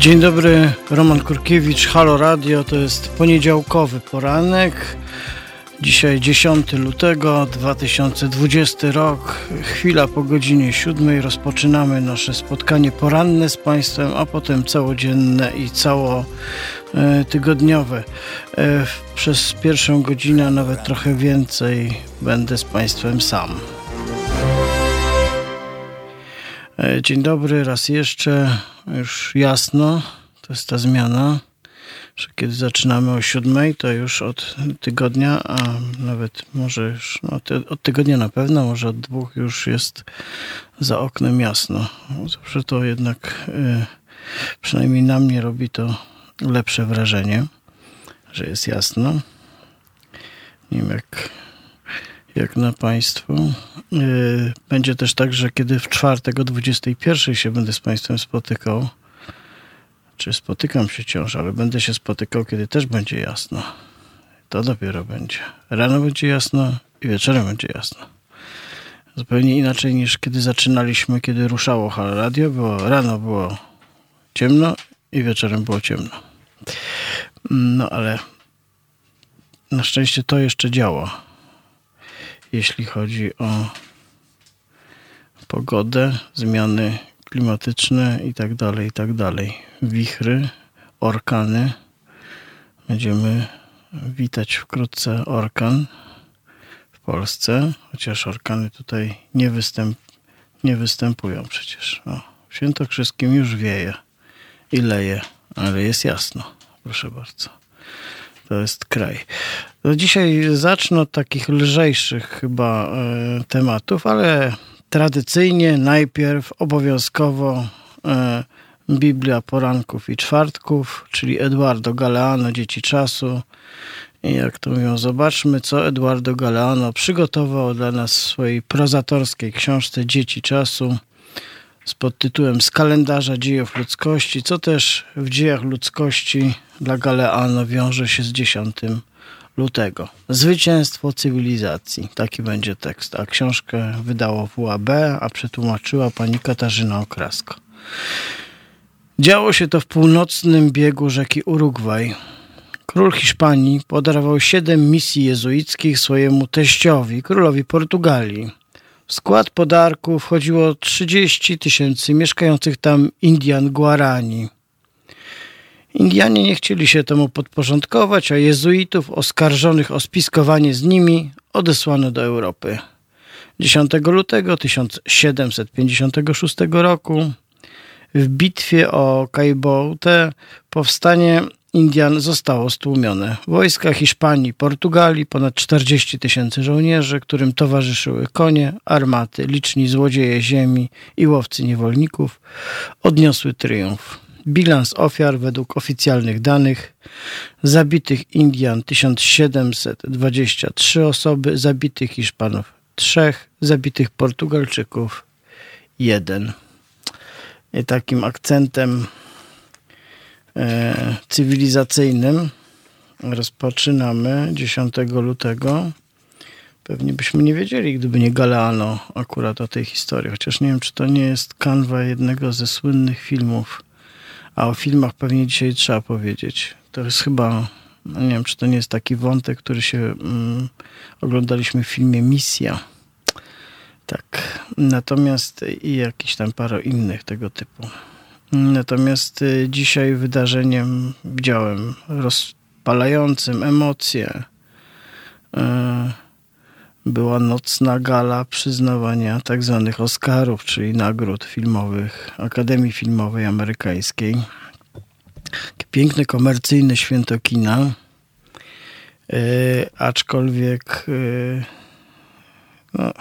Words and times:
Dzień 0.00 0.20
dobry, 0.20 0.72
Roman 0.90 1.20
Kurkiewicz, 1.20 1.88
Halo 1.88 2.16
Radio, 2.16 2.64
to 2.64 2.76
jest 2.76 3.08
poniedziałkowy 3.08 4.00
poranek. 4.00 4.96
Dzisiaj 5.80 6.20
10 6.20 6.72
lutego 6.72 7.46
2020 7.46 8.92
rok, 8.92 9.36
chwila 9.62 10.08
po 10.08 10.22
godzinie 10.22 10.72
7 10.72 11.20
rozpoczynamy 11.20 12.00
nasze 12.00 12.34
spotkanie 12.34 12.92
poranne 12.92 13.48
z 13.48 13.56
Państwem, 13.56 14.12
a 14.16 14.26
potem 14.26 14.64
całodzienne 14.64 15.52
i 15.56 15.70
całotygodniowe. 15.70 18.04
E, 18.58 18.86
przez 19.14 19.52
pierwszą 19.52 20.02
godzinę, 20.02 20.50
nawet 20.50 20.84
trochę 20.84 21.14
więcej, 21.14 22.00
będę 22.20 22.58
z 22.58 22.64
Państwem 22.64 23.20
sam. 23.20 23.50
Dzień 27.02 27.22
dobry, 27.22 27.64
raz 27.64 27.88
jeszcze, 27.88 28.58
już 28.86 29.32
jasno, 29.34 30.02
to 30.40 30.52
jest 30.52 30.68
ta 30.68 30.78
zmiana, 30.78 31.38
że 32.16 32.28
kiedy 32.34 32.54
zaczynamy 32.54 33.10
o 33.10 33.22
siódmej, 33.22 33.74
to 33.74 33.92
już 33.92 34.22
od 34.22 34.56
tygodnia, 34.80 35.42
a 35.44 35.56
nawet 35.98 36.42
może 36.54 36.88
już 36.88 37.18
no, 37.22 37.40
od 37.68 37.82
tygodnia 37.82 38.16
na 38.16 38.28
pewno, 38.28 38.64
może 38.64 38.88
od 38.88 39.00
dwóch 39.00 39.36
już 39.36 39.66
jest 39.66 40.04
za 40.80 40.98
oknem 40.98 41.40
jasno. 41.40 41.88
Zawsze 42.26 42.64
to 42.64 42.84
jednak 42.84 43.34
y, 43.48 43.86
przynajmniej 44.60 45.02
na 45.02 45.20
mnie 45.20 45.40
robi 45.40 45.70
to 45.70 45.96
lepsze 46.40 46.86
wrażenie, 46.86 47.46
że 48.32 48.46
jest 48.46 48.66
jasno. 48.66 49.12
Nie 50.72 50.78
wiem 50.78 50.90
jak 50.90 51.30
jak 52.34 52.56
na 52.56 52.72
Państwu. 52.72 53.52
Y, 53.92 54.52
będzie 54.68 54.94
też 54.94 55.14
tak, 55.14 55.32
że 55.32 55.50
kiedy 55.50 55.78
w 55.78 55.88
czwartek 55.88 56.40
o 56.40 56.44
21 56.44 57.34
się 57.34 57.50
będę 57.50 57.72
z 57.72 57.80
Państwem 57.80 58.18
spotykał, 58.18 58.88
czy 60.16 60.32
spotykam 60.32 60.88
się 60.88 61.02
wciąż, 61.02 61.36
ale 61.36 61.52
będę 61.52 61.80
się 61.80 61.94
spotykał, 61.94 62.44
kiedy 62.44 62.68
też 62.68 62.86
będzie 62.86 63.20
jasno. 63.20 63.62
To 64.48 64.62
dopiero 64.62 65.04
będzie. 65.04 65.38
Rano 65.70 66.00
będzie 66.00 66.26
jasno 66.26 66.72
i 67.00 67.08
wieczorem 67.08 67.46
będzie 67.46 67.68
jasno. 67.74 68.06
Zupełnie 69.16 69.58
inaczej 69.58 69.94
niż 69.94 70.18
kiedy 70.18 70.40
zaczynaliśmy, 70.40 71.20
kiedy 71.20 71.48
ruszało 71.48 71.90
Halo 71.90 72.14
Radio. 72.14 72.50
Było, 72.50 72.88
rano 72.88 73.18
było 73.18 73.58
ciemno 74.34 74.76
i 75.12 75.22
wieczorem 75.22 75.64
było 75.64 75.80
ciemno. 75.80 76.10
No 77.50 77.90
ale 77.90 78.18
na 79.70 79.82
szczęście 79.82 80.22
to 80.22 80.38
jeszcze 80.38 80.70
działa 80.70 81.29
jeśli 82.52 82.84
chodzi 82.84 83.38
o 83.38 83.70
pogodę, 85.48 86.18
zmiany 86.34 86.98
klimatyczne 87.24 88.20
i 88.24 88.34
tak 88.34 88.54
dalej, 88.54 88.88
i 88.88 88.92
tak 88.92 89.12
dalej. 89.12 89.58
Wichry, 89.82 90.48
orkany. 91.00 91.72
Będziemy 92.88 93.46
witać 93.92 94.54
wkrótce 94.54 95.24
orkan 95.24 95.86
w 96.92 97.00
Polsce, 97.00 97.72
chociaż 97.92 98.26
orkany 98.26 98.70
tutaj 98.70 99.14
nie, 99.34 99.50
występ, 99.50 99.98
nie 100.64 100.76
występują 100.76 101.42
przecież. 101.48 102.02
O, 102.06 102.20
w 102.48 102.54
Świętokrzyskim 102.54 103.34
już 103.34 103.56
wieje 103.56 103.94
i 104.72 104.76
leje, 104.76 105.20
ale 105.56 105.82
jest 105.82 106.04
jasno. 106.04 106.54
Proszę 106.82 107.10
bardzo 107.10 107.59
to 108.50 108.60
jest 108.60 108.84
kraj. 108.84 109.18
No 109.84 109.96
dzisiaj 109.96 110.44
zacznę 110.52 111.00
od 111.00 111.10
takich 111.10 111.48
lżejszych 111.48 112.28
chyba 112.28 112.86
e, 112.86 113.44
tematów, 113.48 114.06
ale 114.06 114.52
tradycyjnie 114.88 115.78
najpierw 115.78 116.52
obowiązkowo 116.58 117.66
e, 118.04 118.44
Biblia 118.90 119.42
poranków 119.42 120.08
i 120.08 120.16
czwartków, 120.16 121.06
czyli 121.10 121.42
Eduardo 121.42 121.94
Galeano, 121.94 122.52
Dzieci 122.52 122.82
Czasu. 122.82 123.42
I 124.22 124.34
jak 124.34 124.58
to 124.58 124.70
mówią, 124.70 124.98
zobaczmy, 124.98 125.60
co 125.60 125.86
Eduardo 125.86 126.34
Galeano 126.34 126.92
przygotował 126.92 127.74
dla 127.74 127.92
nas 127.92 128.12
w 128.12 128.26
swojej 128.26 128.62
prozatorskiej 128.62 129.52
książce 129.52 130.06
Dzieci 130.06 130.42
Czasu 130.42 130.98
z 131.90 131.94
podtytułem 131.94 132.60
Z 132.60 132.70
kalendarza 132.70 133.38
dziejów 133.38 133.76
ludzkości, 133.76 134.42
co 134.42 134.58
też 134.58 135.04
w 135.16 135.28
dziejach 135.28 135.62
ludzkości 135.62 136.54
dla 136.80 136.98
Galeano 136.98 137.66
wiąże 137.66 138.08
się 138.08 138.22
z 138.22 138.32
10 138.32 138.76
lutego. 139.56 140.08
Zwycięstwo 140.28 141.12
cywilizacji. 141.12 142.08
Taki 142.14 142.42
będzie 142.42 142.76
tekst. 142.76 143.14
A 143.14 143.26
książkę 143.26 143.94
wydało 144.04 144.48
WAB, 144.56 144.90
a 145.20 145.30
przetłumaczyła 145.30 146.10
pani 146.10 146.38
Katarzyna 146.38 147.00
Okrasko. 147.00 147.54
Działo 149.18 149.52
się 149.52 149.68
to 149.68 149.80
w 149.80 149.86
północnym 149.86 150.70
biegu 150.70 151.10
rzeki 151.10 151.42
Urugwaj. 151.42 152.14
Król 152.86 153.12
Hiszpanii 153.12 153.80
podarował 153.86 154.40
siedem 154.40 154.90
misji 154.90 155.24
jezuickich 155.24 155.98
swojemu 155.98 156.46
teściowi, 156.46 157.22
królowi 157.22 157.64
Portugalii. 157.64 158.59
W 159.10 159.14
skład 159.14 159.50
podarku 159.50 160.18
wchodziło 160.18 160.74
30 160.74 161.58
tysięcy 161.58 162.14
mieszkających 162.14 162.76
tam 162.76 163.10
Indian 163.22 163.70
Guarani. 163.70 164.48
Indianie 165.94 166.42
nie 166.42 166.54
chcieli 166.54 166.86
się 166.86 167.04
temu 167.04 167.28
podporządkować, 167.28 168.32
a 168.32 168.36
jezuitów 168.36 169.10
oskarżonych 169.10 169.90
o 169.90 170.00
spiskowanie 170.00 170.74
z 170.74 170.82
nimi 170.82 171.30
odesłano 171.52 172.10
do 172.10 172.24
Europy. 172.24 172.78
10 173.60 173.90
lutego 174.06 174.56
1756 174.56 176.56
roku 176.70 177.32
w 178.14 178.28
bitwie 178.28 178.90
o 178.90 179.28
Caillebotte 179.36 180.32
powstanie 180.70 181.42
Indian 181.72 182.20
zostało 182.20 182.70
stłumione. 182.70 183.36
Wojska 183.48 183.92
Hiszpanii, 183.92 184.54
Portugalii, 184.54 185.26
ponad 185.26 185.54
40 185.54 186.18
tysięcy 186.18 186.62
żołnierzy, 186.62 187.20
którym 187.20 187.52
towarzyszyły 187.52 188.26
konie, 188.32 188.72
armaty, 188.84 189.46
liczni 189.46 189.88
złodzieje 189.88 190.42
ziemi 190.42 190.88
i 191.16 191.26
łowcy 191.26 191.64
niewolników, 191.64 192.40
odniosły 193.02 193.54
triumf. 193.54 194.20
Bilans 194.46 194.94
ofiar 194.96 195.38
według 195.38 195.76
oficjalnych 195.76 196.40
danych 196.40 196.92
zabitych 197.62 198.34
Indian 198.34 198.82
1723 198.82 201.06
osoby, 201.06 201.58
zabitych 201.58 202.10
Hiszpanów 202.10 202.72
3, 202.94 203.34
zabitych 203.60 204.10
Portugalczyków 204.10 205.26
1. 205.98 206.52
I 207.72 207.84
takim 207.84 208.24
akcentem 208.24 209.06
cywilizacyjnym 211.28 212.48
rozpoczynamy 213.22 214.48
10 214.52 214.94
lutego. 215.12 215.90
Pewnie 216.84 217.12
byśmy 217.12 217.42
nie 217.42 217.54
wiedzieli, 217.54 217.98
gdyby 217.98 218.18
nie 218.18 218.30
Galeano 218.30 218.98
akurat 219.14 219.60
o 219.60 219.68
tej 219.68 219.84
historii. 219.84 220.30
Chociaż 220.30 220.60
nie 220.60 220.68
wiem, 220.68 220.80
czy 220.80 220.92
to 220.92 221.06
nie 221.06 221.22
jest 221.22 221.54
kanwa 221.54 222.02
jednego 222.02 222.52
ze 222.52 222.66
słynnych 222.66 223.20
filmów 223.20 223.82
a 224.60 224.66
o 224.66 224.74
filmach 224.74 225.12
pewnie 225.12 225.46
dzisiaj 225.46 225.74
trzeba 225.74 226.00
powiedzieć. 226.00 226.74
To 226.92 227.00
jest 227.00 227.18
chyba, 227.18 227.68
no 228.06 228.20
nie 228.20 228.28
wiem, 228.28 228.44
czy 228.44 228.56
to 228.56 228.66
nie 228.66 228.76
jest 228.76 228.88
taki 228.88 229.16
wątek, 229.16 229.58
który 229.58 229.82
się 229.82 229.98
mm, 229.98 230.68
oglądaliśmy 231.20 231.84
w 231.84 231.88
filmie 231.88 232.22
Misja. 232.22 232.80
Tak. 234.06 234.58
Natomiast 234.76 235.64
i 235.82 235.96
jakiś 235.96 236.36
tam 236.36 236.52
parę 236.52 236.82
innych 236.82 237.24
tego 237.24 237.50
typu. 237.50 237.88
Natomiast 238.52 239.42
y, 239.42 239.66
dzisiaj 239.70 240.14
wydarzeniem 240.14 241.14
widziałem 241.24 241.94
rozpalającym 242.08 243.62
emocje. 243.62 244.42
Y, 245.56 245.60
była 247.06 247.38
nocna 247.38 248.00
gala 248.00 248.44
przyznawania 248.44 249.40
tak 249.40 249.62
zwanych 249.62 250.00
Oscarów, 250.00 250.64
czyli 250.64 250.92
nagród 250.92 251.44
filmowych 251.44 252.30
Akademii 252.38 252.92
Filmowej 252.92 253.46
Amerykańskiej. 253.46 254.36
Piękne 255.90 256.24
komercyjne 256.24 256.96
święto 256.96 257.40
kina, 257.40 257.92
yy, 259.28 259.38
aczkolwiek 259.98 261.06
no, 262.94 263.12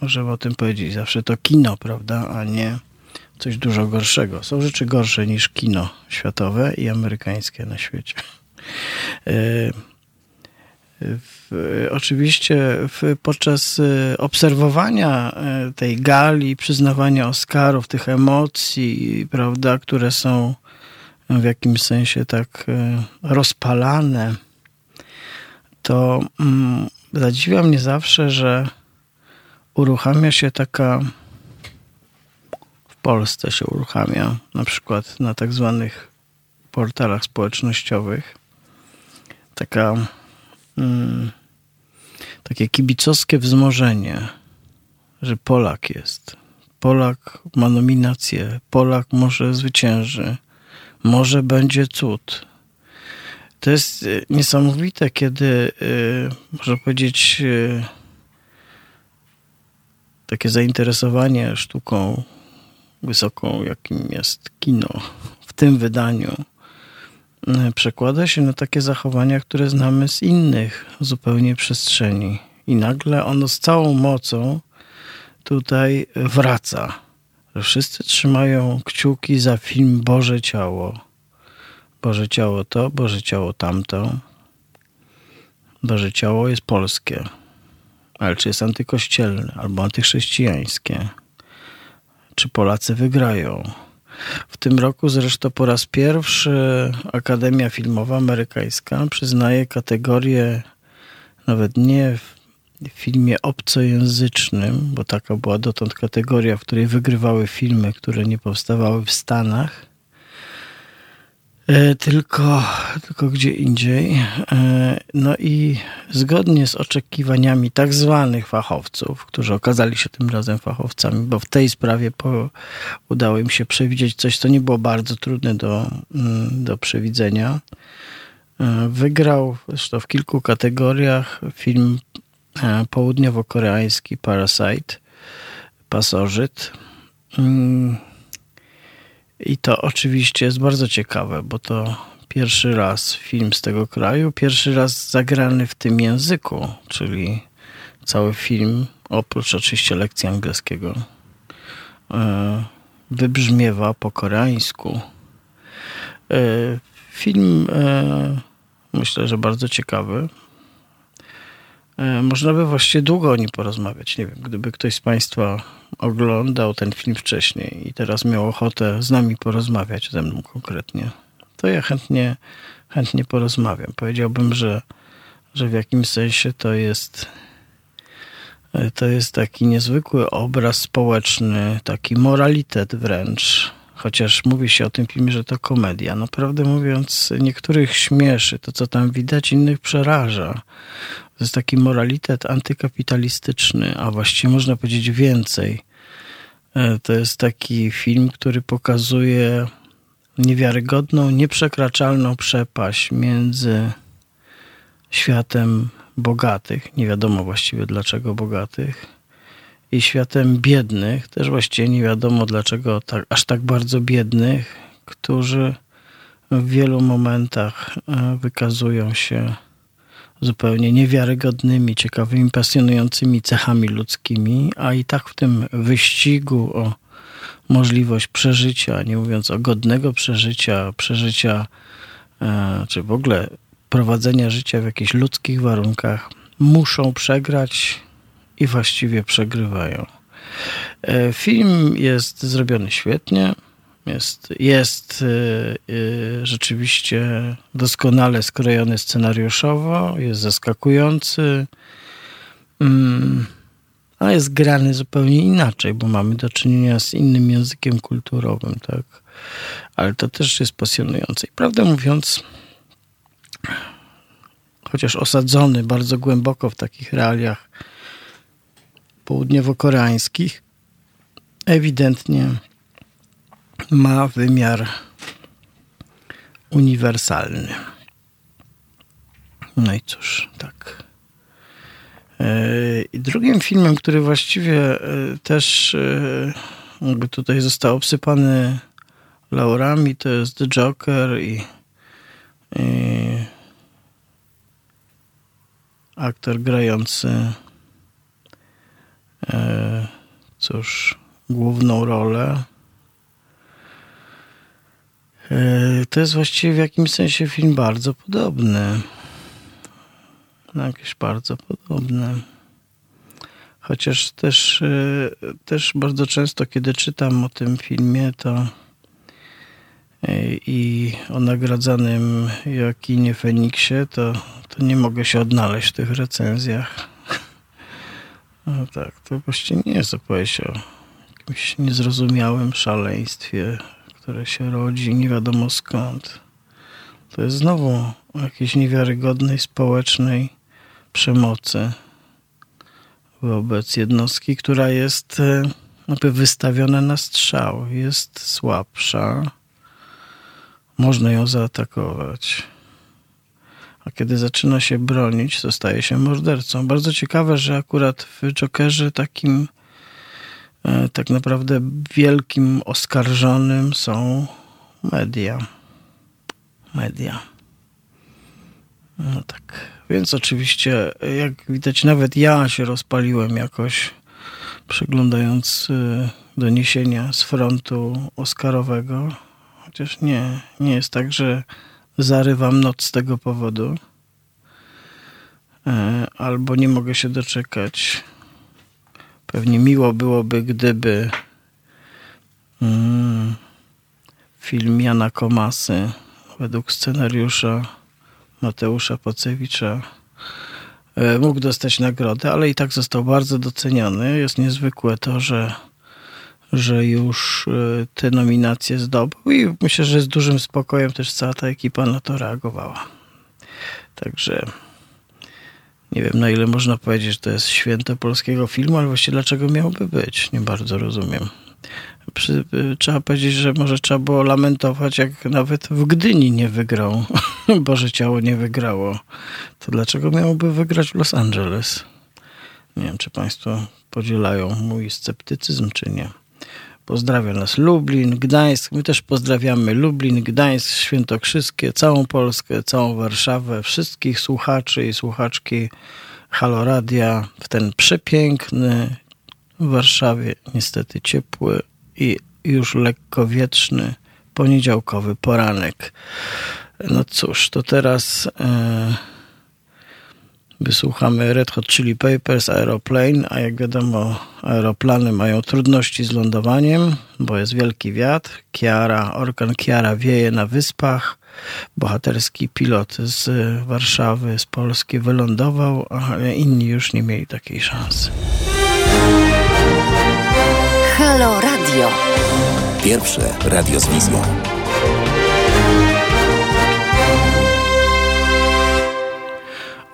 możemy 0.00 0.32
o 0.32 0.38
tym 0.38 0.54
powiedzieć, 0.54 0.94
zawsze 0.94 1.22
to 1.22 1.36
kino, 1.36 1.76
prawda, 1.76 2.28
a 2.28 2.44
nie 2.44 2.78
coś 3.38 3.56
dużo 3.56 3.86
gorszego. 3.86 4.42
Są 4.42 4.60
rzeczy 4.60 4.86
gorsze 4.86 5.26
niż 5.26 5.48
kino 5.48 5.94
światowe 6.08 6.74
i 6.74 6.88
amerykańskie 6.88 7.66
na 7.66 7.78
świecie. 7.78 8.14
Yy, 9.26 9.72
w, 11.00 11.88
oczywiście 11.90 12.56
w, 12.88 13.16
podczas 13.22 13.80
e, 13.80 14.18
obserwowania 14.18 15.32
e, 15.32 15.72
tej 15.76 15.96
gali, 15.96 16.56
przyznawania 16.56 17.28
Oscarów, 17.28 17.88
tych 17.88 18.08
emocji, 18.08 19.26
prawda, 19.30 19.78
które 19.78 20.10
są 20.10 20.54
w 21.30 21.44
jakimś 21.44 21.82
sensie 21.82 22.26
tak 22.26 22.64
e, 22.68 23.02
rozpalane, 23.22 24.34
to 25.82 26.20
mm, 26.40 26.88
zadziwia 27.12 27.62
mnie 27.62 27.78
zawsze, 27.78 28.30
że 28.30 28.68
uruchamia 29.74 30.32
się 30.32 30.50
taka 30.50 31.00
Polsce 33.04 33.52
się 33.52 33.66
uruchamia, 33.66 34.36
na 34.54 34.64
przykład 34.64 35.20
na 35.20 35.34
tak 35.34 35.52
zwanych 35.52 36.08
portalach 36.72 37.24
społecznościowych. 37.24 38.38
Taka, 39.54 39.94
mm, 40.78 41.30
takie 42.42 42.68
kibicowskie 42.68 43.38
wzmożenie, 43.38 44.28
że 45.22 45.36
Polak 45.36 45.90
jest. 45.90 46.36
Polak 46.80 47.38
ma 47.56 47.68
nominację, 47.68 48.60
Polak 48.70 49.06
może 49.12 49.54
zwycięży, 49.54 50.36
może 51.02 51.42
będzie 51.42 51.86
cud. 51.86 52.46
To 53.60 53.70
jest 53.70 54.02
y, 54.02 54.26
niesamowite, 54.30 55.10
kiedy, 55.10 55.72
y, 55.82 56.28
można 56.52 56.76
powiedzieć, 56.76 57.40
y, 57.40 57.84
takie 60.26 60.48
zainteresowanie 60.48 61.56
sztuką 61.56 62.22
wysoką, 63.04 63.62
jakim 63.62 64.08
jest 64.10 64.50
kino 64.60 64.88
w 65.46 65.52
tym 65.52 65.78
wydaniu, 65.78 66.34
przekłada 67.74 68.26
się 68.26 68.42
na 68.42 68.52
takie 68.52 68.80
zachowania, 68.80 69.40
które 69.40 69.70
znamy 69.70 70.08
z 70.08 70.22
innych 70.22 70.86
zupełnie 71.00 71.56
przestrzeni. 71.56 72.38
I 72.66 72.74
nagle 72.74 73.24
ono 73.24 73.48
z 73.48 73.58
całą 73.58 73.94
mocą 73.94 74.60
tutaj 75.44 76.06
wraca. 76.16 76.92
Wszyscy 77.62 78.04
trzymają 78.04 78.80
kciuki 78.84 79.38
za 79.38 79.56
film 79.56 80.00
Boże 80.04 80.40
Ciało. 80.40 81.00
Boże 82.02 82.28
Ciało 82.28 82.64
to, 82.64 82.90
Boże 82.90 83.22
Ciało 83.22 83.52
tamto. 83.52 84.12
Boże 85.82 86.12
Ciało 86.12 86.48
jest 86.48 86.62
polskie, 86.62 87.24
ale 88.18 88.36
czy 88.36 88.48
jest 88.48 88.62
antykościelne 88.62 89.52
albo 89.56 89.84
antychrześcijańskie? 89.84 91.08
Czy 92.34 92.48
Polacy 92.48 92.94
wygrają? 92.94 93.62
W 94.48 94.56
tym 94.56 94.78
roku 94.78 95.08
zresztą 95.08 95.50
po 95.50 95.66
raz 95.66 95.86
pierwszy 95.86 96.92
Akademia 97.12 97.70
Filmowa 97.70 98.16
Amerykańska 98.16 99.06
przyznaje 99.10 99.66
kategorię 99.66 100.62
nawet 101.46 101.76
nie 101.76 102.18
w 102.18 102.34
filmie 102.88 103.42
obcojęzycznym, 103.42 104.90
bo 104.94 105.04
taka 105.04 105.36
była 105.36 105.58
dotąd 105.58 105.94
kategoria, 105.94 106.56
w 106.56 106.60
której 106.60 106.86
wygrywały 106.86 107.46
filmy, 107.46 107.92
które 107.92 108.24
nie 108.24 108.38
powstawały 108.38 109.04
w 109.04 109.10
Stanach, 109.10 109.86
tylko, 111.98 112.62
tylko 113.06 113.28
gdzie 113.28 113.50
indziej. 113.50 114.22
E, 114.52 115.00
no 115.14 115.36
i 115.36 115.78
zgodnie 116.10 116.66
z 116.66 116.74
oczekiwaniami 116.74 117.70
tak 117.70 117.94
zwanych 117.94 118.46
fachowców, 118.46 119.26
którzy 119.26 119.54
okazali 119.54 119.96
się 119.96 120.08
tym 120.08 120.30
razem 120.30 120.58
fachowcami, 120.58 121.26
bo 121.26 121.38
w 121.38 121.46
tej 121.46 121.70
sprawie 121.70 122.10
po, 122.10 122.50
udało 123.08 123.38
im 123.38 123.50
się 123.50 123.66
przewidzieć 123.66 124.14
coś, 124.14 124.38
co 124.38 124.48
nie 124.48 124.60
było 124.60 124.78
bardzo 124.78 125.16
trudne 125.16 125.54
do, 125.54 125.90
mm, 126.14 126.64
do 126.64 126.78
przewidzenia. 126.78 127.60
E, 128.60 128.88
wygrał 128.88 129.56
zresztą 129.68 130.00
w 130.00 130.06
kilku 130.06 130.40
kategoriach 130.40 131.40
film 131.54 131.98
południowo-koreański 132.90 134.16
Parasite, 134.16 134.96
Pasożyt. 135.88 136.72
I 139.40 139.56
to 139.56 139.82
oczywiście 139.82 140.46
jest 140.46 140.58
bardzo 140.58 140.88
ciekawe, 140.88 141.42
bo 141.42 141.58
to 141.58 141.96
pierwszy 142.28 142.74
raz 142.74 143.14
film 143.14 143.52
z 143.52 143.60
tego 143.60 143.86
kraju, 143.86 144.32
pierwszy 144.32 144.74
raz 144.74 145.10
zagrany 145.10 145.66
w 145.66 145.74
tym 145.74 146.00
języku, 146.00 146.68
czyli 146.88 147.42
cały 148.04 148.34
film, 148.34 148.86
oprócz 149.08 149.54
oczywiście 149.54 149.94
lekcji 149.94 150.28
angielskiego, 150.28 150.94
e, 152.10 152.64
wybrzmiewa 153.10 153.94
po 153.94 154.10
koreańsku. 154.10 155.00
E, 156.30 156.38
film 157.10 157.66
e, 157.72 158.40
myślę, 158.92 159.28
że 159.28 159.38
bardzo 159.38 159.68
ciekawy. 159.68 160.28
Można 162.22 162.52
by 162.52 162.66
właściwie 162.66 163.02
długo 163.02 163.30
o 163.32 163.36
nim 163.36 163.48
porozmawiać. 163.52 164.18
Nie 164.18 164.26
wiem, 164.26 164.36
gdyby 164.42 164.72
ktoś 164.72 164.94
z 164.94 165.00
Państwa 165.00 165.62
oglądał 165.98 166.74
ten 166.74 166.92
film 166.92 167.16
wcześniej 167.16 167.88
i 167.88 167.94
teraz 167.94 168.24
miał 168.24 168.48
ochotę 168.48 169.02
z 169.02 169.10
nami 169.10 169.36
porozmawiać, 169.36 170.10
ze 170.10 170.22
mną 170.22 170.42
konkretnie, 170.42 171.10
to 171.56 171.66
ja 171.66 171.82
chętnie, 171.82 172.36
chętnie 172.88 173.24
porozmawiam. 173.24 173.92
Powiedziałbym, 173.96 174.54
że, 174.54 174.82
że 175.54 175.68
w 175.68 175.72
jakimś 175.72 176.08
sensie 176.08 176.52
to 176.52 176.72
jest 176.72 177.26
to 178.94 179.06
jest 179.06 179.34
taki 179.34 179.66
niezwykły 179.66 180.30
obraz 180.30 180.76
społeczny, 180.76 181.80
taki 181.84 182.14
moralitet 182.16 182.94
wręcz. 182.94 183.72
Chociaż 184.04 184.44
mówi 184.44 184.68
się 184.68 184.86
o 184.86 184.90
tym 184.90 185.06
filmie, 185.06 185.32
że 185.32 185.44
to 185.44 185.58
komedia. 185.58 186.16
Naprawdę 186.16 186.64
mówiąc, 186.64 187.32
niektórych 187.40 187.96
śmieszy 187.96 188.58
to, 188.58 188.72
co 188.72 188.86
tam 188.86 189.10
widać, 189.10 189.52
innych 189.52 189.78
przeraża. 189.78 190.62
To 191.38 191.44
jest 191.44 191.54
taki 191.54 191.76
moralitet 191.76 192.46
antykapitalistyczny, 192.46 193.96
a 193.96 194.10
właściwie 194.10 194.52
można 194.52 194.76
powiedzieć 194.76 195.10
więcej. 195.10 195.82
E, 196.74 196.98
to 196.98 197.12
jest 197.12 197.36
taki 197.36 197.90
film, 197.90 198.30
który 198.30 198.62
pokazuje 198.62 199.66
niewiarygodną, 200.38 201.30
nieprzekraczalną 201.30 202.36
przepaść 202.36 203.12
między 203.12 203.92
światem 205.10 205.88
bogatych, 206.16 206.96
nie 206.96 207.06
wiadomo 207.06 207.44
właściwie 207.44 207.86
dlaczego 207.86 208.34
bogatych, 208.34 209.13
i 209.92 210.00
światem 210.00 210.58
biednych, 210.58 211.28
też 211.28 211.50
właściwie 211.50 211.88
nie 211.88 212.02
wiadomo 212.02 212.46
dlaczego 212.46 213.00
tak, 213.00 213.26
aż 213.28 213.44
tak 213.44 213.60
bardzo 213.60 214.00
biednych, 214.00 214.76
którzy 215.04 215.74
w 216.50 216.68
wielu 216.68 217.00
momentach 217.00 217.98
e, 218.08 218.38
wykazują 218.40 219.14
się 219.14 219.54
zupełnie 220.40 220.92
niewiarygodnymi, 220.92 221.94
ciekawymi, 221.94 222.50
pasjonującymi 222.50 223.42
cechami 223.42 223.88
ludzkimi, 223.88 224.72
a 224.76 224.94
i 224.94 225.04
tak 225.04 225.28
w 225.28 225.34
tym 225.34 225.66
wyścigu 225.72 226.76
o 226.76 226.94
możliwość 227.68 228.26
przeżycia, 228.26 229.02
nie 229.02 229.16
mówiąc 229.16 229.50
o 229.50 229.58
godnego 229.58 230.12
przeżycia, 230.12 230.92
przeżycia, 230.96 231.66
e, 232.42 232.86
czy 232.88 233.02
w 233.02 233.12
ogóle 233.12 233.48
prowadzenia 233.88 234.50
życia 234.50 234.80
w 234.80 234.84
jakichś 234.84 235.14
ludzkich 235.14 235.60
warunkach, 235.60 236.30
muszą 236.58 237.12
przegrać 237.12 238.00
i 238.64 238.66
właściwie 238.66 239.22
przegrywają. 239.22 240.06
E, 241.02 241.32
film 241.32 241.96
jest 241.96 242.42
zrobiony 242.42 242.90
świetnie. 242.90 243.54
Jest, 244.06 244.48
jest 244.58 245.22
y, 245.22 245.78
y, 245.90 246.46
rzeczywiście 246.46 247.22
doskonale 247.74 248.42
skrojony 248.42 248.98
scenariuszowo, 248.98 250.14
jest 250.18 250.40
zaskakujący, 250.40 251.66
mm, 252.80 253.46
a 254.18 254.32
jest 254.32 254.52
grany 254.52 254.94
zupełnie 254.94 255.38
inaczej, 255.38 255.94
bo 255.94 256.08
mamy 256.08 256.34
do 256.34 256.48
czynienia 256.48 257.00
z 257.00 257.14
innym 257.14 257.50
językiem 257.50 258.00
kulturowym, 258.00 258.74
tak? 258.86 259.04
Ale 259.96 260.14
to 260.14 260.28
też 260.28 260.60
jest 260.60 260.72
pasjonujące. 260.72 261.46
I 261.46 261.50
prawdę 261.54 261.84
mówiąc, 261.84 262.42
chociaż 264.90 265.16
osadzony 265.16 265.82
bardzo 265.82 266.18
głęboko 266.18 266.70
w 266.70 266.74
takich 266.74 267.12
realiach 267.12 267.68
południowo-koreańskich, 269.24 270.62
ewidentnie 271.66 272.48
ma 273.90 274.28
wymiar 274.28 274.88
uniwersalny. 276.70 277.68
No 279.76 279.94
i 279.94 280.00
cóż, 280.00 280.50
tak. 280.58 281.02
E, 282.40 283.02
I 283.12 283.20
drugim 283.20 283.60
filmem, 283.60 283.94
który 283.94 284.20
właściwie 284.20 285.00
e, 285.00 285.38
też 285.42 285.94
e, 285.94 287.28
tutaj 287.30 287.60
został 287.60 287.96
obsypany 287.96 288.78
laurami, 289.50 290.16
to 290.16 290.28
jest 290.28 290.58
The 290.58 290.66
Joker 290.66 291.40
i, 291.40 291.64
i 292.76 292.84
aktor 296.16 296.60
grający 296.60 297.52
cóż, 300.58 301.18
główną 301.50 302.04
rolę 302.04 302.64
E, 305.50 306.06
to 306.10 306.20
jest 306.20 306.34
właściwie 306.34 306.74
w 306.74 306.78
jakimś 306.78 307.10
sensie 307.10 307.48
film 307.48 307.74
bardzo 307.74 308.14
podobny. 308.14 309.00
No, 310.74 310.86
jakieś 310.86 311.14
bardzo 311.14 311.56
podobne. 311.56 312.34
Chociaż 313.80 314.30
też, 314.30 314.82
e, 314.82 315.30
też 315.64 315.92
bardzo 315.94 316.26
często, 316.26 316.66
kiedy 316.66 316.94
czytam 316.94 317.44
o 317.44 317.48
tym 317.48 317.76
filmie, 317.76 318.32
to 318.36 318.66
e, 320.22 320.54
i 320.66 321.12
o 321.30 321.40
nagradzanym 321.40 322.48
Joaquinie 322.66 323.34
Feniksie, 323.34 323.94
to, 324.10 324.32
to 324.68 324.84
nie 324.84 324.96
mogę 324.96 325.24
się 325.24 325.40
odnaleźć 325.40 325.88
w 325.88 325.92
tych 325.92 326.10
recenzjach. 326.10 327.13
No 328.66 328.86
tak, 328.86 329.20
to 329.20 329.38
właściwie 329.38 329.82
nie 329.86 329.92
jest 329.92 330.14
opowieść 330.14 330.60
o 330.60 330.72
jakimś 331.38 331.78
niezrozumiałym 331.78 332.72
szaleństwie, 332.72 333.78
które 334.14 334.46
się 334.46 334.70
rodzi 334.70 335.14
nie 335.14 335.28
wiadomo 335.28 335.70
skąd. 335.70 336.40
To 337.30 337.42
jest 337.42 337.56
znowu 337.56 338.12
jakiejś 338.34 338.76
niewiarygodnej 338.76 339.58
społecznej 339.58 340.48
przemocy 341.12 341.92
wobec 343.42 343.96
jednostki, 343.96 344.56
która 344.56 344.88
jest 344.88 345.40
e, 345.40 345.62
jakby 346.08 346.32
wystawiona 346.32 347.00
na 347.00 347.16
strzał, 347.16 347.86
jest 347.86 348.40
słabsza, 348.40 349.42
można 350.98 351.32
ją 351.32 351.46
zaatakować. 351.46 352.62
A 354.04 354.10
kiedy 354.10 354.38
zaczyna 354.38 354.80
się 354.80 354.98
bronić, 354.98 355.60
to 355.60 355.72
staje 355.72 356.02
się 356.02 356.18
mordercą. 356.18 356.86
Bardzo 356.86 357.12
ciekawe, 357.12 357.58
że 357.58 357.76
akurat 357.76 358.22
w 358.22 358.52
Jokerze 358.52 359.12
takim 359.12 359.68
e, 360.84 361.08
tak 361.08 361.30
naprawdę 361.30 361.80
wielkim 362.14 362.82
oskarżonym 362.84 363.94
są 363.94 364.46
media. 365.12 365.58
Media. 366.94 367.40
No 369.18 369.42
tak. 369.46 369.94
Więc 370.10 370.34
oczywiście, 370.34 371.12
jak 371.38 371.52
widać, 371.68 372.04
nawet 372.04 372.36
ja 372.36 372.68
się 372.68 372.84
rozpaliłem 372.84 373.56
jakoś 373.56 374.10
przeglądając 374.88 375.88
e, 375.90 376.28
doniesienia 376.56 377.32
z 377.32 377.42
frontu 377.42 378.30
Oscarowego. 378.36 379.28
Chociaż 379.84 380.20
nie, 380.20 380.60
nie 380.80 380.94
jest 380.94 381.12
tak, 381.12 381.32
że 381.32 381.62
zarywam 382.18 382.80
noc 382.80 383.02
z 383.02 383.12
tego 383.12 383.38
powodu. 383.38 383.94
E, 385.86 386.26
albo 386.38 386.76
nie 386.76 386.88
mogę 386.88 387.14
się 387.14 387.28
doczekać. 387.28 388.24
Pewnie 389.46 389.78
miło 389.78 390.12
byłoby, 390.12 390.62
gdyby 390.62 391.30
mm, 392.82 393.54
film 394.60 395.00
Jana 395.00 395.30
Komasy 395.30 396.10
według 396.58 396.92
scenariusza 396.92 397.82
Mateusza 398.62 399.16
Pocewicza 399.16 400.02
e, 401.16 401.38
mógł 401.38 401.60
dostać 401.60 402.00
nagrodę, 402.00 402.52
ale 402.52 402.68
i 402.68 402.74
tak 402.74 402.92
został 402.92 403.24
bardzo 403.24 403.58
doceniony. 403.58 404.38
Jest 404.38 404.58
niezwykłe 404.58 405.18
to, 405.18 405.40
że 405.40 405.74
że 406.74 407.06
już 407.06 407.68
e, 407.68 408.06
te 408.14 408.30
nominacje 408.30 408.98
zdobył 408.98 409.52
i 409.52 409.74
myślę, 409.82 410.04
że 410.04 410.20
z 410.20 410.28
dużym 410.28 410.58
spokojem 410.58 411.12
też 411.12 411.32
cała 411.32 411.54
ta 411.54 411.66
ekipa 411.66 412.06
na 412.06 412.20
to 412.20 412.38
reagowała. 412.38 413.08
Także 414.14 414.66
nie 416.12 416.22
wiem, 416.22 416.32
na 416.34 416.50
ile 416.50 416.66
można 416.66 416.96
powiedzieć, 416.96 417.32
że 417.32 417.38
to 417.38 417.50
jest 417.50 417.66
święto 417.66 418.16
polskiego 418.16 418.66
filmu, 418.66 418.96
ale 418.98 419.06
właściwie 419.06 419.32
dlaczego 419.32 419.68
miałoby 419.68 420.08
być? 420.08 420.52
Nie 420.52 420.60
bardzo 420.60 420.98
rozumiem. 420.98 421.48
Przy, 422.34 422.64
e, 422.92 422.96
trzeba 422.96 423.20
powiedzieć, 423.20 423.54
że 423.54 423.72
może 423.72 423.98
trzeba 423.98 424.18
było 424.18 424.42
lamentować, 424.42 425.18
jak 425.18 425.44
nawet 425.44 425.88
w 425.90 426.04
Gdyni 426.04 426.50
nie 426.50 426.68
wygrał, 426.68 427.24
Boże 427.80 428.10
Ciało 428.10 428.40
nie 428.40 428.56
wygrało. 428.56 429.18
To 429.78 429.92
dlaczego 429.92 430.30
miałoby 430.30 430.72
wygrać 430.72 431.10
w 431.10 431.14
Los 431.14 431.34
Angeles? 431.34 432.04
Nie 432.96 433.04
wiem, 433.04 433.18
czy 433.18 433.30
Państwo 433.30 433.86
podzielają 434.10 434.74
mój 434.74 435.10
sceptycyzm, 435.10 435.90
czy 435.90 436.10
nie. 436.10 436.43
Pozdrawia 437.06 437.52
nas 437.52 437.78
Lublin, 437.78 438.38
Gdańsk. 438.38 438.92
My 438.92 439.02
też 439.02 439.22
pozdrawiamy 439.22 439.94
Lublin, 439.94 440.42
Gdańsk, 440.42 440.90
Świętokrzyskie, 440.90 441.92
całą 441.92 442.26
Polskę, 442.26 442.82
całą 442.82 443.14
Warszawę, 443.14 443.82
wszystkich 443.82 444.40
słuchaczy 444.40 445.06
i 445.06 445.12
słuchaczki 445.12 445.90
Haloradia 446.50 447.48
w 447.60 447.68
ten 447.68 447.92
przepiękny 447.96 449.16
w 449.80 449.86
Warszawie 449.86 450.54
niestety 450.74 451.20
ciepły 451.20 451.82
i 452.16 452.36
już 452.64 452.94
lekko 452.94 453.46
wietrzny 453.46 454.14
poniedziałkowy 454.54 455.36
poranek. 455.36 456.12
No 457.10 457.24
cóż, 457.24 457.70
to 457.70 457.82
teraz... 457.82 458.48
Yy 458.60 459.33
Wysłuchamy 460.84 461.54
Red 461.54 461.70
Hot 461.70 461.86
Chili 461.86 462.16
Papers, 462.16 462.68
Aeroplane, 462.68 463.46
a 463.50 463.60
jak 463.60 463.76
wiadomo, 463.76 464.40
aeroplany 464.62 465.32
mają 465.32 465.62
trudności 465.62 466.24
z 466.24 466.32
lądowaniem, 466.32 467.16
bo 467.40 467.58
jest 467.58 467.74
wielki 467.74 468.12
wiatr. 468.12 468.50
Kiara, 468.72 469.34
orkan 469.34 469.74
Kiara 469.74 470.16
wieje 470.16 470.50
na 470.50 470.66
wyspach. 470.66 471.38
Bohaterski 471.96 472.68
pilot 472.68 473.16
z 473.18 473.50
Warszawy, 473.86 474.58
z 474.58 474.66
Polski 474.66 475.18
wylądował, 475.18 476.06
ale 476.10 476.54
inni 476.54 476.86
już 476.86 477.12
nie 477.12 477.22
mieli 477.22 477.46
takiej 477.46 477.80
szansy. 477.80 478.30
Halo 481.16 481.60
Radio. 481.60 482.10
Pierwsze 483.04 483.54
radio 483.64 484.00
z 484.00 484.06
wizją. 484.06 484.42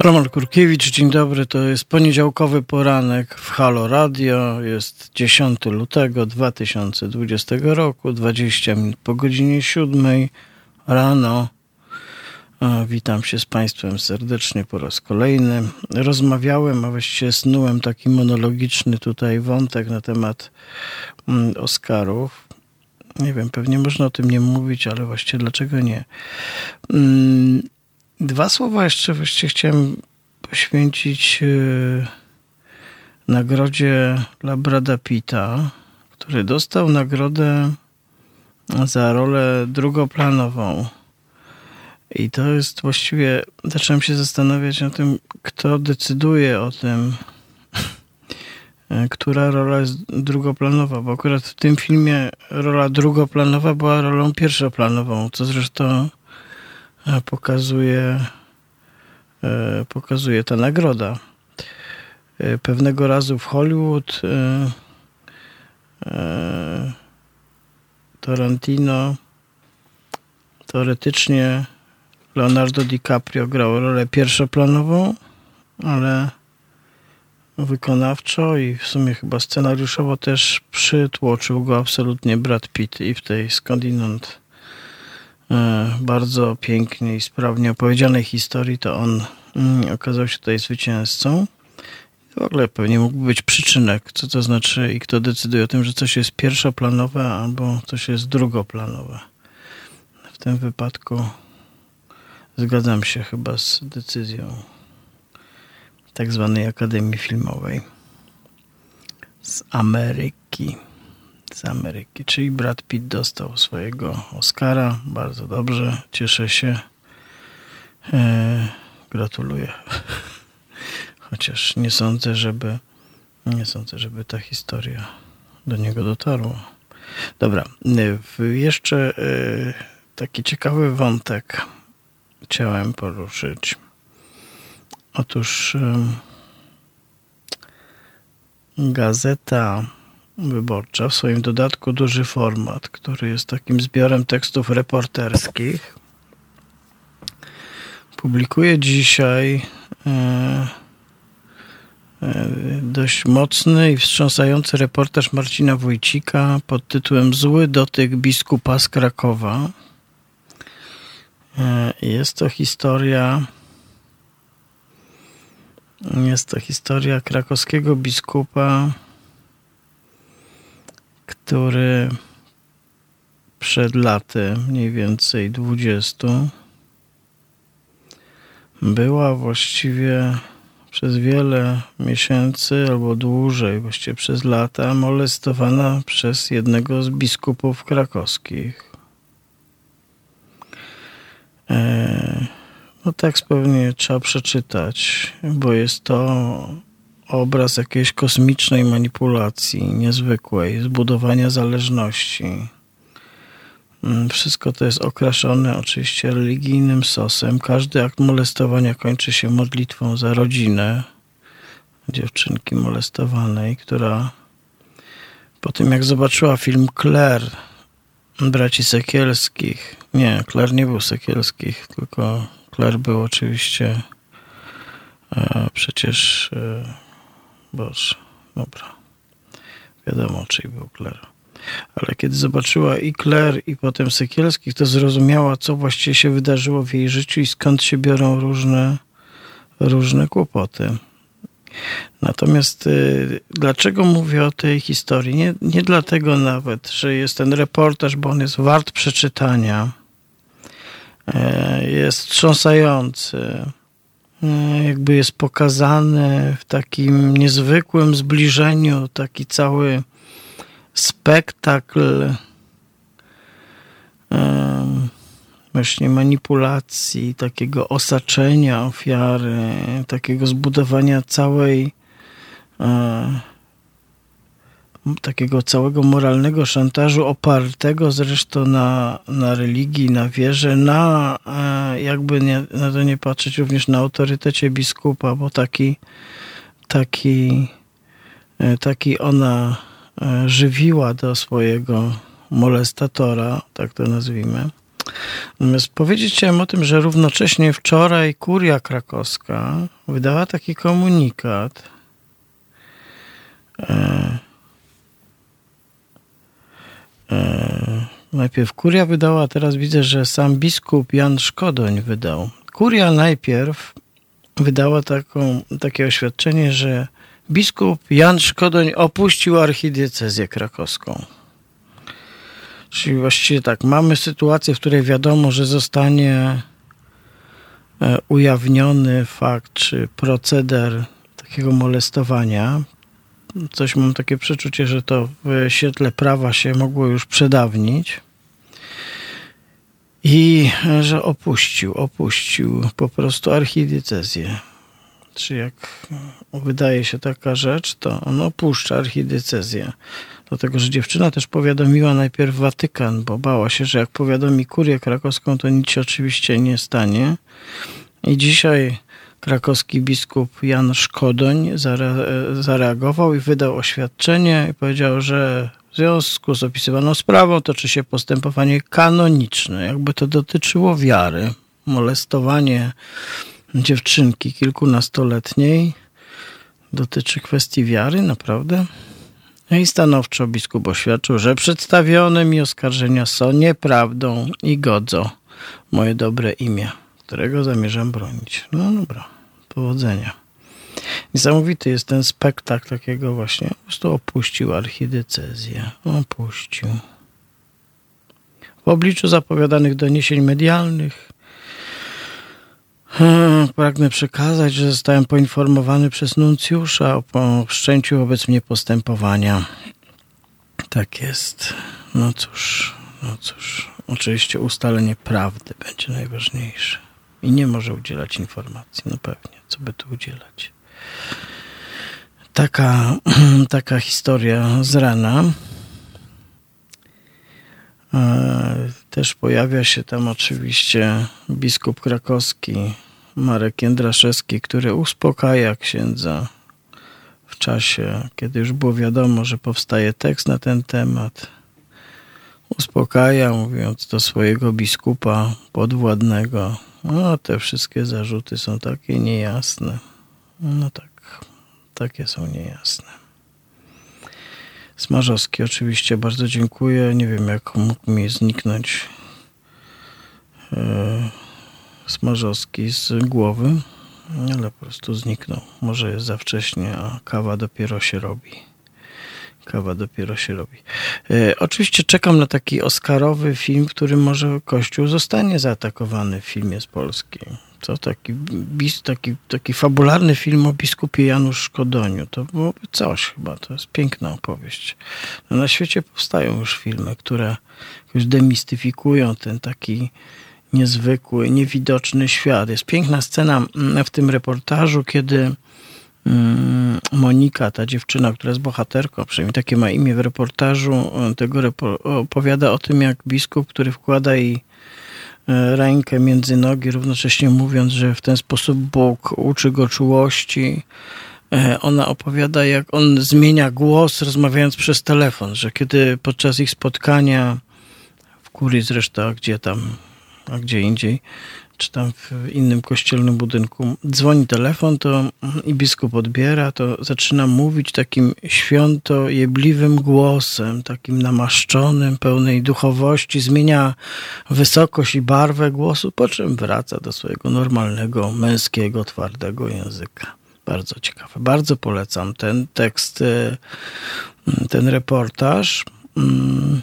Roman 0.00 0.28
Kurkiewicz, 0.28 0.90
dzień 0.90 1.10
dobry. 1.10 1.46
To 1.46 1.58
jest 1.58 1.84
poniedziałkowy 1.84 2.62
poranek 2.62 3.34
w 3.34 3.50
Halo 3.50 3.88
Radio. 3.88 4.60
Jest 4.62 5.10
10 5.14 5.64
lutego 5.64 6.26
2020 6.26 7.56
roku, 7.62 8.12
20 8.12 8.74
minut 8.74 8.96
po 9.04 9.14
godzinie 9.14 9.62
7 9.62 10.28
rano. 10.86 11.48
Witam 12.86 13.22
się 13.22 13.38
z 13.38 13.46
Państwem 13.46 13.98
serdecznie 13.98 14.64
po 14.64 14.78
raz 14.78 15.00
kolejny. 15.00 15.62
Rozmawiałem, 15.90 16.84
a 16.84 16.90
właściwie 16.90 17.32
snułem 17.32 17.80
taki 17.80 18.08
monologiczny 18.08 18.98
tutaj 18.98 19.40
wątek 19.40 19.88
na 19.88 20.00
temat 20.00 20.50
mm, 21.28 21.54
Oscarów. 21.56 22.48
Nie 23.18 23.32
wiem, 23.32 23.50
pewnie 23.50 23.78
można 23.78 24.06
o 24.06 24.10
tym 24.10 24.30
nie 24.30 24.40
mówić, 24.40 24.86
ale 24.86 25.06
właściwie 25.06 25.38
dlaczego 25.38 25.80
nie? 25.80 26.04
Dwa 28.20 28.48
słowa 28.48 28.84
jeszcze 28.84 29.14
właściwie 29.14 29.48
chciałem 29.48 29.96
poświęcić 30.50 31.40
yy, 31.40 32.06
nagrodzie 33.28 34.24
dla 34.38 34.56
Brada 34.56 34.98
Pitta, 34.98 35.70
który 36.10 36.44
dostał 36.44 36.88
nagrodę 36.88 37.72
za 38.84 39.12
rolę 39.12 39.66
drugoplanową. 39.68 40.86
I 42.14 42.30
to 42.30 42.48
jest 42.48 42.82
właściwie, 42.82 43.42
zacząłem 43.64 44.02
się 44.02 44.16
zastanawiać 44.16 44.80
na 44.80 44.90
tym, 44.90 45.18
kto 45.42 45.78
decyduje 45.78 46.60
o 46.60 46.70
tym, 46.70 47.16
która 49.10 49.50
rola 49.50 49.80
jest 49.80 50.04
drugoplanowa, 50.22 51.00
bo 51.00 51.12
akurat 51.12 51.42
w 51.42 51.54
tym 51.54 51.76
filmie 51.76 52.30
rola 52.50 52.88
drugoplanowa 52.88 53.74
była 53.74 54.00
rolą 54.00 54.32
pierwszoplanową, 54.32 55.30
co 55.32 55.44
zresztą 55.44 55.84
E, 55.84 56.19
pokazuje, 57.24 58.20
e, 59.44 59.84
pokazuje 59.88 60.44
ta 60.44 60.56
nagroda. 60.56 61.18
E, 62.38 62.58
pewnego 62.58 63.06
razu 63.06 63.38
w 63.38 63.44
Hollywood 63.44 64.20
Tarantino 68.20 69.14
teoretycznie 70.66 71.64
Leonardo 72.34 72.84
DiCaprio 72.84 73.46
grał 73.46 73.80
rolę 73.80 74.06
pierwszoplanową, 74.06 75.14
ale 75.84 76.30
wykonawczo 77.58 78.56
i 78.56 78.74
w 78.74 78.86
sumie 78.86 79.14
chyba 79.14 79.40
scenariuszowo 79.40 80.16
też 80.16 80.60
przytłoczył 80.70 81.64
go 81.64 81.78
absolutnie 81.78 82.36
Brad 82.36 82.68
Pitt 82.68 83.00
i 83.00 83.14
w 83.14 83.22
tej 83.22 83.50
skądinąd 83.50 84.39
E, 84.39 84.39
bardzo 86.00 86.56
pięknie 86.56 87.16
i 87.16 87.20
sprawnie 87.20 87.70
opowiedzianej 87.70 88.24
historii, 88.24 88.78
to 88.78 88.96
on 88.96 89.24
mm, 89.56 89.92
okazał 89.92 90.28
się 90.28 90.38
tutaj 90.38 90.58
zwycięzcą. 90.58 91.46
W 92.36 92.42
ogóle 92.42 92.68
pewnie 92.68 92.98
mógłby 92.98 93.26
być 93.26 93.42
przyczynek, 93.42 94.12
co 94.14 94.26
to 94.26 94.42
znaczy 94.42 94.92
i 94.92 95.00
kto 95.00 95.20
decyduje 95.20 95.64
o 95.64 95.68
tym, 95.68 95.84
że 95.84 95.92
coś 95.92 96.16
jest 96.16 96.32
pierwszoplanowe 96.32 97.32
albo 97.32 97.80
coś 97.86 98.08
jest 98.08 98.28
drugoplanowe. 98.28 99.20
W 100.32 100.38
tym 100.38 100.56
wypadku 100.56 101.24
zgadzam 102.56 103.04
się 103.04 103.22
chyba 103.22 103.58
z 103.58 103.80
decyzją 103.82 104.56
tak 106.14 106.32
zwanej 106.32 106.66
Akademii 106.66 107.18
Filmowej 107.18 107.80
z 109.42 109.62
Ameryki 109.70 110.76
z 111.60 111.64
Ameryki. 111.64 112.24
Czyli 112.24 112.50
Brad 112.50 112.82
Pitt 112.82 113.06
dostał 113.06 113.56
swojego 113.56 114.24
Oscara. 114.32 114.98
Bardzo 115.04 115.46
dobrze, 115.46 116.02
cieszę 116.12 116.48
się. 116.48 116.78
E, 118.12 118.68
gratuluję. 119.10 119.72
Chociaż 121.30 121.76
nie 121.76 121.90
sądzę, 121.90 122.34
żeby 122.34 122.78
nie 123.46 123.66
sądzę, 123.66 123.98
żeby 123.98 124.24
ta 124.24 124.38
historia 124.38 125.08
do 125.66 125.76
niego 125.76 126.04
dotarła. 126.04 126.70
Dobra, 127.38 127.64
e, 128.38 128.44
jeszcze 128.44 129.18
e, 129.18 129.74
taki 130.16 130.42
ciekawy 130.42 130.94
wątek 130.94 131.66
chciałem 132.42 132.92
poruszyć. 132.92 133.76
Otóż 135.14 135.76
gazeta 138.78 139.84
Wyborcza 140.40 141.08
w 141.08 141.14
swoim 141.14 141.42
dodatku 141.42 141.92
Duży 141.92 142.24
Format, 142.24 142.88
który 142.88 143.28
jest 143.28 143.46
takim 143.46 143.80
zbiorem 143.80 144.26
tekstów 144.26 144.70
reporterskich, 144.70 145.94
publikuje 148.16 148.78
dzisiaj 148.78 149.62
e, 150.06 150.10
e, 152.22 152.48
dość 152.82 153.24
mocny 153.24 153.92
i 153.92 153.96
wstrząsający 153.96 154.76
reportaż 154.76 155.32
Marcina 155.32 155.76
Wójcika 155.76 156.60
pod 156.66 156.88
tytułem 156.88 157.34
Zły 157.34 157.68
dotyk 157.68 158.16
biskupa 158.16 158.78
z 158.78 158.88
Krakowa. 158.88 159.68
E, 161.58 161.92
jest 162.02 162.36
to 162.36 162.48
historia 162.48 163.46
jest 166.26 166.48
to 166.48 166.60
historia 166.60 167.20
krakowskiego 167.20 167.96
biskupa, 167.96 168.90
który 171.30 172.08
przed 173.58 173.94
laty, 173.94 174.54
mniej 174.68 174.90
więcej 174.90 175.50
20, 175.50 176.28
była 178.82 179.34
właściwie 179.34 180.38
przez 180.90 181.16
wiele 181.16 181.80
miesięcy 182.00 182.86
albo 182.88 183.16
dłużej, 183.16 183.80
właściwie 183.80 184.14
przez 184.14 184.44
lata, 184.44 184.94
molestowana 184.94 186.00
przez 186.06 186.50
jednego 186.50 187.02
z 187.02 187.10
biskupów 187.10 187.84
krakowskich. 187.84 188.92
E, 191.70 192.46
no 193.04 193.12
tekst 193.12 193.44
pewnie 193.44 193.92
trzeba 193.92 194.20
przeczytać, 194.20 195.32
bo 195.42 195.72
jest 195.72 196.04
to 196.04 196.89
obraz 197.30 197.76
jakiejś 197.76 198.12
kosmicznej 198.12 198.84
manipulacji, 198.84 199.84
niezwykłej, 199.84 200.80
zbudowania 200.80 201.50
zależności. 201.50 202.68
Mm, 204.04 204.28
wszystko 204.28 204.72
to 204.72 204.84
jest 204.84 205.02
okraszone 205.02 205.78
oczywiście 205.78 206.30
religijnym 206.30 207.04
sosem. 207.04 207.58
Każdy 207.58 208.04
akt 208.04 208.20
molestowania 208.20 208.94
kończy 208.94 209.32
się 209.32 209.50
modlitwą 209.50 210.16
za 210.16 210.34
rodzinę 210.34 211.02
dziewczynki 212.08 212.74
molestowanej, 212.74 213.76
która 213.76 214.30
po 215.60 215.72
tym 215.72 215.92
jak 215.92 216.04
zobaczyła 216.04 216.56
film 216.56 216.86
Claire 217.02 217.50
braci 218.40 218.84
Sekielskich, 218.84 219.96
nie, 220.14 220.44
Claire 220.52 220.72
nie 220.72 220.86
był 220.86 221.00
Sekielskich, 221.00 221.86
tylko 221.86 222.46
Claire 222.76 222.98
był 222.98 223.22
oczywiście 223.22 224.02
e, 225.36 225.68
przecież 225.74 226.50
e, 226.52 227.09
Boże, 227.72 228.14
dobra. 228.56 228.94
Wiadomo, 230.06 230.44
czyj 230.48 230.70
był 230.70 230.88
Claire. 230.96 231.26
Ale 231.94 232.14
kiedy 232.16 232.36
zobaczyła 232.36 232.98
i 232.98 233.12
Claire, 233.22 233.62
i 233.66 233.76
potem 233.76 234.10
Sekielskich, 234.10 234.74
to 234.74 234.86
zrozumiała, 234.86 235.56
co 235.56 235.76
właściwie 235.76 236.14
się 236.14 236.30
wydarzyło 236.30 236.82
w 236.82 236.94
jej 236.94 237.08
życiu 237.08 237.40
i 237.40 237.46
skąd 237.46 237.82
się 237.82 237.98
biorą 237.98 238.40
różne, 238.40 238.98
różne 239.80 240.28
kłopoty. 240.28 240.96
Natomiast 242.22 242.86
y, 242.86 243.40
dlaczego 243.50 244.04
mówię 244.04 244.44
o 244.44 244.50
tej 244.50 244.80
historii? 244.80 245.34
Nie, 245.34 245.54
nie 245.62 245.82
dlatego 245.82 246.36
nawet, 246.36 246.90
że 246.90 247.14
jest 247.14 247.36
ten 247.36 247.52
reportaż, 247.52 248.16
bo 248.16 248.30
on 248.30 248.40
jest 248.40 248.56
wart 248.56 248.92
przeczytania. 248.92 249.90
E, 251.34 251.90
jest 251.90 252.18
wstrząsający 252.18 253.64
jakby 254.84 255.14
jest 255.14 255.32
pokazany 255.32 256.56
w 256.60 256.64
takim 256.64 257.36
niezwykłym 257.36 258.14
zbliżeniu, 258.14 259.08
taki 259.08 259.46
cały 259.46 260.02
spektakl 260.94 262.34
właśnie 265.72 266.08
manipulacji, 266.08 267.34
takiego 267.34 267.88
osaczenia 267.88 268.84
ofiary, 268.84 269.58
takiego 270.06 270.46
zbudowania 270.46 271.22
całej 271.22 271.92
e, 272.80 273.40
takiego 275.20 275.62
całego 275.62 276.02
moralnego 276.02 276.66
szantażu 276.66 277.26
opartego 277.26 278.12
zresztą 278.12 278.66
na, 278.66 279.18
na 279.28 279.54
religii, 279.54 280.10
na 280.10 280.28
wierze, 280.28 280.76
na 280.76 281.36
e, 281.46 282.02
jakby 282.02 282.40
nie, 282.40 282.62
na 282.70 282.92
to 282.92 283.02
nie 283.02 283.16
patrzeć 283.16 283.58
również 283.58 283.88
na 283.88 283.98
autorytecie 283.98 284.70
biskupa, 284.70 285.34
bo 285.34 285.50
taki 285.50 285.96
taki 286.88 287.68
e, 288.58 288.78
taki 288.78 289.18
ona 289.18 289.76
e, 290.22 290.48
żywiła 290.48 291.14
do 291.14 291.34
swojego 291.34 292.12
molestatora, 292.50 293.62
tak 293.74 293.94
to 293.94 294.02
nazwijmy. 294.02 294.68
Natomiast 295.60 295.88
powiedzieć 295.88 296.34
chciałem 296.34 296.60
o 296.60 296.66
tym, 296.66 296.84
że 296.84 297.00
równocześnie 297.00 297.72
wczoraj 297.72 298.34
kuria 298.34 298.80
krakowska 298.80 299.76
wydała 300.08 300.46
taki 300.46 300.74
komunikat, 300.74 301.82
najpierw 308.32 308.72
kuria 308.72 309.06
wydała, 309.06 309.42
a 309.42 309.48
teraz 309.48 309.76
widzę, 309.76 310.02
że 310.02 310.26
sam 310.26 310.56
biskup 310.56 311.12
Jan 311.12 311.38
Szkodoń 311.38 312.00
wydał. 312.00 312.50
Kuria 312.72 313.12
najpierw 313.12 313.94
wydała 314.56 315.02
taką, 315.02 315.62
takie 315.80 316.06
oświadczenie, 316.06 316.72
że 316.72 317.08
biskup 317.50 318.00
Jan 318.10 318.38
Szkodoń 318.38 318.92
opuścił 318.96 319.60
archidiecezję 319.60 320.48
krakowską. 320.48 321.24
Czyli 322.90 323.16
właściwie 323.16 323.62
tak, 323.62 323.84
mamy 323.84 324.16
sytuację, 324.16 324.74
w 324.74 324.80
której 324.80 325.02
wiadomo, 325.02 325.52
że 325.52 325.66
zostanie 325.66 326.62
e, 328.02 328.18
ujawniony 328.28 329.24
fakt 329.24 329.72
czy 329.72 330.08
proceder 330.16 331.04
takiego 331.36 331.72
molestowania 331.72 332.82
coś 333.72 333.96
mam 333.96 334.14
takie 334.14 334.38
przeczucie, 334.38 334.86
że 334.86 335.02
to 335.02 335.28
w 335.44 335.66
świetle 335.68 336.12
prawa 336.12 336.52
się 336.52 336.72
mogło 336.72 337.06
już 337.06 337.26
przedawnić. 337.26 338.20
I 340.24 340.70
że 341.00 341.22
opuścił, 341.22 341.94
opuścił 341.94 342.82
po 342.96 343.08
prostu 343.08 343.52
archidiecezję. 343.52 344.58
Czy 345.34 345.54
jak 345.54 345.74
wydaje 346.52 347.04
się 347.04 347.18
taka 347.18 347.54
rzecz, 347.54 347.94
to 347.94 348.20
on 348.20 348.40
opuszcza 348.40 348.96
archidiecezję. 348.96 349.92
Dlatego, 350.48 350.78
że 350.78 350.90
dziewczyna 350.90 351.30
też 351.30 351.46
powiadomiła 351.46 352.14
najpierw 352.14 352.56
Watykan, 352.56 353.24
bo 353.24 353.38
bała 353.38 353.70
się, 353.70 353.84
że 353.84 353.98
jak 353.98 354.10
powiadomi 354.10 354.66
kurię 354.66 355.00
krakowską, 355.00 355.58
to 355.58 355.68
nic 355.68 355.90
się 355.90 356.00
oczywiście 356.00 356.58
nie 356.58 356.78
stanie. 356.78 357.36
I 358.26 358.36
dzisiaj 358.36 358.98
krakowski 359.40 360.00
biskup 360.00 360.62
Jan 360.62 360.94
Szkodoń 360.94 361.70
zareagował 362.60 363.34
i 363.34 363.38
wydał 363.38 363.76
oświadczenie 363.76 364.68
i 364.70 364.74
powiedział, 364.74 365.20
że 365.20 365.70
w 365.92 365.96
związku 365.96 366.54
z 366.54 366.62
opisywaną 366.62 367.14
sprawą 367.14 367.60
toczy 367.60 367.88
się 367.88 368.04
postępowanie 368.04 368.80
kanoniczne, 368.80 369.86
jakby 369.86 370.14
to 370.14 370.26
dotyczyło 370.26 370.96
wiary. 370.96 371.52
Molestowanie 371.86 372.92
dziewczynki 373.74 374.52
kilkunastoletniej 374.52 375.94
dotyczy 376.92 377.40
kwestii 377.40 377.84
wiary, 377.84 378.22
naprawdę? 378.22 378.86
I 379.70 379.86
stanowczo 379.86 380.46
biskup 380.46 380.88
oświadczył, 380.88 381.38
że 381.38 381.54
przedstawione 381.54 382.44
mi 382.44 382.60
oskarżenia 382.60 383.26
są 383.26 383.52
nieprawdą 383.52 384.50
i 384.62 384.78
godzą 384.78 385.28
moje 385.92 386.14
dobre 386.14 386.52
imię 386.52 386.90
którego 387.30 387.64
zamierzam 387.64 388.10
bronić. 388.10 388.64
No 388.72 388.92
dobra, 388.92 389.28
powodzenia. 389.68 390.32
Niesamowity 391.34 391.90
jest 391.90 392.06
ten 392.06 392.24
spektakl 392.24 392.88
takiego 392.88 393.34
właśnie. 393.34 393.68
Po 393.68 393.74
prostu 393.74 394.12
opuścił 394.12 394.74
archidiecezję. 394.74 395.90
Opuścił. 396.04 396.88
W 398.84 398.88
obliczu 398.88 399.28
zapowiadanych 399.28 399.94
doniesień 399.94 400.40
medialnych 400.40 401.32
hmm, 403.06 403.68
pragnę 403.68 404.10
przekazać, 404.10 404.72
że 404.72 404.90
zostałem 404.90 405.24
poinformowany 405.24 406.10
przez 406.10 406.36
nuncjusza 406.36 407.22
o 407.32 407.64
wszczęciu 407.68 408.18
wobec 408.18 408.48
mnie 408.48 408.60
postępowania. 408.60 409.66
Tak 410.88 411.20
jest. 411.20 411.74
No 412.14 412.32
cóż, 412.32 412.94
no 413.22 413.36
cóż. 413.40 413.90
Oczywiście 414.06 414.60
ustalenie 414.60 415.16
prawdy 415.16 415.74
będzie 415.84 416.12
najważniejsze 416.12 417.09
i 417.42 417.52
nie 417.52 417.66
może 417.66 417.94
udzielać 417.94 418.36
informacji. 418.36 419.04
No 419.06 419.16
pewnie, 419.22 419.58
co 419.68 419.78
by 419.80 419.92
tu 419.92 420.14
udzielać. 420.14 420.72
Taka, 422.52 423.16
taka 423.68 424.00
historia 424.00 424.78
z 424.80 424.96
rana. 424.96 425.44
E, 428.14 428.90
też 429.10 429.34
pojawia 429.34 429.84
się 429.84 430.04
tam 430.04 430.28
oczywiście 430.28 431.26
biskup 431.50 432.00
krakowski 432.00 432.94
Marek 433.36 433.82
Jędraszewski, 433.82 434.60
który 434.60 434.94
uspokaja 434.94 435.76
księdza 435.76 436.48
w 437.46 437.58
czasie, 437.58 438.28
kiedy 438.36 438.58
już 438.58 438.72
było 438.72 438.94
wiadomo, 438.94 439.44
że 439.44 439.58
powstaje 439.58 440.12
tekst 440.12 440.48
na 440.48 440.58
ten 440.58 440.82
temat, 440.82 441.46
uspokaja, 442.78 443.52
mówiąc 443.52 444.06
do 444.06 444.20
swojego 444.20 444.72
biskupa 444.72 445.54
podwładnego, 445.72 446.76
no 447.04 447.38
te 447.38 447.58
wszystkie 447.58 448.06
zarzuty 448.06 448.58
są 448.58 448.78
takie 448.78 449.18
niejasne. 449.18 449.98
No 450.60 450.90
tak, 450.90 451.44
takie 451.94 452.26
są 452.26 452.46
niejasne. 452.46 453.20
Smarzowski 454.96 455.62
oczywiście 455.62 456.16
bardzo 456.16 456.48
dziękuję. 456.48 457.14
Nie 457.14 457.26
wiem, 457.26 457.48
jak 457.48 457.74
mógł 457.74 458.10
mi 458.10 458.28
zniknąć 458.28 459.08
e, 460.72 461.30
Smarzowski 462.06 462.90
z 462.90 463.12
głowy, 463.24 463.80
ale 464.54 464.70
po 464.70 464.84
prostu 464.86 465.14
zniknął. 465.14 465.60
Może 465.82 466.10
jest 466.10 466.26
za 466.26 466.36
wcześnie, 466.36 466.96
a 466.96 467.20
kawa 467.24 467.56
dopiero 467.56 468.00
się 468.00 468.18
robi. 468.18 468.69
Kawa 469.72 469.94
dopiero 469.94 470.36
się 470.36 470.54
robi. 470.54 470.76
E, 471.30 471.58
oczywiście 471.58 472.02
czekam 472.02 472.38
na 472.38 472.46
taki 472.46 472.82
Oscarowy 472.82 473.56
film, 473.56 473.86
w 473.86 473.90
którym 473.90 474.22
może 474.22 474.60
Kościół 474.64 475.06
zostanie 475.06 475.58
zaatakowany 475.58 476.40
w 476.40 476.44
filmie 476.44 476.80
z 476.80 476.86
Polski. 476.86 477.40
Co 477.80 477.98
taki, 477.98 478.32
bis, 478.52 479.02
taki, 479.02 479.36
taki 479.48 479.72
fabularny 479.72 480.34
film 480.34 480.66
o 480.66 480.72
biskupie 480.72 481.26
Janusz 481.26 481.58
Szkodoniu. 481.62 482.26
To 482.26 482.44
byłoby 482.44 482.80
coś 482.92 483.26
chyba. 483.26 483.56
To 483.56 483.72
jest 483.72 483.86
piękna 483.86 484.32
opowieść. 484.34 484.96
No, 485.50 485.56
na 485.56 485.68
świecie 485.68 486.02
powstają 486.02 486.60
już 486.60 486.78
filmy, 486.78 487.16
które 487.16 487.56
już 488.14 488.24
demistyfikują 488.24 489.36
ten 489.36 489.60
taki 489.60 490.10
niezwykły, 490.72 491.50
niewidoczny 491.50 492.28
świat. 492.28 492.70
Jest 492.70 492.84
piękna 492.84 493.22
scena 493.22 493.66
w 494.04 494.10
tym 494.10 494.30
reportażu, 494.30 495.04
kiedy 495.04 495.38
mm, 495.38 495.56
Monika, 497.12 497.70
ta 497.70 497.86
dziewczyna, 497.86 498.32
która 498.32 498.50
jest 498.50 498.60
bohaterką, 498.60 499.24
przynajmniej 499.24 499.52
takie 499.52 499.76
ma 499.76 499.90
imię 499.90 500.14
w 500.14 500.20
reportażu, 500.20 501.10
tego 501.36 501.60
opowiada 502.04 502.72
o 502.72 502.78
tym, 502.78 503.02
jak 503.02 503.18
biskup, 503.28 503.68
który 503.68 503.92
wkłada 503.92 504.34
jej 504.34 504.64
e, 505.48 505.76
rękę 505.76 506.20
między 506.20 506.56
nogi, 506.56 506.90
równocześnie 506.90 507.50
mówiąc, 507.50 507.92
że 507.92 508.14
w 508.14 508.20
ten 508.20 508.36
sposób 508.36 508.78
Bóg 508.78 509.38
uczy 509.38 509.70
go 509.70 509.88
czułości. 509.88 510.82
Ona 511.80 512.08
opowiada, 512.08 512.64
jak 512.64 512.94
on 512.94 513.20
zmienia 513.20 513.70
głos, 513.70 514.22
rozmawiając 514.22 514.76
przez 514.76 515.02
telefon, 515.02 515.54
że 515.54 515.70
kiedy 515.70 516.18
podczas 516.22 516.60
ich 516.60 516.70
spotkania 516.70 517.58
w 518.42 518.50
kurii 518.50 518.82
zresztą, 518.82 519.34
gdzie 519.34 519.58
tam 519.58 519.96
a 520.50 520.58
gdzie 520.58 520.80
indziej, 520.80 521.22
czy 521.80 521.90
tam 521.90 522.12
w 522.12 522.48
innym 522.52 522.82
kościelnym 522.82 523.36
budynku, 523.36 523.96
dzwoni 524.06 524.46
telefon 524.46 524.98
to 524.98 525.24
i 525.64 525.74
biskup 525.74 526.14
odbiera, 526.14 526.72
to 526.72 527.04
zaczyna 527.04 527.46
mówić 527.46 527.92
takim 527.92 528.34
święto 528.46 529.28
jebliwym 529.28 529.96
głosem, 529.96 530.82
takim 530.82 531.22
namaszczonym, 531.22 532.18
pełnej 532.18 532.62
duchowości, 532.62 533.40
zmienia 533.40 533.94
wysokość 534.50 535.14
i 535.14 535.22
barwę 535.22 535.70
głosu, 535.70 536.12
po 536.12 536.28
czym 536.28 536.56
wraca 536.56 536.98
do 537.02 537.12
swojego 537.12 537.50
normalnego, 537.50 538.32
męskiego, 538.32 539.04
twardego 539.04 539.68
języka. 539.68 540.26
Bardzo 540.66 541.00
ciekawe. 541.00 541.34
Bardzo 541.36 541.76
polecam 541.76 542.34
ten 542.34 542.66
tekst, 542.74 543.22
e, 543.22 543.56
ten 544.68 544.88
reportaż. 544.88 545.84
Mm, 546.16 546.82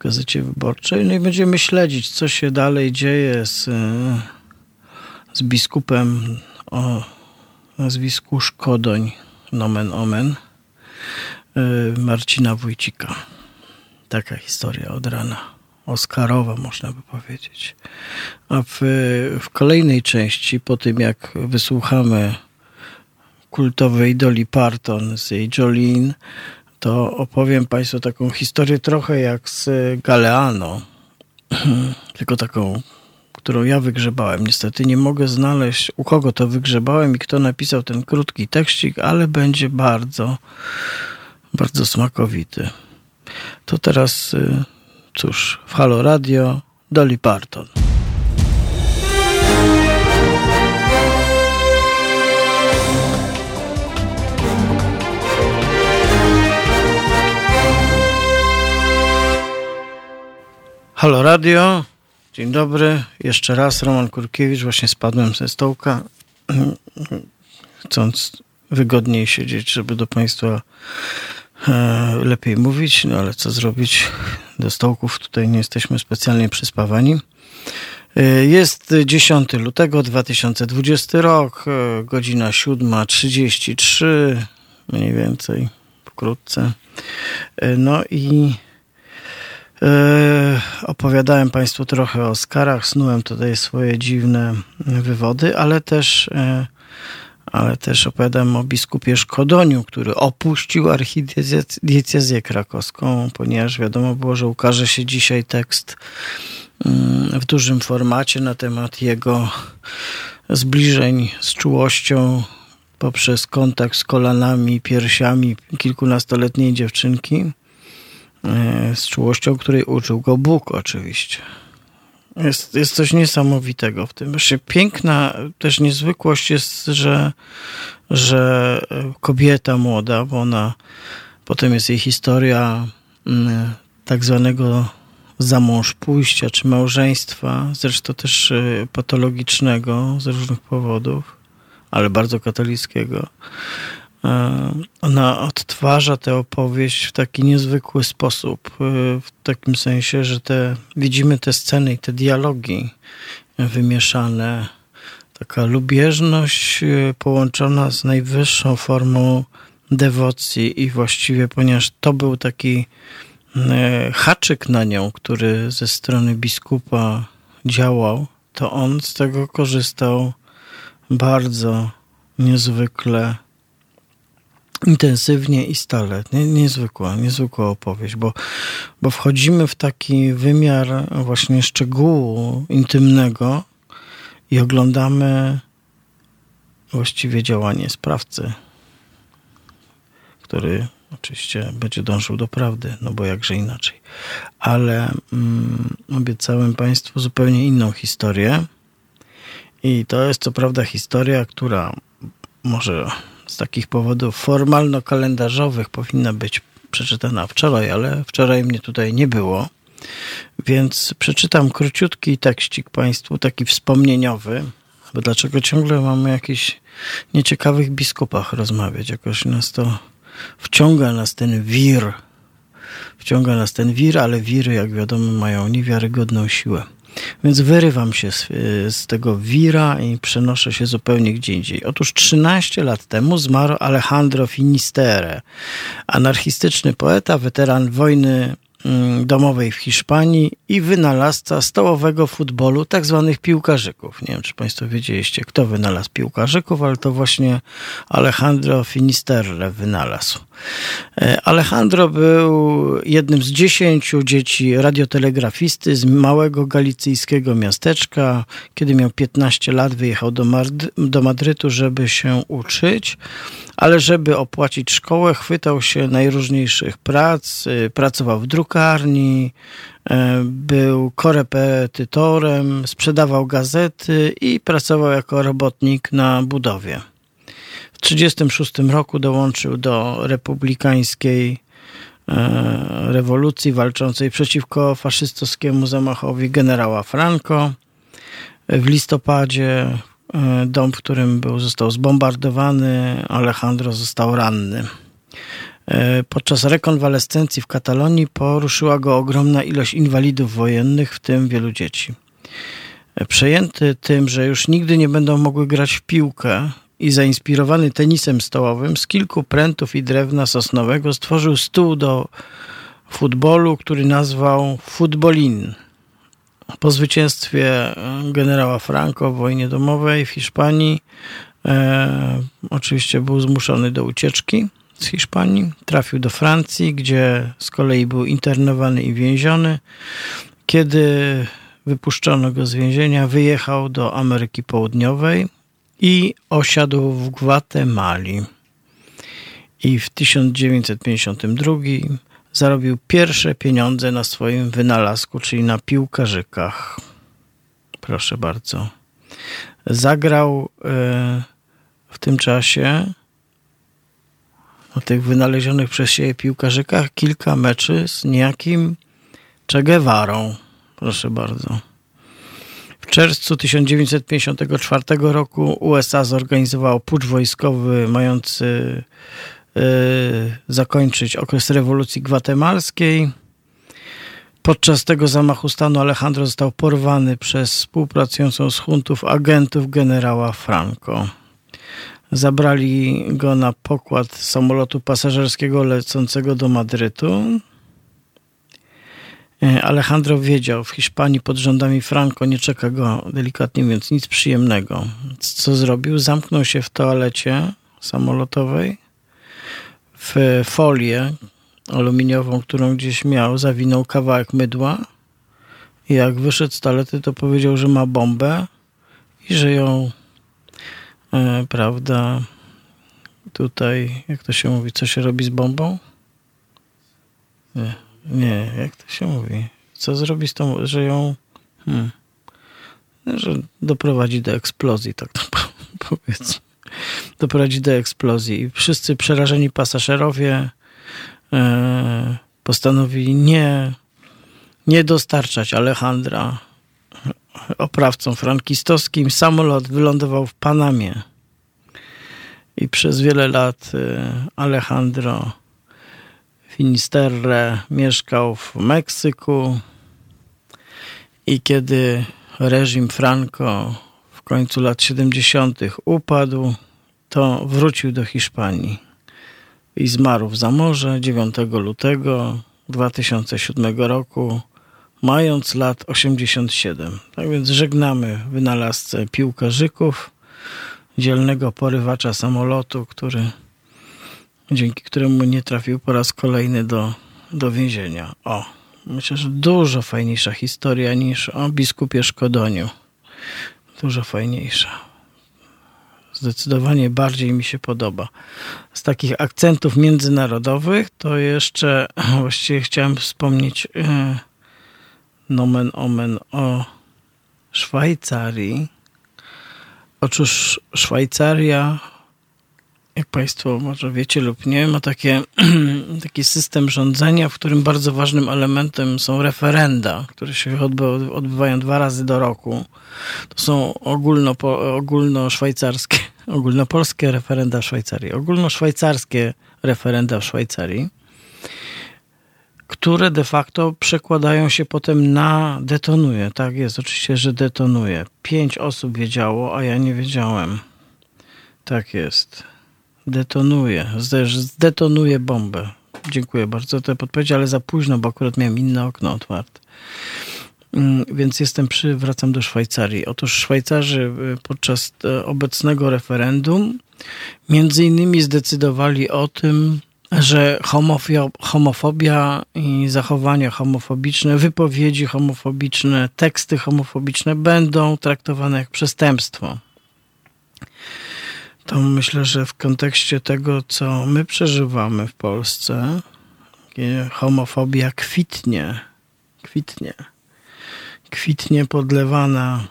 Gazecie 0.00 0.42
Wyborczej. 0.42 1.04
No 1.04 1.14
i 1.14 1.20
będziemy 1.20 1.58
śledzić, 1.58 2.10
co 2.10 2.28
się 2.28 2.50
dalej 2.50 2.92
dzieje 2.92 3.46
z, 3.46 3.68
e, 3.68 3.72
z 5.32 5.42
biskupem 5.42 6.36
o 6.70 7.04
nazwisku 7.78 8.40
Szkodoń, 8.40 9.12
nomen 9.52 9.92
omen, 9.92 10.34
e, 11.56 11.60
Marcina 12.00 12.54
Wójcika. 12.54 13.14
Taka 14.08 14.36
historia 14.36 14.88
od 14.88 15.06
rana. 15.06 15.36
Oscarowa, 15.86 16.54
można 16.54 16.92
by 16.92 17.02
powiedzieć. 17.02 17.76
A 18.48 18.62
w, 18.62 18.80
w 19.40 19.50
kolejnej 19.50 20.02
części, 20.02 20.60
po 20.60 20.76
tym 20.76 21.00
jak 21.00 21.32
wysłuchamy 21.34 22.34
kultowej 23.50 24.16
Dolly 24.16 24.46
Parton 24.46 25.18
z 25.18 25.30
jej 25.30 25.50
Jolene, 25.58 26.14
to 26.80 27.16
opowiem 27.16 27.66
Państwu 27.66 28.00
taką 28.00 28.30
historię 28.30 28.78
trochę 28.78 29.20
jak 29.20 29.50
z 29.50 29.68
Galeano, 30.02 30.80
tylko 32.18 32.36
taką, 32.36 32.82
którą 33.32 33.64
ja 33.64 33.80
wygrzebałem. 33.80 34.46
Niestety 34.46 34.84
nie 34.84 34.96
mogę 34.96 35.28
znaleźć, 35.28 35.92
u 35.96 36.04
kogo 36.04 36.32
to 36.32 36.46
wygrzebałem 36.46 37.16
i 37.16 37.18
kto 37.18 37.38
napisał 37.38 37.82
ten 37.82 38.02
krótki 38.02 38.48
tekścik, 38.48 38.98
ale 38.98 39.28
będzie 39.28 39.68
bardzo, 39.68 40.38
bardzo 41.54 41.86
smakowity. 41.86 42.70
To 43.66 43.78
teraz, 43.78 44.34
y, 44.34 44.64
cóż, 45.14 45.60
w 45.66 45.74
Halo 45.74 46.02
Radio 46.02 46.60
Dolly 46.90 47.18
Parton. 47.18 47.79
Halo 61.00 61.22
Radio, 61.22 61.84
dzień 62.32 62.52
dobry. 62.52 63.02
Jeszcze 63.20 63.54
raz 63.54 63.82
Roman 63.82 64.08
Kurkiewicz. 64.08 64.62
Właśnie 64.62 64.88
spadłem 64.88 65.34
ze 65.34 65.48
stołka, 65.48 66.02
chcąc 67.84 68.42
wygodniej 68.70 69.26
siedzieć, 69.26 69.72
żeby 69.72 69.96
do 69.96 70.06
Państwa 70.06 70.62
e, 71.68 72.14
lepiej 72.24 72.56
mówić, 72.56 73.04
no 73.04 73.18
ale 73.18 73.34
co 73.34 73.50
zrobić? 73.50 74.08
Do 74.58 74.70
stołków 74.70 75.18
tutaj 75.18 75.48
nie 75.48 75.58
jesteśmy 75.58 75.98
specjalnie 75.98 76.48
przyspawani. 76.48 77.20
E, 78.16 78.24
jest 78.44 78.94
10 79.04 79.52
lutego 79.52 80.02
2020 80.02 81.20
rok, 81.20 81.64
e, 81.66 82.04
godzina 82.04 82.50
7.33, 82.50 84.06
mniej 84.92 85.12
więcej, 85.12 85.68
wkrótce. 86.04 86.72
No 87.76 88.04
i 88.10 88.54
E, 89.82 90.60
opowiadałem 90.82 91.50
Państwu 91.50 91.84
trochę 91.84 92.24
o 92.24 92.28
Oscarach, 92.28 92.86
snułem 92.86 93.22
tutaj 93.22 93.56
swoje 93.56 93.98
dziwne 93.98 94.54
wywody, 94.80 95.56
ale 95.56 95.80
też, 95.80 96.28
e, 96.28 96.66
ale 97.46 97.76
też 97.76 98.06
opowiadałem 98.06 98.56
o 98.56 98.64
biskupie 98.64 99.16
Szkodoniu, 99.16 99.84
który 99.84 100.14
opuścił 100.14 100.90
archidiecezję 100.90 102.42
krakowską, 102.42 103.30
ponieważ 103.34 103.78
wiadomo 103.78 104.14
było, 104.14 104.36
że 104.36 104.46
ukaże 104.46 104.86
się 104.86 105.06
dzisiaj 105.06 105.44
tekst 105.44 105.96
mm, 106.84 107.40
w 107.40 107.46
dużym 107.46 107.80
formacie 107.80 108.40
na 108.40 108.54
temat 108.54 109.02
jego 109.02 109.48
zbliżeń 110.50 111.30
z 111.40 111.54
czułością 111.54 112.42
poprzez 112.98 113.46
kontakt 113.46 113.96
z 113.96 114.04
kolanami, 114.04 114.80
piersiami 114.80 115.56
kilkunastoletniej 115.78 116.72
dziewczynki. 116.72 117.52
E, 118.44 118.96
z 118.96 119.06
czułością, 119.06 119.56
której 119.56 119.84
uczył 119.84 120.20
go 120.20 120.36
Bóg 120.36 120.70
oczywiście. 120.72 121.38
Jest, 122.36 122.74
jest 122.74 122.94
coś 122.94 123.12
niesamowitego 123.12 124.06
w 124.06 124.14
tym. 124.14 124.30
Właśnie 124.30 124.58
piękna 124.58 125.34
też 125.58 125.80
niezwykłość 125.80 126.50
jest, 126.50 126.86
że, 126.86 127.32
że 128.10 128.80
kobieta 129.20 129.76
młoda, 129.76 130.24
bo 130.24 130.40
ona, 130.40 130.74
potem 131.44 131.74
jest 131.74 131.88
jej 131.88 131.98
historia 131.98 132.86
mm, 133.26 133.70
tak 134.04 134.24
zwanego 134.24 134.88
zamąż 135.38 135.94
pójścia 135.94 136.50
czy 136.50 136.68
małżeństwa, 136.68 137.66
zresztą 137.72 138.14
też 138.14 138.52
e, 138.52 138.86
patologicznego 138.92 140.16
z 140.20 140.26
różnych 140.26 140.60
powodów, 140.60 141.36
ale 141.90 142.10
bardzo 142.10 142.40
katolickiego. 142.40 143.26
E, 144.24 144.72
ona 145.00 145.40
odtwarza 145.40 146.16
tę 146.16 146.34
opowieść 146.34 147.04
w 147.04 147.12
taki 147.12 147.44
niezwykły 147.44 148.04
sposób, 148.04 148.70
e, 148.70 148.74
w 149.20 149.30
takim 149.42 149.76
sensie, 149.76 150.24
że 150.24 150.40
te, 150.40 150.76
widzimy 150.96 151.38
te 151.38 151.52
sceny 151.52 151.92
i 151.92 151.98
te 151.98 152.12
dialogi 152.12 152.90
wymieszane. 153.58 154.68
Taka 155.38 155.64
lubieżność 155.64 156.82
e, 156.82 157.14
połączona 157.18 157.90
z 157.90 158.04
najwyższą 158.04 158.76
formą 158.76 159.44
dewocji 159.90 160.82
i 160.82 160.90
właściwie, 160.90 161.48
ponieważ 161.48 161.90
to 162.00 162.12
był 162.12 162.36
taki 162.36 162.86
haczyk 164.12 164.68
na 164.68 164.84
nią, 164.84 165.12
który 165.12 165.70
ze 165.70 165.88
strony 165.88 166.34
biskupa 166.34 167.24
działał, 167.66 168.26
to 168.52 168.72
on 168.72 169.00
z 169.00 169.14
tego 169.14 169.48
korzystał 169.48 170.32
bardzo 171.10 171.90
niezwykle 172.38 173.34
intensywnie 174.86 175.66
i 175.66 175.74
stale. 175.74 176.24
Nie, 176.32 176.46
niezwykła, 176.46 177.16
niezwykła 177.16 177.68
opowieść, 177.68 178.16
bo, 178.16 178.32
bo 179.02 179.10
wchodzimy 179.10 179.66
w 179.66 179.74
taki 179.74 180.32
wymiar 180.32 180.88
właśnie 181.10 181.62
szczegółu 181.62 182.66
intymnego 182.68 183.64
i 184.50 184.60
oglądamy 184.60 185.60
właściwie 186.92 187.42
działanie 187.42 187.90
sprawcy. 187.90 188.52
który 190.42 190.86
oczywiście 191.14 191.72
będzie 191.72 192.02
dążył 192.02 192.36
do 192.36 192.48
prawdy, 192.48 192.96
no 193.00 193.12
bo 193.12 193.24
jakże 193.24 193.54
inaczej. 193.54 194.00
Ale 194.58 195.12
mm, 195.32 195.96
obiecałem 196.16 196.74
Państwu 196.74 197.20
zupełnie 197.20 197.66
inną 197.66 197.92
historię. 197.92 198.64
I 199.82 200.06
to 200.06 200.22
jest 200.22 200.42
co 200.42 200.52
prawda 200.52 200.84
historia, 200.84 201.44
która 201.44 201.96
może 202.62 203.10
z 203.50 203.56
takich 203.56 203.86
powodów 203.86 204.46
formalno-kalendarzowych 204.48 205.88
powinna 205.88 206.32
być 206.32 206.60
przeczytana 206.90 207.46
wczoraj, 207.46 207.90
ale 207.90 208.24
wczoraj 208.26 208.64
mnie 208.64 208.80
tutaj 208.80 209.14
nie 209.14 209.28
było. 209.28 209.68
Więc 210.66 211.14
przeczytam 211.18 211.70
króciutki 211.70 212.38
tekścik 212.38 212.90
Państwu, 212.90 213.38
taki 213.38 213.64
wspomnieniowy. 213.64 214.64
Bo 215.14 215.20
dlaczego 215.20 215.60
ciągle 215.60 216.00
mamy 216.00 216.30
jakichś 216.30 216.80
nieciekawych 217.34 217.90
biskupach 217.90 218.52
rozmawiać? 218.52 219.10
Jakoś 219.10 219.44
nas 219.44 219.72
to 219.72 219.98
wciąga 220.58 221.12
nas 221.12 221.34
ten 221.34 221.64
wir. 221.64 222.12
Wciąga 223.18 223.56
nas 223.56 223.72
ten 223.72 223.94
wir, 223.94 224.18
ale 224.18 224.40
wiry, 224.40 224.74
jak 224.74 224.92
wiadomo, 224.92 225.32
mają 225.32 225.68
niewiarygodną 225.68 226.48
siłę. 226.48 226.82
Więc 227.44 227.60
wyrywam 227.60 228.12
się 228.12 228.32
z, 228.32 228.46
z, 228.94 229.06
tego 229.06 229.38
wira 229.38 230.00
i 230.00 230.18
przenoszę 230.18 230.72
się 230.72 230.86
zupełnie 230.86 231.34
gdzie 231.34 231.52
indziej. 231.54 231.84
Otóż 231.84 232.14
13 232.14 232.84
lat 232.84 233.06
temu 233.06 233.38
zmarł 233.38 233.76
Alejandro 233.80 234.46
Finisterre, 234.46 235.40
anarchistyczny 236.06 236.92
poeta, 236.92 237.38
weteran 237.38 237.90
wojny 237.90 238.56
Mm, 238.84 239.26
domowej 239.26 239.72
w 239.72 239.76
Hiszpanii 239.76 240.52
i 240.68 240.80
wynalazca 240.80 241.62
stołowego 241.62 242.26
futbolu, 242.26 242.84
tak 242.84 243.06
zwanych 243.06 243.38
piłkarzyków. 243.38 244.22
Nie 244.22 244.34
wiem, 244.34 244.42
czy 244.42 244.54
Państwo 244.54 244.88
wiedzieliście, 244.88 245.44
kto 245.44 245.66
wynalazł 245.66 246.10
piłkarzyków, 246.12 246.82
ale 246.82 246.96
to 246.96 247.12
właśnie 247.12 247.60
Alejandro 248.08 248.84
Finisterre 248.84 249.70
wynalazł. 249.70 250.38
E, 251.20 251.40
Alejandro 251.44 252.08
był 252.08 252.96
jednym 253.04 253.42
z 253.42 253.48
dziesięciu 253.50 254.22
dzieci 254.22 254.76
radiotelegrafisty 254.76 255.96
z 255.96 256.04
małego 256.04 256.66
galicyjskiego 256.66 257.54
miasteczka. 257.54 258.44
Kiedy 258.74 258.94
miał 258.94 259.10
15 259.10 259.72
lat, 259.72 259.94
wyjechał 259.94 260.30
do, 260.30 260.44
do 260.98 261.22
Madrytu, 261.22 261.70
żeby 261.70 262.08
się 262.08 262.42
uczyć 262.48 263.16
ale 263.80 264.00
żeby 264.00 264.36
opłacić 264.36 264.90
szkołę, 264.90 265.34
chwytał 265.34 265.82
się 265.82 266.08
najróżniejszych 266.08 266.98
prac, 266.98 267.66
y, 267.66 267.90
pracował 267.94 268.40
w 268.40 268.46
drukarni, 268.46 269.52
y, 270.10 270.14
był 270.44 271.10
korepetytorem, 271.10 272.86
sprzedawał 272.86 273.46
gazety 273.46 274.34
i 274.40 274.60
pracował 274.60 275.10
jako 275.10 275.42
robotnik 275.42 276.12
na 276.12 276.42
budowie. 276.42 277.00
W 278.00 278.08
1936 278.08 278.92
roku 278.92 279.18
dołączył 279.18 279.76
do 279.76 280.20
republikańskiej 280.26 281.52
y, 281.52 282.32
rewolucji 283.12 283.72
walczącej 283.72 284.30
przeciwko 284.30 284.94
faszystowskiemu 284.94 285.86
zamachowi 285.86 286.50
generała 286.50 287.02
Franco. 287.02 287.72
W 288.68 288.86
listopadzie 288.86 289.98
E, 290.34 290.66
dom, 290.66 290.92
w 290.92 290.96
którym 290.96 291.40
był, 291.40 291.58
został 291.58 291.90
zbombardowany. 291.90 293.24
Alejandro 293.28 293.92
został 293.92 294.36
ranny. 294.36 294.86
E, 295.86 296.22
podczas 296.22 296.64
rekonwalescencji 296.64 297.62
w 297.62 297.66
Katalonii 297.66 298.26
poruszyła 298.26 298.98
go 298.98 299.16
ogromna 299.16 299.62
ilość 299.62 299.94
inwalidów 299.94 300.54
wojennych, 300.54 301.14
w 301.14 301.20
tym 301.20 301.48
wielu 301.48 301.72
dzieci. 301.72 302.14
E, 303.14 303.24
przejęty 303.24 303.94
tym, 303.94 304.28
że 304.28 304.46
już 304.46 304.68
nigdy 304.68 304.98
nie 304.98 305.08
będą 305.08 305.38
mogły 305.38 305.66
grać 305.66 305.92
w 305.92 306.02
piłkę 306.02 306.70
i 307.00 307.10
zainspirowany 307.10 307.90
tenisem 307.90 308.40
stołowym, 308.40 308.96
z 308.96 309.06
kilku 309.06 309.42
prętów 309.42 309.94
i 309.94 310.02
drewna 310.02 310.46
sosnowego 310.46 311.14
stworzył 311.14 311.56
stół 311.56 311.96
do 311.96 312.28
futbolu, 313.10 313.76
który 313.76 314.04
nazwał 314.04 314.78
Futbolin– 314.82 315.74
po 316.78 316.90
zwycięstwie 316.90 317.96
e, 317.96 318.22
generała 318.32 318.78
Franco 318.78 319.32
w 319.32 319.36
wojnie 319.36 319.68
domowej 319.68 320.26
w 320.26 320.30
Hiszpanii 320.30 321.02
e, 321.66 322.42
oczywiście 322.70 323.20
był 323.20 323.40
zmuszony 323.40 323.90
do 323.90 324.04
ucieczki 324.04 324.66
z 324.98 325.06
Hiszpanii. 325.06 325.72
Trafił 325.84 326.18
do 326.18 326.30
Francji, 326.30 326.94
gdzie 326.94 327.52
z 327.58 327.70
kolei 327.70 328.06
był 328.06 328.24
internowany 328.24 329.02
i 329.02 329.14
więziony. 329.14 329.78
Kiedy 330.66 331.06
wypuszczono 331.86 332.52
go 332.52 332.66
z 332.66 332.74
więzienia, 332.74 333.26
wyjechał 333.26 333.88
do 333.88 334.14
Ameryki 334.14 334.62
Południowej 334.62 335.48
i 336.00 336.34
osiadł 336.50 337.12
w 337.12 337.30
Gwatemali. 337.30 338.42
I 339.82 339.98
w 339.98 340.10
1952 340.10 341.72
zarobił 342.52 342.98
pierwsze 343.06 343.54
pieniądze 343.54 344.12
na 344.12 344.24
swoim 344.24 344.70
wynalazku, 344.70 345.40
czyli 345.40 345.62
na 345.62 345.78
piłkarzykach. 345.78 347.00
Proszę 348.00 348.38
bardzo. 348.38 348.88
Zagrał 349.86 350.68
e, 350.84 351.42
w 352.08 352.18
tym 352.18 352.36
czasie 352.36 353.12
na 354.96 355.02
tych 355.02 355.22
wynalezionych 355.22 355.90
przez 355.90 356.10
siebie 356.10 356.34
piłkarzykach 356.34 357.14
kilka 357.14 357.56
meczy 357.56 358.08
z 358.08 358.24
niejakim 358.24 358.96
Che 359.72 359.82
Guevarą. 359.82 360.54
Proszę 360.96 361.30
bardzo. 361.30 361.89
W 363.00 363.06
czerwcu 363.06 363.56
1954 363.56 365.02
roku 365.20 365.76
USA 365.80 366.24
zorganizowało 366.24 367.00
pucz 367.00 367.26
wojskowy 367.26 368.08
mający 368.08 369.02
Y, 369.76 370.56
zakończyć 370.68 371.36
okres 371.36 371.70
rewolucji 371.70 372.22
gwatemalskiej. 372.22 373.30
Podczas 374.62 375.04
tego 375.04 375.28
zamachu 375.28 375.68
stanu 375.68 376.00
Alejandro 376.00 376.46
został 376.46 376.72
porwany 376.72 377.36
przez 377.36 377.74
współpracującą 377.74 378.70
z 378.70 378.78
huntów 378.78 379.24
agentów 379.24 379.90
generała 379.90 380.52
Franco. 380.52 381.28
Zabrali 382.32 383.24
go 383.28 383.54
na 383.54 383.72
pokład 383.72 384.34
samolotu 384.36 385.00
pasażerskiego 385.00 385.84
lecącego 385.84 386.54
do 386.54 386.68
Madrytu. 386.68 387.60
Y, 389.62 389.82
Alejandro 389.82 390.38
wiedział, 390.38 390.84
w 390.84 390.90
Hiszpanii 390.90 391.40
pod 391.40 391.56
rządami 391.56 392.00
Franco 392.00 392.44
nie 392.44 392.58
czeka 392.58 392.90
go, 392.90 393.26
delikatnie 393.32 393.82
mówiąc, 393.84 394.10
nic 394.10 394.26
przyjemnego. 394.26 395.04
Co 395.38 395.76
zrobił? 395.76 396.18
Zamknął 396.18 396.64
się 396.64 396.82
w 396.82 396.90
toalecie 396.90 397.72
samolotowej 398.00 398.98
w 400.18 400.62
folię 400.64 401.32
aluminiową, 401.88 402.60
którą 402.60 402.96
gdzieś 402.96 403.24
miał, 403.24 403.58
zawinął 403.58 404.04
kawałek 404.04 404.52
mydła 404.52 404.98
i 406.08 406.14
jak 406.14 406.34
wyszedł 406.34 406.74
z 406.74 406.80
talety, 406.80 407.20
to 407.20 407.32
powiedział, 407.32 407.76
że 407.76 407.88
ma 407.88 408.06
bombę 408.06 408.66
i 409.50 409.54
że 409.54 409.72
ją, 409.72 410.10
e, 411.32 411.66
prawda, 411.68 412.40
tutaj, 413.52 414.24
jak 414.28 414.42
to 414.42 414.52
się 414.52 414.70
mówi, 414.70 414.92
co 414.92 415.06
się 415.06 415.20
robi 415.20 415.44
z 415.44 415.48
bombą? 415.48 415.98
Nie, 417.74 417.94
nie 418.30 418.72
jak 418.78 418.96
to 418.96 419.12
się 419.12 419.26
mówi? 419.26 419.68
Co 419.94 420.16
zrobi 420.16 420.48
z 420.48 420.54
tą, 420.54 420.86
że 420.86 421.02
ją, 421.02 421.34
hmm, 421.84 422.10
że 423.26 423.54
doprowadzi 423.82 424.42
do 424.42 424.52
eksplozji, 424.52 425.14
tak 425.14 425.32
to 425.32 425.40
powiedzmy 426.08 426.60
doprowadzi 427.38 427.80
do 427.80 427.92
eksplozji. 427.92 428.60
I 428.60 428.70
wszyscy 428.70 429.16
przerażeni 429.16 429.70
pasażerowie 429.70 430.70
e, 431.52 432.36
postanowili 432.62 433.34
nie, 433.34 433.92
nie 434.86 435.04
dostarczać 435.04 435.74
Alejandra 435.74 436.58
oprawcom 437.78 438.36
frankistowskim. 438.36 439.30
Samolot 439.30 439.88
wylądował 439.88 440.46
w 440.46 440.54
Panamie 440.54 441.22
i 442.76 442.88
przez 442.88 443.20
wiele 443.20 443.48
lat 443.48 443.92
e, 443.94 444.46
Alejandro 444.56 445.52
Finisterre 446.80 447.78
mieszkał 447.90 448.54
w 448.54 448.76
Meksyku 448.76 449.80
i 451.46 451.60
kiedy 451.60 452.24
reżim 452.58 453.08
Franco 453.08 453.94
w 454.30 454.42
końcu 454.42 454.80
lat 454.80 455.02
70. 455.02 455.78
upadł, 456.04 456.74
to 457.28 457.66
wrócił 457.66 458.12
do 458.12 458.24
Hiszpanii 458.24 458.98
i 459.96 460.08
zmarł 460.08 460.48
w 460.48 460.56
zamorze 460.56 461.20
9 461.20 461.54
lutego 461.72 462.58
2007 462.88 463.98
roku, 463.98 464.60
mając 465.22 465.74
lat 465.74 466.04
87. 466.06 467.18
Tak 467.34 467.50
więc 467.50 467.68
żegnamy 467.68 468.40
wynalazcę 468.50 469.26
piłkarzyków, 469.26 470.30
dzielnego 471.18 471.72
porywacza 471.72 472.34
samolotu, 472.34 473.06
który, 473.06 473.50
dzięki 474.70 475.02
któremu 475.02 475.44
nie 475.44 475.62
trafił 475.62 475.98
po 475.98 476.12
raz 476.12 476.32
kolejny 476.32 476.84
do, 476.84 477.14
do 477.52 477.70
więzienia. 477.70 478.32
O, 478.44 478.64
myślę, 479.06 479.36
że 479.36 479.48
dużo 479.48 480.02
fajniejsza 480.02 480.52
historia 480.52 481.14
niż 481.14 481.48
o 481.48 481.68
biskupie 481.68 482.22
Szkodoniu. 482.22 482.88
Dużo 484.02 484.24
fajniejsza 484.24 485.10
Zdecydowanie 486.40 487.10
bardziej 487.10 487.52
mi 487.52 487.64
się 487.64 487.78
podoba. 487.78 488.28
Z 488.94 489.02
takich 489.02 489.40
akcentów 489.40 489.96
międzynarodowych 489.96 491.10
to 491.18 491.36
jeszcze 491.36 492.06
właściwie 492.40 492.80
chciałem 492.80 493.16
wspomnieć 493.16 493.88
e, 493.96 494.38
nomen 495.48 495.90
omen 495.92 496.38
o 496.52 496.84
Szwajcarii. 497.72 498.88
Otóż 500.20 500.80
Szwajcaria 500.94 501.98
jak 503.16 503.26
Państwo 503.26 503.78
może 503.78 504.10
wiecie 504.10 504.40
lub 504.40 504.66
nie, 504.66 504.86
ma 504.86 505.00
takie, 505.00 505.42
taki 506.22 506.44
system 506.44 506.90
rządzenia, 506.90 507.48
w 507.48 507.54
którym 507.54 507.82
bardzo 507.82 508.12
ważnym 508.12 508.48
elementem 508.48 509.18
są 509.18 509.42
referenda, 509.42 510.26
które 510.28 510.54
się 510.54 510.78
odbywają 511.34 511.80
dwa 511.80 511.98
razy 511.98 512.24
do 512.24 512.38
roku. 512.38 512.84
To 513.48 513.62
są 513.62 513.94
ogólno, 513.94 514.54
ogólnoszwajcarskie, 514.96 516.18
ogólnopolskie 516.46 517.30
referenda 517.30 517.80
w 517.80 517.84
Szwajcarii, 517.84 518.32
ogólnoszwajcarskie 518.32 519.54
referenda 519.82 520.40
w 520.40 520.44
Szwajcarii, 520.44 521.08
które 522.86 523.30
de 523.30 523.44
facto 523.44 523.92
przekładają 523.92 524.68
się 524.68 524.84
potem 524.84 525.32
na 525.32 525.78
detonuje. 525.82 526.50
Tak 526.54 526.76
jest, 526.76 526.98
oczywiście, 526.98 527.36
że 527.36 527.52
detonuje. 527.52 528.24
Pięć 528.42 528.78
osób 528.78 529.18
wiedziało, 529.18 529.76
a 529.76 529.84
ja 529.84 529.98
nie 529.98 530.14
wiedziałem. 530.14 530.78
Tak 531.84 532.14
jest 532.14 532.70
detonuje, 533.30 534.06
zdetonuje 534.56 535.38
bombę. 535.38 535.88
Dziękuję 536.30 536.66
bardzo 536.66 536.98
za 536.98 537.00
tę 537.00 537.16
podpowiedź, 537.16 537.52
ale 537.52 537.66
za 537.66 537.80
późno, 537.80 538.18
bo 538.18 538.28
akurat 538.28 538.56
miałem 538.56 538.78
inne 538.78 539.06
okno 539.06 539.32
otwarte. 539.32 539.80
Mm, 540.92 541.24
więc 541.32 541.60
jestem 541.60 541.88
przy, 541.88 542.16
wracam 542.16 542.52
do 542.52 542.62
Szwajcarii. 542.62 543.26
Otóż 543.26 543.52
Szwajcarzy 543.52 544.32
y, 544.54 544.56
podczas 544.62 545.12
e, 545.24 545.44
obecnego 545.44 546.10
referendum 546.10 546.98
między 547.68 548.04
innymi 548.04 548.42
zdecydowali 548.42 549.30
o 549.30 549.48
tym, 549.48 550.00
że 550.32 550.80
homofobia 551.60 552.62
i 552.74 553.08
zachowania 553.08 553.70
homofobiczne, 553.70 554.56
wypowiedzi 554.56 555.26
homofobiczne, 555.26 556.28
teksty 556.36 556.78
homofobiczne 556.78 557.54
będą 557.54 558.16
traktowane 558.16 558.78
jak 558.78 558.90
przestępstwo 558.90 559.78
to 561.90 562.00
myślę, 562.00 562.44
że 562.44 562.66
w 562.66 562.74
kontekście 562.74 563.40
tego, 563.40 563.82
co 563.88 564.26
my 564.26 564.44
przeżywamy 564.44 565.26
w 565.26 565.34
Polsce, 565.34 566.20
homofobia 567.30 568.10
kwitnie, 568.10 569.00
kwitnie, 569.62 570.14
kwitnie 571.30 571.86
podlewana, 571.86 572.84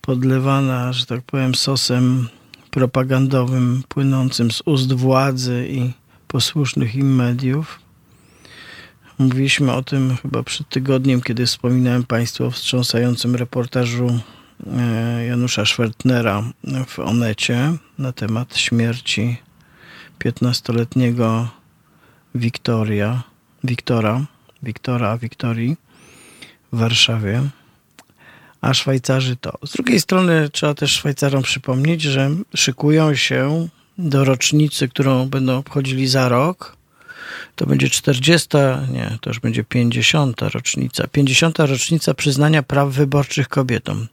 podlewana, 0.00 0.92
że 0.92 1.06
tak 1.06 1.22
powiem, 1.22 1.54
sosem 1.54 2.28
propagandowym 2.70 3.82
płynącym 3.88 4.50
z 4.50 4.62
ust 4.64 4.92
władzy 4.92 5.68
i 5.70 5.92
posłusznych 6.28 6.94
im 6.94 7.14
mediów. 7.14 7.80
Mówiliśmy 9.18 9.72
o 9.72 9.82
tym 9.82 10.16
chyba 10.16 10.42
przed 10.42 10.68
tygodniem, 10.68 11.20
kiedy 11.20 11.46
wspominałem 11.46 12.04
Państwu 12.04 12.44
o 12.44 12.50
wstrząsającym 12.50 13.34
reportażu 13.34 14.20
Janusza 15.28 15.66
Schwertnera 15.66 16.42
w 16.86 16.98
Onecie 16.98 17.72
na 17.98 18.12
temat 18.12 18.56
śmierci 18.56 19.36
15-letniego 20.24 21.48
Wiktoria, 22.34 23.22
Wiktora, 23.64 24.24
Wiktora, 24.62 25.18
Wiktorii 25.18 25.76
w 26.72 26.78
Warszawie, 26.78 27.42
a 28.60 28.74
Szwajcarzy 28.74 29.36
to. 29.36 29.58
Z 29.66 29.72
drugiej 29.72 30.00
strony 30.00 30.48
trzeba 30.52 30.74
też 30.74 30.92
Szwajcarom 30.92 31.42
przypomnieć, 31.42 32.02
że 32.02 32.30
szykują 32.54 33.14
się 33.14 33.68
do 33.98 34.24
rocznicy, 34.24 34.88
którą 34.88 35.28
będą 35.28 35.58
obchodzili 35.58 36.06
za 36.06 36.28
rok. 36.28 36.76
To 37.56 37.66
będzie 37.66 37.90
40, 37.90 38.48
nie, 38.92 39.18
to 39.20 39.30
już 39.30 39.40
będzie 39.40 39.64
50 39.64 40.42
rocznica. 40.42 41.06
50 41.06 41.58
rocznica 41.58 42.14
przyznania 42.14 42.62
praw 42.62 42.88
wyborczych 42.88 43.48
kobietom 43.48 44.06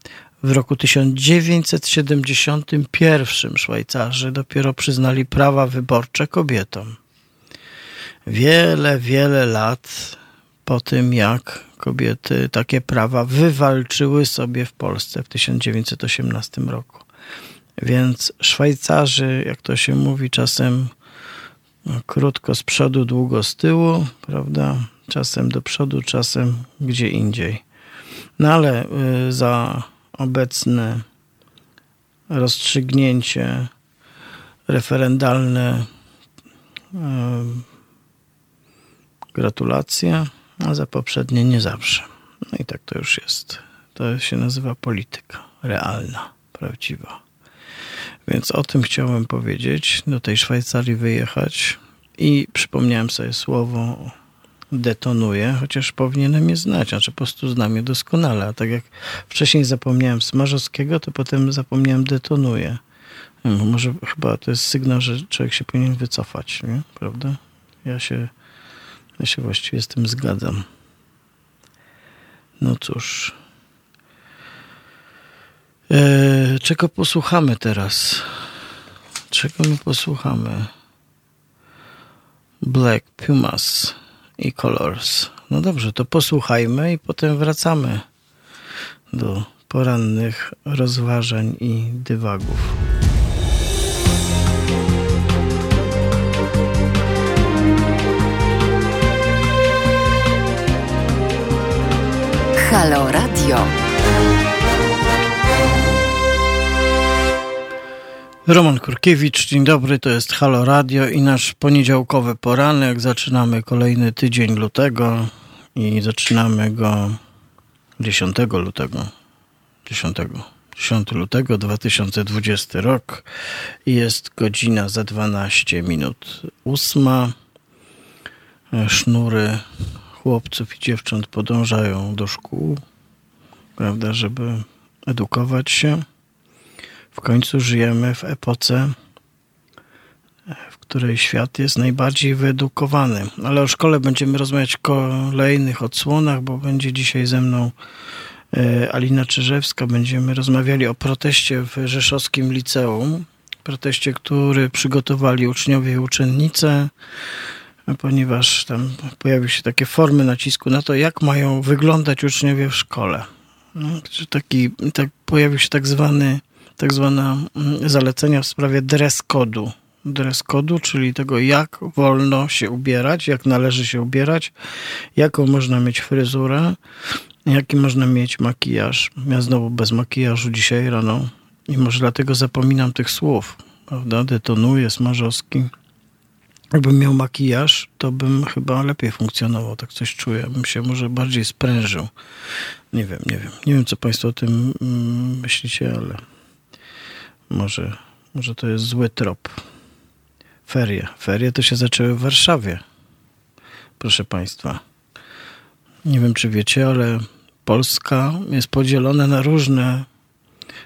w 0.44 0.52
roku 0.52 0.76
1971 0.76 3.58
Szwajcarzy 3.58 4.32
dopiero 4.32 4.74
przyznali 4.74 5.26
prawa 5.26 5.68
wyborcze 5.68 6.28
kobietom. 6.28 6.96
Wiele, 8.28 9.00
wiele 9.00 9.46
lat 9.46 10.18
po 10.66 10.80
tym, 10.80 11.14
jak 11.14 11.64
kobiety 11.78 12.50
takie 12.50 12.82
prawa 12.82 13.26
wywalczyły 13.26 14.26
sobie 14.26 14.66
w 14.66 14.74
Polsce 14.74 15.24
w 15.24 15.30
1918 15.30 16.62
roku. 16.62 17.04
Więc 17.82 18.34
Szwajcarzy, 18.42 19.44
jak 19.48 19.62
to 19.62 19.76
się 19.76 19.96
mówi, 19.96 20.30
czasem 20.30 20.88
no, 21.86 22.02
krótko 22.06 22.56
z 22.56 22.64
przodu, 22.64 23.06
długo 23.06 23.44
z 23.44 23.56
tyłu, 23.56 24.06
prawda? 24.22 24.76
Czasem 25.10 25.50
do 25.50 25.62
przodu, 25.62 26.02
czasem 26.02 26.64
gdzie 26.82 27.10
indziej. 27.10 27.64
No 28.40 28.54
ale 28.54 28.86
y, 29.28 29.32
za 29.32 29.84
obecne 30.22 31.00
rozstrzygnięcie 32.30 33.68
referendalne. 34.68 35.86
E, 36.96 37.44
gratulacje, 39.34 40.26
a 40.66 40.74
za 40.74 40.86
poprzednie 40.86 41.46
nie 41.46 41.62
zawsze. 41.62 42.04
No 42.52 42.58
i 42.60 42.66
tak 42.66 42.82
to 42.86 43.00
już 43.00 43.22
jest. 43.22 43.60
To 43.94 44.20
się 44.20 44.38
nazywa 44.38 44.76
polityka 44.76 45.44
realna, 45.64 46.34
prawdziwa. 46.54 47.22
Więc 48.28 48.52
o 48.52 48.64
tym 48.64 48.82
chciałem 48.82 49.26
powiedzieć, 49.26 50.04
do 50.08 50.20
tej 50.20 50.38
Szwajcarii 50.38 50.96
wyjechać 50.96 51.80
i 52.18 52.48
przypomniałem 52.54 53.10
sobie 53.10 53.34
słowo 53.34 54.12
detonuje, 54.72 55.56
chociaż 55.60 55.92
powinienem 55.92 56.50
je 56.50 56.56
znać, 56.56 56.90
znaczy 56.90 57.12
po 57.12 57.18
prostu 57.18 57.50
znam 57.50 57.76
je 57.76 57.84
doskonale. 57.84 58.48
A 58.48 58.54
tak 58.54 58.70
jak 58.70 58.84
wcześniej 59.30 59.64
zapomniałem 59.64 60.22
Smarzowskiego, 60.22 61.00
to 61.00 61.12
potem 61.12 61.52
zapomniałem 61.52 62.04
detonuje. 62.04 62.78
Może 63.44 63.94
chyba 64.16 64.38
to 64.38 64.52
jest 64.52 64.66
sygnał, 64.66 65.02
że 65.02 65.22
człowiek 65.22 65.54
się 65.54 65.66
powinien 65.66 65.96
wycofać, 65.96 66.64
nie? 66.64 66.82
prawda? 66.96 67.36
Ja 67.86 68.00
się, 68.00 68.28
ja 69.20 69.26
się 69.26 69.42
właściwie 69.42 69.82
z 69.82 69.88
tym 69.88 70.08
zgadzam. 70.08 70.64
No 72.62 72.76
cóż. 72.80 73.36
Eee, 75.90 76.60
czego 76.60 76.90
posłuchamy 76.90 77.56
teraz? 77.56 78.22
Czego 79.30 79.56
my 79.70 79.78
posłuchamy? 79.78 80.66
Black 82.62 83.12
Pumas 83.12 83.96
i 84.42 84.54
Colors. 84.54 85.30
No 85.50 85.62
dobrze, 85.62 85.94
to 85.94 86.06
posłuchajmy 86.06 86.94
i 86.94 87.00
potem 87.00 87.38
wracamy 87.38 88.00
do 89.14 89.44
porannych 89.68 90.54
rozważań 90.66 91.56
i 91.60 91.90
dywagów. 91.94 92.74
Halo 102.72 103.12
Radio. 103.12 103.91
Roman 108.48 108.80
Kurkiewicz, 108.80 109.48
dzień 109.48 109.64
dobry, 109.64 110.00
to 110.00 110.10
jest 110.10 110.34
Halo 110.34 110.66
Radio 110.66 111.10
i 111.10 111.22
nasz 111.22 111.54
poniedziałkowy 111.54 112.36
poranek. 112.36 113.02
Zaczynamy 113.02 113.64
kolejny 113.64 114.12
tydzień 114.12 114.56
lutego 114.56 115.28
i 115.76 116.02
zaczynamy 116.02 116.72
go 116.72 117.10
10 118.00 118.38
lutego. 118.52 119.06
10, 119.86 120.18
10 120.78 121.12
lutego 121.12 121.58
2020 121.58 122.82
rok. 122.82 123.24
Jest 123.86 124.32
godzina 124.36 124.90
za 124.90 125.04
12 125.04 125.84
minut 125.84 126.42
ósma. 126.64 127.32
Sznury 128.88 129.58
chłopców 130.14 130.76
i 130.76 130.80
dziewcząt 130.80 131.28
podążają 131.28 132.16
do 132.16 132.28
szkół, 132.28 132.78
prawda, 133.76 134.14
żeby 134.14 134.64
edukować 135.08 135.72
się 135.72 136.02
w 137.12 137.22
końcu 137.22 137.60
żyjemy 137.60 138.16
w 138.16 138.24
epoce, 138.24 138.90
w 140.72 140.78
której 140.78 141.18
świat 141.18 141.60
jest 141.60 141.78
najbardziej 141.78 142.36
wyedukowany. 142.36 143.26
Ale 143.44 143.62
o 143.62 143.68
szkole 143.68 144.00
będziemy 144.00 144.38
rozmawiać 144.38 144.76
w 144.76 144.82
kolejnych 144.82 145.84
odsłonach, 145.84 146.42
bo 146.42 146.58
będzie 146.58 146.94
dzisiaj 146.94 147.26
ze 147.26 147.42
mną 147.42 147.72
e, 148.58 148.92
Alina 148.92 149.26
Czyżewska. 149.26 149.88
Będziemy 149.88 150.34
rozmawiali 150.34 150.88
o 150.88 150.94
proteście 150.94 151.62
w 151.62 151.78
Rzeszowskim 151.86 152.54
Liceum. 152.54 153.26
Proteście, 153.64 154.14
który 154.14 154.70
przygotowali 154.70 155.48
uczniowie 155.48 155.94
i 155.94 155.98
uczennice, 155.98 156.90
ponieważ 157.98 158.66
tam 158.66 158.90
pojawiły 159.20 159.50
się 159.50 159.64
takie 159.64 159.86
formy 159.86 160.24
nacisku 160.24 160.70
na 160.70 160.82
to, 160.82 160.94
jak 160.94 161.22
mają 161.22 161.62
wyglądać 161.62 162.24
uczniowie 162.24 162.70
w 162.70 162.76
szkole. 162.76 163.24
No, 163.76 163.90
taki, 164.30 164.70
tak, 164.94 165.10
pojawił 165.26 165.60
się 165.60 165.70
tak 165.70 165.88
zwany 165.88 166.40
tak 166.82 166.94
zwane 166.94 167.46
mm, 167.56 167.90
zalecenia 167.90 168.42
w 168.42 168.48
sprawie 168.48 168.82
dress 168.82 169.24
kodu. 169.24 169.72
Dress 170.06 170.44
kodu, 170.44 170.80
czyli 170.80 171.14
tego, 171.14 171.40
jak 171.40 171.80
wolno 171.96 172.48
się 172.48 172.70
ubierać, 172.70 173.28
jak 173.28 173.46
należy 173.46 173.86
się 173.86 174.02
ubierać, 174.02 174.54
jaką 175.16 175.48
można 175.48 175.80
mieć 175.80 176.00
fryzurę, 176.00 176.74
jaki 177.46 177.76
można 177.76 178.06
mieć 178.06 178.40
makijaż. 178.40 179.12
Ja 179.28 179.42
znowu 179.42 179.70
bez 179.70 179.92
makijażu 179.92 180.52
dzisiaj 180.52 180.90
rano 180.90 181.30
i 181.68 181.78
może 181.78 182.00
dlatego 182.00 182.36
zapominam 182.36 182.94
tych 182.94 183.10
słów, 183.10 183.58
prawda? 183.86 184.24
Detonuję, 184.24 184.90
smażowski. 184.90 185.64
Jakbym 186.74 187.00
miał 187.00 187.14
makijaż, 187.14 187.90
to 187.98 188.12
bym 188.12 188.46
chyba 188.46 188.84
lepiej 188.84 189.12
funkcjonował, 189.12 189.76
tak 189.76 189.94
coś 189.94 190.16
czuję. 190.16 190.48
Bym 190.50 190.66
się 190.66 190.82
może 190.82 191.10
bardziej 191.10 191.46
sprężył. 191.46 192.08
Nie 192.94 193.06
wiem, 193.06 193.20
nie 193.26 193.38
wiem. 193.38 193.52
Nie 193.68 193.74
wiem, 193.74 193.86
co 193.86 193.98
Państwo 193.98 194.28
o 194.28 194.34
tym 194.34 194.74
mm, 194.82 195.40
myślicie, 195.40 195.94
ale 195.98 196.31
może, 197.52 197.98
może 198.36 198.56
to 198.56 198.68
jest 198.68 198.86
zły 198.86 199.10
trop. 199.10 199.50
Ferie. 200.70 201.08
Ferie 201.20 201.52
to 201.52 201.62
się 201.62 201.76
zaczęły 201.76 202.16
w 202.16 202.20
Warszawie. 202.20 202.80
Proszę 204.00 204.24
Państwa. 204.24 204.80
Nie 206.06 206.20
wiem, 206.20 206.34
czy 206.34 206.50
wiecie, 206.50 206.88
ale 206.88 207.20
Polska 207.66 208.34
jest 208.50 208.68
podzielona 208.68 209.28
na 209.28 209.42
różne 209.42 210.06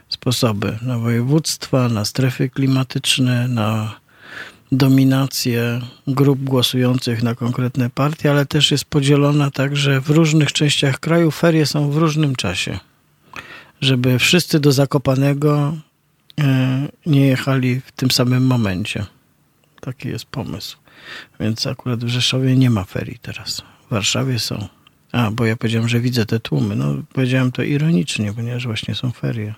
sposoby. 0.10 0.78
Na 0.82 0.98
województwa, 0.98 1.90
na 1.90 2.06
strefy 2.06 2.50
klimatyczne, 2.50 3.48
na 3.48 3.96
dominację 4.72 5.82
grup 6.08 6.40
głosujących 6.44 7.24
na 7.24 7.36
konkretne 7.36 7.90
partie, 7.90 8.32
ale 8.32 8.46
też 8.46 8.72
jest 8.72 8.86
podzielona 8.86 9.52
tak, 9.52 9.76
że 9.76 10.02
w 10.02 10.10
różnych 10.10 10.52
częściach 10.52 11.00
kraju 11.00 11.32
ferie 11.32 11.66
są 11.66 11.92
w 11.92 11.98
różnym 11.98 12.36
czasie. 12.36 12.80
Żeby 13.82 14.20
wszyscy 14.20 14.60
do 14.60 14.72
Zakopanego 14.72 15.74
nie 17.06 17.28
jechali 17.28 17.82
w 17.82 17.92
tym 17.92 18.12
samym 18.12 18.48
momencie. 18.48 19.06
Taki 19.82 20.10
jest 20.10 20.26
pomysł. 20.26 20.78
Więc 21.40 21.68
akurat 21.68 22.06
w 22.06 22.08
Rzeszowie 22.08 22.56
nie 22.56 22.70
ma 22.70 22.84
ferii 22.84 23.20
teraz. 23.22 23.62
W 23.88 23.90
Warszawie 23.90 24.40
są. 24.40 24.68
A, 25.12 25.32
bo 25.32 25.46
ja 25.46 25.56
powiedziałem, 25.56 25.90
że 25.90 26.00
widzę 26.00 26.26
te 26.26 26.40
tłumy. 26.40 26.76
No, 26.76 26.96
powiedziałem 27.14 27.52
to 27.52 27.64
ironicznie, 27.64 28.34
ponieważ 28.34 28.66
właśnie 28.66 28.96
są 28.96 29.12
ferie. 29.12 29.54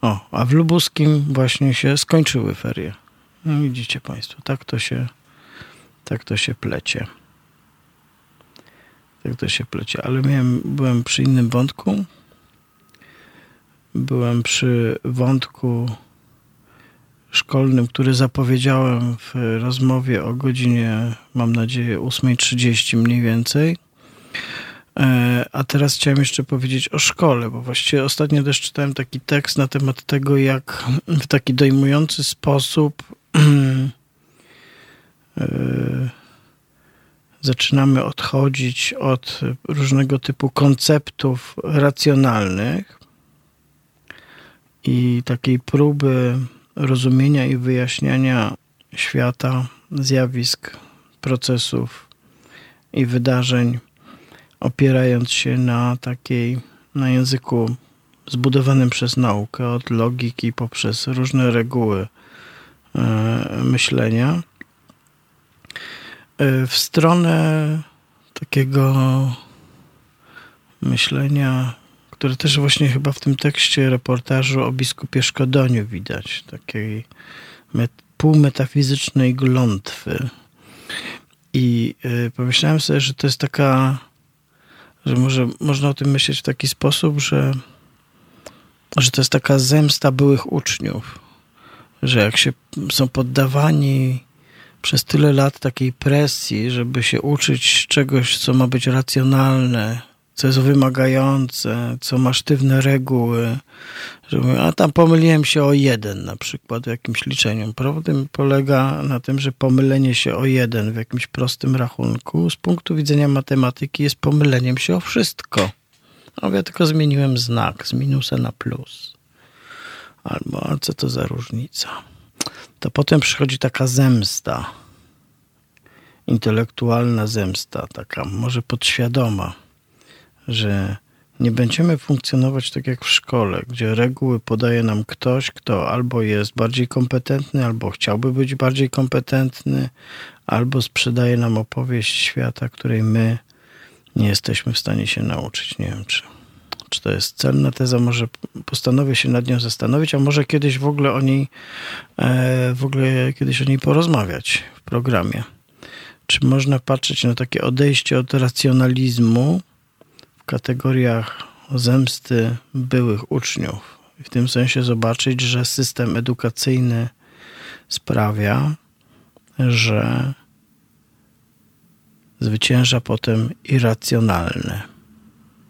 O, 0.00 0.28
a 0.30 0.44
w 0.44 0.52
Lubuskim 0.52 1.24
właśnie 1.28 1.74
się 1.74 1.98
skończyły 1.98 2.54
ferie. 2.54 2.92
No 3.44 3.62
widzicie 3.62 4.00
Państwo, 4.00 4.42
tak 4.42 4.64
to 4.64 4.78
się, 4.78 5.06
tak 6.04 6.24
to 6.24 6.36
się 6.36 6.54
plecie. 6.54 7.06
Tak 9.22 9.36
to 9.36 9.48
się 9.48 9.64
plecie. 9.64 10.02
Ale 10.06 10.22
miałem, 10.22 10.62
byłem 10.64 11.04
przy 11.04 11.22
innym 11.22 11.48
wątku. 11.48 12.04
Byłem 13.94 14.42
przy 14.42 14.98
wątku 15.04 15.86
szkolnym, 17.30 17.86
który 17.86 18.14
zapowiedziałem 18.14 19.16
w 19.16 19.34
rozmowie 19.60 20.24
o 20.24 20.34
godzinie, 20.34 21.14
mam 21.34 21.52
nadzieję, 21.52 21.98
8.30 21.98 22.96
mniej 22.96 23.20
więcej. 23.20 23.76
E, 25.00 25.46
a 25.52 25.64
teraz 25.64 25.94
chciałem 25.94 26.18
jeszcze 26.18 26.44
powiedzieć 26.44 26.88
o 26.88 26.98
szkole, 26.98 27.50
bo 27.50 27.62
właściwie 27.62 28.04
ostatnio 28.04 28.42
też 28.42 28.60
czytałem 28.60 28.94
taki 28.94 29.20
tekst 29.20 29.58
na 29.58 29.68
temat 29.68 30.02
tego, 30.02 30.36
jak 30.36 30.84
w 31.08 31.26
taki 31.26 31.54
dojmujący 31.54 32.24
sposób 32.24 33.02
e, 35.38 36.08
zaczynamy 37.40 38.04
odchodzić 38.04 38.92
od 38.92 39.40
różnego 39.68 40.18
typu 40.18 40.50
konceptów 40.50 41.56
racjonalnych 41.64 43.01
i 44.84 45.22
takiej 45.24 45.58
próby 45.58 46.38
rozumienia 46.76 47.46
i 47.46 47.56
wyjaśniania 47.56 48.54
świata, 48.94 49.66
zjawisk, 49.90 50.76
procesów 51.20 52.08
i 52.92 53.06
wydarzeń, 53.06 53.78
opierając 54.60 55.30
się 55.30 55.58
na 55.58 55.96
takiej, 56.00 56.60
na 56.94 57.10
języku 57.10 57.76
zbudowanym 58.26 58.90
przez 58.90 59.16
naukę, 59.16 59.68
od 59.68 59.90
logiki 59.90 60.52
poprzez 60.52 61.06
różne 61.06 61.50
reguły 61.50 62.06
e, 62.94 63.62
myślenia, 63.64 64.42
e, 66.38 66.66
w 66.66 66.76
stronę 66.76 67.82
takiego 68.34 68.94
myślenia 70.82 71.81
które 72.22 72.36
też 72.36 72.58
właśnie 72.58 72.88
chyba 72.88 73.12
w 73.12 73.20
tym 73.20 73.36
tekście 73.36 73.90
reportażu 73.90 74.62
o 74.62 74.72
biskupie 74.72 75.22
Szkodoniu 75.22 75.86
widać, 75.86 76.44
takiej 76.50 77.04
met, 77.74 77.90
półmetafizycznej 78.16 79.34
glątwy. 79.34 80.28
I 81.52 81.94
y, 82.04 82.30
pomyślałem 82.36 82.80
sobie, 82.80 83.00
że 83.00 83.14
to 83.14 83.26
jest 83.26 83.38
taka, 83.38 83.98
że 85.06 85.14
może 85.14 85.48
można 85.60 85.88
o 85.88 85.94
tym 85.94 86.10
myśleć 86.10 86.38
w 86.38 86.42
taki 86.42 86.68
sposób, 86.68 87.20
że, 87.20 87.52
że 88.96 89.10
to 89.10 89.20
jest 89.20 89.32
taka 89.32 89.58
zemsta 89.58 90.12
byłych 90.12 90.52
uczniów, 90.52 91.18
że 92.02 92.20
jak 92.20 92.36
się 92.36 92.52
są 92.92 93.08
poddawani 93.08 94.24
przez 94.82 95.04
tyle 95.04 95.32
lat 95.32 95.58
takiej 95.58 95.92
presji, 95.92 96.70
żeby 96.70 97.02
się 97.02 97.20
uczyć 97.20 97.86
czegoś, 97.86 98.38
co 98.38 98.54
ma 98.54 98.66
być 98.66 98.86
racjonalne, 98.86 100.11
co 100.34 100.46
jest 100.46 100.60
wymagające, 100.60 101.96
co 102.00 102.18
ma 102.18 102.32
sztywne 102.32 102.80
reguły. 102.80 103.58
Że 104.28 104.62
a 104.62 104.72
tam 104.72 104.92
pomyliłem 104.92 105.44
się 105.44 105.64
o 105.64 105.72
jeden 105.72 106.24
na 106.24 106.36
przykład 106.36 106.84
w 106.84 106.86
jakimś 106.86 107.26
liczeniu. 107.26 107.72
Problem 107.74 108.28
polega 108.32 109.02
na 109.02 109.20
tym, 109.20 109.38
że 109.38 109.52
pomylenie 109.52 110.14
się 110.14 110.36
o 110.36 110.44
jeden 110.44 110.92
w 110.92 110.96
jakimś 110.96 111.26
prostym 111.26 111.76
rachunku 111.76 112.50
z 112.50 112.56
punktu 112.56 112.94
widzenia 112.94 113.28
matematyki 113.28 114.02
jest 114.02 114.16
pomyleniem 114.16 114.78
się 114.78 114.96
o 114.96 115.00
wszystko. 115.00 115.70
A 116.42 116.48
ja 116.48 116.62
tylko 116.62 116.86
zmieniłem 116.86 117.38
znak 117.38 117.86
z 117.86 117.92
minusa 117.92 118.36
na 118.36 118.52
plus. 118.52 119.14
Albo, 120.24 120.70
a 120.70 120.76
co 120.80 120.94
to 120.94 121.08
za 121.08 121.26
różnica? 121.26 121.88
To 122.80 122.90
potem 122.90 123.20
przychodzi 123.20 123.58
taka 123.58 123.86
zemsta. 123.86 124.70
Intelektualna 126.26 127.26
zemsta, 127.26 127.86
taka 127.92 128.24
może 128.24 128.62
podświadoma 128.62 129.61
że 130.48 130.96
nie 131.40 131.50
będziemy 131.50 131.98
funkcjonować 131.98 132.70
tak 132.70 132.86
jak 132.86 133.04
w 133.04 133.08
szkole, 133.08 133.62
gdzie 133.68 133.94
reguły 133.94 134.40
podaje 134.40 134.82
nam 134.82 135.04
ktoś, 135.04 135.50
kto 135.50 135.90
albo 135.90 136.22
jest 136.22 136.54
bardziej 136.54 136.88
kompetentny, 136.88 137.64
albo 137.64 137.90
chciałby 137.90 138.32
być 138.32 138.54
bardziej 138.54 138.90
kompetentny, 138.90 139.88
albo 140.46 140.82
sprzedaje 140.82 141.36
nam 141.36 141.58
opowieść 141.58 142.16
świata, 142.16 142.68
której 142.68 143.02
my 143.02 143.38
nie 144.16 144.28
jesteśmy 144.28 144.72
w 144.72 144.78
stanie 144.78 145.06
się 145.06 145.22
nauczyć. 145.22 145.78
Nie 145.78 145.86
wiem, 145.86 146.04
czy, 146.04 146.22
czy 146.88 147.00
to 147.00 147.10
jest 147.10 147.36
celna 147.36 147.70
teza, 147.70 147.98
może 147.98 148.28
postanowię 148.64 149.16
się 149.16 149.28
nad 149.28 149.46
nią 149.46 149.60
zastanowić, 149.60 150.14
a 150.14 150.18
może 150.18 150.44
kiedyś 150.44 150.78
w 150.78 150.86
ogóle 150.86 151.12
o 151.12 151.20
niej, 151.20 151.48
e, 152.16 152.74
w 152.74 152.84
ogóle 152.84 153.32
kiedyś 153.32 153.62
o 153.62 153.64
niej 153.64 153.78
porozmawiać 153.78 154.62
w 154.74 154.80
programie. 154.80 155.42
Czy 156.26 156.46
można 156.46 156.78
patrzeć 156.78 157.24
na 157.24 157.34
takie 157.34 157.62
odejście 157.62 158.18
od 158.18 158.34
racjonalizmu, 158.34 159.60
w 160.42 160.44
kategoriach 160.44 161.42
zemsty 161.74 162.56
byłych 162.74 163.32
uczniów. 163.32 163.98
W 164.24 164.30
tym 164.30 164.48
sensie 164.48 164.82
zobaczyć, 164.82 165.40
że 165.40 165.64
system 165.64 166.16
edukacyjny 166.16 167.08
sprawia, 167.88 168.74
że 169.58 170.32
zwycięża 172.40 173.00
potem 173.00 173.50
irracjonalne. 173.64 174.82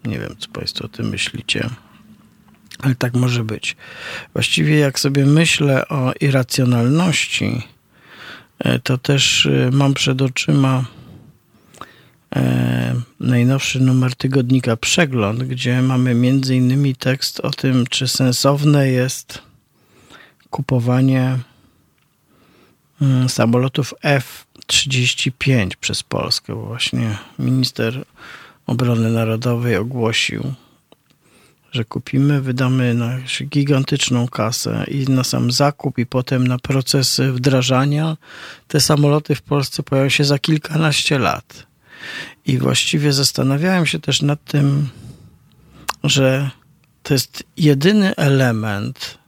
Nie 0.04 0.18
wiem, 0.18 0.36
co 0.38 0.48
Państwo 0.48 0.84
o 0.84 0.88
tym 0.88 1.08
myślicie, 1.08 1.70
ale 2.78 2.94
tak 2.94 3.14
może 3.14 3.44
być. 3.44 3.76
Właściwie, 4.32 4.78
jak 4.78 5.00
sobie 5.00 5.26
myślę 5.26 5.88
o 5.88 6.12
irracjonalności, 6.20 7.62
e, 8.58 8.78
to 8.78 8.98
też 8.98 9.46
e, 9.46 9.70
mam 9.72 9.94
przed 9.94 10.22
oczyma 10.22 10.84
najnowszy 13.20 13.80
numer 13.80 14.14
tygodnika 14.14 14.76
Przegląd, 14.76 15.42
gdzie 15.42 15.82
mamy 15.82 16.14
innymi 16.50 16.94
tekst 16.94 17.40
o 17.40 17.50
tym, 17.50 17.86
czy 17.86 18.08
sensowne 18.08 18.88
jest 18.88 19.42
kupowanie 20.50 21.38
mm, 23.02 23.28
samolotów 23.28 23.94
F-35 24.02 25.70
przez 25.80 26.02
Polskę. 26.02 26.54
Właśnie 26.54 27.18
minister 27.38 28.04
obrony 28.66 29.10
narodowej 29.10 29.76
ogłosił, 29.76 30.54
że 31.72 31.84
kupimy, 31.84 32.40
wydamy 32.40 32.94
na 32.94 33.18
gigantyczną 33.48 34.28
kasę 34.28 34.84
i 34.88 35.04
na 35.04 35.24
sam 35.24 35.50
zakup 35.50 35.98
i 35.98 36.06
potem 36.06 36.46
na 36.46 36.58
procesy 36.58 37.32
wdrażania. 37.32 38.16
Te 38.68 38.80
samoloty 38.80 39.34
w 39.34 39.42
Polsce 39.42 39.82
pojawią 39.82 40.08
się 40.08 40.24
za 40.24 40.38
kilkanaście 40.38 41.18
lat. 41.18 41.71
I 42.46 42.58
właściwie 42.58 43.12
zastanawiałem 43.12 43.86
się 43.86 43.98
też 43.98 44.22
nad 44.22 44.44
tym, 44.44 44.88
że 46.04 46.50
to 47.02 47.14
jest 47.14 47.44
jedyny 47.56 48.16
element 48.16 49.18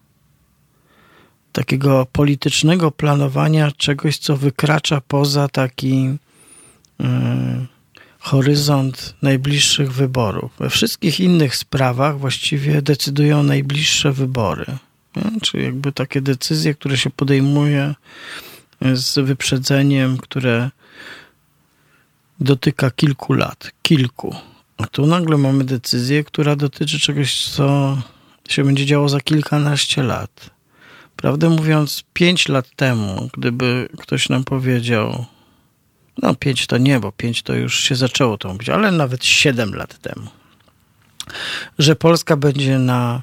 takiego 1.53 2.07
politycznego 2.12 2.91
planowania 2.91 3.71
czegoś, 3.71 4.19
co 4.19 4.37
wykracza 4.37 5.01
poza 5.01 5.49
taki 5.49 6.09
y, 7.01 7.05
horyzont 8.19 9.15
najbliższych 9.23 9.93
wyborów. 9.93 10.53
We 10.59 10.71
wszystkich 10.71 11.21
innych 11.21 11.57
sprawach 11.57 12.19
właściwie 12.19 12.83
decydują 12.83 13.43
najbliższe 13.43 14.12
wybory. 14.12 14.67
Nie? 15.17 15.41
Czyli 15.41 15.65
jakby 15.65 15.93
takie 15.93 16.21
decyzje, 16.21 16.75
które 16.75 16.97
się 16.97 17.11
podejmuje 17.11 17.95
z 18.95 19.19
wyprzedzeniem, 19.19 20.19
które 20.19 20.71
dotyka 22.45 22.90
kilku 22.90 23.32
lat. 23.32 23.70
Kilku. 23.82 24.36
A 24.76 24.86
tu 24.86 25.07
nagle 25.07 25.36
mamy 25.36 25.64
decyzję, 25.64 26.24
która 26.24 26.57
dotyczy 26.57 27.01
czegoś, 27.01 27.45
co 27.45 27.99
się 28.49 28.64
będzie 28.64 28.86
działo 28.86 29.09
za 29.09 29.20
kilkanaście 29.20 30.03
lat. 30.03 30.51
Prawdę 31.16 31.49
mówiąc, 31.49 32.05
pięć 32.12 32.49
lat 32.49 32.70
temu, 32.76 33.28
gdyby 33.32 33.88
ktoś 33.99 34.28
nam 34.28 34.45
powiedział, 34.45 35.24
no 36.22 36.34
pięć 36.34 36.66
to 36.66 36.78
nie, 36.78 37.01
bo 37.01 37.12
pięć 37.12 37.42
to 37.42 37.55
już 37.55 37.80
się 37.80 37.95
zaczęło 37.95 38.38
to 38.38 38.49
mówić, 38.49 38.68
ale 38.68 38.92
nawet 38.92 39.24
siedem 39.24 39.74
lat 39.74 39.99
temu, 39.99 40.26
że 41.78 41.97
Polska 41.97 42.36
będzie 42.36 42.78
na 42.78 43.22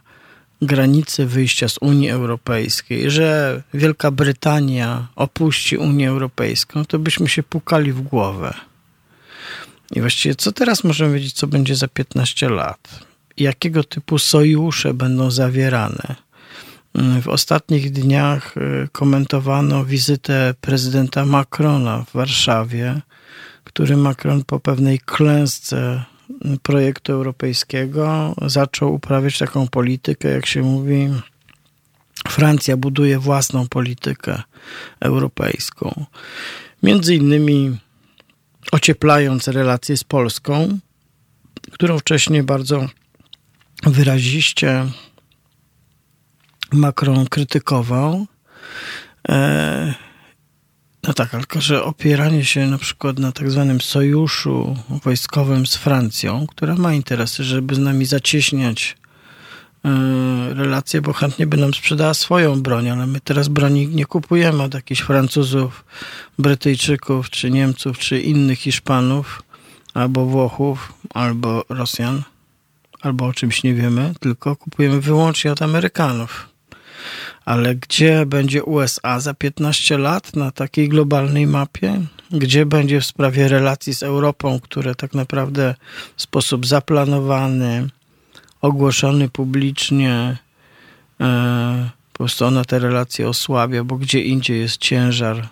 granicy 0.61 1.25
wyjścia 1.25 1.69
z 1.69 1.77
Unii 1.81 2.09
Europejskiej, 2.09 3.11
że 3.11 3.61
Wielka 3.73 4.11
Brytania 4.11 5.07
opuści 5.15 5.77
Unię 5.77 6.09
Europejską, 6.09 6.85
to 6.85 6.99
byśmy 6.99 7.29
się 7.29 7.43
pukali 7.43 7.93
w 7.93 8.01
głowę. 8.01 8.70
I 9.91 10.01
właściwie 10.01 10.35
co 10.35 10.51
teraz 10.51 10.83
możemy 10.83 11.13
wiedzieć, 11.13 11.33
co 11.33 11.47
będzie 11.47 11.75
za 11.75 11.87
15 11.87 12.49
lat? 12.49 12.99
Jakiego 13.37 13.83
typu 13.83 14.19
sojusze 14.19 14.93
będą 14.93 15.31
zawierane? 15.31 16.15
W 17.21 17.27
ostatnich 17.27 17.91
dniach 17.91 18.57
y, 18.57 18.87
komentowano 18.91 19.85
wizytę 19.85 20.53
prezydenta 20.61 21.25
Macrona 21.25 22.03
w 22.03 22.13
Warszawie, 22.13 23.01
który 23.63 23.97
Macron 23.97 24.43
po 24.43 24.59
pewnej 24.59 24.99
klęsce 24.99 26.03
projektu 26.63 27.13
europejskiego 27.13 28.35
zaczął 28.41 28.93
uprawiać 28.93 29.37
taką 29.37 29.67
politykę, 29.67 30.29
jak 30.29 30.45
się 30.45 30.61
mówi, 30.61 31.09
Francja 32.27 32.77
buduje 32.77 33.19
własną 33.19 33.67
politykę 33.67 34.41
europejską. 34.99 36.05
Między 36.83 37.15
innymi 37.15 37.77
ocieplając 38.71 39.47
relacje 39.47 39.97
z 39.97 40.03
Polską, 40.03 40.79
którą 41.71 41.99
wcześniej 41.99 42.43
bardzo 42.43 42.87
wyraziście 43.83 44.85
Macron 46.71 47.25
krytykował. 47.25 48.25
E, 49.29 49.93
no 51.03 51.13
tak, 51.13 51.29
tylko 51.29 51.61
że 51.61 51.83
opieranie 51.83 52.45
się 52.45 52.67
na 52.67 52.77
przykład 52.77 53.19
na 53.19 53.31
tak 53.31 53.51
zwanym 53.51 53.81
sojuszu 53.81 54.75
wojskowym 55.03 55.67
z 55.67 55.75
Francją, 55.75 56.47
która 56.47 56.75
ma 56.75 56.93
interesy, 56.93 57.43
żeby 57.43 57.75
z 57.75 57.79
nami 57.79 58.05
zacieśniać 58.05 58.97
e, 59.85 60.53
relacje, 60.53 61.01
bo 61.01 61.13
chętnie 61.13 61.47
by 61.47 61.57
nam 61.57 61.73
sprzedała 61.73 62.13
swoją 62.13 62.61
broń, 62.61 62.89
ale 62.89 63.07
my 63.07 63.19
teraz 63.19 63.47
broni 63.47 63.87
nie 63.87 64.05
kupujemy 64.05 64.63
od 64.63 64.73
jakichś 64.73 65.01
Francuzów, 65.01 65.85
Brytyjczyków, 66.39 67.29
czy 67.29 67.51
Niemców, 67.51 67.99
czy 67.99 68.21
innych 68.21 68.59
Hiszpanów, 68.59 69.43
albo 69.93 70.25
Włochów, 70.25 70.93
albo 71.13 71.65
Rosjan, 71.69 72.21
albo 73.01 73.25
o 73.25 73.33
czymś 73.33 73.63
nie 73.63 73.73
wiemy, 73.73 74.13
tylko 74.19 74.55
kupujemy 74.55 75.01
wyłącznie 75.01 75.51
od 75.51 75.61
Amerykanów 75.61 76.51
ale 77.45 77.75
gdzie 77.75 78.25
będzie 78.25 78.63
USA 78.63 79.19
za 79.19 79.33
15 79.33 79.97
lat 79.97 80.35
na 80.35 80.51
takiej 80.51 80.89
globalnej 80.89 81.47
mapie? 81.47 82.01
Gdzie 82.31 82.65
będzie 82.65 83.01
w 83.01 83.05
sprawie 83.05 83.47
relacji 83.47 83.93
z 83.93 84.03
Europą, 84.03 84.59
które 84.59 84.95
tak 84.95 85.13
naprawdę 85.13 85.75
w 86.15 86.21
sposób 86.21 86.67
zaplanowany, 86.67 87.87
ogłoszony 88.61 89.29
publicznie, 89.29 90.37
e, 91.21 91.89
po 92.13 92.17
prostu 92.17 92.45
ona 92.45 92.65
te 92.65 92.79
relacje 92.79 93.29
osłabia, 93.29 93.83
bo 93.83 93.97
gdzie 93.97 94.21
indziej 94.21 94.59
jest 94.59 94.77
ciężar 94.77 95.47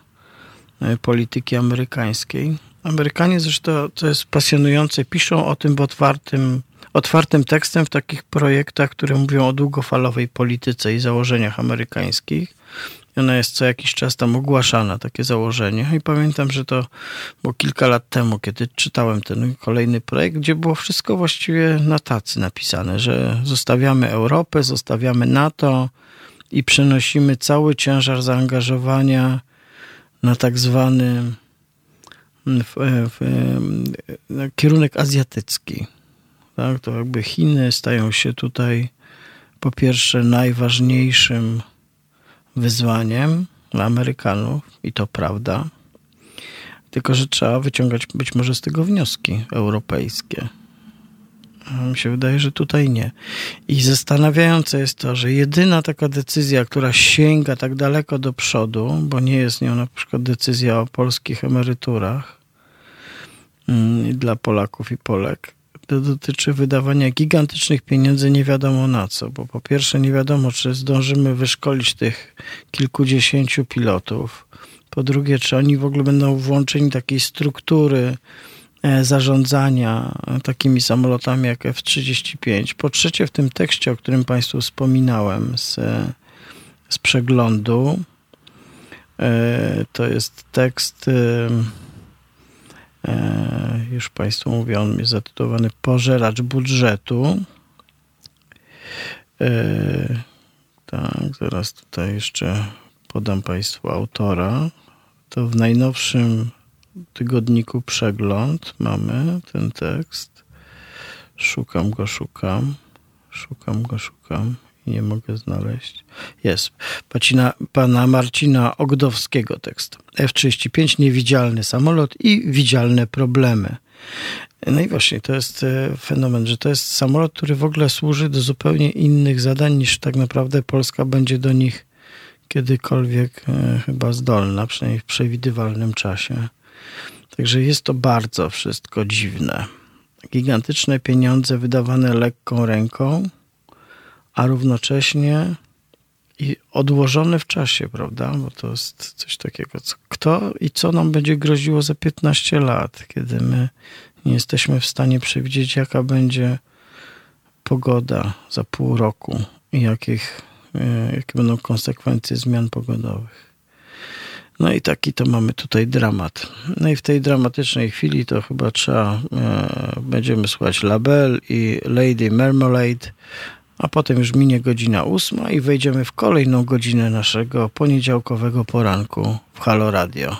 e, 0.81 0.97
polityki 0.97 1.55
amerykańskiej. 1.55 2.57
Amerykanie 2.83 3.39
zresztą, 3.39 3.89
to 3.95 4.07
jest 4.07 4.25
pasjonujące, 4.25 5.05
piszą 5.05 5.45
o 5.45 5.55
tym 5.55 5.75
w 5.75 5.81
otwartym 5.81 6.61
otwartym 6.93 7.43
tekstem 7.43 7.85
w 7.85 7.89
takich 7.89 8.23
projektach, 8.23 8.89
które 8.89 9.15
mówią 9.15 9.47
o 9.47 9.53
długofalowej 9.53 10.27
polityce 10.27 10.93
i 10.93 10.99
założeniach 10.99 11.59
amerykańskich. 11.59 12.58
Ona 13.19 13.37
jest 13.37 13.51
co 13.51 13.65
jakiś 13.65 13.93
czas 13.93 14.15
tam 14.15 14.35
ogłaszana, 14.35 14.97
takie 14.97 15.23
założenie. 15.23 15.89
I 15.97 16.01
pamiętam, 16.01 16.51
że 16.51 16.65
to 16.65 16.85
było 17.41 17.53
kilka 17.53 17.87
lat 17.87 18.09
temu, 18.09 18.39
kiedy 18.39 18.67
czytałem 18.67 19.21
ten 19.21 19.55
kolejny 19.55 20.01
projekt, 20.01 20.37
gdzie 20.37 20.55
było 20.55 20.75
wszystko 20.75 21.17
właściwie 21.17 21.79
na 21.81 21.99
tacy 21.99 22.39
napisane, 22.39 22.99
że 22.99 23.41
zostawiamy 23.43 24.09
Europę, 24.09 24.63
zostawiamy 24.63 25.25
NATO 25.25 25.89
i 26.51 26.63
przenosimy 26.63 27.37
cały 27.37 27.75
ciężar 27.75 28.21
zaangażowania 28.21 29.39
na 30.23 30.35
tak 30.35 30.59
zwany 30.59 31.33
w, 32.45 32.73
w, 32.75 33.17
w, 33.19 34.49
kierunek 34.55 34.97
azjatycki 34.97 35.87
tak, 36.59 36.79
to 36.79 36.97
jakby 36.97 37.23
Chiny 37.23 37.71
stają 37.71 38.11
się 38.11 38.33
tutaj 38.33 38.89
po 39.59 39.71
pierwsze 39.71 40.23
najważniejszym 40.23 41.61
wyzwaniem 42.59 43.45
dla 43.71 43.85
Amerykanów 43.85 44.61
i 44.83 44.93
to 44.93 45.07
prawda. 45.07 45.65
Tylko, 46.91 47.15
że 47.15 47.27
trzeba 47.27 47.59
wyciągać 47.59 48.07
być 48.15 48.35
może 48.35 48.55
z 48.55 48.61
tego 48.61 48.83
wnioski 48.83 49.45
europejskie. 49.51 50.47
Mi 51.91 51.97
się 51.97 52.11
wydaje, 52.11 52.39
że 52.39 52.51
tutaj 52.51 52.89
nie. 52.89 53.11
I 53.67 53.81
zastanawiające 53.81 54.79
jest 54.79 54.97
to, 54.97 55.15
że 55.15 55.31
jedyna 55.31 55.81
taka 55.81 56.09
decyzja, 56.09 56.65
która 56.65 56.93
sięga 56.93 57.55
tak 57.55 57.75
daleko 57.75 58.19
do 58.19 58.33
przodu, 58.33 58.99
bo 59.03 59.19
nie 59.19 59.35
jest 59.35 59.61
nią 59.61 59.75
na 59.75 59.87
przykład 59.87 60.23
decyzja 60.23 60.79
o 60.79 60.85
polskich 60.85 61.43
emeryturach 61.43 62.37
mm, 63.67 64.17
dla 64.17 64.35
Polaków 64.35 64.91
i 64.91 64.97
Polek, 64.97 65.55
to 65.89 65.99
dotyczy 65.99 66.53
wydawania 66.53 67.09
gigantycznych 67.11 67.81
pieniędzy 67.81 68.31
nie 68.31 68.43
wiadomo 68.43 68.87
na 68.87 69.07
co, 69.07 69.29
bo 69.29 69.45
po 69.45 69.61
pierwsze 69.61 69.99
nie 69.99 70.11
wiadomo, 70.11 70.51
czy 70.51 70.73
zdążymy 70.73 71.35
wyszkolić 71.35 71.93
tych 71.93 72.35
kilkudziesięciu 72.71 73.65
pilotów. 73.65 74.47
Po 74.89 75.03
drugie, 75.03 75.39
czy 75.39 75.57
oni 75.57 75.77
w 75.77 75.85
ogóle 75.85 76.03
będą 76.03 76.35
włączeni 76.35 76.91
takiej 76.91 77.19
struktury 77.19 78.17
e, 78.83 79.03
zarządzania 79.05 80.15
takimi 80.43 80.81
samolotami 80.81 81.47
jak 81.47 81.65
F-35. 81.65 82.73
Po 82.73 82.89
trzecie, 82.89 83.27
w 83.27 83.31
tym 83.31 83.49
tekście, 83.49 83.91
o 83.91 83.95
którym 83.95 84.25
Państwu 84.25 84.61
wspominałem 84.61 85.57
z, 85.57 85.75
z 86.89 86.97
przeglądu, 86.97 87.99
e, 89.19 89.85
to 89.91 90.07
jest 90.07 90.43
tekst 90.51 91.09
E, 93.09 93.85
już 93.91 94.09
Państwu 94.09 94.49
mówię, 94.49 94.79
on 94.79 94.99
jest 94.99 95.11
zatytułowany 95.11 95.69
Pożeracz 95.81 96.41
budżetu. 96.41 97.43
E, 99.41 100.23
tak, 100.85 101.35
zaraz 101.39 101.73
tutaj 101.73 102.13
jeszcze 102.13 102.65
podam 103.07 103.41
Państwu 103.41 103.89
autora. 103.89 104.69
To 105.29 105.47
w 105.47 105.55
najnowszym 105.55 106.51
tygodniku 107.13 107.81
Przegląd 107.81 108.73
mamy 108.79 109.41
ten 109.51 109.71
tekst. 109.71 110.43
Szukam 111.35 111.89
go, 111.89 112.07
szukam. 112.07 112.75
Szukam 113.29 113.83
go, 113.83 113.97
szukam 113.97 114.55
nie 114.89 115.01
mogę 115.01 115.37
znaleźć. 115.37 116.03
Jest. 116.43 116.71
Pacina, 117.09 117.53
pana 117.71 118.07
Marcina 118.07 118.77
Ogdowskiego 118.77 119.59
tekst. 119.59 119.97
F-35, 120.17 120.99
niewidzialny 120.99 121.63
samolot 121.63 122.15
i 122.19 122.51
widzialne 122.51 123.07
problemy. 123.07 123.75
No 124.67 124.81
i 124.81 124.87
właśnie 124.87 125.21
to 125.21 125.33
jest 125.33 125.63
e, 125.63 125.97
fenomen, 125.97 126.47
że 126.47 126.57
to 126.57 126.69
jest 126.69 126.85
samolot, 126.85 127.33
który 127.33 127.55
w 127.55 127.63
ogóle 127.63 127.89
służy 127.89 128.29
do 128.29 128.41
zupełnie 128.41 128.89
innych 128.89 129.41
zadań 129.41 129.73
niż 129.73 129.99
tak 129.99 130.15
naprawdę 130.15 130.63
Polska 130.63 131.05
będzie 131.05 131.37
do 131.37 131.51
nich 131.51 131.85
kiedykolwiek 132.47 133.45
e, 133.49 133.79
chyba 133.85 134.13
zdolna, 134.13 134.67
przynajmniej 134.67 134.99
w 134.99 135.05
przewidywalnym 135.05 135.93
czasie. 135.93 136.47
Także 137.37 137.61
jest 137.61 137.81
to 137.81 137.93
bardzo 137.93 138.49
wszystko 138.49 139.05
dziwne. 139.05 139.65
Gigantyczne 140.31 140.99
pieniądze 140.99 141.57
wydawane 141.57 142.13
lekką 142.13 142.65
ręką, 142.65 143.29
a 144.39 144.47
równocześnie 144.47 145.55
i 146.39 146.55
odłożone 146.71 147.39
w 147.39 147.47
czasie, 147.47 147.89
prawda? 147.89 148.33
Bo 148.37 148.51
to 148.51 148.69
jest 148.69 149.13
coś 149.13 149.37
takiego, 149.37 149.79
co, 149.79 149.95
kto 150.09 150.53
i 150.59 150.71
co 150.71 150.91
nam 150.91 151.11
będzie 151.11 151.37
groziło 151.37 151.81
za 151.81 151.95
15 151.95 152.59
lat, 152.59 153.05
kiedy 153.07 153.39
my 153.39 153.69
nie 154.25 154.33
jesteśmy 154.33 154.79
w 154.79 154.85
stanie 154.85 155.19
przewidzieć, 155.19 155.75
jaka 155.75 156.03
będzie 156.03 156.59
pogoda 157.63 158.33
za 158.49 158.63
pół 158.63 158.97
roku 158.97 159.41
i 159.71 159.81
jakich 159.81 160.41
jakie 161.15 161.33
będą 161.35 161.57
konsekwencje 161.57 162.37
zmian 162.37 162.69
pogodowych. 162.69 163.53
No 164.59 164.73
i 164.73 164.81
taki 164.81 165.13
to 165.13 165.25
mamy 165.25 165.53
tutaj 165.53 165.87
dramat. 165.87 166.47
No 166.77 166.89
i 166.89 166.95
w 166.95 167.01
tej 167.01 167.21
dramatycznej 167.21 167.91
chwili 167.91 168.25
to 168.25 168.41
chyba 168.41 168.71
trzeba, 168.71 169.21
e, 169.31 170.01
będziemy 170.01 170.47
słuchać 170.47 170.83
Label 170.83 171.41
i 171.49 171.79
Lady 171.85 172.31
Marmalade, 172.31 173.11
a 173.79 173.87
potem 173.87 174.17
już 174.17 174.33
minie 174.33 174.59
godzina 174.59 175.03
ósma 175.03 175.51
i 175.51 175.61
wejdziemy 175.61 176.05
w 176.05 176.11
kolejną 176.11 176.63
godzinę 176.65 177.09
naszego 177.09 177.69
poniedziałkowego 177.69 178.65
poranku 178.65 179.37
w 179.53 179.59
Halo 179.59 179.91
Radio. 179.91 180.37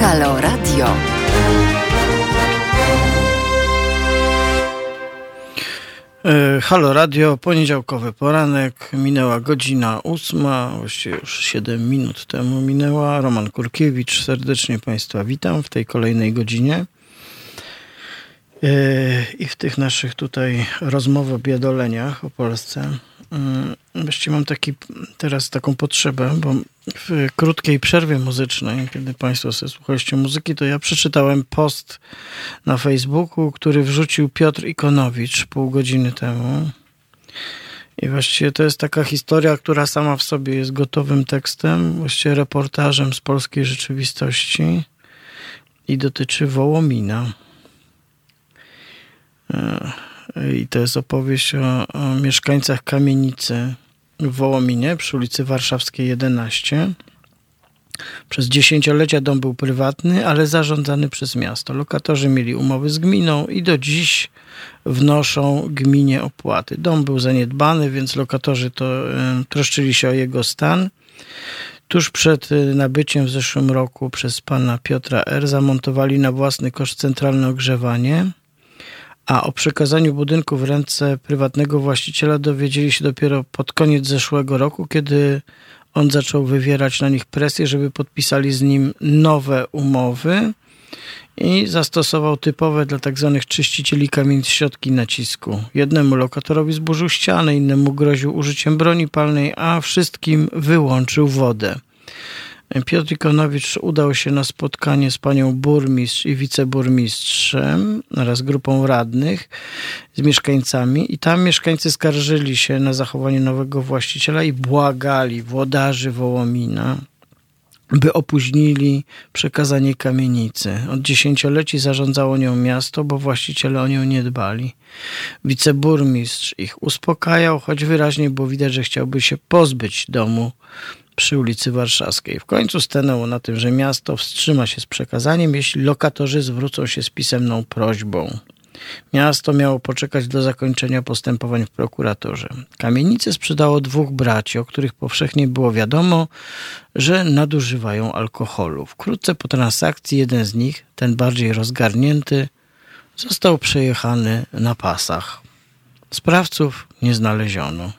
Halo 0.00 0.40
Radio. 0.40 1.15
Halo 6.62 6.92
Radio, 6.92 7.36
poniedziałkowy 7.36 8.12
poranek, 8.12 8.90
minęła 8.92 9.40
godzina 9.40 10.00
ósma, 10.00 10.72
właściwie 10.78 11.16
już 11.16 11.40
7 11.40 11.90
minut 11.90 12.26
temu 12.26 12.60
minęła. 12.60 13.20
Roman 13.20 13.50
Kurkiewicz, 13.50 14.24
serdecznie 14.24 14.78
Państwa 14.78 15.24
witam 15.24 15.62
w 15.62 15.68
tej 15.68 15.86
kolejnej 15.86 16.32
godzinie. 16.32 16.84
E, 18.62 18.68
I 19.38 19.46
w 19.46 19.56
tych 19.56 19.78
naszych 19.78 20.14
tutaj 20.14 20.66
rozmowach 20.80 21.34
o 21.34 21.38
biadoleniach 21.38 22.24
o 22.24 22.30
Polsce 22.30 22.90
właściwie 23.94 24.36
mam 24.36 24.44
taki, 24.44 24.74
teraz 25.18 25.50
taką 25.50 25.76
potrzebę, 25.76 26.34
bo 26.36 26.54
w 26.94 27.26
krótkiej 27.36 27.80
przerwie 27.80 28.18
muzycznej, 28.18 28.88
kiedy 28.92 29.14
Państwo 29.14 29.52
sobie 29.52 29.70
słuchaliście 29.70 30.16
muzyki, 30.16 30.54
to 30.54 30.64
ja 30.64 30.78
przeczytałem 30.78 31.44
post 31.50 32.00
na 32.66 32.76
Facebooku, 32.76 33.52
który 33.52 33.82
wrzucił 33.82 34.28
Piotr 34.28 34.66
Ikonowicz 34.66 35.46
pół 35.46 35.70
godziny 35.70 36.12
temu. 36.12 36.70
I 38.02 38.08
właściwie 38.08 38.52
to 38.52 38.62
jest 38.62 38.80
taka 38.80 39.04
historia, 39.04 39.56
która 39.56 39.86
sama 39.86 40.16
w 40.16 40.22
sobie 40.22 40.54
jest 40.54 40.72
gotowym 40.72 41.24
tekstem, 41.24 41.92
właściwie 41.92 42.34
reportażem 42.34 43.12
z 43.12 43.20
polskiej 43.20 43.64
rzeczywistości 43.64 44.82
i 45.88 45.98
dotyczy 45.98 46.46
Wołomina. 46.46 47.32
E, 49.54 49.92
i 50.54 50.66
to 50.68 50.78
jest 50.78 50.96
opowieść 50.96 51.54
o, 51.54 51.88
o 51.88 52.14
mieszkańcach 52.14 52.84
kamienicy 52.84 53.74
w 54.20 54.30
Wołominie 54.30 54.96
przy 54.96 55.16
ulicy 55.16 55.44
Warszawskiej 55.44 56.08
11. 56.08 56.92
Przez 58.28 58.46
dziesięciolecia 58.46 59.20
dom 59.20 59.40
był 59.40 59.54
prywatny, 59.54 60.26
ale 60.26 60.46
zarządzany 60.46 61.08
przez 61.08 61.36
miasto. 61.36 61.74
Lokatorzy 61.74 62.28
mieli 62.28 62.54
umowy 62.54 62.90
z 62.90 62.98
gminą 62.98 63.46
i 63.46 63.62
do 63.62 63.78
dziś 63.78 64.30
wnoszą 64.86 65.68
gminie 65.70 66.22
opłaty. 66.22 66.76
Dom 66.78 67.04
był 67.04 67.18
zaniedbany, 67.18 67.90
więc 67.90 68.16
lokatorzy 68.16 68.70
to 68.70 69.10
y, 69.10 69.44
troszczyli 69.48 69.94
się 69.94 70.08
o 70.08 70.12
jego 70.12 70.44
stan. 70.44 70.90
Tuż 71.88 72.10
przed 72.10 72.52
y, 72.52 72.74
nabyciem 72.74 73.26
w 73.26 73.30
zeszłym 73.30 73.70
roku 73.70 74.10
przez 74.10 74.40
pana 74.40 74.78
Piotra 74.82 75.22
R. 75.26 75.48
zamontowali 75.48 76.18
na 76.18 76.32
własny 76.32 76.70
koszt 76.70 76.98
centralne 76.98 77.48
ogrzewanie 77.48 78.26
a 79.26 79.42
o 79.42 79.52
przekazaniu 79.52 80.14
budynku 80.14 80.56
w 80.56 80.64
ręce 80.64 81.18
prywatnego 81.18 81.80
właściciela 81.80 82.38
dowiedzieli 82.38 82.92
się 82.92 83.04
dopiero 83.04 83.44
pod 83.52 83.72
koniec 83.72 84.06
zeszłego 84.06 84.58
roku, 84.58 84.86
kiedy 84.86 85.42
on 85.94 86.10
zaczął 86.10 86.44
wywierać 86.44 87.00
na 87.00 87.08
nich 87.08 87.24
presję, 87.24 87.66
żeby 87.66 87.90
podpisali 87.90 88.52
z 88.52 88.62
nim 88.62 88.94
nowe 89.00 89.66
umowy 89.72 90.52
i 91.36 91.66
zastosował 91.66 92.36
typowe 92.36 92.86
dla 92.86 92.98
tzw. 92.98 93.32
Tak 93.34 93.46
czyścicieli 93.46 94.08
kamienic 94.08 94.46
środki 94.46 94.92
nacisku. 94.92 95.62
Jednemu 95.74 96.16
lokatorowi 96.16 96.72
zburzył 96.72 97.08
ścianę, 97.08 97.56
innemu 97.56 97.92
groził 97.92 98.36
użyciem 98.36 98.76
broni 98.76 99.08
palnej, 99.08 99.52
a 99.56 99.80
wszystkim 99.80 100.48
wyłączył 100.52 101.28
wodę. 101.28 101.78
Piotr 102.86 103.12
Ikonowicz 103.12 103.76
udał 103.76 104.14
się 104.14 104.30
na 104.30 104.44
spotkanie 104.44 105.10
z 105.10 105.18
panią 105.18 105.52
burmistrz 105.52 106.26
i 106.26 106.36
wiceburmistrzem 106.36 108.02
oraz 108.16 108.42
grupą 108.42 108.86
radnych 108.86 109.48
z 110.14 110.20
mieszkańcami 110.20 111.14
i 111.14 111.18
tam 111.18 111.44
mieszkańcy 111.44 111.90
skarżyli 111.90 112.56
się 112.56 112.78
na 112.78 112.92
zachowanie 112.92 113.40
nowego 113.40 113.82
właściciela 113.82 114.42
i 114.42 114.52
błagali 114.52 115.42
włodarzy 115.42 116.10
Wołomina, 116.10 116.96
by 117.90 118.12
opóźnili 118.12 119.04
przekazanie 119.32 119.94
kamienicy. 119.94 120.78
Od 120.90 121.00
dziesięcioleci 121.02 121.78
zarządzało 121.78 122.36
nią 122.36 122.56
miasto, 122.56 123.04
bo 123.04 123.18
właściciele 123.18 123.82
o 123.82 123.88
nią 123.88 124.04
nie 124.04 124.22
dbali. 124.22 124.74
Wiceburmistrz 125.44 126.54
ich 126.58 126.82
uspokajał, 126.82 127.58
choć 127.58 127.84
wyraźnie 127.84 128.30
było 128.30 128.48
widać, 128.48 128.74
że 128.74 128.82
chciałby 128.82 129.20
się 129.20 129.36
pozbyć 129.48 130.06
domu 130.08 130.52
przy 131.16 131.38
ulicy 131.38 131.72
Warszawskiej. 131.72 132.40
W 132.40 132.44
końcu 132.44 132.80
stanęło 132.80 133.26
na 133.26 133.40
tym, 133.40 133.56
że 133.56 133.70
miasto 133.70 134.16
wstrzyma 134.16 134.66
się 134.66 134.80
z 134.80 134.86
przekazaniem, 134.86 135.54
jeśli 135.54 135.82
lokatorzy 135.82 136.42
zwrócą 136.42 136.86
się 136.86 137.02
z 137.02 137.10
pisemną 137.10 137.64
prośbą. 137.64 138.38
Miasto 139.12 139.52
miało 139.52 139.80
poczekać 139.80 140.28
do 140.28 140.42
zakończenia 140.42 141.02
postępowań 141.02 141.66
w 141.66 141.70
prokuraturze. 141.70 142.48
Kamienice 142.78 143.32
sprzedało 143.32 143.80
dwóch 143.80 144.10
braci, 144.10 144.58
o 144.58 144.64
których 144.64 144.94
powszechnie 144.94 145.48
było 145.48 145.72
wiadomo, 145.72 146.28
że 146.94 147.24
nadużywają 147.24 148.12
alkoholu. 148.12 148.86
Wkrótce 148.86 149.34
po 149.34 149.48
transakcji 149.48 150.18
jeden 150.18 150.44
z 150.44 150.54
nich, 150.54 150.84
ten 150.96 151.16
bardziej 151.16 151.52
rozgarnięty, 151.52 152.48
został 153.16 153.58
przejechany 153.58 154.46
na 154.52 154.74
pasach. 154.74 155.40
Sprawców 156.10 156.88
nie 157.02 157.14
znaleziono. 157.14 157.92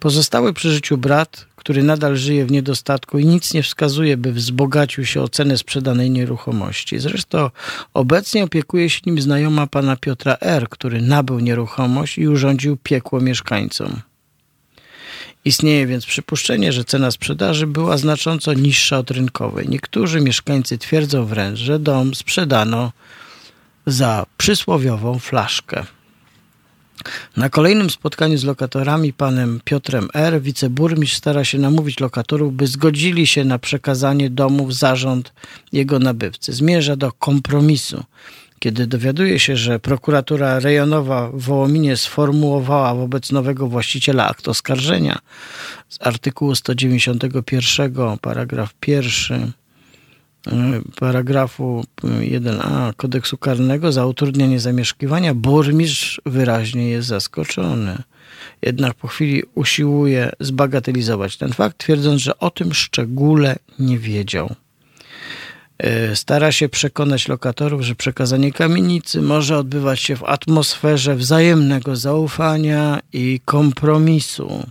Pozostały 0.00 0.52
przy 0.52 0.72
życiu 0.72 0.98
brat 0.98 1.46
który 1.58 1.82
nadal 1.82 2.16
żyje 2.16 2.46
w 2.46 2.50
niedostatku 2.50 3.18
i 3.18 3.26
nic 3.26 3.54
nie 3.54 3.62
wskazuje, 3.62 4.16
by 4.16 4.32
wzbogacił 4.32 5.06
się 5.06 5.22
o 5.22 5.28
cenę 5.28 5.58
sprzedanej 5.58 6.10
nieruchomości. 6.10 6.98
Zresztą 6.98 7.50
obecnie 7.94 8.44
opiekuje 8.44 8.90
się 8.90 9.00
nim 9.06 9.20
znajoma 9.20 9.66
pana 9.66 9.96
Piotra 9.96 10.36
R., 10.40 10.68
który 10.68 11.02
nabył 11.02 11.38
nieruchomość 11.38 12.18
i 12.18 12.28
urządził 12.28 12.76
piekło 12.76 13.20
mieszkańcom. 13.20 14.00
Istnieje 15.44 15.86
więc 15.86 16.06
przypuszczenie, 16.06 16.72
że 16.72 16.84
cena 16.84 17.10
sprzedaży 17.10 17.66
była 17.66 17.96
znacząco 17.96 18.52
niższa 18.52 18.98
od 18.98 19.10
rynkowej. 19.10 19.68
Niektórzy 19.68 20.20
mieszkańcy 20.20 20.78
twierdzą 20.78 21.24
wręcz, 21.24 21.58
że 21.58 21.78
dom 21.78 22.14
sprzedano 22.14 22.92
za 23.86 24.26
przysłowiową 24.36 25.18
flaszkę. 25.18 25.84
Na 27.36 27.48
kolejnym 27.48 27.90
spotkaniu 27.90 28.38
z 28.38 28.44
lokatorami, 28.44 29.12
panem 29.12 29.60
Piotrem 29.64 30.08
R., 30.14 30.42
wiceburmistrz 30.42 31.16
stara 31.16 31.44
się 31.44 31.58
namówić 31.58 32.00
lokatorów, 32.00 32.54
by 32.54 32.66
zgodzili 32.66 33.26
się 33.26 33.44
na 33.44 33.58
przekazanie 33.58 34.30
domu 34.30 34.66
w 34.66 34.72
zarząd 34.72 35.32
jego 35.72 35.98
nabywcy. 35.98 36.52
Zmierza 36.52 36.96
do 36.96 37.12
kompromisu. 37.12 38.04
Kiedy 38.58 38.86
dowiaduje 38.86 39.38
się, 39.38 39.56
że 39.56 39.78
prokuratura 39.78 40.60
rejonowa 40.60 41.30
w 41.30 41.40
Wołominie 41.40 41.96
sformułowała 41.96 42.94
wobec 42.94 43.32
nowego 43.32 43.68
właściciela 43.68 44.28
akt 44.28 44.48
oskarżenia 44.48 45.18
z 45.88 45.98
artykułu 46.06 46.54
191, 46.54 48.18
paragraf 48.20 48.74
pierwszy 48.80 49.52
paragrafu 51.00 51.84
1a 52.20 52.94
kodeksu 52.96 53.38
karnego 53.38 53.92
za 53.92 54.06
utrudnianie 54.06 54.60
zamieszkiwania, 54.60 55.34
burmistrz 55.34 56.20
wyraźnie 56.26 56.88
jest 56.88 57.08
zaskoczony. 57.08 58.02
Jednak 58.62 58.94
po 58.94 59.08
chwili 59.08 59.42
usiłuje 59.54 60.30
zbagatelizować 60.40 61.36
ten 61.36 61.52
fakt, 61.52 61.78
twierdząc, 61.78 62.20
że 62.20 62.38
o 62.38 62.50
tym 62.50 62.74
szczególe 62.74 63.56
nie 63.78 63.98
wiedział. 63.98 64.54
E, 65.78 66.16
stara 66.16 66.52
się 66.52 66.68
przekonać 66.68 67.28
lokatorów, 67.28 67.82
że 67.82 67.94
przekazanie 67.94 68.52
kamienicy 68.52 69.22
może 69.22 69.58
odbywać 69.58 70.00
się 70.00 70.16
w 70.16 70.24
atmosferze 70.24 71.16
wzajemnego 71.16 71.96
zaufania 71.96 73.00
i 73.12 73.40
kompromisu. 73.44 74.66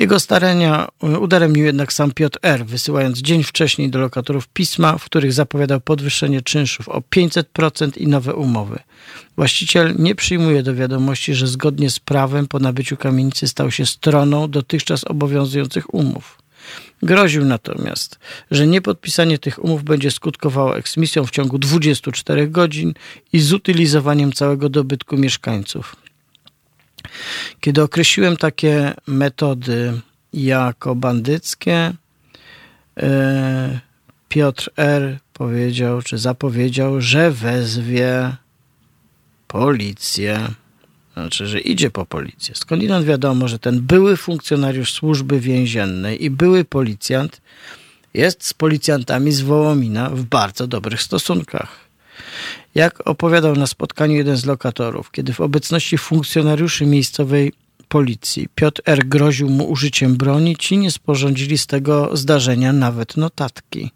Jego 0.00 0.20
starania 0.20 0.88
udaremnił 1.20 1.64
jednak 1.64 1.92
sam 1.92 2.12
Piotr 2.12 2.38
R., 2.42 2.66
wysyłając 2.66 3.18
dzień 3.18 3.42
wcześniej 3.42 3.90
do 3.90 3.98
lokatorów 3.98 4.48
pisma, 4.48 4.98
w 4.98 5.04
których 5.04 5.32
zapowiadał 5.32 5.80
podwyższenie 5.80 6.42
czynszów 6.42 6.88
o 6.88 7.00
500% 7.00 7.98
i 7.98 8.08
nowe 8.08 8.34
umowy. 8.34 8.78
Właściciel 9.36 9.94
nie 9.98 10.14
przyjmuje 10.14 10.62
do 10.62 10.74
wiadomości, 10.74 11.34
że 11.34 11.46
zgodnie 11.46 11.90
z 11.90 11.98
prawem 11.98 12.48
po 12.48 12.58
nabyciu 12.58 12.96
kamienicy 12.96 13.48
stał 13.48 13.70
się 13.70 13.86
stroną 13.86 14.50
dotychczas 14.50 15.04
obowiązujących 15.04 15.94
umów. 15.94 16.38
Groził 17.02 17.44
natomiast, 17.44 18.18
że 18.50 18.66
niepodpisanie 18.66 19.38
tych 19.38 19.64
umów 19.64 19.84
będzie 19.84 20.10
skutkowało 20.10 20.78
eksmisją 20.78 21.26
w 21.26 21.30
ciągu 21.30 21.58
24 21.58 22.48
godzin 22.48 22.94
i 23.32 23.40
zutylizowaniem 23.40 24.32
całego 24.32 24.68
dobytku 24.68 25.16
mieszkańców. 25.16 25.96
Kiedy 27.60 27.82
określiłem 27.82 28.36
takie 28.36 28.94
metody 29.06 30.00
jako 30.32 30.94
bandyckie, 30.94 31.92
e, 32.96 33.80
Piotr 34.28 34.70
R. 34.76 35.18
powiedział, 35.32 36.02
czy 36.02 36.18
zapowiedział, 36.18 37.00
że 37.00 37.30
wezwie 37.30 38.36
policję. 39.48 40.48
Znaczy, 41.12 41.46
że 41.46 41.60
idzie 41.60 41.90
po 41.90 42.06
policję. 42.06 42.54
Skądinąd 42.54 43.06
wiadomo, 43.06 43.48
że 43.48 43.58
ten 43.58 43.80
były 43.80 44.16
funkcjonariusz 44.16 44.92
służby 44.92 45.40
więziennej 45.40 46.24
i 46.24 46.30
były 46.30 46.64
policjant 46.64 47.40
jest 48.14 48.46
z 48.46 48.54
policjantami 48.54 49.32
z 49.32 49.40
Wołomina 49.40 50.10
w 50.10 50.22
bardzo 50.22 50.66
dobrych 50.66 51.02
stosunkach. 51.02 51.76
Jak 52.74 53.08
opowiadał 53.08 53.56
na 53.56 53.66
spotkaniu 53.66 54.16
jeden 54.16 54.36
z 54.36 54.46
lokatorów, 54.46 55.10
kiedy 55.10 55.32
w 55.32 55.40
obecności 55.40 55.98
funkcjonariuszy 55.98 56.86
miejscowej 56.86 57.52
policji 57.88 58.48
Piotr 58.54 58.82
R. 58.86 59.08
groził 59.08 59.50
mu 59.50 59.70
użyciem 59.70 60.16
broni, 60.16 60.56
ci 60.56 60.78
nie 60.78 60.90
sporządzili 60.90 61.58
z 61.58 61.66
tego 61.66 62.16
zdarzenia 62.16 62.72
nawet 62.72 63.16
notatki. 63.16 63.90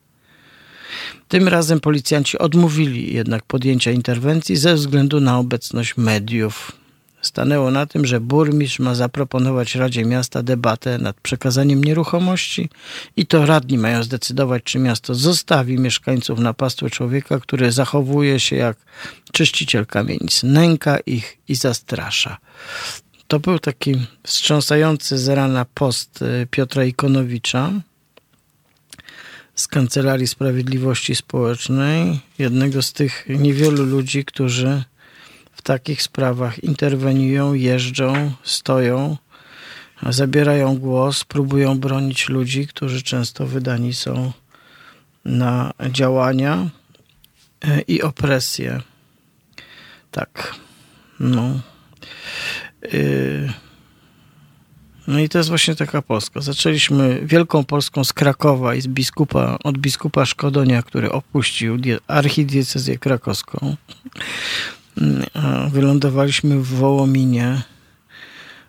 Tym 1.28 1.48
razem 1.48 1.80
policjanci 1.80 2.38
odmówili 2.38 3.14
jednak 3.14 3.44
podjęcia 3.44 3.90
interwencji 3.90 4.56
ze 4.56 4.74
względu 4.74 5.20
na 5.20 5.38
obecność 5.38 5.96
mediów. 5.96 6.72
Stanęło 7.24 7.70
na 7.70 7.86
tym, 7.86 8.06
że 8.06 8.20
burmistrz 8.20 8.78
ma 8.78 8.94
zaproponować 8.94 9.74
Radzie 9.74 10.04
Miasta 10.04 10.42
debatę 10.42 10.98
nad 10.98 11.20
przekazaniem 11.20 11.84
nieruchomości 11.84 12.70
i 13.16 13.26
to 13.26 13.46
radni 13.46 13.78
mają 13.78 14.02
zdecydować, 14.02 14.62
czy 14.64 14.78
miasto 14.78 15.14
zostawi 15.14 15.78
mieszkańców 15.78 16.38
na 16.38 16.54
pastwę 16.54 16.90
człowieka, 16.90 17.40
który 17.40 17.72
zachowuje 17.72 18.40
się 18.40 18.56
jak 18.56 18.76
czyściciel 19.32 19.86
kamienic, 19.86 20.42
nęka 20.42 20.98
ich 20.98 21.38
i 21.48 21.54
zastrasza. 21.54 22.36
To 23.28 23.40
był 23.40 23.58
taki 23.58 24.06
wstrząsający 24.22 25.18
z 25.18 25.28
rana 25.28 25.66
post 25.74 26.22
y, 26.22 26.46
Piotra 26.50 26.84
Ikonowicza 26.84 27.72
z 29.54 29.68
Kancelarii 29.68 30.26
Sprawiedliwości 30.26 31.14
Społecznej, 31.14 32.20
jednego 32.38 32.82
z 32.82 32.92
tych 32.92 33.26
niewielu 33.28 33.84
ludzi, 33.84 34.24
którzy 34.24 34.84
takich 35.64 36.02
sprawach 36.02 36.64
interweniują, 36.64 37.54
jeżdżą, 37.54 38.32
stoją, 38.42 39.16
zabierają 40.02 40.78
głos, 40.78 41.24
próbują 41.24 41.78
bronić 41.78 42.28
ludzi, 42.28 42.66
którzy 42.66 43.02
często 43.02 43.46
wydani 43.46 43.94
są 43.94 44.32
na 45.24 45.72
działania 45.90 46.68
y, 47.64 47.80
i 47.88 48.02
opresję. 48.02 48.80
Tak. 50.10 50.54
No. 51.20 51.60
Yy, 52.92 53.52
no 55.06 55.18
i 55.18 55.28
to 55.28 55.38
jest 55.38 55.48
właśnie 55.48 55.74
taka 55.74 56.02
Polska. 56.02 56.40
Zaczęliśmy 56.40 57.20
Wielką 57.22 57.64
Polską 57.64 58.04
z 58.04 58.12
Krakowa 58.12 58.74
i 58.74 58.80
z 58.80 58.86
biskupa, 58.86 59.58
od 59.64 59.78
biskupa 59.78 60.26
Szkodonia, 60.26 60.82
który 60.82 61.12
opuścił 61.12 61.78
archidiecezję 62.06 62.98
krakowską. 62.98 63.76
A 65.34 65.68
wylądowaliśmy 65.68 66.60
w 66.60 66.66
Wołominie 66.66 67.62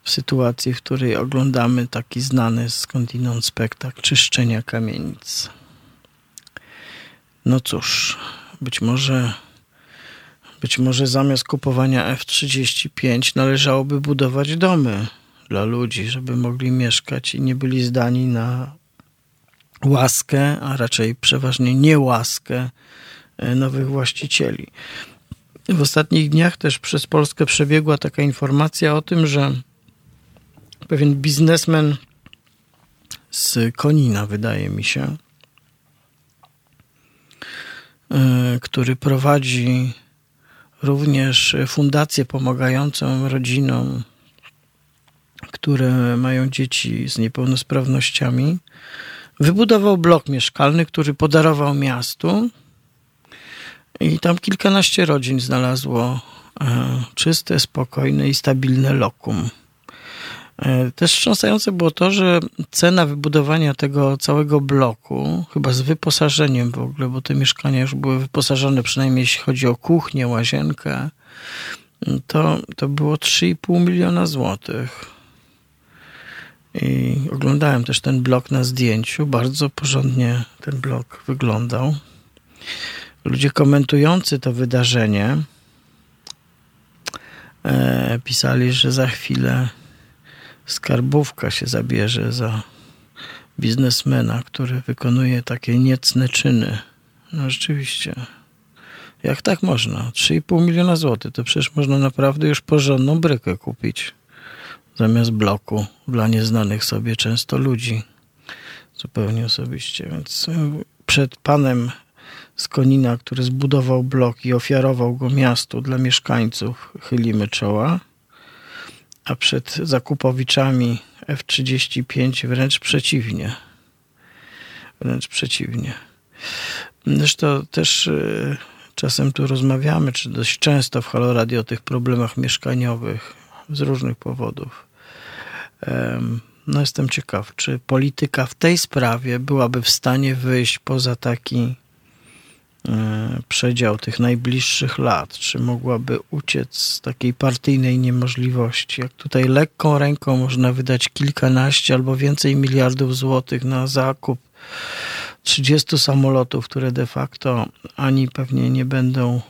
w 0.04 0.10
sytuacji, 0.10 0.74
w 0.74 0.78
której 0.78 1.16
oglądamy 1.16 1.88
taki 1.88 2.22
znany 2.22 2.70
skądinąd 2.70 3.46
spektakl 3.46 4.02
czyszczenia 4.02 4.64
kamienic. 4.64 5.50
No 7.46 7.60
cóż, 7.60 8.18
być 8.62 8.82
może 8.82 9.34
być 10.62 10.80
może 10.80 11.08
zamiast 11.08 11.44
kupowania 11.44 12.06
F-35 12.06 13.36
należałoby 13.36 14.02
budować 14.02 14.58
domy 14.58 15.08
dla 15.50 15.66
ludzi, 15.66 16.08
żeby 16.08 16.36
mogli 16.36 16.72
mieszkać 16.72 17.36
i 17.36 17.42
nie 17.42 17.56
byli 17.56 17.84
zdani 17.84 18.26
na 18.26 18.76
łaskę, 19.86 20.60
a 20.60 20.78
raczej 20.78 21.16
przeważnie 21.16 21.76
niełaskę 21.76 22.70
e, 23.38 23.56
nowych 23.56 23.88
właścicieli. 23.88 24.68
W 25.70 25.82
ostatnich 25.82 26.30
dniach 26.30 26.58
też 26.58 26.80
przez 26.80 27.08
Polskę 27.08 27.46
przebiegła 27.46 27.98
taka 27.98 28.22
informacja 28.22 28.96
o 28.96 29.02
tym, 29.02 29.28
że 29.28 29.52
pewien 30.88 31.16
biznesmen 31.16 31.96
z 33.32 33.76
Konina, 33.76 34.26
wydaje 34.26 34.70
mi 34.70 34.84
się, 34.84 35.18
e, 38.12 38.60
który 38.62 38.96
prowadzi 38.96 39.94
również 40.84 41.56
fundację 41.68 42.26
pomagającą 42.26 43.30
rodzinom, 43.30 44.04
które 45.52 46.18
mają 46.18 46.50
dzieci 46.50 47.10
z 47.10 47.18
niepełnosprawnościami. 47.18 48.58
Wybudował 49.40 49.98
blok 49.98 50.30
mieszkalny, 50.30 50.86
który 50.86 51.14
podarował 51.14 51.74
miastu. 51.74 52.50
I 54.00 54.20
tam 54.20 54.38
kilkanaście 54.38 55.06
rodzin 55.06 55.40
znalazło 55.40 56.20
e, 56.62 57.04
czyste, 57.16 57.60
spokojne 57.60 58.30
i 58.30 58.34
stabilne 58.34 58.94
lokum. 58.94 59.50
E, 60.58 60.92
też 60.92 61.14
wstrząsające 61.14 61.72
było 61.72 61.92
to, 61.92 62.12
że 62.12 62.40
cena 62.72 63.06
wybudowania 63.06 63.74
tego 63.74 64.18
całego 64.18 64.62
bloku, 64.62 65.46
chyba 65.54 65.74
z 65.74 65.82
wyposażeniem 65.82 66.72
w 66.72 66.78
ogóle, 66.78 67.10
bo 67.10 67.22
te 67.22 67.36
mieszkania 67.36 67.82
już 67.82 67.96
były 67.96 68.20
wyposażone, 68.20 68.84
przynajmniej 68.84 69.22
jeśli 69.22 69.42
chodzi 69.42 69.68
o 69.68 69.76
kuchnię, 69.76 70.28
łazienkę, 70.28 71.10
to, 72.28 72.60
to 72.76 72.88
było 72.88 73.16
3,5 73.16 73.88
miliona 73.88 74.26
złotych. 74.26 75.06
I 76.82 77.16
oglądałem 77.32 77.84
też 77.84 78.02
ten 78.02 78.22
blok 78.22 78.52
na 78.52 78.64
zdjęciu. 78.64 79.26
Bardzo 79.26 79.70
porządnie 79.70 80.44
ten 80.62 80.82
blok 80.82 81.24
wyglądał. 81.28 81.96
Ludzie 83.26 83.52
komentujący 83.52 84.40
to 84.40 84.54
wydarzenie 84.54 85.38
e, 87.64 88.20
pisali, 88.24 88.74
że 88.74 88.92
za 88.92 89.08
chwilę 89.08 89.70
skarbówka 90.66 91.52
się 91.52 91.66
zabierze 91.66 92.32
za 92.32 92.62
biznesmena, 93.60 94.42
który 94.46 94.82
wykonuje 94.88 95.44
takie 95.44 95.80
niecne 95.80 96.30
czyny. 96.30 96.78
No 97.34 97.50
rzeczywiście. 97.50 98.16
Jak 99.24 99.42
tak 99.42 99.64
można? 99.64 100.12
3,5 100.12 100.66
miliona 100.66 100.96
złotych. 100.96 101.32
To 101.32 101.44
przecież 101.44 101.76
można 101.76 101.98
naprawdę 101.98 102.48
już 102.48 102.62
porządną 102.62 103.20
brykę 103.20 103.58
kupić. 103.58 104.14
Zamiast 104.96 105.32
bloku 105.32 105.86
dla 106.08 106.28
nieznanych 106.28 106.84
sobie 106.84 107.16
często 107.16 107.58
ludzi. 107.58 108.04
Zupełnie 108.98 109.46
osobiście. 109.46 110.08
Więc 110.12 110.48
przed 111.06 111.36
panem 111.36 111.92
z 112.56 112.68
Konina, 112.68 113.18
który 113.18 113.44
zbudował 113.44 114.04
blok 114.04 114.46
i 114.46 114.54
ofiarował 114.54 115.16
go 115.16 115.30
miastu 115.30 115.82
dla 115.82 115.98
mieszkańców, 115.98 116.94
chylimy 117.02 117.48
czoła 117.48 118.00
a 119.26 119.36
przed 119.36 119.76
zakupowiczami 119.84 121.02
F-35 121.28 122.48
wręcz 122.48 122.80
przeciwnie. 122.80 123.56
Wręcz 125.02 125.28
przeciwnie. 125.28 125.94
Zresztą 127.08 127.66
też 127.66 128.08
e, 128.08 128.58
czasem 128.96 129.32
tu 129.32 129.48
rozmawiamy, 129.48 130.12
czy 130.12 130.30
dość 130.30 130.60
często 130.60 131.02
w 131.02 131.08
Halo 131.08 131.34
Radio 131.34 131.60
o 131.60 131.64
tych 131.64 131.82
problemach 131.82 132.38
mieszkaniowych 132.38 133.34
z 133.70 133.82
różnych 133.82 134.18
powodów. 134.18 134.86
No 136.68 136.80
jestem 136.80 137.10
ciekaw, 137.10 137.56
czy 137.56 137.80
polityka 137.80 138.46
w 138.46 138.54
tej 138.54 138.78
sprawie 138.78 139.40
byłaby 139.40 139.82
w 139.82 139.90
stanie 139.90 140.36
wyjść 140.36 140.80
poza 140.80 141.16
taki 141.16 141.76
przedział 143.48 143.98
tych 143.98 144.20
najbliższych 144.20 144.98
lat, 144.98 145.34
czy 145.34 145.60
mogłaby 145.60 146.20
uciec 146.32 146.78
z 146.78 147.02
takiej 147.02 147.34
partyjnej 147.34 148.00
niemożliwości. 148.00 149.02
Jak 149.02 149.14
tutaj 149.14 149.44
lekką 149.44 149.98
ręką 149.98 150.38
można 150.38 150.74
wydać 150.74 151.10
kilkanaście 151.10 151.94
albo 151.94 152.16
więcej 152.16 152.56
miliardów 152.56 153.18
złotych 153.18 153.64
na 153.64 153.88
zakup 153.88 154.40
30 155.44 155.98
samolotów, 155.98 156.66
które 156.66 156.92
de 156.92 157.06
facto 157.06 157.66
ani 157.96 158.28
pewnie 158.28 158.70
nie 158.70 158.86
będą 158.86 159.42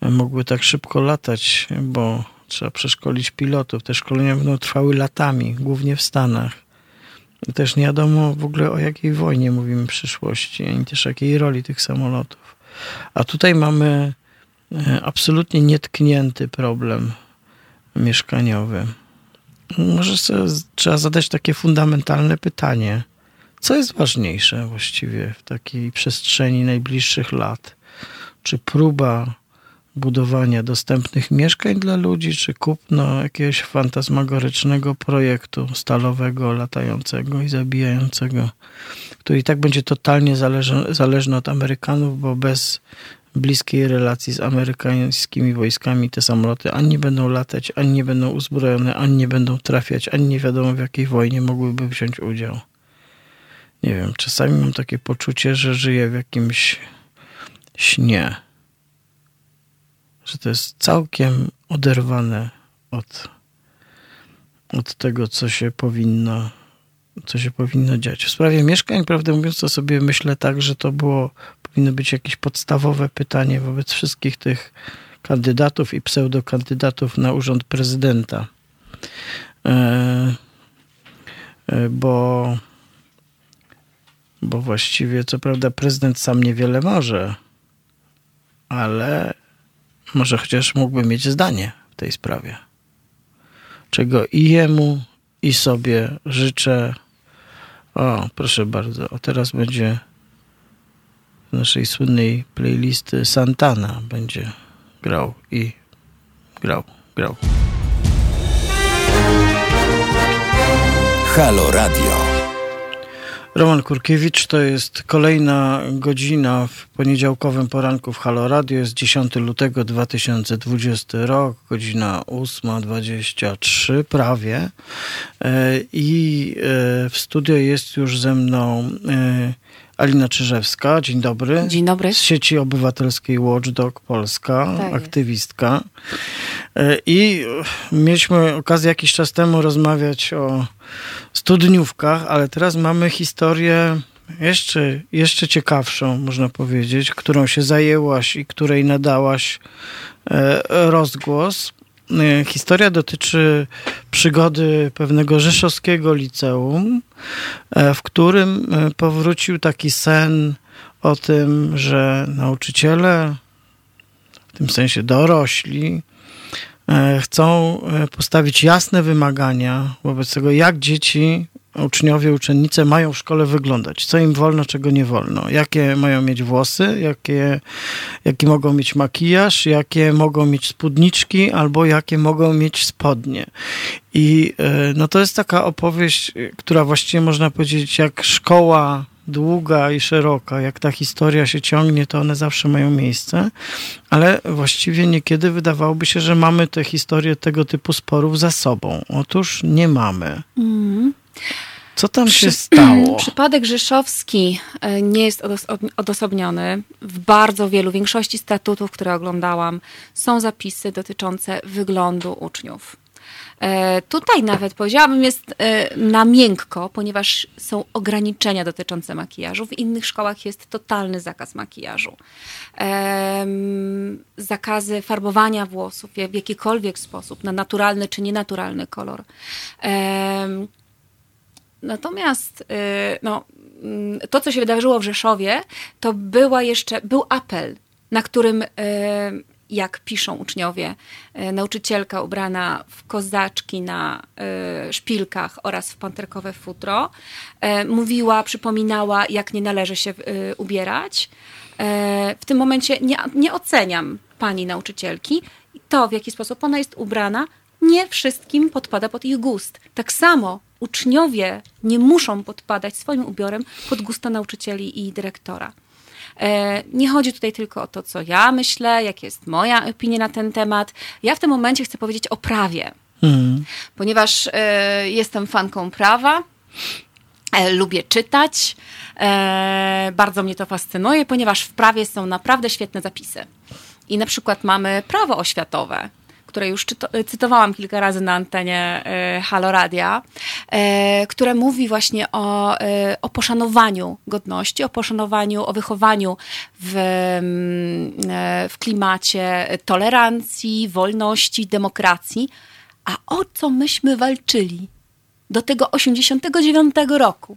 mogły 0.00 0.44
tak 0.44 0.62
szybko 0.62 1.00
latać, 1.00 1.68
bo 1.82 2.24
trzeba 2.48 2.70
przeszkolić 2.70 3.30
pilotów. 3.30 3.82
Te 3.82 3.94
szkolenia 3.94 4.36
będą 4.36 4.58
trwały 4.58 4.94
latami, 4.94 5.54
głównie 5.54 5.96
w 5.96 6.02
Stanach. 6.02 6.52
Też 7.54 7.76
nie 7.76 7.86
wiadomo 7.86 8.34
w 8.34 8.44
ogóle 8.44 8.70
o 8.70 8.78
jakiej 8.78 9.12
wojnie 9.12 9.50
mówimy 9.50 9.84
w 9.84 9.88
przyszłości, 9.88 10.66
ani 10.66 10.84
też 10.84 11.04
jakiej 11.04 11.38
roli 11.38 11.62
tych 11.62 11.82
samolotów. 11.82 12.41
A 13.14 13.24
tutaj 13.24 13.54
mamy 13.54 14.12
e, 14.72 15.00
absolutnie 15.02 15.60
nietknięty 15.60 16.48
problem 16.48 17.12
mieszkaniowy. 17.96 18.86
Może 19.78 20.18
sobie, 20.18 20.44
trzeba 20.74 20.96
zadać 20.96 21.28
takie 21.28 21.54
fundamentalne 21.54 22.38
pytanie. 22.38 23.02
Co 23.60 23.76
jest 23.76 23.94
ważniejsze 23.94 24.66
właściwie 24.66 25.34
w 25.38 25.42
takiej 25.42 25.92
przestrzeni 25.92 26.64
najbliższych 26.64 27.32
lat? 27.32 27.76
Czy 28.42 28.58
próba 28.58 29.34
budowania 29.96 30.62
dostępnych 30.62 31.30
mieszkań 31.30 31.80
dla 31.80 31.96
ludzi, 31.96 32.36
czy 32.36 32.54
kupno 32.54 33.22
jakiegoś 33.22 33.62
fantasmagorycznego 33.62 34.94
projektu 34.94 35.68
stalowego, 35.74 36.52
latającego 36.52 37.42
i 37.42 37.48
zabijającego, 37.48 38.50
który 39.18 39.38
i 39.38 39.42
tak 39.42 39.60
będzie 39.60 39.82
totalnie 39.82 40.36
zależny, 40.36 40.94
zależny 40.94 41.36
od 41.36 41.48
Amerykanów, 41.48 42.20
bo 42.20 42.36
bez 42.36 42.80
bliskiej 43.36 43.88
relacji 43.88 44.32
z 44.32 44.40
amerykańskimi 44.40 45.52
wojskami 45.52 46.10
te 46.10 46.22
samoloty 46.22 46.72
ani 46.72 46.88
nie 46.88 46.98
będą 46.98 47.28
latać, 47.28 47.72
ani 47.76 47.88
nie 47.88 48.04
będą 48.04 48.30
uzbrojone, 48.30 48.94
ani 48.94 49.16
nie 49.16 49.28
będą 49.28 49.58
trafiać, 49.58 50.08
ani 50.08 50.24
nie 50.24 50.38
wiadomo 50.38 50.72
w 50.72 50.78
jakiej 50.78 51.06
wojnie 51.06 51.40
mogłyby 51.40 51.88
wziąć 51.88 52.20
udział. 52.20 52.60
Nie 53.82 53.94
wiem, 53.94 54.12
czasami 54.16 54.60
mam 54.60 54.72
takie 54.72 54.98
poczucie, 54.98 55.54
że 55.54 55.74
żyję 55.74 56.08
w 56.08 56.14
jakimś 56.14 56.80
śnie. 57.76 58.36
Że 60.24 60.38
to 60.38 60.48
jest 60.48 60.76
całkiem 60.78 61.48
oderwane 61.68 62.50
od, 62.90 63.28
od 64.68 64.94
tego, 64.94 65.28
co 65.28 65.48
się 65.48 65.70
powinno 65.70 66.50
co 67.26 67.38
się 67.38 67.50
powinno 67.50 67.98
dziać. 67.98 68.24
W 68.24 68.30
sprawie 68.30 68.62
mieszkań, 68.62 69.04
prawdę 69.04 69.32
mówiąc, 69.32 69.58
to 69.58 69.68
sobie 69.68 70.00
myślę 70.00 70.36
tak, 70.36 70.62
że 70.62 70.76
to 70.76 70.92
było, 70.92 71.30
powinno 71.62 71.92
być 71.92 72.12
jakieś 72.12 72.36
podstawowe 72.36 73.08
pytanie 73.08 73.60
wobec 73.60 73.92
wszystkich 73.92 74.36
tych 74.36 74.72
kandydatów 75.22 75.94
i 75.94 76.02
pseudokandydatów 76.02 77.18
na 77.18 77.32
urząd 77.32 77.64
prezydenta. 77.64 78.46
E, 79.66 80.34
e, 81.66 81.88
bo, 81.88 82.58
bo 84.42 84.60
właściwie, 84.60 85.24
co 85.24 85.38
prawda, 85.38 85.70
prezydent 85.70 86.18
sam 86.18 86.42
niewiele 86.42 86.80
może, 86.80 87.34
ale 88.68 89.34
może 90.14 90.38
chociaż 90.38 90.74
mógłby 90.74 91.02
mieć 91.02 91.28
zdanie 91.28 91.72
w 91.90 91.94
tej 91.96 92.12
sprawie. 92.12 92.56
Czego 93.90 94.26
i 94.26 94.50
jemu, 94.50 95.02
i 95.42 95.52
sobie 95.52 96.18
życzę. 96.26 96.94
O, 97.94 98.28
proszę 98.34 98.66
bardzo. 98.66 99.12
A 99.12 99.18
teraz 99.18 99.52
będzie 99.52 99.98
z 101.52 101.56
naszej 101.56 101.86
słynnej 101.86 102.44
playlisty 102.54 103.24
Santana 103.24 104.00
będzie 104.08 104.52
grał 105.02 105.34
i 105.50 105.72
grał, 106.60 106.84
grał. 107.16 107.36
Halo 111.34 111.70
Radio. 111.70 112.31
Roman 113.54 113.82
Kurkiewicz, 113.82 114.46
to 114.46 114.60
jest 114.60 115.02
kolejna 115.02 115.82
godzina 115.92 116.66
w 116.66 116.88
poniedziałkowym 116.88 117.68
poranku 117.68 118.12
w 118.12 118.18
Halo 118.18 118.48
Radio. 118.48 118.78
Jest 118.78 118.94
10 118.94 119.36
lutego 119.36 119.84
2020 119.84 121.26
rok, 121.26 121.56
godzina 121.70 122.22
8.23 122.26 124.04
prawie. 124.04 124.70
E, 125.44 125.80
I 125.92 126.54
e, 126.56 126.62
w 127.10 127.18
studio 127.18 127.56
jest 127.56 127.96
już 127.96 128.20
ze 128.20 128.34
mną 128.34 128.90
e, 129.08 129.52
Alina 129.96 130.28
Czyżewska, 130.28 131.00
dzień 131.00 131.20
dobry. 131.20 131.64
Dzień 131.68 131.84
dobry. 131.84 132.14
Z 132.14 132.20
sieci 132.20 132.58
obywatelskiej 132.58 133.38
Watchdog 133.38 134.00
Polska, 134.00 134.74
tak 134.78 134.94
aktywistka. 134.94 135.80
I 137.06 137.44
mieliśmy 137.92 138.54
okazję 138.54 138.88
jakiś 138.88 139.12
czas 139.12 139.32
temu 139.32 139.62
rozmawiać 139.62 140.32
o 140.32 140.66
studniówkach, 141.32 142.26
ale 142.28 142.48
teraz 142.48 142.76
mamy 142.76 143.10
historię 143.10 144.00
jeszcze, 144.40 145.00
jeszcze 145.12 145.48
ciekawszą, 145.48 146.18
można 146.18 146.48
powiedzieć, 146.48 147.10
którą 147.10 147.46
się 147.46 147.62
zajęłaś 147.62 148.36
i 148.36 148.46
której 148.46 148.84
nadałaś 148.84 149.60
e, 150.30 150.62
rozgłos. 150.90 151.72
E, 152.20 152.44
historia 152.44 152.90
dotyczy 152.90 153.66
przygody 154.10 154.90
pewnego 154.94 155.40
rzeszowskiego 155.40 156.14
liceum, 156.14 157.02
e, 157.70 157.94
w 157.94 158.02
którym 158.02 158.66
powrócił 158.96 159.58
taki 159.58 159.90
sen 159.90 160.54
o 161.02 161.16
tym, 161.16 161.78
że 161.78 162.26
nauczyciele, 162.28 163.34
w 164.48 164.58
tym 164.58 164.70
sensie 164.70 165.02
dorośli, 165.02 166.02
E, 166.88 167.20
chcą 167.20 167.80
e, 167.82 168.08
postawić 168.08 168.64
jasne 168.64 169.02
wymagania 169.02 169.94
wobec 170.04 170.34
tego, 170.34 170.50
jak 170.50 170.78
dzieci, 170.78 171.46
uczniowie, 171.74 172.32
uczennice 172.32 172.84
mają 172.84 173.12
w 173.12 173.18
szkole 173.18 173.46
wyglądać, 173.46 174.06
co 174.06 174.18
im 174.18 174.32
wolno, 174.32 174.64
czego 174.64 174.90
nie 174.90 175.04
wolno, 175.04 175.50
jakie 175.50 175.96
mają 175.96 176.22
mieć 176.22 176.42
włosy, 176.42 177.00
jakie, 177.00 177.60
jaki 178.24 178.46
mogą 178.46 178.72
mieć 178.72 178.94
makijaż, 178.94 179.66
jakie 179.66 180.12
mogą 180.12 180.46
mieć 180.46 180.66
spódniczki 180.66 181.50
albo 181.50 181.84
jakie 181.84 182.18
mogą 182.18 182.54
mieć 182.54 182.84
spodnie. 182.84 183.46
I 184.14 184.54
e, 184.58 184.92
no 184.96 185.08
to 185.08 185.20
jest 185.20 185.36
taka 185.36 185.64
opowieść, 185.64 186.32
która 186.56 186.84
właściwie 186.84 187.20
można 187.20 187.50
powiedzieć, 187.50 187.98
jak 187.98 188.22
szkoła 188.22 189.04
długa 189.28 189.92
i 189.92 190.00
szeroka, 190.00 190.60
jak 190.60 190.80
ta 190.80 190.90
historia 190.90 191.46
się 191.46 191.60
ciągnie, 191.60 192.06
to 192.06 192.20
one 192.20 192.36
zawsze 192.36 192.68
mają 192.68 192.90
miejsce, 192.90 193.50
ale 194.10 194.40
właściwie 194.44 195.06
niekiedy 195.06 195.50
wydawałoby 195.50 196.06
się, 196.06 196.20
że 196.20 196.34
mamy 196.34 196.66
te 196.66 196.84
historie 196.84 197.36
tego 197.36 197.64
typu 197.64 197.92
sporów 197.92 198.38
za 198.38 198.50
sobą. 198.50 199.04
Otóż 199.08 199.60
nie 199.64 199.88
mamy. 199.88 200.42
Mm. 200.58 201.12
Co 201.96 202.08
tam 202.08 202.26
Przy, 202.26 202.38
się 202.38 202.50
stało? 202.50 203.16
Przypadek 203.24 203.64
rzeszowski 203.64 204.60
e, 204.80 205.02
nie 205.02 205.24
jest 205.24 205.42
odosobniony. 205.96 206.82
W 207.02 207.18
bardzo 207.18 207.68
wielu, 207.68 207.90
większości 207.90 208.38
statutów, 208.38 208.90
które 208.90 209.14
oglądałam, 209.14 209.80
są 210.14 210.40
zapisy 210.40 210.92
dotyczące 210.92 211.60
wyglądu 211.64 212.36
uczniów. 212.40 212.96
E, 213.60 214.02
tutaj 214.02 214.42
nawet 214.42 214.74
powiedziałabym 214.74 215.22
jest 215.24 215.54
e, 215.58 215.96
na 215.96 216.24
miękko, 216.24 216.88
ponieważ 216.88 217.46
są 217.58 217.84
ograniczenia 217.92 218.64
dotyczące 218.64 219.14
makijażu. 219.14 219.66
W 219.66 219.78
innych 219.78 220.06
szkołach 220.06 220.44
jest 220.44 220.70
totalny 220.70 221.20
zakaz 221.20 221.54
makijażu. 221.54 222.16
Zakazy 224.36 225.02
farbowania 225.02 225.66
włosów 225.66 226.10
w 226.10 226.34
jakikolwiek 226.34 226.98
sposób, 226.98 227.44
na 227.44 227.52
naturalny 227.52 228.08
czy 228.08 228.22
nienaturalny 228.22 228.86
kolor. 228.86 229.22
Natomiast 231.82 232.64
e, 232.70 233.18
no, 233.22 233.44
mm, 233.82 234.20
to, 234.30 234.40
co 234.40 234.52
się 234.52 234.60
wydarzyło 234.60 234.98
w 234.98 235.02
Rzeszowie, 235.02 235.62
to 236.00 236.12
była 236.12 236.62
jeszcze, 236.62 237.00
był 237.04 237.24
apel, 237.28 237.76
na 238.10 238.22
którym 238.22 238.64
jak 239.70 240.00
piszą 240.00 240.34
uczniowie, 240.34 240.94
e, 241.34 241.52
nauczycielka 241.52 242.22
ubrana 242.22 242.84
w 242.88 243.06
kozaczki 243.06 243.80
na 243.80 244.22
szpilkach 244.90 245.58
oraz 245.62 245.92
w 245.92 245.96
panterkowe 245.96 246.52
futro, 246.52 247.10
mówiła, 247.88 248.42
przypominała, 248.42 249.24
jak 249.28 249.54
nie 249.54 249.62
należy 249.62 249.96
się 249.96 250.14
ubierać. 250.56 251.30
W 252.40 252.44
tym 252.46 252.58
momencie 252.58 253.00
nie, 253.00 253.16
nie 253.34 253.52
oceniam 253.52 254.18
pani 254.38 254.66
nauczycielki. 254.66 255.42
To, 255.88 256.08
w 256.08 256.12
jaki 256.12 256.30
sposób 256.30 256.64
ona 256.64 256.78
jest 256.78 256.94
ubrana, 256.96 257.46
nie 257.82 258.08
wszystkim 258.08 258.70
podpada 258.70 259.08
pod 259.08 259.24
ich 259.24 259.38
gust. 259.38 259.80
Tak 259.94 260.12
samo 260.12 260.60
uczniowie 260.80 261.62
nie 261.82 261.98
muszą 261.98 262.44
podpadać 262.44 262.96
swoim 262.96 263.26
ubiorem 263.26 263.64
pod 263.90 264.02
gusta 264.02 264.30
nauczycieli 264.30 265.06
i 265.06 265.12
dyrektora. 265.12 265.72
E, 266.40 266.82
nie 266.92 267.08
chodzi 267.08 267.32
tutaj 267.32 267.52
tylko 267.52 267.82
o 267.82 267.86
to, 267.86 268.02
co 268.02 268.22
ja 268.22 268.52
myślę, 268.52 269.04
jak 269.04 269.22
jest 269.22 269.46
moja 269.46 269.86
opinia 269.86 270.18
na 270.18 270.28
ten 270.28 270.52
temat. 270.52 270.92
Ja 271.22 271.34
w 271.34 271.38
tym 271.38 271.50
momencie 271.50 271.84
chcę 271.84 271.98
powiedzieć 271.98 272.28
o 272.28 272.36
prawie, 272.36 272.92
hmm. 273.20 273.64
ponieważ 273.96 274.48
e, 274.52 275.10
jestem 275.10 275.46
fanką 275.46 275.90
prawa. 275.90 276.42
E, 277.52 277.72
lubię 277.72 278.02
czytać, 278.02 278.76
bardzo 280.12 280.42
mnie 280.42 280.54
to 280.54 280.66
fascynuje, 280.66 281.26
ponieważ 281.26 281.62
w 281.62 281.72
prawie 281.72 282.06
są 282.06 282.26
naprawdę 282.26 282.70
świetne 282.70 283.00
zapisy. 283.00 283.46
I 284.08 284.18
na 284.18 284.26
przykład 284.26 284.64
mamy 284.64 285.02
prawo 285.08 285.36
oświatowe, 285.36 286.08
które 286.52 286.68
już 286.68 286.86
cytowałam 287.26 287.74
kilka 287.74 288.00
razy 288.00 288.20
na 288.20 288.34
antenie 288.34 289.02
e, 289.04 289.40
Halo 289.40 289.72
Radia, 289.72 290.22
e, 290.68 291.26
które 291.26 291.54
mówi 291.54 291.88
właśnie 291.88 292.32
o, 292.32 292.78
e, 292.80 293.16
o 293.22 293.28
poszanowaniu 293.28 294.18
godności, 294.26 294.84
o 294.84 294.88
poszanowaniu, 294.88 295.64
o 295.64 295.72
wychowaniu 295.72 296.36
w, 296.80 296.96
mm, 296.96 298.68
w 298.68 298.78
klimacie 298.78 299.78
tolerancji, 299.84 300.88
wolności, 300.88 301.66
demokracji. 301.66 302.48
A 303.04 303.16
o 303.26 303.44
co 303.54 303.70
myśmy 303.70 304.16
walczyli 304.16 304.88
do 305.50 305.62
tego 305.62 305.90
89 305.90 306.94
roku? 307.18 307.56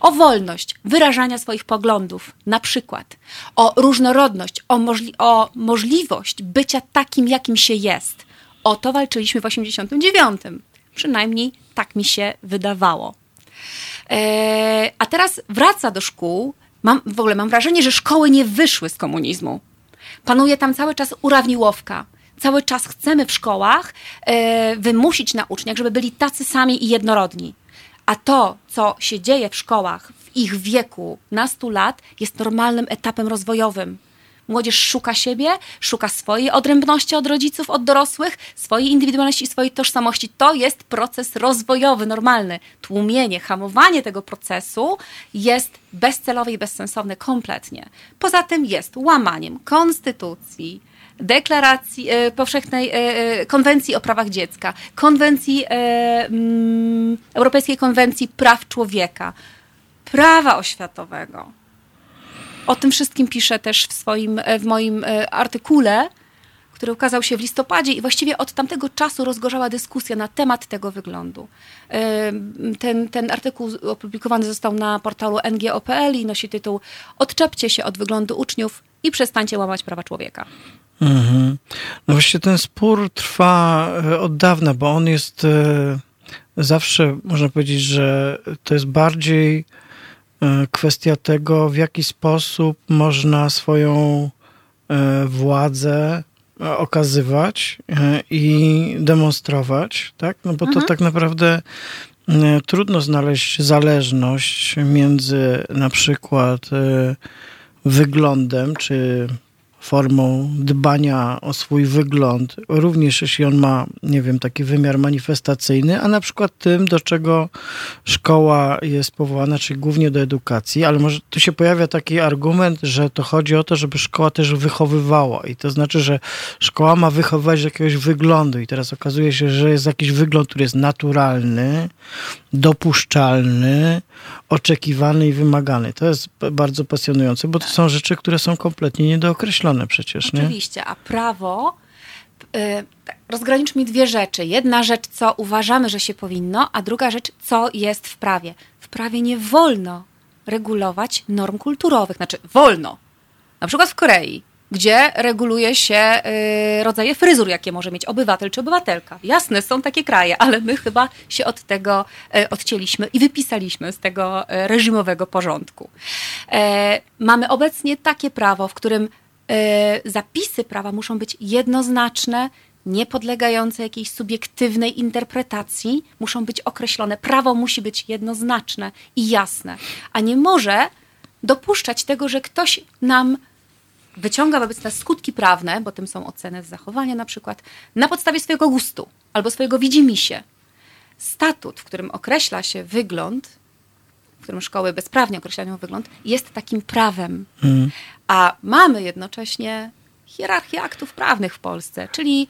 O 0.00 0.12
wolność 0.12 0.74
wyrażania 0.84 1.38
swoich 1.38 1.64
poglądów, 1.64 2.32
na 2.46 2.60
przykład, 2.60 3.16
o 3.56 3.72
różnorodność, 3.76 4.62
o, 4.68 4.78
możli 4.78 5.14
o 5.18 5.50
możliwość 5.54 6.42
bycia 6.42 6.80
takim, 6.92 7.28
jakim 7.28 7.56
się 7.56 7.74
jest. 7.74 8.26
O 8.64 8.76
to 8.76 8.92
walczyliśmy 8.92 9.40
w 9.40 9.46
89. 9.46 10.40
Przynajmniej 10.94 11.52
tak 11.74 11.96
mi 11.96 12.04
się 12.04 12.34
wydawało. 12.42 13.14
Eee, 14.08 14.90
a 14.98 15.06
teraz 15.06 15.40
wraca 15.48 15.90
do 15.90 16.00
szkół. 16.00 16.54
Mam, 16.82 17.00
w 17.06 17.20
ogóle 17.20 17.34
mam 17.34 17.48
wrażenie, 17.48 17.82
że 17.82 17.92
szkoły 17.92 18.30
nie 18.30 18.44
wyszły 18.44 18.88
z 18.88 18.96
komunizmu 18.96 19.60
Panuje 20.24 20.56
tam 20.56 20.74
cały 20.74 20.94
czas 20.94 21.14
urawniłowka. 21.22 22.04
Cały 22.40 22.62
czas 22.62 22.86
chcemy 22.86 23.26
w 23.26 23.32
szkołach 23.32 23.94
e, 24.26 24.76
wymusić 24.76 25.34
na 25.34 25.44
uczniach, 25.48 25.76
żeby 25.76 25.90
byli 25.90 26.12
tacy 26.12 26.44
sami 26.44 26.84
i 26.84 26.88
jednorodni. 26.88 27.54
A 28.08 28.16
to, 28.16 28.56
co 28.68 28.96
się 28.98 29.20
dzieje 29.20 29.48
w 29.48 29.56
szkołach 29.56 30.12
w 30.18 30.36
ich 30.36 30.56
wieku 30.56 31.18
nastu 31.30 31.70
lat, 31.70 32.02
jest 32.20 32.38
normalnym 32.38 32.86
etapem 32.88 33.28
rozwojowym. 33.28 33.98
Młodzież 34.48 34.78
szuka 34.78 35.14
siebie, 35.14 35.50
szuka 35.80 36.08
swojej 36.08 36.50
odrębności 36.50 37.16
od 37.16 37.26
rodziców, 37.26 37.70
od 37.70 37.84
dorosłych, 37.84 38.38
swojej 38.56 38.90
indywidualności 38.90 39.44
i 39.44 39.46
swojej 39.46 39.70
tożsamości. 39.70 40.28
To 40.28 40.54
jest 40.54 40.84
proces 40.84 41.36
rozwojowy, 41.36 42.06
normalny. 42.06 42.60
Tłumienie, 42.80 43.40
hamowanie 43.40 44.02
tego 44.02 44.22
procesu 44.22 44.98
jest 45.34 45.70
bezcelowe 45.92 46.52
i 46.52 46.58
bezsensowne 46.58 47.16
kompletnie. 47.16 47.88
Poza 48.18 48.42
tym 48.42 48.64
jest 48.64 48.96
łamaniem 48.96 49.58
konstytucji, 49.64 50.80
deklaracji 51.20 52.10
e, 52.10 52.30
powszechnej, 52.30 52.88
e, 52.88 52.94
e, 52.94 53.46
konwencji 53.46 53.94
o 53.94 54.00
prawach 54.00 54.28
dziecka, 54.28 54.74
konwencji, 54.94 55.64
mm, 55.68 57.18
Europejskiej 57.34 57.76
Konwencji 57.76 58.28
Praw 58.28 58.68
Człowieka, 58.68 59.32
prawa 60.04 60.56
oświatowego. 60.56 61.52
O 62.66 62.76
tym 62.76 62.90
wszystkim 62.90 63.28
piszę 63.28 63.58
też 63.58 63.86
w 63.86 63.92
swoim, 63.92 64.40
w 64.58 64.64
moim 64.64 65.04
artykule, 65.30 66.08
który 66.72 66.92
ukazał 66.92 67.22
się 67.22 67.36
w 67.36 67.40
listopadzie 67.40 67.92
i 67.92 68.00
właściwie 68.00 68.38
od 68.38 68.52
tamtego 68.52 68.88
czasu 68.88 69.24
rozgorzała 69.24 69.68
dyskusja 69.68 70.16
na 70.16 70.28
temat 70.28 70.66
tego 70.66 70.92
wyglądu. 70.92 71.48
Ten, 72.78 73.08
ten 73.08 73.30
artykuł 73.30 73.70
opublikowany 73.90 74.44
został 74.44 74.74
na 74.74 74.98
portalu 74.98 75.38
ngo.pl 75.52 76.14
i 76.14 76.26
nosi 76.26 76.48
tytuł 76.48 76.80
Odczepcie 77.18 77.70
się 77.70 77.84
od 77.84 77.98
wyglądu 77.98 78.38
uczniów 78.38 78.82
i 79.02 79.10
przestańcie 79.10 79.58
łamać 79.58 79.82
prawa 79.82 80.02
człowieka. 80.02 80.46
Mhm. 81.00 81.58
No 82.08 82.14
właśnie 82.14 82.40
ten 82.40 82.58
spór 82.58 83.10
trwa 83.10 83.88
e, 84.04 84.20
od 84.20 84.36
dawna, 84.36 84.74
bo 84.74 84.90
on 84.90 85.06
jest 85.06 85.44
e, 85.44 85.98
zawsze, 86.56 87.18
można 87.24 87.48
powiedzieć, 87.48 87.80
że 87.80 88.38
to 88.64 88.74
jest 88.74 88.86
bardziej 88.86 89.64
e, 90.42 90.66
kwestia 90.70 91.16
tego, 91.16 91.68
w 91.68 91.76
jaki 91.76 92.04
sposób 92.04 92.78
można 92.88 93.50
swoją 93.50 94.30
władzę 95.26 96.24
okazywać 96.60 97.78
i 98.30 98.96
demonstrować, 98.98 100.14
tak? 100.16 100.36
No 100.44 100.54
bo 100.54 100.66
to 100.66 100.82
tak 100.82 101.00
naprawdę 101.00 101.62
trudno 102.66 103.00
znaleźć 103.00 103.62
zależność 103.62 104.76
między 104.76 105.64
na 105.68 105.90
przykład 105.90 106.70
wyglądem, 107.84 108.76
czy 108.76 109.28
formą 109.88 110.50
dbania 110.58 111.38
o 111.40 111.52
swój 111.52 111.84
wygląd, 111.84 112.56
również 112.68 113.22
jeśli 113.22 113.44
on 113.44 113.56
ma, 113.56 113.86
nie 114.02 114.22
wiem, 114.22 114.38
taki 114.38 114.64
wymiar 114.64 114.98
manifestacyjny, 114.98 116.00
a 116.00 116.08
na 116.08 116.20
przykład 116.20 116.58
tym, 116.58 116.88
do 116.88 117.00
czego 117.00 117.48
szkoła 118.04 118.78
jest 118.82 119.10
powołana, 119.10 119.58
czyli 119.58 119.80
głównie 119.80 120.10
do 120.10 120.20
edukacji, 120.20 120.84
ale 120.84 120.98
może 120.98 121.20
tu 121.30 121.40
się 121.40 121.52
pojawia 121.52 121.86
taki 121.86 122.20
argument, 122.20 122.78
że 122.82 123.10
to 123.10 123.22
chodzi 123.22 123.56
o 123.56 123.64
to, 123.64 123.76
żeby 123.76 123.98
szkoła 123.98 124.30
też 124.30 124.54
wychowywała. 124.54 125.46
I 125.46 125.56
to 125.56 125.70
znaczy, 125.70 126.00
że 126.00 126.20
szkoła 126.60 126.96
ma 126.96 127.10
wychowywać 127.10 127.62
jakiegoś 127.62 127.96
wyglądu. 127.96 128.60
I 128.60 128.66
teraz 128.66 128.92
okazuje 128.92 129.32
się, 129.32 129.50
że 129.50 129.70
jest 129.70 129.86
jakiś 129.86 130.12
wygląd, 130.12 130.48
który 130.48 130.62
jest 130.62 130.74
naturalny, 130.74 131.88
dopuszczalny, 132.52 134.02
oczekiwany 134.48 135.28
i 135.28 135.32
wymagany. 135.32 135.92
To 135.92 136.06
jest 136.06 136.28
bardzo 136.52 136.84
pasjonujące, 136.84 137.48
bo 137.48 137.58
to 137.58 137.66
są 137.66 137.88
rzeczy, 137.88 138.16
które 138.16 138.38
są 138.38 138.56
kompletnie 138.56 139.08
niedookreślone 139.08 139.77
przecież, 139.86 140.32
nie? 140.32 140.40
Oczywiście, 140.40 140.84
a 140.84 140.94
prawo. 140.94 141.76
y, 142.56 142.84
Rozgraniczmy 143.28 143.84
dwie 143.84 144.06
rzeczy. 144.06 144.44
Jedna 144.44 144.82
rzecz, 144.82 145.06
co 145.06 145.34
uważamy, 145.36 145.88
że 145.88 146.00
się 146.00 146.14
powinno, 146.14 146.68
a 146.72 146.82
druga 146.82 147.10
rzecz, 147.10 147.32
co 147.42 147.68
jest 147.74 148.06
w 148.08 148.16
prawie. 148.16 148.54
W 148.80 148.88
prawie 148.88 149.22
nie 149.22 149.38
wolno 149.38 150.04
regulować 150.46 151.24
norm 151.28 151.58
kulturowych. 151.58 152.16
Znaczy, 152.16 152.36
wolno. 152.52 152.98
Na 153.60 153.66
przykład 153.66 153.88
w 153.88 153.94
Korei, 153.94 154.42
gdzie 154.72 155.12
reguluje 155.14 155.74
się 155.74 156.22
y, 156.80 156.84
rodzaje 156.84 157.14
fryzur, 157.14 157.48
jakie 157.48 157.72
może 157.72 157.90
mieć 157.90 158.04
obywatel 158.04 158.50
czy 158.50 158.60
obywatelka. 158.60 159.18
Jasne, 159.24 159.62
są 159.62 159.82
takie 159.82 160.04
kraje, 160.04 160.42
ale 160.42 160.60
my 160.60 160.76
chyba 160.76 161.08
się 161.28 161.44
od 161.44 161.62
tego 161.62 162.04
y, 162.36 162.48
odcięliśmy 162.48 163.06
i 163.12 163.18
wypisaliśmy 163.18 163.92
z 163.92 163.98
tego 163.98 164.44
reżimowego 164.48 165.26
porządku. 165.26 165.90
E, 166.52 167.00
mamy 167.18 167.48
obecnie 167.48 167.96
takie 167.96 168.30
prawo, 168.30 168.68
w 168.68 168.74
którym 168.74 169.08
zapisy 170.04 170.64
prawa 170.64 170.92
muszą 170.92 171.18
być 171.18 171.36
jednoznaczne, 171.40 172.50
niepodlegające 172.86 173.82
jakiejś 173.82 174.10
subiektywnej 174.10 175.00
interpretacji, 175.00 176.04
muszą 176.20 176.44
być 176.44 176.60
określone. 176.60 177.16
Prawo 177.16 177.54
musi 177.54 177.82
być 177.82 178.04
jednoznaczne 178.08 178.92
i 179.16 179.28
jasne, 179.28 179.76
a 180.12 180.20
nie 180.20 180.36
może 180.36 180.90
dopuszczać 181.42 182.04
tego, 182.04 182.28
że 182.28 182.40
ktoś 182.40 182.80
nam 183.02 183.38
wyciąga 184.16 184.60
wobec 184.60 184.82
nas 184.82 184.94
skutki 184.94 185.32
prawne, 185.32 185.80
bo 185.80 185.92
tym 185.92 186.06
są 186.06 186.26
oceny 186.26 186.62
z 186.62 186.66
zachowania 186.66 187.14
na 187.14 187.24
przykład, 187.24 187.62
na 187.94 188.08
podstawie 188.08 188.40
swojego 188.40 188.68
gustu 188.68 189.08
albo 189.32 189.50
swojego 189.50 189.78
widzimisię. 189.78 190.42
Statut, 191.18 191.80
w 191.80 191.84
którym 191.84 192.10
określa 192.10 192.62
się 192.62 192.84
wygląd, 192.84 193.57
którym 194.48 194.60
szkoły 194.60 194.92
bezprawnie 194.92 195.38
określają 195.38 195.76
wygląd, 195.76 196.08
jest 196.24 196.52
takim 196.52 196.82
prawem. 196.82 197.44
A 198.28 198.56
mamy 198.62 199.02
jednocześnie 199.02 199.90
hierarchię 200.26 200.82
aktów 200.82 201.12
prawnych 201.12 201.54
w 201.54 201.58
Polsce, 201.58 202.08
czyli 202.12 202.48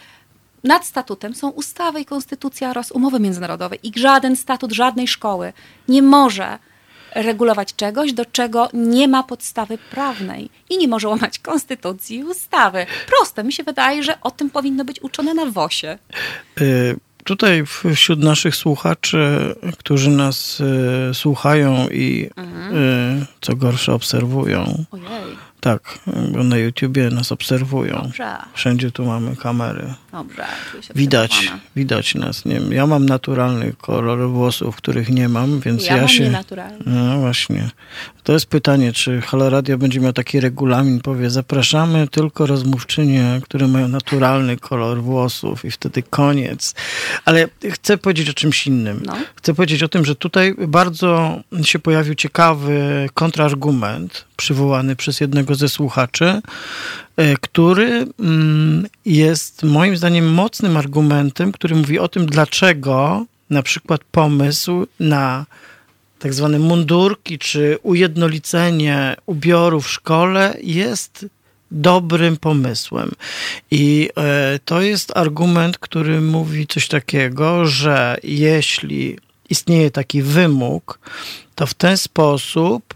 nad 0.64 0.86
statutem 0.86 1.34
są 1.34 1.50
ustawy 1.50 2.00
i 2.00 2.04
konstytucja 2.04 2.70
oraz 2.70 2.92
umowy 2.92 3.20
międzynarodowe 3.20 3.76
i 3.76 3.92
żaden 3.96 4.36
statut 4.36 4.72
żadnej 4.72 5.08
szkoły 5.08 5.52
nie 5.88 6.02
może 6.02 6.58
regulować 7.14 7.74
czegoś, 7.74 8.12
do 8.12 8.24
czego 8.24 8.68
nie 8.72 9.08
ma 9.08 9.22
podstawy 9.22 9.78
prawnej 9.78 10.50
i 10.70 10.78
nie 10.78 10.88
może 10.88 11.08
łamać 11.08 11.38
konstytucji 11.38 12.16
i 12.16 12.24
ustawy. 12.24 12.86
Proste, 13.06 13.44
mi 13.44 13.52
się 13.52 13.62
wydaje, 13.62 14.02
że 14.02 14.20
o 14.20 14.30
tym 14.30 14.50
powinno 14.50 14.84
być 14.84 15.02
uczone 15.02 15.34
na 15.34 15.46
WOSie. 15.46 15.98
Tutaj 17.28 17.64
wśród 17.94 18.20
naszych 18.20 18.56
słuchaczy, 18.56 19.54
którzy 19.78 20.10
nas 20.10 20.60
y, 21.10 21.14
słuchają 21.14 21.88
i 21.88 22.26
y, 22.26 23.26
co 23.40 23.56
gorsze 23.56 23.92
obserwują, 23.94 24.84
Ojej, 24.90 25.04
tak, 25.60 25.98
bo 26.32 26.44
na 26.44 26.56
YouTubie 26.56 27.10
nas 27.10 27.32
obserwują. 27.32 28.00
dobrze, 28.02 28.36
Wszędzie 28.54 28.90
tu 28.90 29.04
mamy 29.04 29.36
kamery. 29.36 29.94
dobrze. 30.12 30.46
Widać, 30.94 31.50
widać 31.76 32.14
nas. 32.14 32.44
Nie 32.44 32.54
wiem, 32.54 32.72
ja 32.72 32.86
mam 32.86 33.06
naturalny 33.06 33.72
kolor 33.80 34.28
włosów, 34.30 34.76
których 34.76 35.08
nie 35.08 35.28
mam, 35.28 35.60
więc 35.60 35.86
Ja 35.86 35.94
ja, 35.94 36.00
mam 36.00 36.08
się. 36.08 36.24
nienaturalny. 36.24 36.78
No 36.86 37.18
właśnie. 37.18 37.70
To 38.22 38.32
jest 38.32 38.46
pytanie, 38.46 38.92
czy 38.92 39.20
Halo 39.20 39.50
Radio 39.50 39.78
będzie 39.78 40.00
miał 40.00 40.12
taki 40.12 40.40
regulamin, 40.40 41.00
powie, 41.00 41.30
zapraszamy 41.30 42.08
tylko 42.08 42.46
rozmówczynie, 42.46 43.40
które 43.44 43.68
mają 43.68 43.88
naturalny 43.88 44.56
kolor 44.56 45.02
włosów 45.02 45.64
i 45.64 45.70
wtedy 45.70 46.02
koniec. 46.02 46.74
Ale 47.24 47.48
chcę 47.70 47.98
powiedzieć 47.98 48.30
o 48.30 48.34
czymś 48.34 48.66
innym. 48.66 49.02
No. 49.06 49.16
Chcę 49.36 49.54
powiedzieć 49.54 49.82
o 49.82 49.88
tym, 49.88 50.04
że 50.04 50.14
tutaj 50.14 50.54
bardzo 50.68 51.40
się 51.62 51.78
pojawił 51.78 52.14
ciekawy 52.14 53.08
kontrargument 53.14 54.27
przywołany 54.38 54.96
przez 54.96 55.20
jednego 55.20 55.54
ze 55.54 55.68
słuchaczy, 55.68 56.42
e, 57.16 57.36
który 57.36 58.06
mm, 58.20 58.86
jest 59.04 59.62
moim 59.62 59.96
zdaniem 59.96 60.34
mocnym 60.34 60.76
argumentem, 60.76 61.52
który 61.52 61.74
mówi 61.76 61.98
o 61.98 62.08
tym, 62.08 62.26
dlaczego 62.26 63.26
na 63.50 63.62
przykład 63.62 64.00
pomysł 64.10 64.86
na 65.00 65.46
tak 66.18 66.34
zwane 66.34 66.58
mundurki 66.58 67.38
czy 67.38 67.78
ujednolicenie 67.82 69.16
ubioru 69.26 69.80
w 69.80 69.90
szkole 69.90 70.56
jest 70.62 71.26
dobrym 71.70 72.36
pomysłem. 72.36 73.12
I 73.70 74.10
e, 74.16 74.58
to 74.64 74.80
jest 74.80 75.16
argument, 75.16 75.78
który 75.78 76.20
mówi 76.20 76.66
coś 76.66 76.88
takiego, 76.88 77.66
że 77.66 78.16
jeśli 78.22 79.18
istnieje 79.50 79.90
taki 79.90 80.22
wymóg, 80.22 80.98
to 81.54 81.66
w 81.66 81.74
ten 81.74 81.96
sposób 81.96 82.94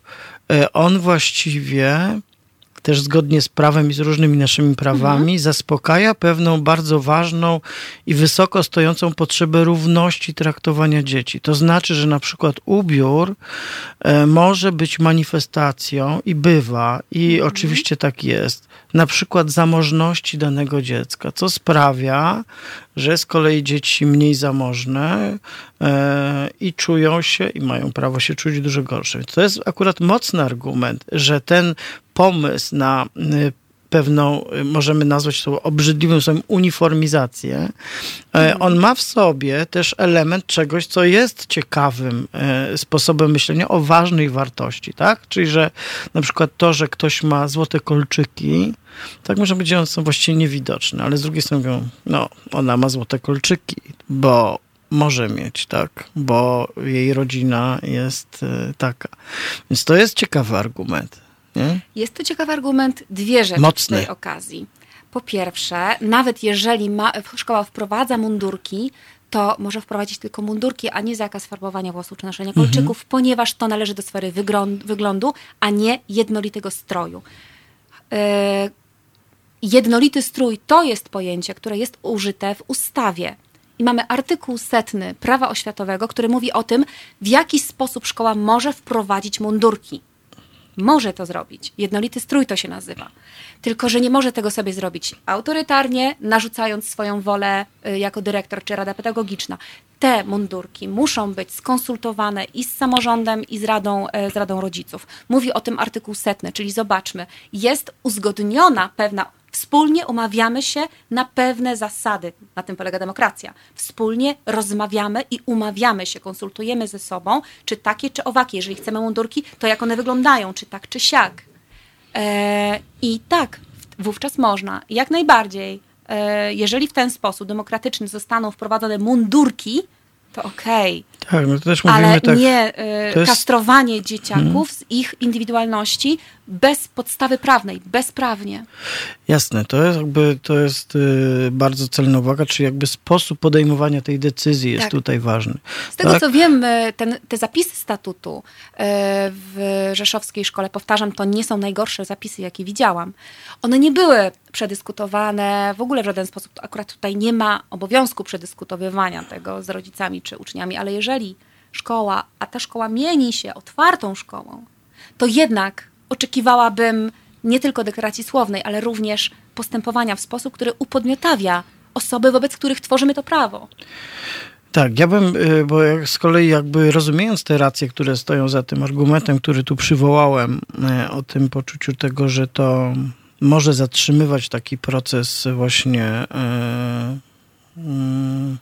on 0.73 0.99
właściwie 0.99 2.21
też 2.83 3.01
zgodnie 3.01 3.43
z 3.43 3.49
prawem 3.49 3.91
i 3.91 3.93
z 3.93 3.99
różnymi 3.99 4.39
naszymi 4.39 4.77
prawami, 4.77 5.39
zaspokaja 5.39 6.15
pewną 6.15 6.61
bardzo 6.61 7.01
ważną 7.01 7.61
i 8.07 8.15
wysoko 8.15 8.63
stojącą 8.63 9.15
potrzebę 9.15 9.65
równości 9.65 10.35
traktowania 10.35 11.03
dzieci. 11.03 11.41
To 11.41 11.55
znaczy, 11.55 11.95
że 11.95 12.07
na 12.07 12.21
przykład 12.21 12.57
ubiór 12.65 13.35
e, 14.01 14.27
może 14.27 14.73
być 14.73 14.99
manifestacją 14.99 16.21
i 16.27 16.35
bywa, 16.35 17.03
i 17.11 17.41
oczywiście 17.43 17.97
tak 17.97 18.25
jest, 18.25 18.69
na 18.95 19.07
przykład 19.07 19.51
zamożności 19.51 20.39
danego 20.39 20.83
dziecka, 20.83 21.33
co 21.33 21.51
sprawia, 21.51 22.45
że 22.97 23.19
z 23.19 23.27
kolei 23.27 23.63
dzieci 23.63 24.07
mniej 24.07 24.35
zamożne 24.35 25.39
e, 25.81 26.51
i 26.61 26.75
czują 26.75 27.23
się, 27.23 27.49
i 27.49 27.61
mają 27.61 27.93
prawo 27.93 28.21
się 28.21 28.35
czuć 28.35 28.61
dużo 28.61 28.83
gorsze. 28.83 29.25
To 29.25 29.43
jest 29.43 29.61
akurat 29.67 30.01
mocny 30.01 30.43
argument, 30.43 31.05
że 31.13 31.41
ten 31.41 31.75
pomysł 32.15 32.77
na 32.77 33.07
y, 33.17 33.53
pewną, 33.91 34.45
y, 34.61 34.65
możemy 34.65 35.05
nazwać 35.05 35.43
to 35.43 35.63
obrzydliwą 35.63 36.21
swoją 36.21 36.41
uniformizację, 36.49 37.57
e, 37.59 37.73
Mhm. 38.33 38.63
on 38.63 38.77
ma 38.79 38.95
w 38.95 39.03
sobie 39.03 39.67
też 39.67 39.95
element 39.99 40.47
czegoś, 40.47 40.87
co 40.87 41.05
jest 41.05 41.47
ciekawym 41.47 42.29
e, 42.33 42.79
sposobem 42.79 43.31
myślenia 43.31 43.69
o 43.69 43.81
ważnej 43.81 44.31
wartości, 44.31 44.95
tak? 44.95 45.29
Czyli, 45.29 45.47
że 45.47 45.71
na 46.15 46.21
przykład 46.23 46.51
to, 46.57 46.73
że 46.73 46.89
ktoś 46.89 47.23
ma 47.23 47.49
złote 47.49 47.81
kolczyki, 47.81 48.75
tak 49.23 49.39
może 49.39 49.55
być, 49.57 49.69
że 49.69 49.79
one 49.79 49.87
są 49.87 50.05
właściwie 50.05 50.39
niewidoczne, 50.39 51.05
ale 51.05 51.17
z 51.17 51.23
drugiej 51.23 51.43
strony 51.43 51.65
mówią, 51.65 51.89
no, 52.07 52.29
ona 52.53 52.77
ma 52.77 52.89
złote 52.89 53.19
kolczyki, 53.19 53.77
bo 54.09 54.59
może 54.91 55.29
mieć, 55.29 55.67
tak? 55.67 56.05
Bo 56.17 56.69
jej 56.77 57.15
rodzina 57.15 57.79
jest 57.83 58.43
e, 58.43 58.73
taka. 58.79 59.09
Więc 59.71 59.85
to 59.85 59.97
jest 59.97 60.15
ciekawy 60.15 60.57
argument, 60.57 61.21
nie? 61.57 61.81
Jest 61.97 62.15
to 62.15 62.25
ciekawy 62.25 62.53
argument, 62.53 63.05
dwie 63.11 63.45
rzeczy 63.45 63.61
Mocny. 63.61 63.97
w 63.97 64.01
tej 64.01 64.09
okazji. 64.09 64.67
Po 65.11 65.21
pierwsze, 65.21 65.97
nawet 66.01 66.43
jeżeli 66.43 66.91
ma, 66.91 67.13
szkoła 67.37 67.65
wprowadza 67.65 68.19
mundurki, 68.19 68.91
to 69.31 69.57
może 69.59 69.81
wprowadzić 69.81 70.19
tylko 70.19 70.43
mundurki, 70.43 70.89
a 70.91 71.01
nie 71.01 71.17
zakaz 71.17 71.47
farbowania 71.47 71.93
włosów 71.93 72.19
czy 72.19 72.27
noszenia 72.27 72.53
kolczyków, 72.53 73.05
ponieważ 73.05 73.55
to 73.55 73.69
należy 73.69 73.95
do 73.95 74.03
sfery 74.03 74.33
wygląd- 74.33 74.85
wyglądu, 74.85 75.35
a 75.61 75.71
nie 75.71 75.99
jednolitego 76.09 76.71
stroju. 76.71 77.23
E, 78.13 78.71
jednolity 79.63 80.23
strój 80.23 80.59
to 80.67 80.83
jest 80.83 81.09
pojęcie, 81.09 81.55
które 81.55 81.79
jest 81.79 81.99
użyte 82.03 82.55
w 82.55 82.63
ustawie. 82.69 83.37
I 83.79 83.85
mamy 83.85 84.07
artykuł 84.09 84.59
setny 84.59 85.15
prawa 85.15 85.49
oświatowego, 85.49 86.09
który 86.09 86.29
mówi 86.29 86.53
o 86.53 86.63
tym, 86.63 86.85
w 87.21 87.27
jaki 87.27 87.59
sposób 87.59 88.07
szkoła 88.07 88.35
może 88.35 88.73
wprowadzić 88.73 89.41
mundurki. 89.41 90.01
Może 90.77 91.13
to 91.13 91.27
zrobić. 91.27 91.73
Jednolity 91.79 92.21
strój 92.21 92.47
to 92.47 92.57
się 92.57 92.69
nazywa. 92.69 93.09
Tylko, 93.63 93.89
że 93.89 94.01
nie 94.01 94.11
może 94.11 94.33
tego 94.33 94.51
sobie 94.51 94.73
zrobić 94.73 95.15
autorytarnie, 95.27 96.17
narzucając 96.21 96.89
swoją 96.89 97.21
wolę 97.21 97.67
y, 97.87 97.99
jako 97.99 98.23
dyrektor 98.23 98.65
czy 98.65 98.77
rada 98.77 98.95
pedagogiczna. 98.95 99.59
Te 99.99 100.25
mundurki 100.25 100.89
muszą 100.89 101.35
być 101.35 101.53
skonsultowane 101.53 102.45
i 102.45 102.65
z 102.65 102.77
samorządem, 102.77 103.45
i 103.45 103.59
z 103.59 103.65
radą, 103.65 104.07
e, 104.09 104.31
z 104.31 104.37
radą 104.37 104.61
rodziców. 104.61 105.07
Mówi 105.29 105.53
o 105.53 105.61
tym 105.61 105.79
artykuł 105.79 106.15
setny, 106.15 106.53
czyli 106.53 106.71
zobaczmy, 106.71 107.27
jest 107.53 107.95
uzgodniona 108.03 108.91
pewna 108.97 109.27
Wspólnie 109.73 110.07
umawiamy 110.07 110.63
się 110.63 110.81
na 111.11 111.25
pewne 111.25 111.77
zasady. 111.77 112.33
Na 112.57 112.63
tym 112.63 112.77
polega 112.77 112.99
demokracja. 112.99 113.55
Wspólnie 113.75 114.35
rozmawiamy 114.47 115.23
i 115.31 115.39
umawiamy 115.47 116.07
się, 116.07 116.21
konsultujemy 116.21 116.89
ze 116.89 116.99
sobą, 116.99 117.43
czy 117.65 117.77
takie, 117.77 118.11
czy 118.11 118.25
owakie. 118.25 118.59
Jeżeli 118.59 118.77
chcemy 118.77 119.01
mundurki, 119.01 119.45
to 119.59 119.67
jak 119.67 119.83
one 119.83 119.97
wyglądają, 119.97 120.55
czy 120.55 120.67
tak, 120.67 120.89
czy 120.89 121.01
siak. 121.01 121.43
E, 122.15 122.81
I 123.03 123.21
tak, 123.29 123.61
wówczas 123.99 124.39
można. 124.39 124.83
Jak 124.91 125.11
najbardziej. 125.11 125.81
E, 126.09 126.55
jeżeli 126.55 126.89
w 126.89 126.93
ten 126.93 127.11
sposób 127.11 127.49
demokratyczny 127.49 128.09
zostaną 128.09 128.51
wprowadzone 128.51 128.99
mundurki, 128.99 129.83
to 130.33 130.43
okej. 130.43 131.05
Tak, 131.31 131.47
no 131.47 131.59
to 131.59 131.65
też 131.65 131.85
mówimy 131.85 132.07
Ale 132.07 132.21
tak. 132.21 132.39
nie 132.39 132.73
to 133.15 133.21
jest- 133.21 133.33
kastrowanie 133.33 134.03
dzieciaków 134.03 134.73
z 134.73 134.85
ich 134.91 135.15
indywidualności 135.21 136.19
bez 136.49 136.89
podstawy 136.89 137.39
prawnej, 137.39 137.81
bezprawnie. 137.87 138.65
Jasne, 139.29 139.65
to 139.65 139.83
jest 139.85 139.99
jakby, 139.99 140.39
to 140.43 140.59
jest 140.59 140.97
y, 140.97 141.49
bardzo 141.53 141.89
celna 141.89 142.19
uwaga, 142.19 142.47
czyli 142.47 142.65
jakby 142.65 142.87
sposób 142.87 143.39
podejmowania 143.39 144.01
tej 144.01 144.19
decyzji 144.19 144.71
jest 144.73 144.83
Tak. 144.83 144.91
tutaj 144.91 145.19
ważny. 145.21 145.55
Z 145.91 145.97
tego 145.97 146.11
tak? 146.11 146.21
co 146.21 146.31
wiem, 146.31 146.65
e, 146.65 146.93
ten, 146.93 147.19
te 147.29 147.37
zapisy 147.37 147.77
statutu 147.77 148.43
e, 148.77 149.31
w 149.35 149.91
rzeszowskiej 149.93 150.45
szkole, 150.45 150.71
powtarzam, 150.71 151.13
to 151.13 151.25
nie 151.25 151.45
są 151.45 151.57
najgorsze 151.57 152.05
zapisy, 152.05 152.43
jakie 152.43 152.65
widziałam. 152.65 153.13
One 153.63 153.79
nie 153.79 153.93
były 153.93 154.31
przedyskutowane 154.53 155.75
w 155.79 155.81
ogóle 155.81 156.03
w 156.03 156.07
żaden 156.07 156.27
sposób. 156.27 156.53
Akurat 156.63 156.93
tutaj 156.93 157.17
nie 157.17 157.33
ma 157.33 157.63
obowiązku 157.71 158.25
przedyskutowywania 158.25 159.23
tego 159.23 159.63
z 159.63 159.71
rodzicami 159.71 160.23
czy 160.23 160.39
uczniami, 160.39 160.77
ale 160.77 160.93
jeżeli 160.93 161.37
szkoła, 161.73 162.25
a 162.39 162.47
ta 162.47 162.59
szkoła 162.59 162.89
mieni 162.89 163.33
się 163.33 163.55
otwartą 163.55 164.15
szkołą, 164.15 164.65
to 165.19 165.27
jednak 165.27 165.89
oczekiwałabym 166.09 167.13
nie 167.45 167.61
tylko 167.61 167.85
deklaracji 167.85 168.25
słownej, 168.25 168.63
ale 168.65 168.81
również 168.81 169.31
postępowania 169.55 170.17
w 170.17 170.21
sposób, 170.21 170.55
który 170.55 170.73
upodmiotawia 170.79 171.63
osoby, 171.95 172.33
wobec 172.33 172.57
których 172.57 172.81
tworzymy 172.81 173.15
to 173.15 173.23
prawo. 173.23 173.69
Tak, 174.73 174.99
ja 174.99 175.07
bym, 175.07 175.37
y, 175.37 175.65
bo 175.67 175.83
jak 175.83 176.09
z 176.09 176.19
kolei 176.19 176.49
jakby 176.49 176.91
rozumiejąc 176.91 177.45
te 177.45 177.59
racje, 177.59 177.89
które 177.89 178.17
stoją 178.17 178.49
za 178.49 178.63
tym 178.63 178.83
argumentem, 178.83 179.39
który 179.39 179.65
tu 179.65 179.77
przywołałem, 179.77 180.61
y, 181.07 181.11
o 181.11 181.23
tym 181.23 181.49
poczuciu 181.49 181.93
tego, 181.93 182.29
że 182.29 182.47
to 182.47 182.95
może 183.43 183.75
zatrzymywać 183.75 184.49
taki 184.49 184.79
proces 184.79 185.49
właśnie 185.55 186.07
y, 186.07 187.81
y, 187.81 188.57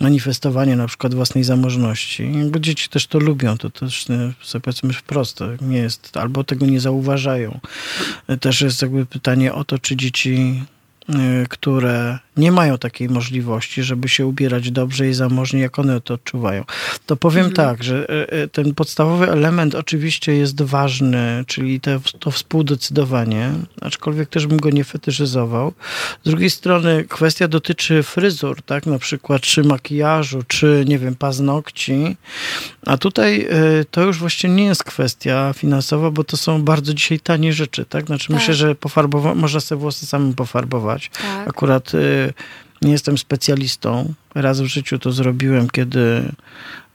manifestowania 0.00 0.76
na 0.76 0.86
przykład 0.86 1.14
własnej 1.14 1.44
zamożności. 1.44 2.30
Bo 2.50 2.58
dzieci 2.58 2.88
też 2.88 3.06
to 3.06 3.18
lubią, 3.18 3.58
to 3.58 3.70
też 3.70 4.10
y, 4.10 4.32
sobie 4.42 4.62
powiedzmy 4.62 4.92
wprost, 4.92 5.36
to 5.36 5.46
nie 5.60 5.78
jest, 5.78 6.16
albo 6.16 6.44
tego 6.44 6.66
nie 6.66 6.80
zauważają. 6.80 7.60
Y, 8.30 8.38
Też 8.38 8.60
jest 8.60 8.82
jakby 8.82 9.06
pytanie 9.06 9.54
o 9.54 9.64
to, 9.64 9.78
czy 9.78 9.96
dzieci 9.96 10.62
które 11.48 12.18
nie 12.36 12.52
mają 12.52 12.78
takiej 12.78 13.08
możliwości, 13.08 13.82
żeby 13.82 14.08
się 14.08 14.26
ubierać 14.26 14.70
dobrze 14.70 15.08
i 15.08 15.14
zamożnie, 15.14 15.60
jak 15.60 15.78
one 15.78 16.00
to 16.00 16.14
odczuwają. 16.14 16.64
To 17.06 17.16
powiem 17.16 17.52
tak, 17.52 17.84
że 17.84 18.10
y, 18.32 18.36
y, 18.36 18.48
ten 18.48 18.74
podstawowy 18.74 19.30
element 19.30 19.74
oczywiście 19.74 20.34
jest 20.34 20.62
ważny, 20.62 21.44
czyli 21.46 21.80
te, 21.80 22.00
to 22.18 22.30
współdecydowanie, 22.30 23.50
aczkolwiek 23.80 24.28
też 24.28 24.46
bym 24.46 24.58
go 24.58 24.70
nie 24.70 24.84
fetyszyzował. 24.84 25.72
Z 26.24 26.30
drugiej 26.30 26.50
strony 26.50 27.04
kwestia 27.04 27.48
dotyczy 27.48 28.02
fryzur, 28.02 28.62
tak, 28.62 28.86
na 28.86 28.98
przykład 28.98 29.42
czy 29.42 29.64
makijażu, 29.64 30.42
czy 30.48 30.84
nie 30.88 30.98
wiem, 30.98 31.14
paznokci, 31.14 32.16
a 32.86 32.96
tutaj 32.96 33.40
y, 33.80 33.84
to 33.90 34.02
już 34.04 34.18
właściwie 34.18 34.54
nie 34.54 34.64
jest 34.64 34.84
kwestia 34.84 35.52
finansowa, 35.56 36.10
bo 36.10 36.24
to 36.24 36.36
są 36.36 36.62
bardzo 36.62 36.94
dzisiaj 36.94 37.20
tanie 37.20 37.52
rzeczy, 37.52 37.84
tak? 37.84 38.06
Znaczy 38.06 38.28
Tak. 38.28 38.36
myślę, 38.36 38.54
że 38.54 38.74
pofarbowa- 38.74 39.34
można 39.36 39.60
sobie 39.60 39.80
włosy 39.80 40.06
samym 40.06 40.34
pofarbować. 40.34 40.95
Tak. 41.08 41.48
Akurat 41.48 41.94
y, 41.94 42.32
nie 42.82 42.92
jestem 42.92 43.18
specjalistą. 43.18 44.14
Raz 44.34 44.60
w 44.60 44.66
życiu 44.66 44.98
to 44.98 45.12
zrobiłem, 45.12 45.70
kiedy 45.70 46.32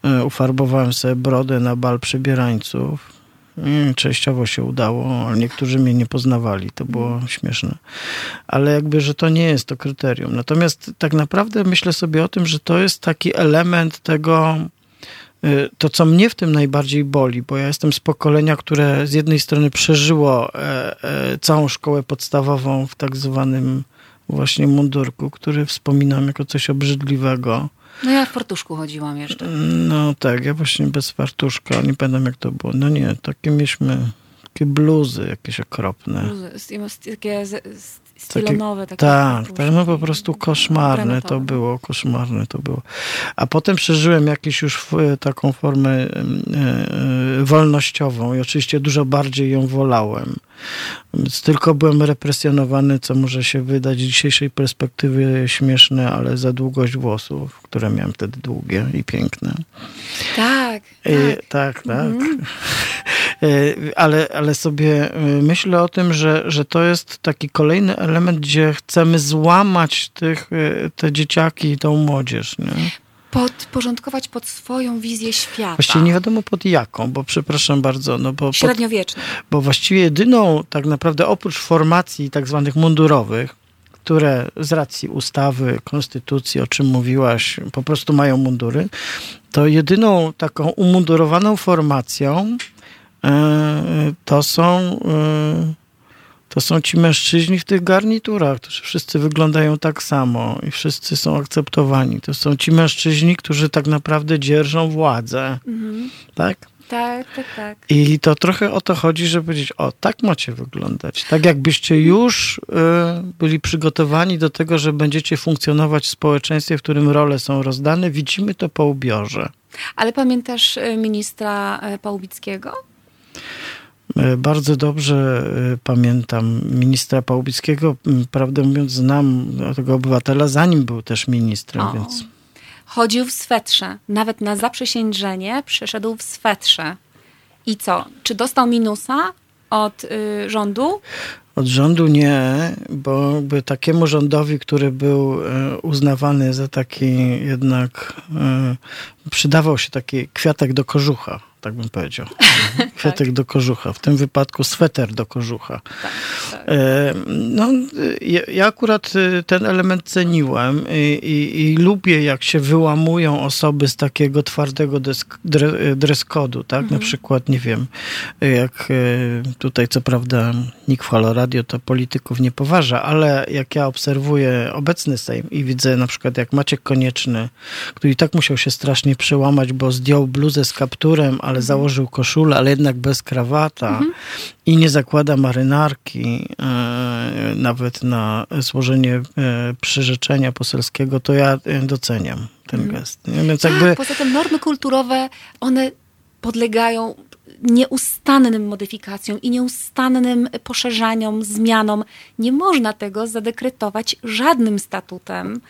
y, 0.05 0.25
ufarbowałem 0.25 0.93
sobie 0.93 1.15
brodę 1.15 1.59
na 1.59 1.75
bal 1.75 1.99
przebierańców. 1.99 3.21
Mm, 3.57 3.93
Częściowo 3.93 4.45
się 4.45 4.63
udało, 4.63 5.27
ale 5.27 5.37
niektórzy 5.37 5.79
mnie 5.79 5.93
nie 5.93 6.05
poznawali. 6.05 6.71
To 6.75 6.85
było 6.85 7.21
śmieszne. 7.27 7.75
Ale 8.47 8.71
jakby, 8.71 9.01
że 9.01 9.13
to 9.13 9.29
nie 9.29 9.43
jest 9.43 9.67
to 9.67 9.77
kryterium. 9.77 10.35
Natomiast 10.35 10.91
tak 10.97 11.13
naprawdę 11.13 11.63
myślę 11.63 11.93
sobie 11.93 12.23
o 12.23 12.27
tym, 12.27 12.45
że 12.45 12.59
to 12.59 12.77
jest 12.77 12.99
taki 12.99 13.35
element 13.37 13.99
tego, 13.99 14.57
to, 15.77 15.89
co 15.89 16.05
mnie 16.05 16.29
w 16.29 16.35
tym 16.35 16.51
najbardziej 16.51 17.03
boli, 17.03 17.41
bo 17.41 17.57
ja 17.57 17.67
jestem 17.67 17.93
z 17.93 17.99
pokolenia, 17.99 18.55
które 18.55 19.07
z 19.07 19.13
jednej 19.13 19.39
strony 19.39 19.69
przeżyło 19.71 20.53
e, 20.55 21.03
e, 21.03 21.37
całą 21.37 21.67
szkołę 21.67 22.03
podstawową 22.03 22.87
w 22.87 22.95
tak 22.95 23.15
zwanym 23.17 23.83
właśnie 24.29 24.67
mundurku, 24.67 25.29
który 25.29 25.65
wspominam 25.65 26.27
jako 26.27 26.45
coś 26.45 26.69
obrzydliwego. 26.69 27.69
No 28.03 28.11
ja 28.11 28.25
w 28.25 28.33
portuszku 28.33 28.75
chodziłam 28.75 29.17
jeszcze. 29.17 29.47
No 29.87 30.13
tak, 30.19 30.45
ja 30.45 30.53
właśnie 30.53 30.87
bez 30.87 31.11
fartuszka, 31.11 31.81
nie 31.81 31.93
pamiętam 31.93 32.25
jak 32.25 32.37
to 32.37 32.51
było. 32.51 32.73
No 32.75 32.89
nie, 32.89 33.15
takie 33.21 33.51
mieliśmy, 33.51 33.97
takie 34.43 34.65
bluzy 34.65 35.27
jakieś 35.29 35.59
okropne. 35.59 36.21
Bluzy, 36.23 36.51
Takie 37.11 37.45
z- 37.45 37.63
z- 37.83 37.99
stylonowe. 38.23 38.87
Takie 38.87 38.95
Tak, 38.99 39.51
tak, 39.51 39.71
no 39.71 39.85
po 39.85 39.97
prostu 39.97 40.33
koszmarne 40.33 41.21
to 41.21 41.39
było, 41.39 41.79
koszmarne 41.79 42.47
to 42.47 42.59
było. 42.59 42.81
A 43.35 43.47
potem 43.47 43.75
przeżyłem 43.75 44.27
jakąś 44.27 44.61
już 44.61 44.75
f- 44.75 45.19
taką 45.19 45.51
formę 45.51 45.89
e, 45.89 46.05
e, 47.39 47.43
wolnościową 47.43 48.33
i 48.33 48.39
oczywiście 48.39 48.79
dużo 48.79 49.05
bardziej 49.05 49.51
ją 49.51 49.67
wolałem. 49.67 50.35
Więc 51.13 51.41
tylko 51.41 51.73
byłem 51.75 52.01
represjonowany, 52.03 52.99
co 52.99 53.15
może 53.15 53.43
się 53.43 53.61
wydać 53.61 53.97
z 53.97 54.01
dzisiejszej 54.01 54.49
perspektywy 54.49 55.43
śmieszne, 55.47 56.11
ale 56.11 56.37
za 56.37 56.53
długość 56.53 56.97
włosów, 56.97 57.59
które 57.61 57.89
miałem 57.89 58.13
wtedy 58.13 58.39
długie 58.43 58.85
i 58.93 59.03
piękne. 59.03 59.53
Tak, 60.35 60.83
E, 61.03 61.35
tak. 61.35 61.45
tak, 61.49 61.83
tak. 61.83 61.95
E, 61.95 62.15
Ale, 63.95 64.27
ale 64.33 64.55
sobie 64.55 65.13
e, 65.13 65.19
myślę 65.21 65.83
o 65.83 65.89
tym, 65.89 66.13
że, 66.13 66.43
że 66.45 66.65
to 66.65 66.83
jest 66.83 67.17
taki 67.17 67.49
kolejny 67.49 67.97
element, 67.97 68.39
gdzie 68.39 68.73
chcemy 68.73 69.19
złamać 69.19 70.09
tych, 70.09 70.49
e, 70.53 70.89
te 70.89 71.11
dzieciaki 71.11 71.71
i 71.71 71.77
tą 71.77 71.95
młodzież. 71.95 72.57
Nie? 72.57 72.71
Podporządkować 73.31 74.27
pod 74.27 74.45
swoją 74.45 74.99
wizję 74.99 75.33
świata. 75.33 75.75
Właściwie 75.75 76.05
nie 76.05 76.13
wiadomo 76.13 76.43
pod 76.43 76.65
jaką, 76.65 77.11
bo 77.11 77.23
przepraszam 77.23 77.81
bardzo, 77.81 78.17
no 78.17 78.33
bo, 78.33 78.45
pod, 78.45 78.55
Średniowieczny. 78.55 79.21
bo 79.51 79.61
właściwie 79.61 80.01
jedyną 80.01 80.63
tak 80.69 80.85
naprawdę 80.85 81.27
oprócz 81.27 81.57
formacji 81.57 82.29
tak 82.29 82.47
zwanych 82.47 82.75
mundurowych, 82.75 83.55
które 83.91 84.47
z 84.57 84.71
racji 84.71 85.09
ustawy, 85.09 85.79
konstytucji, 85.83 86.61
o 86.61 86.67
czym 86.67 86.85
mówiłaś, 86.85 87.59
po 87.71 87.83
prostu 87.83 88.13
mają 88.13 88.37
mundury, 88.37 88.89
to 89.51 89.67
jedyną 89.67 90.33
taką 90.37 90.69
umundurowaną 90.69 91.57
formacją 91.57 92.57
e, 92.57 92.80
to 94.25 94.43
są 94.43 94.99
e, 95.05 95.73
to 96.49 96.61
są 96.61 96.81
ci 96.81 96.99
mężczyźni 96.99 97.59
w 97.59 97.65
tych 97.65 97.83
garniturach, 97.83 98.57
którzy 98.57 98.81
wszyscy 98.81 99.19
wyglądają 99.19 99.77
tak 99.77 100.03
samo 100.03 100.59
i 100.67 100.71
wszyscy 100.71 101.17
są 101.17 101.37
akceptowani. 101.37 102.21
To 102.21 102.33
są 102.33 102.55
ci 102.55 102.71
mężczyźni, 102.71 103.35
którzy 103.35 103.69
tak 103.69 103.87
naprawdę 103.87 104.39
dzierżą 104.39 104.89
władzę. 104.89 105.59
Mhm. 105.67 106.09
Tak? 106.35 106.57
Tak, 106.87 107.27
tak, 107.35 107.45
tak. 107.55 107.77
I 107.89 108.19
to 108.19 108.35
trochę 108.35 108.71
o 108.71 108.81
to 108.81 108.95
chodzi, 108.95 109.27
żeby 109.27 109.45
powiedzieć, 109.45 109.73
o, 109.77 109.91
tak 109.91 110.23
macie 110.23 110.51
wyglądać. 110.51 111.23
Tak 111.23 111.45
jakbyście 111.45 112.01
już 112.01 112.57
y, 112.57 112.61
byli 113.39 113.59
przygotowani 113.59 114.37
do 114.37 114.49
tego, 114.49 114.79
że 114.79 114.93
będziecie 114.93 115.37
funkcjonować 115.37 116.05
w 116.05 116.09
społeczeństwie, 116.09 116.77
w 116.77 116.81
którym 116.81 117.09
role 117.09 117.39
są 117.39 117.63
rozdane. 117.63 118.11
Widzimy 118.11 118.55
to 118.55 118.69
po 118.69 118.85
ubiorze. 118.85 119.49
Ale 119.95 120.13
pamiętasz 120.13 120.79
ministra 120.97 121.81
Pałubickiego? 122.01 122.69
Y, 122.71 122.90
Bardzo 124.37 124.75
dobrze 124.75 125.43
y, 125.73 125.77
pamiętam 125.83 126.61
ministra 126.71 127.21
Pałubickiego. 127.21 127.95
Prawdę 128.31 128.61
mówiąc, 128.61 128.91
znam 128.91 129.45
tego 129.75 129.95
obywatela, 129.95 130.47
zanim 130.47 130.83
był 130.83 131.01
też 131.01 131.27
ministrem, 131.27 131.87
O. 131.87 131.93
więc 131.93 132.23
Chodził 132.85 133.25
w 133.25 133.31
swetrze. 133.31 133.97
Nawet 134.09 134.41
na 134.41 134.55
zaprzysiężenie 134.55 135.63
przyszedł 135.65 136.15
w 136.15 136.23
swetrze. 136.23 136.95
I 137.65 137.77
co? 137.77 138.05
Czy 138.23 138.35
dostał 138.35 138.67
minusa 138.67 139.33
od 139.69 140.03
y, 140.03 140.49
rządu? 140.49 141.01
Od 141.55 141.65
rządu 141.65 142.07
nie, 142.07 142.55
bo 142.89 143.31
jakby 143.35 143.61
takiemu 143.61 144.07
rządowi, 144.07 144.59
który 144.59 144.91
był 144.91 145.41
e, 145.45 145.77
uznawany 145.77 146.53
za 146.53 146.67
taki 146.67 147.17
jednak, 147.45 148.21
e, 148.35 148.75
przydawał 149.31 149.77
się 149.77 149.89
taki 149.89 150.27
kwiatek 150.27 150.73
do 150.73 150.85
kożucha, 150.85 151.39
tak 151.61 151.73
bym 151.73 151.89
powiedział. 151.89 152.25
Kwiatek 152.97 153.31
do 153.31 153.45
kożucha, 153.45 153.93
w 153.93 153.99
tym 153.99 154.17
wypadku 154.17 154.63
sweter 154.63 155.13
do 155.13 155.25
kożucha. 155.25 155.81
Tak, 156.01 156.11
tak. 156.51 156.61
E, 156.67 157.13
No, 157.27 157.67
ja, 158.21 158.41
ja 158.47 158.67
akurat 158.67 159.13
e, 159.15 159.43
ten 159.43 159.65
element 159.65 160.03
ceniłem 160.03 160.85
i, 160.91 161.19
i, 161.23 161.61
i 161.61 161.75
lubię, 161.75 162.23
jak 162.23 162.43
się 162.43 162.59
wyłamują 162.59 163.41
osoby 163.41 163.87
z 163.87 163.95
takiego 163.95 164.43
twardego 164.43 164.99
desk, 164.99 165.37
dre, 165.45 165.95
dress 165.95 166.25
kodu, 166.25 166.63
tak? 166.63 166.91
Na 166.91 166.99
przykład, 166.99 167.49
nie 167.49 167.59
wiem, 167.59 167.85
jak 168.41 168.87
e, 168.91 169.53
tutaj, 169.57 169.87
co 169.87 170.01
prawda, 170.01 170.53
nikt 170.87 171.05
w 171.05 171.09
Halo 171.09 171.33
Radio 171.33 171.63
to 171.63 171.79
polityków 171.79 172.39
nie 172.39 172.51
poważa, 172.51 173.03
ale 173.03 173.45
jak 173.51 173.75
ja 173.75 173.87
obserwuję 173.87 174.71
obecny 174.73 175.17
Sejm 175.17 175.49
i 175.49 175.63
widzę 175.63 175.97
na 175.97 176.07
przykład, 176.07 176.37
jak 176.37 176.53
Maciek 176.53 176.83
Konieczny, 176.83 177.49
który 177.93 178.13
i 178.13 178.15
tak 178.15 178.33
musiał 178.33 178.57
się 178.57 178.71
strasznie 178.71 179.15
przełamać, 179.15 179.73
bo 179.73 179.91
zdjął 179.91 180.27
bluzę 180.27 180.65
z 180.65 180.73
kapturem, 180.73 181.39
ale 181.51 181.61
założył 181.61 182.07
koszulę, 182.07 182.55
ale 182.57 182.69
jednak 182.69 182.95
bez 182.95 183.23
krawata 183.23 183.99
i 184.65 184.77
nie 184.77 184.89
zakłada 184.89 185.37
marynarki, 185.37 186.47
e, 186.59 187.53
nawet 187.55 188.03
na 188.03 188.47
złożenie 188.59 189.15
e, 189.15 189.21
przyrzeczenia 189.81 190.51
poselskiego, 190.51 191.19
to 191.19 191.33
ja 191.33 191.57
e, 191.65 191.79
doceniam 191.79 192.47
ten 192.67 192.87
gest. 192.87 193.27
Nie? 193.27 193.43
Więc 193.43 193.63
jakby 193.63 193.85
Tak, 193.85 193.97
poza 193.97 194.15
tym 194.15 194.33
normy 194.33 194.59
kulturowe, 194.59 195.29
one 195.59 195.91
podlegają 196.41 197.15
nieustannym 197.61 198.67
modyfikacjom 198.67 199.41
i 199.41 199.49
nieustannym 199.49 200.49
poszerzaniom, 200.63 201.43
zmianom. 201.43 202.03
Nie 202.39 202.51
można 202.51 202.93
tego 202.93 203.27
zadekretować 203.27 204.15
żadnym 204.23 204.79
statutem. 204.79 205.61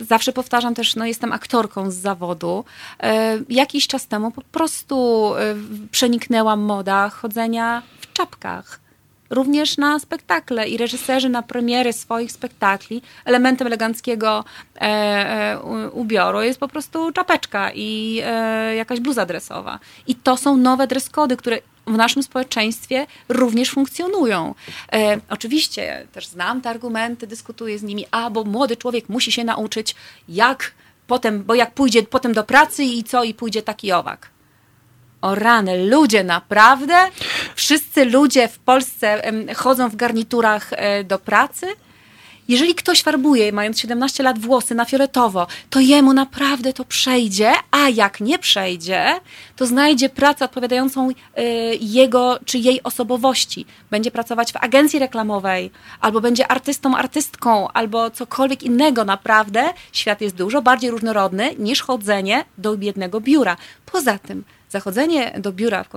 Zawsze 0.00 0.32
powtarzam 0.32 0.74
też, 0.74 0.96
no 0.96 1.06
jestem 1.06 1.32
aktorką 1.32 1.90
z 1.90 1.94
zawodu. 1.94 2.64
E, 3.02 3.38
jakiś 3.48 3.86
czas 3.86 4.06
temu 4.06 4.30
po 4.30 4.42
prostu 4.42 5.30
e, 5.34 5.54
przeniknęła 5.90 6.56
moda 6.56 7.08
chodzenia 7.08 7.82
w 8.00 8.12
czapkach. 8.12 8.85
Również 9.30 9.76
na 9.76 9.98
spektakle 9.98 10.68
i 10.68 10.76
reżyserzy 10.76 11.28
na 11.28 11.42
premiery 11.42 11.92
swoich 11.92 12.32
spektakli 12.32 13.02
elementem 13.24 13.66
eleganckiego 13.66 14.44
e, 14.76 14.80
e, 14.80 15.60
ubioru 15.90 16.42
jest 16.42 16.60
po 16.60 16.68
prostu 16.68 17.12
czapeczka 17.12 17.70
i 17.74 18.20
e, 18.24 18.74
jakaś 18.74 19.00
bluza 19.00 19.26
dresowa. 19.26 19.78
I 20.06 20.14
to 20.14 20.36
są 20.36 20.56
nowe 20.56 20.86
dress 20.86 21.08
kody, 21.08 21.36
które 21.36 21.58
w 21.86 21.96
naszym 21.96 22.22
społeczeństwie 22.22 23.06
również 23.28 23.70
funkcjonują. 23.70 24.54
E, 24.92 25.20
oczywiście 25.30 26.06
też 26.12 26.26
znam 26.26 26.60
te 26.60 26.70
argumenty, 26.70 27.26
dyskutuję 27.26 27.78
z 27.78 27.82
nimi, 27.82 28.06
a 28.10 28.30
bo 28.30 28.44
młody 28.44 28.76
człowiek 28.76 29.08
musi 29.08 29.32
się 29.32 29.44
nauczyć, 29.44 29.94
jak 30.28 30.72
potem, 31.06 31.44
bo 31.44 31.54
jak 31.54 31.74
pójdzie 31.74 32.02
potem 32.02 32.32
do 32.32 32.44
pracy 32.44 32.84
i 32.84 33.04
co, 33.04 33.24
i 33.24 33.34
pójdzie 33.34 33.62
taki 33.62 33.92
owak. 33.92 34.35
O 35.22 35.34
rany, 35.34 35.86
ludzie, 35.86 36.24
naprawdę? 36.24 36.94
Wszyscy 37.54 38.04
ludzie 38.04 38.48
w 38.48 38.58
Polsce 38.58 39.22
chodzą 39.56 39.88
w 39.88 39.96
garniturach 39.96 40.70
e, 40.72 41.04
do 41.04 41.18
pracy? 41.18 41.66
Jeżeli 42.48 42.74
ktoś 42.74 43.02
farbuje, 43.02 43.52
mając 43.52 43.80
17 43.80 44.22
lat, 44.22 44.38
włosy 44.38 44.74
na 44.74 44.84
fioletowo, 44.84 45.46
to 45.70 45.80
jemu 45.80 46.12
naprawdę 46.12 46.72
to 46.72 46.84
przejdzie, 46.84 47.52
a 47.70 47.88
jak 47.88 48.20
nie 48.20 48.38
przejdzie, 48.38 49.14
to 49.56 49.66
znajdzie 49.66 50.08
pracę 50.08 50.44
odpowiadającą 50.44 51.08
e, 51.34 51.42
jego 51.74 52.38
czy 52.44 52.58
jej 52.58 52.82
osobowości. 52.82 53.66
Będzie 53.90 54.10
pracować 54.10 54.52
w 54.52 54.56
agencji 54.56 54.98
reklamowej, 54.98 55.70
albo 56.00 56.20
będzie 56.20 56.48
artystą, 56.48 56.96
artystką, 56.96 57.68
albo 57.68 58.10
cokolwiek 58.10 58.62
innego. 58.62 59.04
Naprawdę 59.04 59.64
świat 59.92 60.20
jest 60.20 60.36
dużo 60.36 60.62
bardziej 60.62 60.90
różnorodny 60.90 61.54
niż 61.58 61.82
chodzenie 61.82 62.44
do 62.58 62.76
jednego 62.80 63.20
biura. 63.20 63.56
Poza 63.86 64.18
tym, 64.18 64.44
zachodzenie 64.70 65.32
do 65.38 65.52
biura 65.52 65.84
w, 65.84 65.88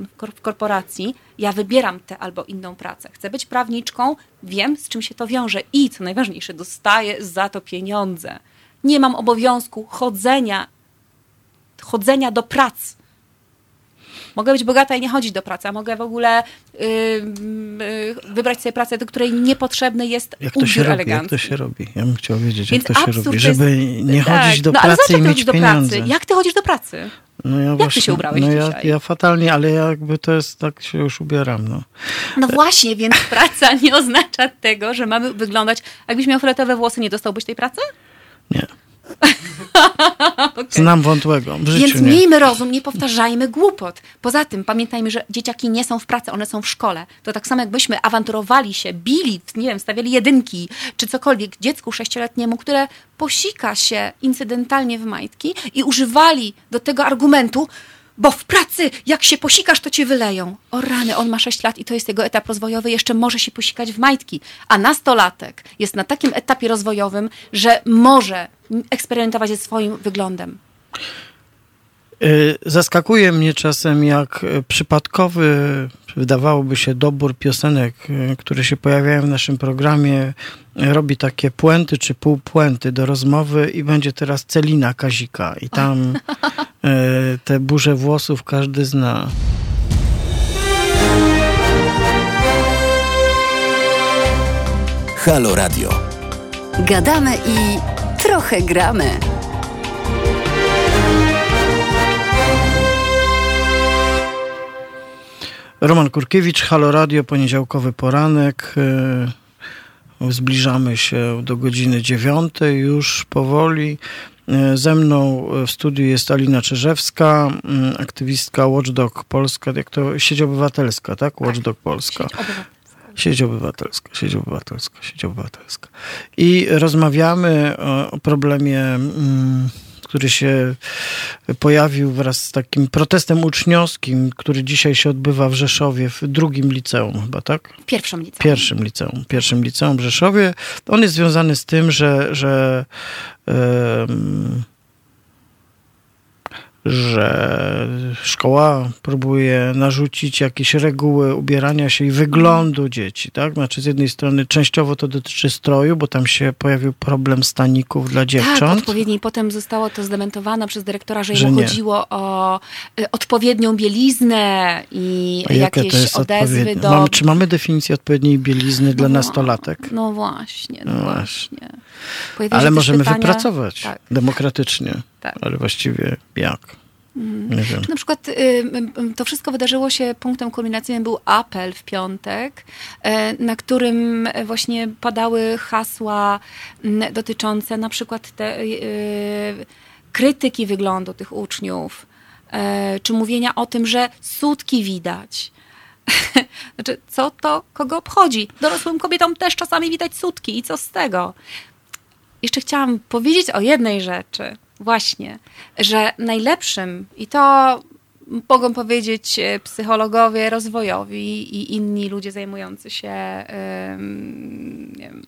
korporacji, 0.41 1.15
ja 1.37 1.51
wybieram 1.51 1.99
tę 1.99 2.17
albo 2.17 2.43
inną 2.43 2.75
pracę. 2.75 3.09
Chcę 3.13 3.29
być 3.29 3.45
prawniczką, 3.45 4.15
wiem 4.43 4.77
z 4.77 4.89
czym 4.89 5.01
się 5.01 5.15
to 5.15 5.27
wiąże 5.27 5.59
i 5.73 5.89
co 5.89 6.03
najważniejsze, 6.03 6.53
dostaję 6.53 7.25
za 7.25 7.49
to 7.49 7.61
pieniądze. 7.61 8.39
Nie 8.83 8.99
mam 8.99 9.15
obowiązku 9.15 9.85
chodzenia, 9.89 10.67
chodzenia 11.81 12.31
do 12.31 12.43
pracy. 12.43 12.95
Mogę 14.35 14.51
być 14.51 14.63
bogata 14.63 14.95
i 14.95 15.01
nie 15.01 15.09
chodzić 15.09 15.31
do 15.31 15.41
pracy, 15.41 15.67
a 15.67 15.71
mogę 15.71 15.95
w 15.95 16.01
ogóle 16.01 16.43
yy, 16.73 16.87
yy, 16.87 18.33
wybrać 18.33 18.61
sobie 18.61 18.73
pracę, 18.73 18.97
do 18.97 19.05
której 19.05 19.33
niepotrzebny 19.33 20.07
jest 20.07 20.35
jak 20.39 20.53
to 20.53 20.65
się 20.65 20.83
robi? 20.83 20.89
Jak 20.89 21.07
elegancki. 21.07 21.29
to 21.29 21.37
się 21.37 21.55
robi? 21.55 21.87
Ja 21.95 22.05
bym 22.05 22.15
chciał 22.15 22.37
wiedzieć, 22.37 22.71
Więc 22.71 22.89
jak 22.89 22.97
to 22.97 23.05
się 23.05 23.11
robi, 23.11 23.33
jest- 23.33 23.45
żeby 23.45 23.77
nie 24.03 24.23
tak, 24.23 24.43
chodzić 24.45 24.61
do 24.61 24.71
no, 24.71 24.79
ale 24.79 24.95
pracy 24.95 25.13
zobacz, 25.13 25.19
i 25.19 25.21
jak 25.21 25.21
ty 25.21 25.27
mieć 25.27 25.33
chodzisz 25.33 25.45
do 25.45 25.53
pieniądze. 25.53 25.95
pracy. 25.97 26.11
Jak 26.11 26.25
ty 26.25 26.33
chodzisz 26.33 26.53
do 26.53 26.61
pracy? 26.61 27.09
No 27.43 27.59
ja 27.59 27.75
Jak 27.79 27.93
ty 27.93 28.01
się 28.01 28.13
ubrałeś 28.13 28.41
no 28.41 28.51
ja, 28.51 28.67
dzisiaj? 28.67 28.87
ja 28.87 28.99
fatalnie, 28.99 29.53
ale 29.53 29.71
ja 29.71 29.89
jakby 29.89 30.17
to 30.17 30.31
jest, 30.31 30.59
tak 30.59 30.81
się 30.81 30.97
już 30.97 31.21
ubieram, 31.21 31.67
no. 31.67 31.83
No 32.37 32.47
właśnie, 32.47 32.95
więc 32.95 33.15
praca 33.29 33.73
nie 33.73 33.95
oznacza 33.95 34.49
tego, 34.61 34.93
że 34.93 35.05
mamy 35.05 35.33
wyglądać. 35.33 35.83
Jakbyś 36.07 36.27
miał 36.27 36.39
fioletowe 36.39 36.75
włosy, 36.75 37.01
nie 37.01 37.09
dostałbyś 37.09 37.45
tej 37.45 37.55
pracy? 37.55 37.81
Nie. 38.51 38.67
Znam 40.69 41.01
wątłego, 41.01 41.57
w 41.57 41.67
życiu 41.67 41.87
Więc 41.87 42.01
nie. 42.01 42.09
miejmy 42.09 42.39
rozum, 42.39 42.71
nie 42.71 42.81
powtarzajmy 42.81 43.47
głupot. 43.47 44.01
Poza 44.21 44.45
tym 44.45 44.63
pamiętajmy, 44.63 45.11
że 45.11 45.25
dzieciaki 45.29 45.69
nie 45.69 45.83
są 45.83 45.99
w 45.99 46.05
pracy, 46.05 46.31
one 46.31 46.45
są 46.45 46.61
w 46.61 46.69
szkole. 46.69 47.05
To 47.23 47.33
tak 47.33 47.47
samo 47.47 47.61
jakbyśmy 47.61 48.01
awanturowali 48.01 48.73
się, 48.73 48.93
bili, 48.93 49.41
nie 49.55 49.67
wiem, 49.67 49.79
stawiali 49.79 50.11
jedynki, 50.11 50.69
czy 50.97 51.07
cokolwiek 51.07 51.57
dziecku 51.59 51.91
sześcioletniemu, 51.91 52.57
które 52.57 52.87
posika 53.17 53.75
się 53.75 54.11
incydentalnie 54.21 54.99
w 54.99 55.05
majtki 55.05 55.55
i 55.73 55.83
używali 55.83 56.53
do 56.71 56.79
tego 56.79 57.05
argumentu, 57.05 57.67
bo 58.19 58.31
w 58.31 58.43
pracy, 58.45 58.91
jak 59.05 59.23
się 59.23 59.37
posikasz, 59.37 59.79
to 59.79 59.89
cię 59.89 60.05
wyleją. 60.05 60.55
O 60.71 60.81
rany, 60.81 61.17
on 61.17 61.29
ma 61.29 61.39
6 61.39 61.63
lat 61.63 61.77
i 61.77 61.85
to 61.85 61.93
jest 61.93 62.07
jego 62.07 62.25
etap 62.25 62.47
rozwojowy, 62.47 62.91
jeszcze 62.91 63.13
może 63.13 63.39
się 63.39 63.51
posikać 63.51 63.91
w 63.91 63.99
majtki. 63.99 64.41
A 64.67 64.77
nastolatek 64.77 65.63
jest 65.79 65.95
na 65.95 66.03
takim 66.03 66.31
etapie 66.33 66.67
rozwojowym, 66.67 67.29
że 67.53 67.81
może 67.85 68.47
eksperymentować 68.89 69.49
ze 69.49 69.57
swoim 69.57 69.97
wyglądem. 69.97 70.57
Y, 72.23 72.57
Zaskakuje 72.65 73.31
mnie 73.31 73.53
czasem, 73.53 74.03
jak 74.03 74.43
y, 74.43 74.63
przypadkowy, 74.67 75.57
wydawałoby 76.15 76.75
się, 76.75 76.95
dobór 76.95 77.35
piosenek, 77.35 77.95
y, 78.09 78.35
które 78.37 78.63
się 78.63 78.77
pojawiają 78.77 79.21
w 79.21 79.27
naszym 79.27 79.57
programie, 79.57 80.33
robi 80.75 81.17
takie 81.17 81.51
puenty 81.51 81.97
czy 81.97 82.13
półpuenty 82.15 82.91
do 82.91 83.05
rozmowy 83.05 83.69
i 83.69 83.83
będzie 83.83 84.13
teraz 84.13 84.45
Celina 84.45 84.93
Kazika. 84.93 85.55
I 85.61 85.69
tam 85.69 86.13
te 87.43 87.59
burze 87.59 87.95
włosów 87.95 88.43
każdy 88.43 88.85
zna. 88.85 89.27
Halo 95.17 95.55
Radio. 95.55 95.89
Gadamy 96.79 97.35
i 97.35 97.79
trochę 98.23 98.61
gramy. 98.61 99.19
Roman 105.81 106.09
Kurkiewicz, 106.09 106.61
Halo 106.61 106.91
Radio, 106.91 107.23
poniedziałkowy 107.23 107.93
poranek. 107.93 108.73
Y, 108.77 109.49
Zbliżamy 110.31 110.97
się 110.97 111.41
do 111.43 111.57
godziny 111.57 112.01
dziewiątej 112.01 112.79
już 112.79 113.25
powoli. 113.29 113.97
E, 114.47 114.77
Ze 114.77 114.95
mną 114.95 115.47
w 115.67 115.71
studiu 115.71 116.05
jest 116.05 116.31
Alina 116.31 116.61
Czyżewska, 116.61 117.51
mm, 117.63 117.95
aktywistka 117.99 118.67
Watchdog 118.67 119.23
Polska, 119.23 119.71
jak 119.75 119.89
to 119.89 120.19
sieć 120.19 120.41
obywatelska, 120.41 121.15
tak? 121.15 121.41
Watchdog 121.41 121.77
Polska. 121.77 122.27
Sieć 123.19 123.41
obywatelska. 123.41 124.15
Sieć 124.15 124.35
obywatelska, 124.35 125.03
sieć 125.03 125.25
obywatelska. 125.25 125.89
I 126.37 126.67
rozmawiamy 126.69 127.77
o, 127.77 128.11
o 128.11 128.19
problemie, 128.19 128.81
mm, 128.81 129.69
który 130.03 130.29
się 130.29 130.75
pojawił 131.59 132.11
wraz 132.11 132.43
z 132.43 132.51
takim 132.51 132.87
protestem 132.87 133.43
uczniowskim, 133.43 134.29
który 134.35 134.63
dzisiaj 134.63 134.95
się 134.95 135.09
odbywa 135.09 135.49
w 135.49 135.53
Rzeszowie, 135.53 136.09
w 136.09 136.27
drugim 136.27 136.71
liceum 136.71 137.21
chyba, 137.21 137.41
tak? 137.41 137.73
Pierwszą 137.85 138.17
liceum. 138.17 138.39
Pierwszym 138.39 138.83
liceum, 138.83 139.25
pierwszym 139.27 139.63
liceum 139.63 139.97
w 139.97 140.01
Rzeszowie. 140.01 140.53
On 140.87 141.01
jest 141.01 141.13
związany 141.13 141.55
z 141.55 141.65
tym, 141.65 141.91
że, 141.91 142.35
że 142.35 142.85
że 146.85 147.87
szkoła 148.23 148.89
próbuje 149.01 149.71
narzucić 149.75 150.41
jakieś 150.41 150.73
reguły 150.73 151.35
ubierania 151.35 151.89
się 151.89 152.05
i 152.05 152.11
wyglądu 152.11 152.89
dzieci, 152.89 153.31
tak? 153.31 153.53
Znaczy 153.53 153.81
z 153.81 153.85
jednej 153.85 154.09
strony 154.09 154.45
częściowo 154.45 154.95
to 154.95 155.07
dotyczy 155.07 155.49
stroju, 155.49 155.95
bo 155.95 156.07
tam 156.07 156.27
się 156.27 156.53
pojawił 156.57 156.93
problem 156.93 157.43
staników 157.43 158.09
dla 158.09 158.21
Tak, 158.21 158.27
dziewcząt. 158.29 158.79
odpowiednio 158.79 159.15
i 159.15 159.19
potem 159.19 159.51
zostało 159.51 159.89
to 159.89 160.03
zdementowane 160.03 160.67
przez 160.67 160.83
dyrektora, 160.83 161.23
że, 161.23 161.35
Że 161.35 161.51
chodziło 161.51 162.05
o 162.09 162.59
y, 162.99 163.11
odpowiednią 163.11 163.75
bieliznę 163.75 164.83
i 164.91 165.45
A 165.49 165.53
jakieś 165.53 166.13
odezwy 166.15 166.75
do... 166.75 166.89
Mamy, 166.89 167.09
czy 167.09 167.25
mamy 167.25 167.47
definicję 167.47 167.95
odpowiedniej 167.95 168.39
bielizny 168.39 168.93
dla 168.93 169.07
No, 169.09 169.13
nastolatek? 169.13 169.79
No 169.91 170.11
właśnie, 170.13 170.81
no, 170.85 170.93
No 170.93 171.03
właśnie. 171.03 171.69
Ale 172.51 172.71
możemy 172.71 173.03
pytania- 173.03 173.15
wypracować 173.15 173.81
Tak. 173.81 173.99
demokratycznie. 174.11 174.93
Tak. 175.19 175.35
Ale 175.41 175.57
właściwie 175.57 176.17
jak? 176.35 176.75
Mhm. 177.15 177.59
Nie 177.59 177.63
wiem. 177.63 177.81
Na 177.89 177.95
przykład 177.95 178.27
y, 178.27 178.31
y, 178.31 179.13
to 179.15 179.25
wszystko 179.25 179.51
wydarzyło 179.51 179.89
się, 179.89 180.15
punktem 180.19 180.51
kulminacyjnym 180.51 181.03
był 181.03 181.19
apel 181.25 181.73
w 181.73 181.83
piątek, 181.83 182.65
y, 183.39 183.43
na 183.43 183.55
którym 183.55 184.29
właśnie 184.45 184.87
padały 185.01 185.57
hasła 185.57 186.39
dotyczące 187.11 187.77
na 187.77 187.89
przykład 187.89 188.31
te, 188.31 188.61
y, 188.61 189.65
krytyki 190.11 190.65
wyglądu 190.65 191.13
tych 191.13 191.31
uczniów, 191.31 192.05
y, 192.95 192.99
czy 192.99 193.13
mówienia 193.13 193.55
o 193.55 193.65
tym, 193.65 193.87
że 193.87 194.09
sutki 194.21 194.83
widać. 194.83 195.51
Znaczy, 196.75 196.97
co 197.07 197.31
to 197.31 197.63
kogo 197.73 197.97
obchodzi? 197.97 198.47
Dorosłym 198.61 198.99
kobietom 198.99 199.35
też 199.35 199.55
czasami 199.55 199.89
widać 199.89 200.15
sutki 200.15 200.57
i 200.57 200.63
co 200.63 200.77
z 200.77 200.89
tego? 200.89 201.33
Jeszcze 202.41 202.61
chciałam 202.61 202.99
powiedzieć 202.99 203.49
o 203.49 203.61
jednej 203.61 204.01
rzeczy. 204.01 204.57
Właśnie, 204.79 205.39
że 205.77 206.13
najlepszym, 206.17 207.05
i 207.17 207.27
to 207.27 207.39
mogą 208.49 208.73
powiedzieć 208.73 209.39
e, 209.39 209.59
psychologowie 209.59 210.49
rozwojowi 210.49 211.55
i 211.55 211.75
inni 211.75 212.09
ludzie 212.09 212.31
zajmujący 212.31 212.89
się 212.89 213.45
wiem, 214.91 215.23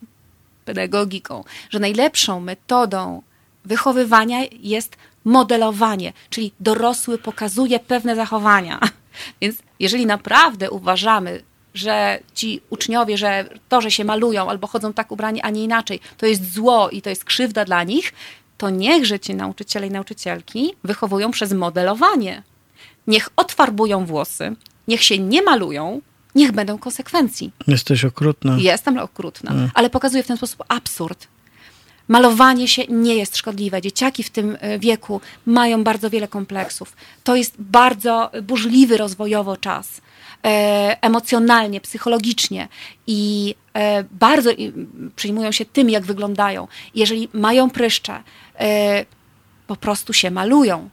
pedagogiką, 0.66 1.44
że 1.70 1.80
najlepszą 1.80 2.40
metodą 2.40 3.22
wychowywania 3.66 4.40
jest 4.60 4.98
modelowanie, 5.26 6.14
czyli 6.30 6.52
dorosły 6.60 7.18
pokazuje 7.18 7.80
pewne 7.80 8.16
zachowania. 8.16 8.80
Więc 9.42 9.58
jeżeli 9.80 10.06
naprawdę 10.06 10.72
uważamy, 10.72 11.44
że 11.74 12.20
ci 12.34 12.62
uczniowie, 12.70 13.18
że 13.18 13.50
to, 13.70 13.82
że 13.82 13.92
się 13.92 14.06
malują 14.06 14.50
albo 14.50 14.68
chodzą 14.68 14.94
tak 14.94 15.12
ubrani, 15.12 15.42
a 15.42 15.50
nie 15.50 15.64
inaczej, 15.64 16.00
to 16.18 16.26
jest 16.26 16.54
zło 16.54 16.90
i 16.90 17.02
to 17.02 17.10
jest 17.10 17.26
krzywda 17.26 17.66
dla 17.66 17.84
nich, 17.84 18.14
to 18.62 18.70
niechże 18.70 19.20
ci 19.20 19.36
nauczyciele 19.36 19.88
i 19.88 19.92
nauczycielki 19.92 20.74
wychowują 20.84 21.32
przez 21.32 21.54
modelowanie. 21.54 22.44
Niech 23.08 23.30
odfarbują 23.36 24.06
włosy, 24.06 24.56
niech 24.88 25.04
się 25.04 25.18
nie 25.20 25.42
malują, 25.42 26.02
niech 26.36 26.52
będą 26.52 26.78
konsekwencji. 26.78 27.52
Jesteś 27.68 28.06
okrutna. 28.06 28.58
Jestem 28.60 28.98
okrutna, 28.98 29.54
ale 29.74 29.90
pokazuję 29.90 30.24
w 30.24 30.28
ten 30.28 30.38
sposób 30.38 30.64
absurd. 30.68 31.28
Malowanie 32.08 32.68
się 32.68 32.84
nie 32.90 33.16
jest 33.16 33.38
szkodliwe. 33.38 33.82
Dzieciaki 33.82 34.24
w 34.24 34.30
tym 34.30 34.58
e, 34.60 34.80
wieku 34.80 35.22
mają 35.46 35.84
bardzo 35.84 36.10
wiele 36.10 36.28
kompleksów. 36.28 36.96
To 37.24 37.36
jest 37.36 37.56
bardzo 37.60 38.32
burzliwy 38.44 38.98
rozwojowo 38.98 39.58
czas. 39.58 40.02
E, 40.46 40.98
emocjonalnie, 41.02 41.82
psychologicznie 41.82 42.68
i 43.08 43.56
bardzo 44.12 44.52
i, 44.52 44.66
m, 44.66 45.12
przejmują 45.16 45.52
się 45.52 45.66
tym, 45.66 45.90
jak 45.90 46.04
wyglądają. 46.04 46.68
Jeżeli 46.96 47.30
mają 47.34 47.70
pryszcze, 47.70 48.24
e, 48.60 49.06
po 49.68 49.76
prostu 49.76 50.14
się 50.14 50.32
malują. 50.32 50.90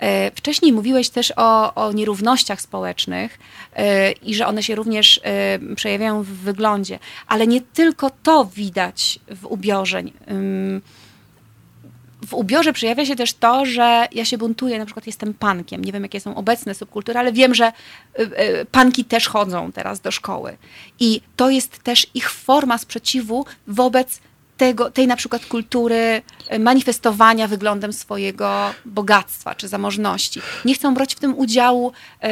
E, 0.00 0.30
Wcześniej 0.30 0.72
mówiłeś 0.72 1.10
też 1.10 1.32
o, 1.36 1.74
o 1.74 1.92
nierównościach 1.92 2.60
społecznych 2.60 3.38
e, 3.76 4.12
i 4.12 4.34
że 4.34 4.46
one 4.46 4.62
się 4.62 4.74
również 4.74 5.20
e, 5.24 5.58
przejawiają 5.76 6.22
w 6.22 6.26
wyglądzie, 6.26 6.98
ale 7.26 7.46
nie 7.46 7.60
tylko 7.60 8.10
to 8.22 8.44
widać 8.44 9.18
w 9.30 9.46
ubiorze. 9.46 10.02
W 12.28 12.34
ubiorze 12.34 12.72
przejawia 12.72 13.06
się 13.06 13.16
też 13.16 13.34
to, 13.34 13.66
że 13.66 14.08
ja 14.12 14.24
się 14.24 14.38
buntuję, 14.38 14.78
na 14.78 14.84
przykład 14.84 15.06
jestem 15.06 15.34
pankiem. 15.34 15.84
Nie 15.84 15.92
wiem, 15.92 16.02
jakie 16.02 16.20
są 16.20 16.34
obecne 16.34 16.74
subkultury, 16.74 17.18
ale 17.18 17.32
wiem, 17.32 17.54
że 17.54 17.72
y, 18.18 18.22
y, 18.22 18.66
panki 18.72 19.04
też 19.04 19.28
chodzą 19.28 19.72
teraz 19.72 20.00
do 20.00 20.10
szkoły. 20.10 20.56
I 21.00 21.20
to 21.36 21.50
jest 21.50 21.78
też 21.78 22.06
ich 22.14 22.30
forma 22.30 22.78
sprzeciwu 22.78 23.46
wobec 23.66 24.20
tego, 24.58 24.90
tej 24.90 25.06
na 25.06 25.16
przykład 25.16 25.46
kultury 25.46 26.22
y, 26.52 26.58
manifestowania 26.58 27.48
wyglądem 27.48 27.92
swojego 27.92 28.70
bogactwa 28.84 29.54
czy 29.54 29.68
zamożności. 29.68 30.40
Nie 30.64 30.74
chcą 30.74 30.94
brać 30.94 31.14
w 31.14 31.18
tym 31.18 31.38
udziału 31.38 31.92
y, 31.92 32.28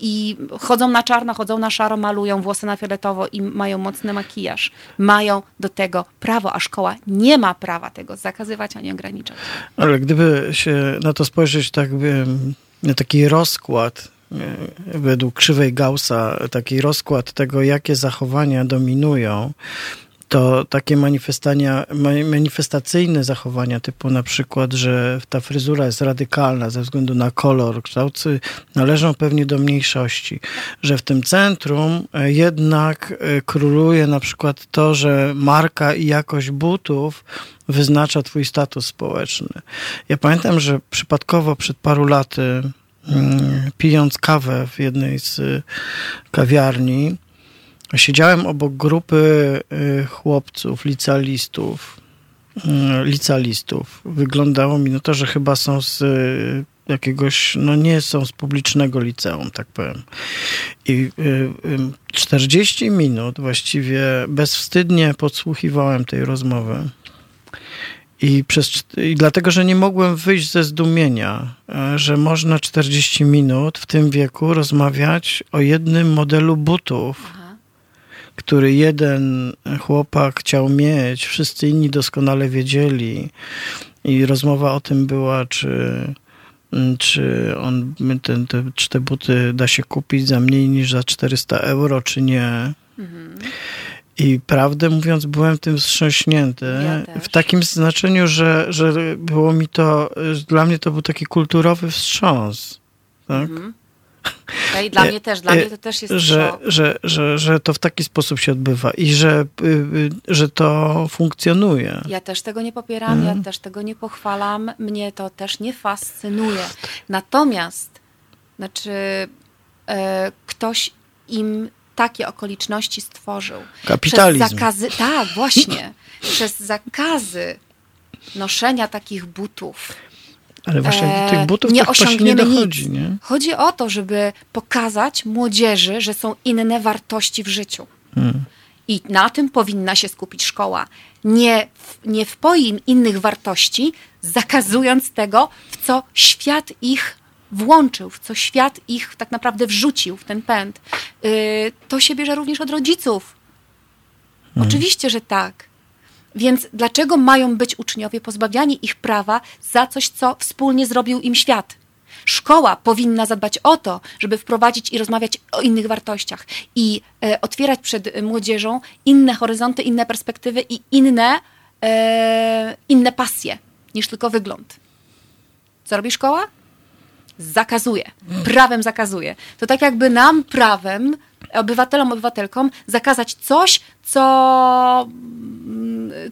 i 0.00 0.36
chodzą 0.60 0.88
na 0.88 1.02
czarno, 1.02 1.34
chodzą 1.34 1.58
na 1.58 1.70
szaro, 1.70 1.96
malują 1.96 2.42
włosy 2.42 2.66
na 2.66 2.76
fioletowo 2.76 3.26
i 3.26 3.42
mają 3.42 3.78
mocny 3.78 4.12
makijaż. 4.12 4.70
Mają 4.98 5.42
do 5.60 5.68
tego 5.68 6.04
prawo, 6.20 6.52
a 6.54 6.60
szkoła 6.60 6.94
nie 7.06 7.38
ma 7.38 7.54
prawa 7.54 7.90
tego 7.90 8.16
zakazywać 8.16 8.76
ani 8.76 8.92
ograniczać. 8.92 9.36
Ale 9.76 9.98
gdyby 9.98 10.48
się 10.52 10.98
na 11.02 11.12
to 11.12 11.24
spojrzeć 11.24 11.70
tak 11.70 11.90
na 12.82 12.94
taki 12.94 13.28
rozkład 13.28 14.08
e, 14.32 14.36
według 14.98 15.34
krzywej 15.34 15.72
Gaussa, 15.72 16.38
taki 16.50 16.80
rozkład 16.80 17.32
tego, 17.32 17.62
jakie 17.62 17.96
zachowania 17.96 18.64
dominują, 18.64 19.52
to 20.32 20.64
takie 20.64 20.96
manifestacyjne 22.24 23.24
zachowania, 23.24 23.80
typu 23.80 24.10
na 24.10 24.22
przykład, 24.22 24.72
że 24.72 25.20
ta 25.28 25.40
fryzura 25.40 25.86
jest 25.86 26.00
radykalna 26.00 26.70
ze 26.70 26.82
względu 26.82 27.14
na 27.14 27.30
kolor, 27.30 27.82
kształty, 27.82 28.40
należą 28.74 29.14
pewnie 29.14 29.46
do 29.46 29.58
mniejszości. 29.58 30.40
Że 30.82 30.98
w 30.98 31.02
tym 31.02 31.22
centrum 31.22 32.06
e, 32.14 32.32
jednak 32.32 33.14
e, 33.20 33.42
króluje 33.42 34.06
na 34.06 34.20
przykład 34.20 34.66
to, 34.70 34.94
że 34.94 35.32
marka 35.34 35.94
i 35.94 36.06
jakość 36.06 36.50
butów 36.50 37.24
wyznacza 37.68 38.22
twój 38.22 38.44
status 38.44 38.86
społeczny. 38.86 39.48
Ja 40.08 40.16
pamiętam, 40.16 40.60
że 40.60 40.80
przypadkowo 40.90 41.56
przed 41.56 41.76
paru 41.76 42.04
laty, 42.04 42.62
mm, 43.08 43.70
pijąc 43.78 44.18
kawę 44.18 44.66
w 44.66 44.78
jednej 44.78 45.18
z 45.18 45.38
y, 45.38 45.62
kawiarni, 46.30 47.16
siedziałem 47.98 48.46
obok 48.46 48.76
grupy 48.76 49.60
y, 49.72 50.06
chłopców, 50.06 50.84
licealistów, 50.84 52.00
y, 52.56 52.60
licealistów. 53.04 54.00
Wyglądało 54.04 54.78
mi 54.78 54.90
na 54.90 55.00
to, 55.00 55.14
że 55.14 55.26
chyba 55.26 55.56
są 55.56 55.82
z 55.82 56.02
y, 56.02 56.64
jakiegoś, 56.88 57.56
no 57.60 57.76
nie 57.76 58.00
są 58.00 58.24
z 58.24 58.32
publicznego 58.32 59.00
liceum, 59.00 59.50
tak 59.50 59.66
powiem. 59.66 60.02
I 60.88 60.92
y, 60.92 61.22
y, 61.24 61.78
40 62.12 62.90
minut 62.90 63.40
właściwie 63.40 64.00
bezwstydnie 64.28 65.14
podsłuchiwałem 65.18 66.04
tej 66.04 66.24
rozmowy. 66.24 66.88
I, 68.22 68.44
przez, 68.44 68.84
I 68.96 69.14
dlatego, 69.14 69.50
że 69.50 69.64
nie 69.64 69.76
mogłem 69.76 70.16
wyjść 70.16 70.50
ze 70.50 70.64
zdumienia, 70.64 71.54
że 71.96 72.16
można 72.16 72.58
40 72.58 73.24
minut 73.24 73.78
w 73.78 73.86
tym 73.86 74.10
wieku 74.10 74.54
rozmawiać 74.54 75.44
o 75.52 75.60
jednym 75.60 76.12
modelu 76.12 76.56
butów, 76.56 77.41
który 78.36 78.72
jeden 78.72 79.52
chłopak 79.80 80.40
chciał 80.40 80.68
mieć, 80.68 81.26
wszyscy 81.26 81.68
inni 81.68 81.90
doskonale 81.90 82.48
wiedzieli. 82.48 83.28
I 84.04 84.26
rozmowa 84.26 84.72
o 84.72 84.80
tym 84.80 85.06
była, 85.06 85.46
czy, 85.46 85.68
mm, 86.72 86.96
czy, 86.96 87.54
on, 87.58 87.94
ten, 88.22 88.46
te, 88.46 88.64
czy 88.74 88.88
te 88.88 89.00
buty 89.00 89.52
da 89.54 89.66
się 89.66 89.82
kupić 89.82 90.28
za 90.28 90.40
mniej 90.40 90.68
niż 90.68 90.90
za 90.92 91.04
400 91.04 91.58
euro, 91.58 92.02
czy 92.02 92.22
nie. 92.22 92.72
I 94.18 94.40
prawdę 94.46 94.90
mówiąc, 94.90 95.26
byłem 95.26 95.58
tym 95.58 95.78
wstrząśnięty. 95.78 96.66
Ja 96.84 97.20
w 97.20 97.28
takim 97.28 97.62
znaczeniu, 97.62 98.26
że, 98.26 98.66
że 98.68 98.92
było 99.16 99.52
mi 99.52 99.68
to, 99.68 100.10
że 100.32 100.42
dla 100.44 100.64
mnie 100.64 100.78
to 100.78 100.90
był 100.90 101.02
taki 101.02 101.26
kulturowy 101.26 101.90
wstrząs. 101.90 102.80
Tak? 103.28 103.50
Mhm. 103.50 103.72
Okay? 104.70 104.90
Dla 104.90 105.04
mnie 105.04 105.20
też, 105.20 105.40
dla 105.40 105.52
E, 105.52 105.56
mnie 105.56 105.70
to 105.70 105.78
też 105.78 106.02
jest 106.02 106.14
że, 106.14 106.52
że, 106.64 106.98
że, 107.02 107.38
że 107.38 107.60
to 107.60 107.74
w 107.74 107.78
taki 107.78 108.04
sposób 108.04 108.40
się 108.40 108.52
odbywa 108.52 108.90
i 108.90 109.12
że, 109.14 109.44
y, 109.62 109.66
y, 109.66 110.10
że 110.28 110.48
to 110.48 111.08
funkcjonuje. 111.08 112.00
Ja 112.08 112.20
też 112.20 112.42
tego 112.42 112.62
nie 112.62 112.72
popieram, 112.72 113.18
Mhm. 113.18 113.38
ja 113.38 113.44
też 113.44 113.58
tego 113.58 113.82
nie 113.82 113.94
pochwalam, 113.94 114.72
mnie 114.78 115.12
to 115.12 115.30
też 115.30 115.60
nie 115.60 115.72
fascynuje. 115.72 116.64
Natomiast, 117.08 117.90
znaczy, 118.58 118.90
e, 119.88 120.32
ktoś 120.46 120.90
im 121.28 121.70
takie 121.96 122.28
okoliczności 122.28 123.00
stworzył. 123.00 123.62
Kapitalizm. 123.84 124.38
Przez 124.44 124.50
zakazy, 124.50 124.88
tak, 124.98 125.28
właśnie. 125.28 125.92
przez 126.20 126.60
zakazy 126.60 127.56
noszenia 128.34 128.88
takich 128.88 129.26
butów. 129.26 129.92
Ale 130.66 130.82
właśnie 130.82 131.06
do 131.06 131.14
e, 131.14 131.30
tych 131.30 131.46
butów 131.46 131.72
nie 131.72 131.78
tak 131.78 131.86
właśnie 131.86 132.06
nie 132.06 132.12
osiągniemy 132.12 132.44
dochodzi, 132.44 132.82
nic. 132.82 132.92
nie? 132.92 133.16
Chodzi 133.20 133.54
o 133.54 133.72
to, 133.72 133.88
żeby 133.88 134.32
pokazać 134.52 135.24
młodzieży, 135.24 136.00
że 136.00 136.14
są 136.14 136.34
inne 136.44 136.80
wartości 136.80 137.42
w 137.42 137.48
życiu. 137.48 137.86
Hmm. 138.14 138.44
I 138.88 139.00
na 139.08 139.30
tym 139.30 139.50
powinna 139.50 139.94
się 139.94 140.08
skupić 140.08 140.44
szkoła. 140.44 140.86
Nie, 141.24 141.68
nie 142.04 142.26
wpoi 142.26 142.68
im 142.68 142.80
innych 142.86 143.20
wartości, 143.20 143.92
zakazując 144.20 145.10
tego, 145.10 145.48
w 145.70 145.86
co 145.86 146.02
świat 146.14 146.72
ich 146.82 147.16
włączył, 147.52 148.10
w 148.10 148.18
co 148.18 148.34
świat 148.34 148.80
ich 148.88 149.14
tak 149.16 149.30
naprawdę 149.30 149.66
wrzucił 149.66 150.16
w 150.16 150.24
ten 150.24 150.42
pęd. 150.42 150.80
Yy, 151.22 151.30
to 151.88 152.00
się 152.00 152.14
bierze 152.14 152.34
również 152.34 152.60
od 152.60 152.70
rodziców. 152.70 153.36
Oczywiście, 154.60 155.10
że 155.10 155.20
tak. 155.20 155.71
Więc 156.34 156.68
dlaczego 156.72 157.16
mają 157.16 157.56
być 157.56 157.78
uczniowie 157.78 158.20
pozbawiani 158.20 158.78
ich 158.82 158.96
prawa 158.96 159.40
za 159.62 159.86
coś, 159.86 160.08
co 160.08 160.36
wspólnie 160.38 160.86
zrobił 160.86 161.20
im 161.20 161.34
świat? 161.34 161.74
Szkoła 162.24 162.76
powinna 162.76 163.26
zadbać 163.26 163.58
o 163.58 163.76
to, 163.76 164.00
żeby 164.18 164.38
wprowadzić 164.38 164.92
i 164.92 164.98
rozmawiać 164.98 165.38
o 165.52 165.60
innych 165.60 165.86
wartościach 165.86 166.46
i 166.74 167.00
e, 167.24 167.40
otwierać 167.40 167.80
przed 167.80 168.06
e, 168.06 168.22
młodzieżą 168.22 168.80
inne 169.04 169.34
horyzonty, 169.34 169.82
inne 169.82 170.06
perspektywy 170.06 170.64
i 170.68 170.80
inne, 170.90 171.40
e, 171.84 172.76
inne 172.88 173.12
pasje 173.12 173.58
niż 173.94 174.08
tylko 174.08 174.30
wygląd. 174.30 174.76
Co 175.84 175.96
robi 175.96 176.10
szkoła? 176.10 176.46
Zakazuje. 177.42 178.04
Prawem 178.44 178.82
zakazuje. 178.82 179.36
To 179.58 179.66
tak 179.66 179.82
jakby 179.82 180.10
nam 180.10 180.44
prawem, 180.44 181.16
obywatelom, 181.52 182.12
obywatelkom, 182.12 182.70
zakazać 182.86 183.34
coś, 183.34 183.80
co, 184.02 185.08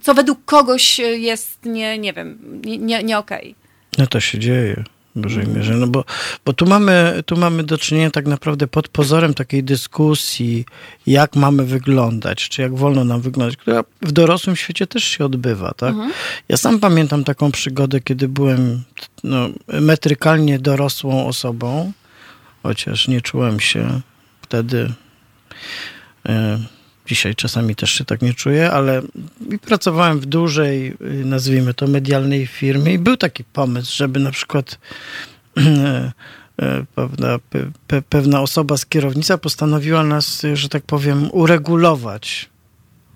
co 0.03 0.15
według 0.15 0.45
kogoś 0.45 0.99
jest 0.99 1.65
nie, 1.65 1.99
nie 1.99 2.12
wiem, 2.12 2.39
nie, 2.65 3.03
nie, 3.03 3.19
okej. 3.19 3.55
No 3.99 4.07
to 4.07 4.20
się 4.20 4.39
dzieje 4.39 4.85
w 5.16 5.20
dużej 5.20 5.49
mierze. 5.49 5.74
No 5.74 5.87
bo, 5.87 6.05
bo 6.45 6.53
tu, 6.53 6.66
mamy, 6.66 7.23
tu 7.27 7.37
mamy 7.37 7.65
do 7.65 7.78
czynienia 7.78 8.11
tak 8.11 8.27
naprawdę 8.27 8.66
pod 8.66 8.89
pozorem 8.89 9.35
takiej 9.35 9.65
dyskusji, 9.65 10.65
jak 11.07 11.37
mamy 11.37 11.65
wyglądać, 11.65 12.49
czy 12.49 12.62
jak 12.62 12.74
wolno 12.74 13.05
nam 13.05 13.20
wyglądać, 13.20 13.57
która 13.57 13.85
w 14.03 14.12
dorosłym 14.12 14.57
świecie 14.57 14.87
też 14.87 15.05
się 15.05 15.24
odbywa. 15.24 15.73
Tak? 15.77 15.91
Mhm. 15.91 16.12
Ja 16.49 16.57
sam 16.57 16.81
pamiętam 16.81 17.24
taką 17.24 17.53
przygodę, 17.53 18.01
kiedy 18.01 18.28
byłem 18.28 18.82
no, 19.24 19.49
metrykalnie 19.69 20.59
dorosłą 20.59 21.27
osobą, 21.27 21.93
chociaż 22.62 23.09
nie 23.09 23.20
czułem 23.20 23.61
się 23.61 24.01
wtedy. 24.43 24.93
E, 26.28 26.59
Dzisiaj 27.11 27.35
czasami 27.35 27.77
też 27.77 27.91
się 27.91 28.05
tak 28.05 28.23
nie 28.23 28.35
czuję, 28.35 28.70
ale 28.70 29.03
pracowałem 29.66 30.20
w 30.20 30.27
dużej, 30.27 30.97
y, 31.01 31.24
nazwijmy 31.24 31.74
to, 31.74 31.87
medialnej 31.87 32.47
firmie 32.47 32.93
i 32.95 32.99
był 32.99 33.16
taki 33.16 33.45
pomysł, 33.45 33.97
żeby 33.97 34.20
na 34.20 34.31
przykład 34.31 34.78
e, 35.57 36.12
e, 36.62 36.85
pewna, 36.95 37.39
pe, 37.39 37.70
pe, 37.87 38.03
pewna 38.03 38.41
osoba 38.41 38.77
z 38.77 38.87
kierownictwa 38.87 39.39
postanowiła 39.39 40.03
nas, 40.03 40.43
że 40.55 40.69
tak 40.69 40.82
powiem, 40.82 41.28
uregulować 41.32 42.51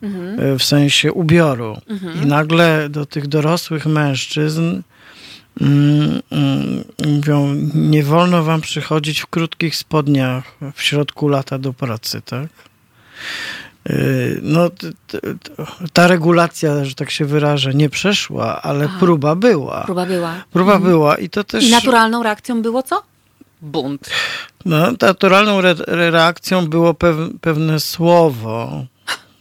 e, 0.03 0.59
w 0.59 0.63
sensie 0.65 1.13
ubioru. 1.13 1.81
I 2.23 2.27
nagle 2.27 2.89
do 2.89 3.07
tych 3.07 3.27
dorosłych 3.27 3.87
mężczyzn 3.87 4.83
mm, 5.61 6.21
mm, 6.31 6.85
mówią, 7.07 7.55
nie 7.75 8.03
wolno 8.03 8.43
wam 8.43 8.61
przychodzić 8.61 9.21
w 9.21 9.27
krótkich 9.27 9.77
spodniach 9.77 10.59
w 10.75 10.83
środku 10.83 11.29
lata 11.29 11.59
do 11.59 11.73
pracy, 11.73 12.23
tak? 12.23 12.49
Yy, 13.89 14.41
No, 14.43 14.71
ta 15.93 16.07
regulacja, 16.07 16.85
że 16.85 16.95
tak 16.95 17.11
się 17.11 17.25
wyrażę, 17.25 17.75
nie 17.75 17.89
przeszła, 17.91 18.63
ale 18.63 18.85
Aha. 18.85 18.97
próba 19.01 19.35
była. 19.35 19.83
Próba 19.85 20.07
była. 20.07 20.35
Próba 20.53 20.79
była 20.79 21.17
i 21.19 21.29
to 21.31 21.45
też. 21.45 21.65
I 21.65 21.71
naturalną 21.71 22.23
reakcją 22.23 22.63
było 22.63 22.83
co? 22.83 23.03
Bunt. 23.63 24.11
No, 24.65 24.87
naturalną 25.01 25.59
re- 25.59 25.75
reakcją 26.11 26.67
było 26.67 26.93
pew- 26.95 27.31
pewne 27.41 27.81
słowo, 27.81 28.85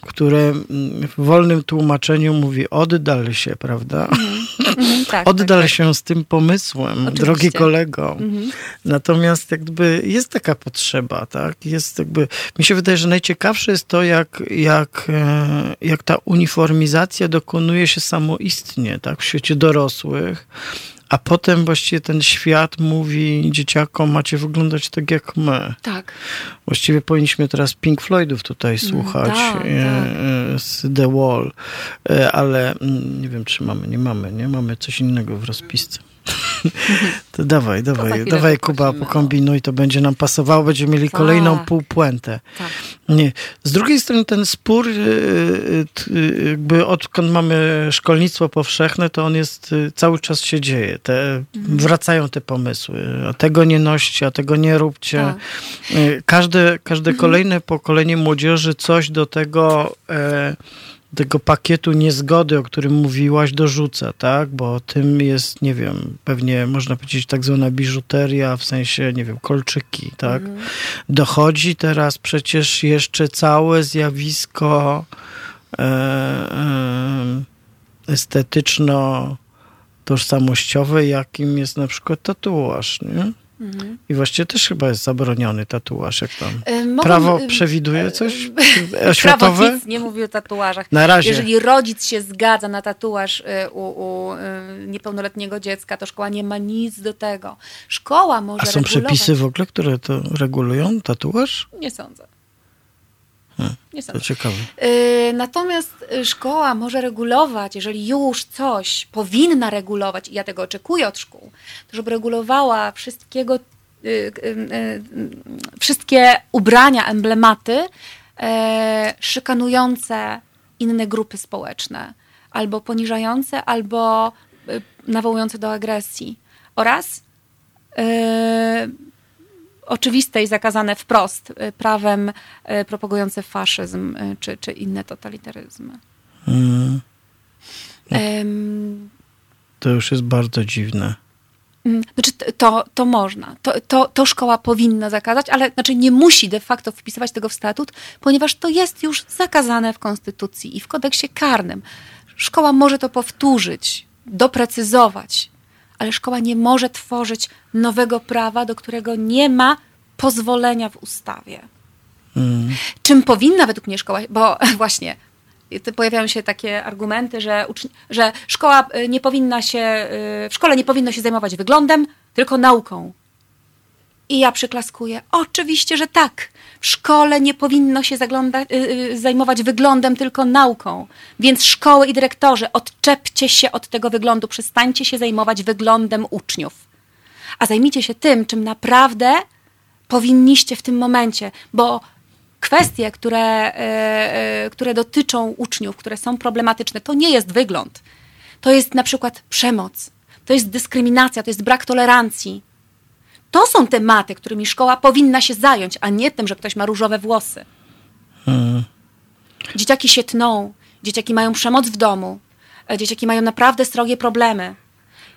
które 0.06 0.40
mm, 0.40 1.08
w 1.08 1.14
wolnym 1.18 1.64
tłumaczeniu 1.64 2.34
mówi 2.34 2.70
oddal 2.70 3.34
się, 3.34 3.56
prawda? 3.56 4.08
Mhm, 4.08 5.06
tak, 5.12 5.30
Oddal 5.30 5.62
tak, 5.62 5.70
się 5.70 5.94
z 5.94 6.04
tym 6.04 6.26
pomysłem, 6.26 6.92
Oczywiście. 6.92 7.26
drogi 7.26 7.52
kolego. 7.52 8.12
Mhm. 8.12 8.52
Natomiast 8.86 9.52
jakby 9.52 10.02
jest 10.06 10.30
taka 10.30 10.56
potrzeba, 10.56 11.26
tak? 11.26 11.66
Jest 11.66 12.00
jakby, 12.00 12.28
mi 12.60 12.66
się 12.66 12.76
wydaje, 12.76 12.98
że 12.98 13.08
najciekawsze 13.08 13.72
jest 13.72 13.88
to, 13.88 14.04
jak, 14.04 14.44
jak, 14.52 15.06
e, 15.10 15.76
jak 15.82 16.04
ta 16.04 16.18
uniformizacja 16.26 17.28
dokonuje 17.28 17.88
się 17.88 18.02
samoistnie, 18.02 19.00
tak? 19.02 19.22
W 19.22 19.24
świecie 19.24 19.56
dorosłych, 19.56 20.48
a 21.10 21.18
potem 21.18 21.66
właściwie 21.66 22.02
ten 22.02 22.22
świat 22.22 22.80
mówi 22.80 23.50
dzieciakom, 23.52 24.12
macie 24.12 24.38
wyglądać 24.38 24.90
tak 24.90 25.12
jak 25.12 25.38
my. 25.38 25.74
Tak. 25.82 26.12
Właściwie 26.68 27.02
powinniśmy 27.02 27.48
teraz 27.48 27.74
Pink 27.74 28.02
Floydów 28.02 28.44
tutaj 28.44 28.78
słuchać 28.78 29.34
tak, 29.36 29.56
e, 29.56 29.60
tak. 29.60 30.08
e, 30.56 30.60
z 30.60 30.88
The 30.96 31.12
Wall, 31.12 31.52
E, 32.10 32.32
ale 32.32 32.72
mm, 32.72 33.22
nie 33.22 33.30
wiem, 33.30 33.46
czy 33.46 33.64
mamy, 33.64 33.88
nie 33.88 33.98
mamy, 33.98 34.32
nie 34.32 34.48
mamy 34.48 34.78
coś 34.78 35.00
innego 35.00 35.38
w 35.38 35.44
rozpisce. 35.44 36.00
To 37.32 37.44
dawaj, 37.46 37.84
dawaj, 37.84 38.26
dawaj 38.26 38.58
Kuba, 38.58 38.86
no. 38.86 38.94
pokombinuj, 38.94 39.62
to 39.62 39.74
będzie 39.74 40.02
nam 40.02 40.16
pasowało, 40.16 40.64
będziemy 40.64 40.94
mieli 40.94 41.10
kolejną 41.10 41.58
Tak. 41.58 41.66
półpuentę. 41.68 42.40
Tak. 42.58 42.68
Nie. 43.10 43.32
Z 43.64 43.72
drugiej 43.72 44.00
strony 44.00 44.26
ten 44.26 44.46
spór, 44.46 44.88
y, 44.88 44.92
y, 44.92 45.86
y, 46.18 46.44
jakby 46.50 46.86
odkąd 46.86 47.32
mamy 47.32 47.88
szkolnictwo 47.92 48.50
powszechne, 48.50 49.10
to 49.10 49.26
on 49.26 49.36
jest, 49.36 49.76
cały 49.96 50.20
czas 50.20 50.42
się 50.42 50.62
dzieje. 50.62 51.00
Te, 51.04 51.44
Mhm. 51.56 51.78
Wracają 51.78 52.30
te 52.30 52.42
pomysły. 52.42 53.04
A 53.30 53.34
tego 53.34 53.64
nie 53.64 53.80
noście, 53.80 54.26
a 54.26 54.32
tego 54.32 54.56
nie 54.56 54.78
róbcie. 54.78 55.18
Tak. 55.90 55.96
Każde, 56.26 56.80
każde 56.84 57.14
kolejne 57.14 57.62
pokolenie 57.62 58.18
młodzieży 58.18 58.74
coś 58.76 59.10
do 59.12 59.26
tego, 59.26 59.96
e, 60.10 60.56
tego 61.16 61.40
pakietu 61.40 61.92
niezgody, 61.92 62.60
o 62.60 62.64
którym 62.64 62.94
mówiłaś, 62.94 63.52
dorzuca, 63.52 64.14
tak? 64.14 64.50
Bo 64.50 64.80
tym 64.80 65.22
jest, 65.22 65.62
nie 65.62 65.74
wiem, 65.74 66.18
pewnie 66.24 66.68
można 66.68 66.96
powiedzieć 66.96 67.26
tak 67.26 67.46
zwana 67.46 67.72
biżuteria, 67.72 68.58
w 68.58 68.64
sensie, 68.64 69.14
nie 69.14 69.26
wiem, 69.26 69.38
kolczyki, 69.42 70.12
tak? 70.18 70.44
Dochodzi 71.10 71.76
teraz 71.76 72.18
przecież 72.18 72.84
jeszcze 72.84 73.28
całe 73.28 73.84
zjawisko 73.84 75.06
e, 75.80 75.84
e, 75.84 77.44
estetyczno 78.08 79.38
tożsamościowe, 80.06 81.06
jakim 81.06 81.58
jest 81.58 81.78
na 81.78 81.88
przykład 81.88 82.22
tatuaż, 82.22 83.02
nie? 83.02 83.43
Mhm. 83.62 83.98
I 84.10 84.14
właściwie 84.14 84.46
też 84.46 84.68
chyba 84.68 84.88
jest 84.90 85.04
zabroniony 85.04 85.66
tatuaż, 85.66 86.22
jak 86.22 86.32
tam. 86.36 86.50
Mogą- 86.88 87.04
Prawo 87.04 87.40
y, 87.42 87.48
przewiduje 87.48 88.12
coś 88.12 88.34
Prawo 88.92 89.10
oświatowe? 89.10 89.74
nic 89.74 89.86
nie 89.86 90.00
mówi 90.00 90.24
o 90.24 90.28
tatuażach. 90.28 90.92
Na 90.92 91.08
razie. 91.08 91.30
Jeżeli 91.30 91.60
rodzic 91.60 92.06
się 92.06 92.22
zgadza 92.22 92.68
na 92.68 92.82
tatuaż 92.82 93.44
u, 93.72 93.80
u 93.82 94.32
niepełnoletniego 94.88 95.60
dziecka, 95.60 95.98
to 95.98 96.06
szkoła 96.06 96.30
nie 96.30 96.44
ma 96.44 96.58
nic 96.58 97.00
do 97.02 97.14
tego. 97.14 97.58
Szkoła 97.88 98.42
może 98.42 98.62
A 98.64 98.66
są 98.66 98.80
regulować. 98.80 99.04
przepisy 99.06 99.36
w 99.36 99.46
ogóle, 99.46 99.66
które 99.66 100.00
to 100.00 100.22
regulują? 100.40 101.02
Tatuaż? 101.02 101.70
Nie 101.80 101.92
sądzę. 101.92 102.28
Hmm, 103.58 103.76
Nie 103.94 104.04
To 104.04 104.20
ciekawe. 104.20 104.56
Y, 104.84 105.34
Natomiast 105.34 106.06
y, 106.14 106.26
szkoła 106.26 106.76
może 106.76 107.02
regulować, 107.02 107.76
jeżeli 107.76 108.08
już 108.08 108.44
coś 108.44 109.06
powinna 109.12 109.70
regulować, 109.70 110.28
i 110.28 110.34
ja 110.34 110.44
tego 110.44 110.62
oczekuję 110.62 111.08
od 111.08 111.20
szkół, 111.20 111.52
to 111.88 111.98
żeby 111.98 112.12
regulowała 112.12 112.92
wszystkiego, 112.92 113.60
wszystkie 115.80 116.42
ubrania, 116.52 117.06
emblematy 117.06 117.86
e, 118.40 119.14
szykanujące 119.20 120.42
inne 120.80 121.08
grupy 121.08 121.38
społeczne, 121.38 122.14
albo 122.52 122.82
poniżające, 122.82 123.66
albo 123.66 124.32
nawołujące 125.08 125.60
do 125.60 125.72
agresji. 125.72 126.40
Oraz 126.76 127.24
oczywiste 129.86 130.44
i 130.44 130.48
zakazane 130.48 130.96
wprost 130.96 131.50
y, 131.50 131.72
prawem 131.72 132.30
y, 132.30 132.86
propagujące 132.86 133.44
faszyzm 133.44 134.16
y, 134.16 134.38
czy, 134.40 134.58
czy 134.58 134.72
inne 134.72 135.04
totalitaryzmy. 135.04 136.00
Mm, 136.48 137.02
Em, 138.10 139.10
to 139.80 139.90
już 139.90 140.12
jest 140.12 140.24
bardzo 140.24 140.66
dziwne. 140.66 141.16
Mm, 141.86 142.04
znaczy, 142.14 142.32
to, 142.58 142.86
to 142.94 143.06
można. 143.06 143.56
To, 143.62 143.82
to, 143.88 144.08
to 144.08 144.26
szkoła 144.26 144.58
powinna 144.58 145.10
zakazać, 145.10 145.50
ale 145.50 145.72
znaczy 145.72 145.96
nie 145.96 146.12
musi 146.12 146.50
de 146.50 146.60
facto 146.60 146.92
wpisywać 146.92 147.32
tego 147.32 147.50
w 147.50 147.54
statut, 147.54 147.92
ponieważ 148.20 148.56
to 148.56 148.70
jest 148.70 149.04
już 149.04 149.26
zakazane 149.28 149.94
w 149.94 150.00
Konstytucji 150.00 150.78
i 150.78 150.80
w 150.80 150.88
kodeksie 150.88 151.30
karnym. 151.30 151.82
Szkoła 152.36 152.74
może 152.74 153.00
to 153.00 153.10
powtórzyć, 153.10 154.08
doprecyzować, 154.26 155.50
ale 156.04 156.12
szkoła 156.12 156.40
nie 156.40 156.56
może 156.56 156.90
tworzyć 156.90 157.50
nowego 157.74 158.20
prawa, 158.20 158.66
do 158.66 158.76
którego 158.76 159.16
nie 159.16 159.50
ma 159.50 159.78
pozwolenia 160.18 160.90
w 160.90 161.04
ustawie. 161.04 161.60
Mm. 162.38 162.70
Czym 163.04 163.24
powinna 163.24 163.66
według 163.66 163.88
mnie 163.88 163.98
szkoła, 163.98 164.20
bo 164.30 164.58
właśnie 164.78 165.16
pojawiają 165.96 166.28
się 166.28 166.44
takie 166.44 166.84
argumenty, 166.84 167.42
że, 167.42 167.66
że 168.10 168.32
szkoła 168.48 168.88
y, 168.96 169.10
nie 169.10 169.20
powinna 169.20 169.62
się, 169.62 170.08
y, 170.46 170.50
w 170.50 170.54
szkole 170.54 170.76
nie 170.76 170.84
powinno 170.84 171.12
się 171.12 171.22
zajmować 171.22 171.56
wyglądem, 171.56 172.08
tylko 172.34 172.58
nauką. 172.58 173.14
I 174.30 174.40
ja 174.40 174.52
przyklaskuję. 174.52 175.22
Oczywiście, 175.32 175.98
że 175.98 176.08
tak. 176.08 176.50
Szkole 176.86 177.42
nie 177.42 177.54
powinno 177.54 178.04
się 178.04 178.18
y, 178.72 179.20
zajmować 179.20 179.64
wyglądem, 179.64 180.16
tylko 180.16 180.46
nauką. 180.46 181.08
Więc 181.40 181.66
szkoły 181.66 182.08
i 182.08 182.14
dyrektorzy, 182.14 182.72
odczepcie 182.72 183.50
się 183.50 183.72
od 183.72 183.88
tego 183.88 184.10
wyglądu, 184.10 184.48
przestańcie 184.48 185.06
się 185.06 185.18
zajmować 185.18 185.64
wyglądem 185.64 186.26
uczniów. 186.30 186.74
A 187.60 187.66
zajmijcie 187.66 188.04
się 188.04 188.16
tym, 188.16 188.46
czym 188.46 188.64
naprawdę 188.64 189.34
powinniście 190.08 190.76
w 190.76 190.82
tym 190.82 190.98
momencie, 190.98 191.52
bo 191.74 192.02
kwestie, 192.60 193.12
które, 193.12 193.74
e, 193.74 194.70
które 194.70 194.94
dotyczą 194.94 195.54
uczniów, 195.58 195.96
które 195.96 196.18
są 196.18 196.38
problematyczne, 196.38 197.02
to 197.02 197.14
nie 197.14 197.30
jest 197.30 197.52
wygląd. 197.52 198.04
To 198.62 198.72
jest 198.72 198.94
na 198.94 199.04
przykład 199.04 199.44
przemoc, 199.50 200.12
to 200.46 200.54
jest 200.54 200.70
dyskryminacja, 200.70 201.44
to 201.44 201.50
jest 201.50 201.64
brak 201.64 201.86
tolerancji. 201.86 202.62
To 203.54 203.68
są 203.68 203.88
tematy, 203.88 204.36
którymi 204.36 204.66
szkoła 204.66 204.98
powinna 204.98 205.42
się 205.42 205.54
zająć, 205.54 205.98
a 206.02 206.10
nie 206.10 206.32
tym, 206.32 206.48
że 206.48 206.56
ktoś 206.56 206.76
ma 206.76 206.86
różowe 206.86 207.20
włosy. 207.20 207.66
Hmm. 208.46 208.84
Dzieciaki 209.76 210.10
się 210.10 210.24
tną, 210.24 210.74
dzieciaki 211.04 211.34
mają 211.34 211.54
przemoc 211.54 211.88
w 211.88 211.98
domu, 211.98 212.40
e, 212.92 212.98
dzieciaki 212.98 213.28
mają 213.28 213.42
naprawdę 213.42 213.86
srogie 213.86 214.18
problemy 214.18 214.76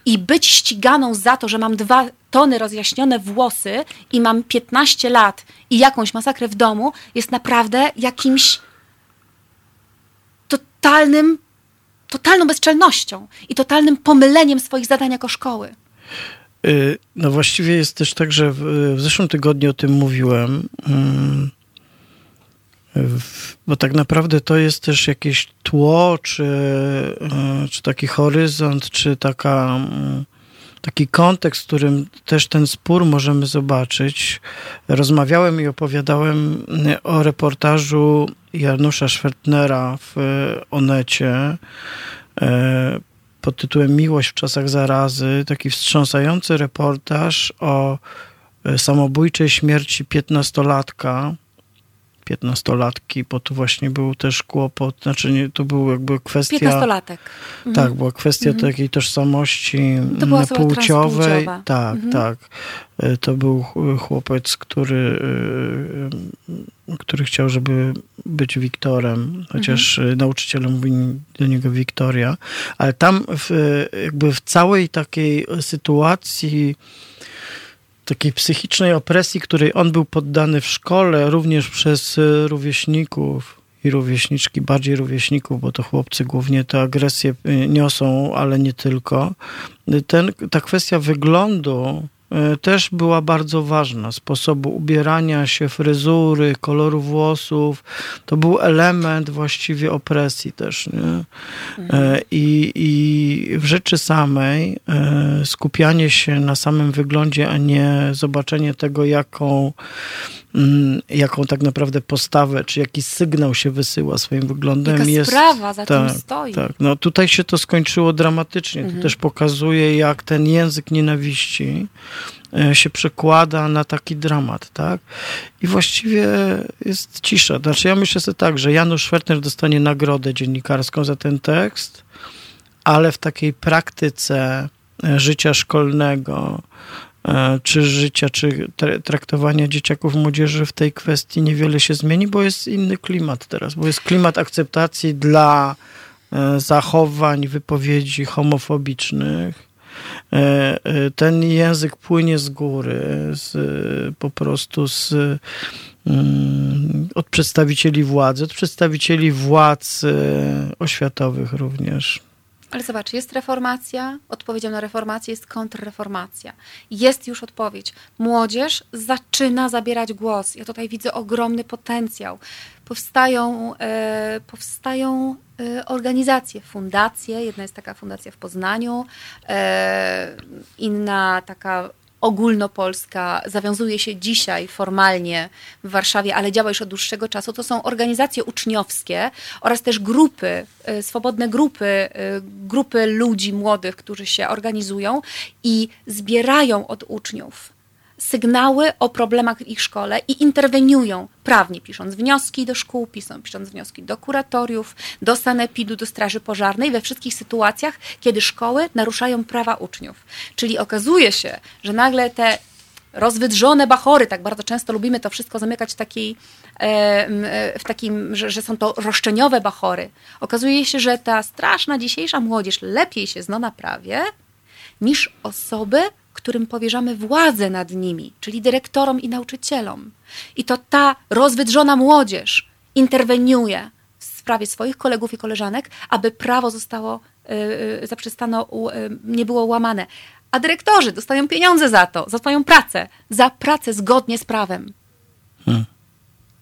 i 0.06 0.18
być 0.18 0.46
ściganą 0.46 1.14
za 1.14 1.36
to, 1.36 1.48
że 1.48 1.58
mam 1.58 1.76
dwa 1.76 2.06
tony 2.30 2.58
rozjaśnione 2.58 3.18
włosy 3.18 3.84
i 4.12 4.20
mam 4.20 4.42
15 4.42 5.10
lat 5.10 5.44
i 5.70 5.78
jakąś 5.78 6.14
masakrę 6.14 6.48
w 6.48 6.54
domu, 6.54 6.92
jest 7.14 7.30
naprawdę 7.30 7.90
jakimś 7.96 8.60
totalnym, 10.48 11.38
totalną 12.08 12.46
bezczelnością 12.46 13.28
i 13.48 13.54
totalnym 13.54 13.96
pomyleniem 13.96 14.60
swoich 14.60 14.86
zadań 14.86 15.12
jako 15.12 15.28
szkoły. 15.28 15.74
Y, 16.66 16.98
no 17.16 17.30
właściwie 17.30 17.74
jest 17.74 17.96
też 17.96 18.14
tak, 18.14 18.32
że 18.32 18.52
w, 18.52 18.60
w 18.96 19.00
zeszłym 19.00 19.28
tygodniu 19.28 19.70
o 19.70 19.74
tym 19.74 19.92
mówiłem. 19.92 20.68
Bo 23.66 23.76
tak 23.76 23.92
naprawdę 23.92 24.40
to 24.40 24.56
jest 24.56 24.82
też 24.82 25.08
jakieś 25.08 25.48
tło, 25.62 26.18
czy, 26.22 26.44
e, 26.44 27.68
czy 27.70 27.82
taki 27.82 28.06
horyzont, 28.06 28.90
czy 28.90 29.16
taka, 29.16 29.76
mm, 29.76 30.24
taki 30.80 31.08
kontekst, 31.08 31.62
w 31.62 31.66
którym 31.66 32.06
też 32.24 32.48
ten 32.48 32.66
spór 32.66 33.04
możemy 33.04 33.46
zobaczyć. 33.46 34.40
Rozmawiałem 34.88 35.60
i 35.60 35.66
opowiadałem 35.66 36.66
o 37.04 37.22
reportażu 37.22 38.28
Janusza 38.52 39.08
Schwertnera 39.08 39.98
w 40.00 40.14
Onecie 40.70 41.56
pod 43.46 43.56
tytułem 43.56 43.96
Miłość 43.96 44.28
w 44.28 44.34
czasach 44.34 44.68
zarazy. 44.68 45.44
Taki 45.46 45.70
wstrząsający 45.70 46.56
reportaż 46.56 47.52
o 47.60 47.98
e, 48.64 48.78
samobójczej 48.78 49.48
śmierci 49.48 50.04
piętnastolatka 50.04 51.34
piętnastolatki, 52.26 53.24
bo 53.24 53.40
tu 53.40 53.54
właśnie 53.54 53.90
był 53.90 54.14
też 54.14 54.42
kłopot, 54.42 55.02
znaczy 55.02 55.32
nie, 55.32 55.50
to 55.50 55.64
był 55.64 55.90
jakby 55.90 56.20
kwestia... 56.20 56.58
Piętnastolatek. 56.58 57.20
Mhm. 57.66 57.74
Tak, 57.76 57.94
była 57.94 58.12
kwestia 58.12 58.50
mhm. 58.50 58.72
takiej 58.72 58.88
tożsamości 58.88 59.96
to 60.20 60.26
była 60.26 60.46
płciowej. 60.46 61.48
Tak, 61.64 61.94
mhm. 61.94 62.12
tak. 62.12 62.38
E, 62.98 63.16
to 63.16 63.34
był 63.34 63.64
chłopiec, 63.98 64.56
który, 64.56 65.20
e, 66.88 66.96
który 66.98 67.24
chciał, 67.24 67.48
żeby 67.48 67.92
być 68.26 68.58
Wiktorem, 68.58 69.44
chociaż 69.50 69.98
mhm. 69.98 70.18
nauczyciele 70.18 70.68
mówili 70.68 71.20
do 71.38 71.46
niego 71.46 71.70
Wiktoria, 71.70 72.36
ale 72.78 72.92
tam 72.92 73.24
w, 73.28 73.50
jakby 74.02 74.32
w 74.32 74.40
całej 74.40 74.88
takiej 74.88 75.46
sytuacji 75.60 76.76
takiej 78.06 78.32
psychicznej 78.32 78.92
opresji, 78.92 79.40
której 79.40 79.70
on 79.74 79.92
był 79.92 80.04
poddany 80.04 80.60
w 80.60 80.66
szkole, 80.66 81.30
również 81.30 81.68
przez 81.68 82.18
e, 82.18 82.48
rówieśników 82.48 83.60
i 83.84 83.90
rówieśniczki, 83.90 84.60
bardziej 84.60 84.96
rówieśników, 84.96 85.60
bo 85.60 85.72
to 85.72 85.82
chłopcy 85.82 86.24
głównie 86.24 86.64
tę 86.64 86.80
agresję 86.80 87.34
e, 87.44 87.68
niosą, 87.68 88.34
ale 88.34 88.58
nie 88.58 88.72
tylko. 88.72 89.34
Ten, 90.06 90.32
ta 90.50 90.60
kwestia 90.60 90.98
wyglądu 90.98 92.02
E, 92.02 92.15
też 92.60 92.88
była 92.92 93.20
bardzo 93.22 93.62
ważna. 93.62 94.12
Sposobu 94.12 94.76
ubierania 94.76 95.46
się, 95.46 95.68
fryzury, 95.68 96.54
koloru 96.60 97.00
włosów. 97.00 97.84
To 98.26 98.36
był 98.36 98.58
element 98.58 99.30
właściwie 99.30 99.92
opresji 99.92 100.52
też. 100.52 100.86
Nie? 100.86 101.24
Mhm. 101.78 102.20
I, 102.30 102.72
I 102.74 103.58
w 103.58 103.64
rzeczy 103.64 103.98
samej 103.98 104.78
e, 104.88 105.42
skupianie 105.44 106.10
się 106.10 106.40
na 106.40 106.54
samym 106.54 106.92
wyglądzie, 106.92 107.48
a 107.48 107.56
nie 107.56 108.08
zobaczenie 108.12 108.74
tego, 108.74 109.04
jaką 109.04 109.72
jaką 111.08 111.44
tak 111.44 111.62
naprawdę 111.62 112.00
postawę, 112.00 112.64
czy 112.64 112.80
jaki 112.80 113.02
sygnał 113.02 113.54
się 113.54 113.70
wysyła 113.70 114.18
swoim 114.18 114.46
wyglądem. 114.46 114.98
Jaka 114.98 115.10
jest, 115.10 115.30
sprawa 115.30 115.72
za 115.72 115.86
tak, 115.86 116.10
tym 116.10 116.18
stoi. 116.18 116.54
Tak. 116.54 116.72
No 116.80 116.96
tutaj 116.96 117.28
się 117.28 117.44
to 117.44 117.58
skończyło 117.58 118.12
dramatycznie. 118.12 118.80
Mhm. 118.80 118.96
To 118.96 119.02
też 119.02 119.16
pokazuje, 119.16 119.96
jak 119.96 120.22
ten 120.22 120.46
język 120.46 120.90
nienawiści 120.90 121.86
e, 122.58 122.74
się 122.74 122.90
przekłada 122.90 123.68
na 123.68 123.84
taki 123.84 124.16
dramat, 124.16 124.70
tak? 124.70 125.00
I 125.62 125.66
właściwie 125.66 126.26
jest 126.84 127.20
cisza. 127.20 127.58
Znaczy 127.58 127.88
ja 127.88 127.94
myślę 127.94 128.20
sobie 128.20 128.34
tak, 128.34 128.58
że 128.58 128.72
Janusz 128.72 129.04
Schwertner 129.04 129.40
dostanie 129.40 129.80
nagrodę 129.80 130.34
dziennikarską 130.34 131.04
za 131.04 131.16
ten 131.16 131.38
tekst, 131.38 132.02
ale 132.84 133.12
w 133.12 133.18
takiej 133.18 133.52
praktyce 133.52 134.68
e, 135.04 135.20
życia 135.20 135.54
szkolnego, 135.54 136.62
czy 137.62 137.82
życia, 137.82 138.30
czy 138.30 138.68
traktowania 139.04 139.68
dzieciaków, 139.68 140.14
młodzieży 140.14 140.66
w 140.66 140.72
tej 140.72 140.92
kwestii 140.92 141.42
niewiele 141.42 141.80
się 141.80 141.94
zmieni, 141.94 142.26
bo 142.26 142.42
jest 142.42 142.68
inny 142.68 142.96
klimat 142.96 143.46
teraz, 143.46 143.74
bo 143.74 143.86
jest 143.86 144.00
klimat 144.00 144.38
akceptacji 144.38 145.14
dla 145.14 145.76
e, 146.32 146.60
zachowań, 146.60 147.48
wypowiedzi 147.48 148.24
homofobicznych. 148.24 149.66
E, 150.32 150.78
ten 151.16 151.42
język 151.42 151.96
płynie 151.96 152.38
z 152.38 152.48
góry, 152.48 153.02
z, 153.32 153.54
po 154.16 154.30
prostu 154.30 154.88
z, 154.88 155.14
mm, 156.06 157.08
od 157.14 157.28
przedstawicieli 157.28 158.04
władzy, 158.04 158.44
od 158.44 158.54
przedstawicieli 158.54 159.32
władz 159.32 160.04
oświatowych 160.78 161.52
również. 161.52 162.25
Ale 162.70 162.82
zobacz, 162.82 163.12
jest 163.12 163.32
reformacja, 163.32 164.18
odpowiedzią 164.28 164.70
na 164.70 164.80
reformację 164.80 165.32
jest 165.32 165.46
kontrreformacja. 165.46 166.52
Jest 166.90 167.26
już 167.26 167.42
odpowiedź. 167.42 167.94
Młodzież 168.18 168.84
zaczyna 168.92 169.68
zabierać 169.68 170.12
głos. 170.12 170.54
Ja 170.54 170.64
tutaj 170.64 170.88
widzę 170.88 171.12
ogromny 171.12 171.64
potencjał. 171.64 172.38
Powstają, 172.84 173.74
e, 173.76 174.40
powstają 174.46 175.36
e, 175.60 175.86
organizacje, 175.86 176.60
fundacje. 176.60 177.44
Jedna 177.44 177.62
jest 177.62 177.74
taka 177.74 177.94
fundacja 177.94 178.32
w 178.32 178.36
Poznaniu, 178.36 179.06
e, 179.48 180.36
inna 180.78 181.42
taka 181.46 181.90
ogólnopolska 182.26 183.42
zawiązuje 183.46 183.98
się 183.98 184.16
dzisiaj 184.16 184.68
formalnie 184.68 185.48
w 185.84 185.90
Warszawie, 185.90 186.34
ale 186.34 186.52
działa 186.52 186.70
już 186.70 186.82
od 186.82 186.88
dłuższego 186.88 187.28
czasu, 187.28 187.52
to 187.52 187.62
są 187.62 187.82
organizacje 187.82 188.44
uczniowskie 188.44 189.30
oraz 189.60 189.82
też 189.82 189.98
grupy, 189.98 190.66
e, 190.84 191.02
swobodne 191.02 191.48
grupy, 191.48 191.84
e, 191.84 192.10
grupy 192.42 193.06
ludzi 193.06 193.52
młodych, 193.52 193.96
którzy 193.96 194.26
się 194.26 194.48
organizują 194.48 195.20
i 195.64 195.88
zbierają 196.06 196.86
od 196.86 197.04
uczniów 197.08 197.75
sygnały 198.18 198.92
o 198.98 199.08
problemach 199.08 199.58
w 199.58 199.68
ich 199.68 199.82
szkole 199.82 200.20
i 200.28 200.42
interweniują 200.42 201.28
prawnie, 201.44 201.80
pisząc 201.80 202.14
wnioski 202.14 202.66
do 202.66 202.74
szkół, 202.74 203.06
pisząc 203.06 203.70
wnioski 203.70 204.02
do 204.02 204.16
kuratoriów, 204.16 204.96
do 205.22 205.36
sanepidu, 205.36 205.96
do 205.96 206.06
straży 206.06 206.40
pożarnej, 206.40 206.90
we 206.90 207.00
wszystkich 207.00 207.34
sytuacjach, 207.34 207.98
kiedy 208.20 208.40
szkoły 208.40 208.88
naruszają 208.94 209.44
prawa 209.44 209.74
uczniów. 209.74 210.16
Czyli 210.56 210.78
okazuje 210.78 211.32
się, 211.32 211.60
że 211.82 211.92
nagle 211.92 212.30
te 212.30 212.58
rozwydrzone 213.12 213.86
bachory, 213.86 214.26
tak 214.26 214.42
bardzo 214.42 214.62
często 214.62 214.92
lubimy 214.92 215.20
to 215.20 215.30
wszystko 215.30 215.58
zamykać 215.58 215.92
w, 215.92 215.94
takiej, 215.94 216.36
e, 216.80 217.78
w 217.78 217.84
takim, 217.84 218.36
że, 218.36 218.50
że, 218.50 218.62
są 218.62 218.76
to 218.76 218.94
roszczeniowe 218.96 219.60
bachory. 219.60 220.10
Okazuje 220.40 220.84
się, 220.84 221.00
że 221.00 221.18
ta 221.18 221.42
straszna 221.42 221.98
dzisiejsza 221.98 222.40
młodzież 222.40 222.82
lepiej 222.82 223.26
się 223.26 223.42
zna 223.42 223.58
na 223.58 223.70
prawie 223.70 224.24
niż 225.00 225.32
osoby, 225.42 226.02
którym 226.36 226.66
powierzamy 226.66 227.16
władzę 227.16 227.70
nad 227.70 227.90
nimi, 227.90 228.32
czyli 228.40 228.60
dyrektorom 228.60 229.20
i 229.20 229.28
nauczycielom. 229.28 230.10
I 230.56 230.64
to 230.64 230.78
ta 230.90 231.16
rozwydrzona 231.30 231.96
młodzież 231.96 232.68
interweniuje 232.94 233.90
w 234.18 234.24
sprawie 234.24 234.66
swoich 234.66 234.96
kolegów 234.96 235.32
i 235.32 235.38
koleżanek, 235.38 235.90
aby 236.08 236.30
prawo 236.30 236.70
zostało, 236.70 237.20
yy, 238.00 238.06
zaprzestano, 238.06 238.68
yy, 238.72 239.18
nie 239.24 239.46
było 239.46 239.64
łamane. 239.64 240.06
A 240.50 240.60
dyrektorzy 240.60 241.12
dostają 241.12 241.48
pieniądze 241.48 241.88
za 241.88 242.06
to, 242.06 242.24
za 242.28 242.38
swoją 242.38 242.64
pracę, 242.64 243.08
za 243.30 243.50
pracę 243.50 243.92
zgodnie 243.92 244.38
z 244.38 244.44
prawem. 244.44 244.92
Hmm. 245.64 245.84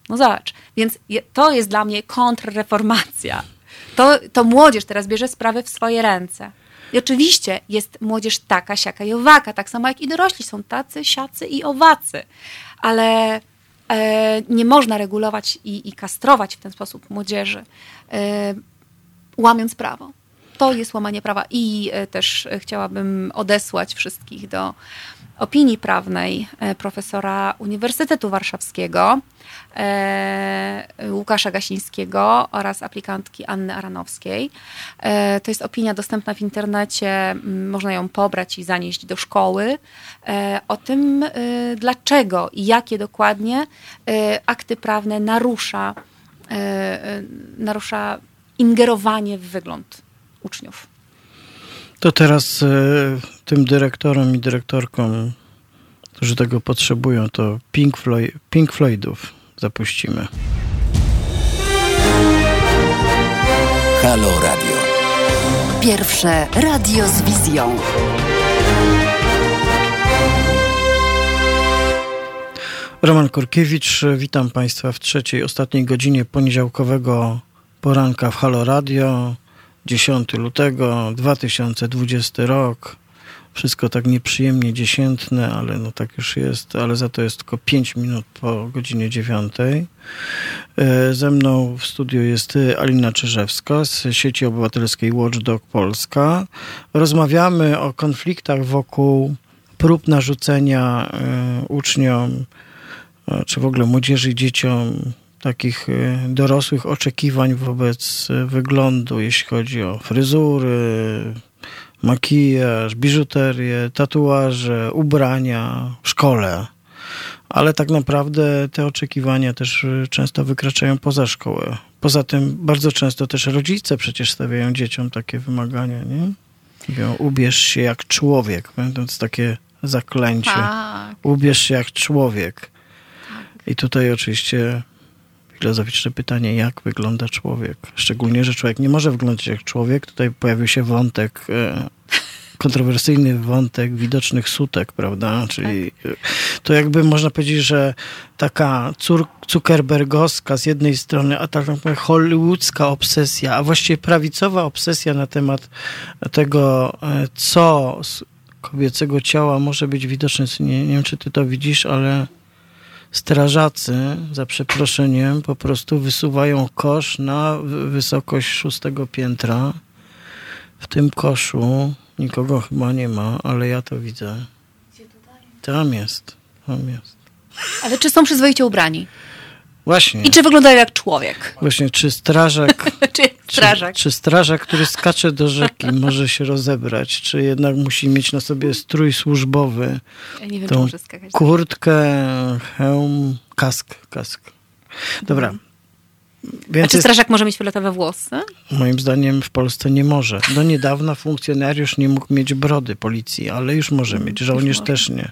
No 0.09 0.17
zobacz, 0.17 0.53
więc 0.77 0.97
je, 1.09 1.21
to 1.33 1.51
jest 1.51 1.69
dla 1.69 1.85
mnie 1.85 2.03
kontrreformacja. 2.03 3.43
To, 3.95 4.19
to 4.33 4.43
młodzież 4.43 4.85
teraz 4.85 5.07
bierze 5.07 5.27
sprawy 5.27 5.63
w 5.63 5.69
swoje 5.69 6.01
ręce. 6.01 6.51
I 6.95 6.97
oczywiście 6.97 7.59
jest 7.69 8.01
młodzież 8.01 8.39
taka, 8.39 8.75
siaka 8.75 9.03
i 9.03 9.13
owaka, 9.13 9.53
tak 9.53 9.69
samo 9.69 9.87
jak 9.87 10.01
i 10.01 10.07
dorośli 10.07 10.45
są 10.45 10.63
tacy, 10.63 11.05
siacy 11.05 11.45
i 11.45 11.63
owacy. 11.63 12.23
Ale 12.81 13.41
e, 13.89 14.41
nie 14.49 14.65
można 14.65 14.97
regulować 14.97 15.59
i, 15.63 15.89
i, 15.89 15.93
kastrować 15.93 16.55
w 16.55 16.59
ten 16.59 16.71
sposób 16.71 17.09
młodzieży, 17.09 17.63
e, 18.11 18.53
łamiąc 19.37 19.75
prawo. 19.75 20.11
To 20.57 20.73
jest 20.73 20.93
łamanie 20.93 21.21
prawa 21.21 21.45
i 21.49 21.89
e, 21.93 22.07
też 22.07 22.47
chciałabym 22.59 23.31
odesłać 23.33 23.93
wszystkich 23.93 24.47
do 24.47 24.73
opinii 25.39 25.77
prawnej 25.77 26.47
e, 26.59 26.75
profesora 26.75 27.53
Uniwersytetu 27.59 28.29
Warszawskiego, 28.29 29.19
e, 29.75 30.87
Łukasza 31.09 31.51
Gasińskiego 31.51 32.47
oraz 32.51 32.83
aplikantki 32.83 33.45
Anny 33.45 33.75
Aranowskiej. 33.75 34.51
E, 34.99 35.39
to 35.39 35.51
jest 35.51 35.61
opinia 35.61 35.93
dostępna 35.93 36.33
w 36.33 36.41
internecie, 36.41 37.35
można 37.69 37.93
ją 37.93 38.09
pobrać 38.09 38.59
i 38.59 38.63
zanieść 38.63 39.05
do 39.05 39.15
szkoły 39.15 39.77
o 40.67 40.77
tym, 40.77 41.25
dlaczego 41.75 42.49
i 42.53 42.65
jakie 42.65 42.97
dokładnie 42.97 43.67
akty 44.45 44.75
prawne 44.75 45.19
narusza, 45.19 45.95
narusza 47.57 48.19
ingerowanie 48.57 49.37
w 49.37 49.41
wygląd 49.41 50.01
uczniów. 50.43 50.94
To 51.99 52.11
teraz 52.11 52.61
y, 52.61 52.65
tym 53.45 53.65
dyrektorom 53.65 54.35
i 54.35 54.39
dyrektorkom, 54.39 55.31
którzy 56.13 56.35
tego 56.35 56.61
potrzebują, 56.61 57.29
to 57.29 57.59
Pink, 57.71 57.97
Floyd, 57.97 58.31
Pink 58.49 58.73
Floydów 58.73 59.33
zapuścimy. 59.57 60.27
Halo 64.01 64.39
Radio. 64.41 64.75
Pierwsze 65.81 66.47
radio 66.53 67.07
z 67.07 67.21
wizją. 67.21 67.77
Roman 73.01 73.29
Korkiewicz, 73.29 74.01
witam 74.17 74.49
Państwa 74.49 74.91
w 74.91 74.99
trzeciej, 74.99 75.43
ostatniej 75.43 75.85
godzinie 75.85 76.25
poniedziałkowego 76.25 77.39
poranka 77.81 78.31
w 78.31 78.35
Halo 78.35 78.63
Radio. 78.63 79.35
10 79.85 80.33
lutego 80.33 81.13
2020 81.15 82.45
rok. 82.45 82.95
Wszystko 83.53 83.89
tak 83.89 84.07
nieprzyjemnie 84.07 84.73
dziesiętne, 84.73 85.51
ale 85.51 85.77
no 85.77 85.91
tak 85.91 86.17
już 86.17 86.37
jest, 86.37 86.75
ale 86.75 86.95
za 86.95 87.09
to 87.09 87.21
jest 87.21 87.37
tylko 87.37 87.57
5 87.57 87.95
minut 87.95 88.25
po 88.41 88.69
godzinie 88.73 89.09
9. 89.09 89.53
E, 90.77 91.13
ze 91.13 91.31
mną 91.31 91.77
w 91.77 91.85
studiu 91.85 92.21
jest 92.21 92.57
Alina 92.77 93.11
Czyżewska 93.11 93.85
z 93.85 94.07
sieci 94.11 94.45
obywatelskiej 94.45 95.13
Watchdog 95.13 95.63
Polska. 95.63 96.47
Rozmawiamy 96.93 97.79
o 97.79 97.93
konfliktach 97.93 98.65
wokół 98.65 99.35
prób 99.77 100.07
narzucenia 100.07 101.09
e, 101.13 101.65
uczniom, 101.69 102.45
e, 103.27 103.43
czy 103.45 103.59
w 103.59 103.65
ogóle 103.65 103.85
młodzieży 103.85 104.31
i 104.31 104.35
dzieciom 104.35 105.13
takich 105.45 105.89
y, 105.89 106.17
dorosłych 106.29 106.85
oczekiwań 106.85 107.53
wobec 107.55 108.29
y, 108.29 108.45
wyglądu, 108.45 109.19
jeśli 109.19 109.47
chodzi 109.47 109.83
o 109.83 109.99
fryzury, 109.99 111.33
makijaż, 112.03 112.95
biżuterię, 112.95 113.91
tatuaże, 113.93 114.93
ubrania 114.93 115.91
w 116.03 116.09
szkole. 116.09 116.67
Ale 117.49 117.73
tak 117.73 117.89
naprawdę 117.89 118.69
te 118.69 118.85
oczekiwania 118.85 119.53
też 119.53 119.83
y, 119.83 120.07
często 120.09 120.45
wykraczają 120.45 120.97
poza 120.97 121.27
szkołę. 121.27 121.77
Poza 122.01 122.23
tym 122.23 122.55
bardzo 122.59 122.91
często 122.91 123.27
też 123.27 123.45
rodzice 123.45 123.97
przecież 123.97 124.31
stawiają 124.31 124.73
dzieciom 124.73 125.09
takie 125.09 125.39
wymagania, 125.39 126.03
nie? 126.03 126.31
Mówią, 126.89 127.15
ubierz 127.19 127.57
się 127.57 127.81
jak 127.81 128.07
człowiek. 128.07 128.69
Będąc 128.77 129.17
takie 129.17 129.57
zaklęcie. 129.83 130.51
Tak. 130.51 131.15
Ubierz 131.23 131.59
się 131.59 131.73
jak 131.73 131.91
człowiek. 131.91 132.59
Tak. 132.61 133.67
I 133.67 133.75
tutaj 133.75 134.11
oczywiście 134.11 134.83
filozoficzne 135.59 136.11
pytanie, 136.11 136.55
jak 136.55 136.81
wygląda 136.85 137.29
człowiek. 137.29 137.77
Szczególnie, 137.95 138.43
że 138.43 138.53
człowiek 138.53 138.79
nie 138.79 138.89
może 138.89 139.11
wyglądać 139.11 139.47
jak 139.47 139.63
człowiek. 139.63 140.05
Tutaj 140.05 140.31
pojawił 140.31 140.67
się 140.67 140.83
wątek, 140.83 141.45
e, 141.49 141.89
kontrowersyjny 142.57 143.39
wątek 143.39 143.95
widocznych 143.95 144.49
sutek, 144.49 144.91
prawda? 144.91 145.45
Czyli 145.49 145.91
tak. 145.91 146.17
To 146.63 146.73
jakby 146.73 147.03
można 147.03 147.29
powiedzieć, 147.29 147.65
że 147.65 147.93
taka 148.37 148.93
Zuckerbergowska 149.47 150.57
z 150.57 150.65
jednej 150.65 150.97
strony, 150.97 151.39
a 151.39 151.47
tak 151.47 151.67
naprawdę 151.67 151.95
hollywoodzka 151.95 152.87
obsesja, 152.87 153.55
a 153.55 153.63
właściwie 153.63 153.97
prawicowa 153.97 154.63
obsesja 154.63 155.13
na 155.13 155.27
temat 155.27 155.69
tego, 156.31 156.93
e, 157.03 157.27
co 157.35 157.99
z 158.03 158.23
kobiecego 158.61 159.21
ciała 159.21 159.59
może 159.59 159.87
być 159.87 160.07
widoczne. 160.07 160.45
Nie, 160.59 160.87
nie 160.87 160.93
wiem, 160.93 161.03
czy 161.03 161.17
ty 161.17 161.31
to 161.31 161.45
widzisz, 161.45 161.85
ale 161.85 162.27
strażacy, 163.15 164.17
za 164.31 164.45
przeproszeniem, 164.45 165.41
po 165.41 165.55
prostu 165.55 165.99
wysuwają 165.99 166.69
kosz 166.75 167.19
na 167.19 167.57
wysokość 167.87 168.47
szóstego 168.47 169.07
piętra. 169.07 169.73
W 170.79 170.87
tym 170.87 171.09
koszu 171.09 171.93
nikogo 172.19 172.61
chyba 172.61 172.91
nie 172.91 173.09
ma, 173.09 173.39
ale 173.43 173.67
ja 173.67 173.81
to 173.81 173.99
widzę. 173.99 174.45
Tam 175.61 175.93
jest, 175.93 176.35
tam 176.67 176.89
jest. 176.89 177.15
Ale 177.83 177.97
czy 177.97 178.09
są 178.09 178.23
przyzwoicie 178.23 178.65
ubrani? 178.65 179.07
Właśnie. 179.85 180.21
I 180.23 180.29
czy 180.29 180.43
wyglądają 180.43 180.77
jak 180.77 180.93
człowiek? 180.93 181.55
Właśnie, 181.61 181.89
czy 181.89 182.11
strażak, 182.11 182.91
czy, 183.13 183.23
strażak. 183.47 183.95
Czy, 183.95 184.03
czy 184.03 184.11
strażak, 184.11 184.61
który 184.61 184.85
skacze 184.85 185.31
do 185.31 185.49
rzeki, 185.49 185.87
może 185.91 186.29
się 186.29 186.45
rozebrać, 186.45 187.21
czy 187.21 187.41
jednak 187.41 187.75
musi 187.75 188.09
mieć 188.09 188.31
na 188.31 188.41
sobie 188.41 188.73
strój 188.73 189.13
służbowy, 189.13 189.99
ja 190.41 190.45
nie 190.45 190.59
wiem, 190.59 190.69
tą 190.69 190.87
skakać. 190.87 191.31
kurtkę, 191.31 191.95
hełm, 192.77 193.37
kask, 193.55 193.95
kask. 194.09 194.41
Dobra. 195.23 195.47
Mhm. 195.47 195.65
Więc 196.69 196.85
A 196.85 196.91
czy 196.91 196.99
strażak 196.99 197.25
jest... 197.25 197.29
może 197.29 197.45
mieć 197.45 197.57
fioletowe 197.57 197.91
włosy? 197.91 198.29
Moim 198.71 198.99
zdaniem 198.99 199.41
w 199.41 199.49
Polsce 199.49 199.91
nie 199.91 200.03
może. 200.03 200.39
Do 200.55 200.63
niedawna 200.63 201.15
funkcjonariusz 201.15 201.97
nie 201.97 202.09
mógł 202.09 202.33
mieć 202.33 202.53
brody 202.53 202.95
policji, 202.95 203.49
ale 203.49 203.75
już 203.75 203.91
może 203.91 204.19
mieć. 204.19 204.39
Żołnierz 204.39 204.81
też 204.81 205.09
nie. 205.09 205.31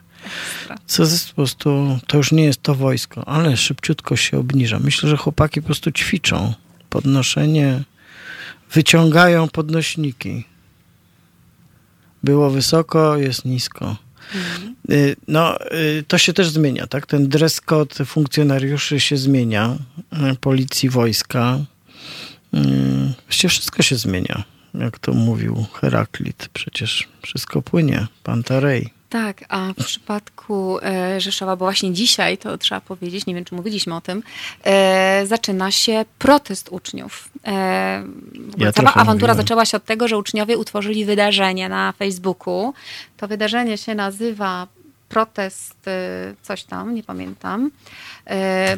Co 0.85 1.03
jest 1.03 1.29
po 1.29 1.35
prostu, 1.35 1.99
to 2.07 2.17
już 2.17 2.31
nie 2.31 2.43
jest 2.43 2.61
to 2.61 2.75
wojsko, 2.75 3.27
ale 3.27 3.57
szybciutko 3.57 4.15
się 4.15 4.39
obniża. 4.39 4.79
Myślę, 4.79 5.09
że 5.09 5.17
chłopaki 5.17 5.61
po 5.61 5.65
prostu 5.65 5.91
ćwiczą 5.91 6.53
podnoszenie, 6.89 7.83
wyciągają 8.71 9.47
podnośniki. 9.47 10.43
Było 12.23 12.49
wysoko, 12.49 13.17
jest 13.17 13.45
nisko. 13.45 13.95
Mhm. 14.35 14.75
No, 15.27 15.71
y, 15.71 16.03
to 16.07 16.17
się 16.17 16.33
też 16.33 16.49
zmienia, 16.49 16.87
tak? 16.87 17.05
Ten 17.05 17.29
dress 17.29 17.61
code 17.61 18.05
funkcjonariuszy 18.05 18.99
się 18.99 19.17
zmienia, 19.17 19.77
y, 20.31 20.35
policji, 20.35 20.89
wojska. 20.89 21.59
Właściwie 23.27 23.49
wszystko 23.49 23.83
się 23.83 23.95
zmienia, 23.95 24.43
jak 24.73 24.99
to 24.99 25.13
mówił 25.13 25.65
Heraklit. 25.73 26.49
Przecież 26.53 27.07
wszystko 27.21 27.61
płynie, 27.61 28.07
Pantarej. 28.23 28.89
Tak, 29.13 29.43
a 29.49 29.73
w 29.79 29.85
przypadku 29.85 30.79
e, 30.81 31.21
Rzeszowa, 31.21 31.55
bo 31.55 31.65
właśnie 31.65 31.93
dzisiaj, 31.93 32.37
to 32.37 32.57
trzeba 32.57 32.81
powiedzieć, 32.81 33.25
nie 33.25 33.35
wiem 33.35 33.45
czy 33.45 33.55
mówiliśmy 33.55 33.95
o 33.95 34.01
tym, 34.01 34.23
e, 34.63 35.25
zaczyna 35.25 35.71
się 35.71 36.05
protest 36.19 36.69
uczniów. 36.69 37.29
E, 37.47 37.51
ja 38.57 38.71
cała 38.71 38.93
awantura 38.93 39.13
mówiłem. 39.13 39.37
zaczęła 39.37 39.65
się 39.65 39.77
od 39.77 39.85
tego, 39.85 40.07
że 40.07 40.17
uczniowie 40.17 40.57
utworzyli 40.57 41.05
wydarzenie 41.05 41.69
na 41.69 41.91
Facebooku. 41.91 42.73
To 43.17 43.27
wydarzenie 43.27 43.77
się 43.77 43.95
nazywa 43.95 44.67
protest 45.09 45.89
coś 46.41 46.63
tam, 46.63 46.95
nie 46.95 47.03
pamiętam. 47.03 47.71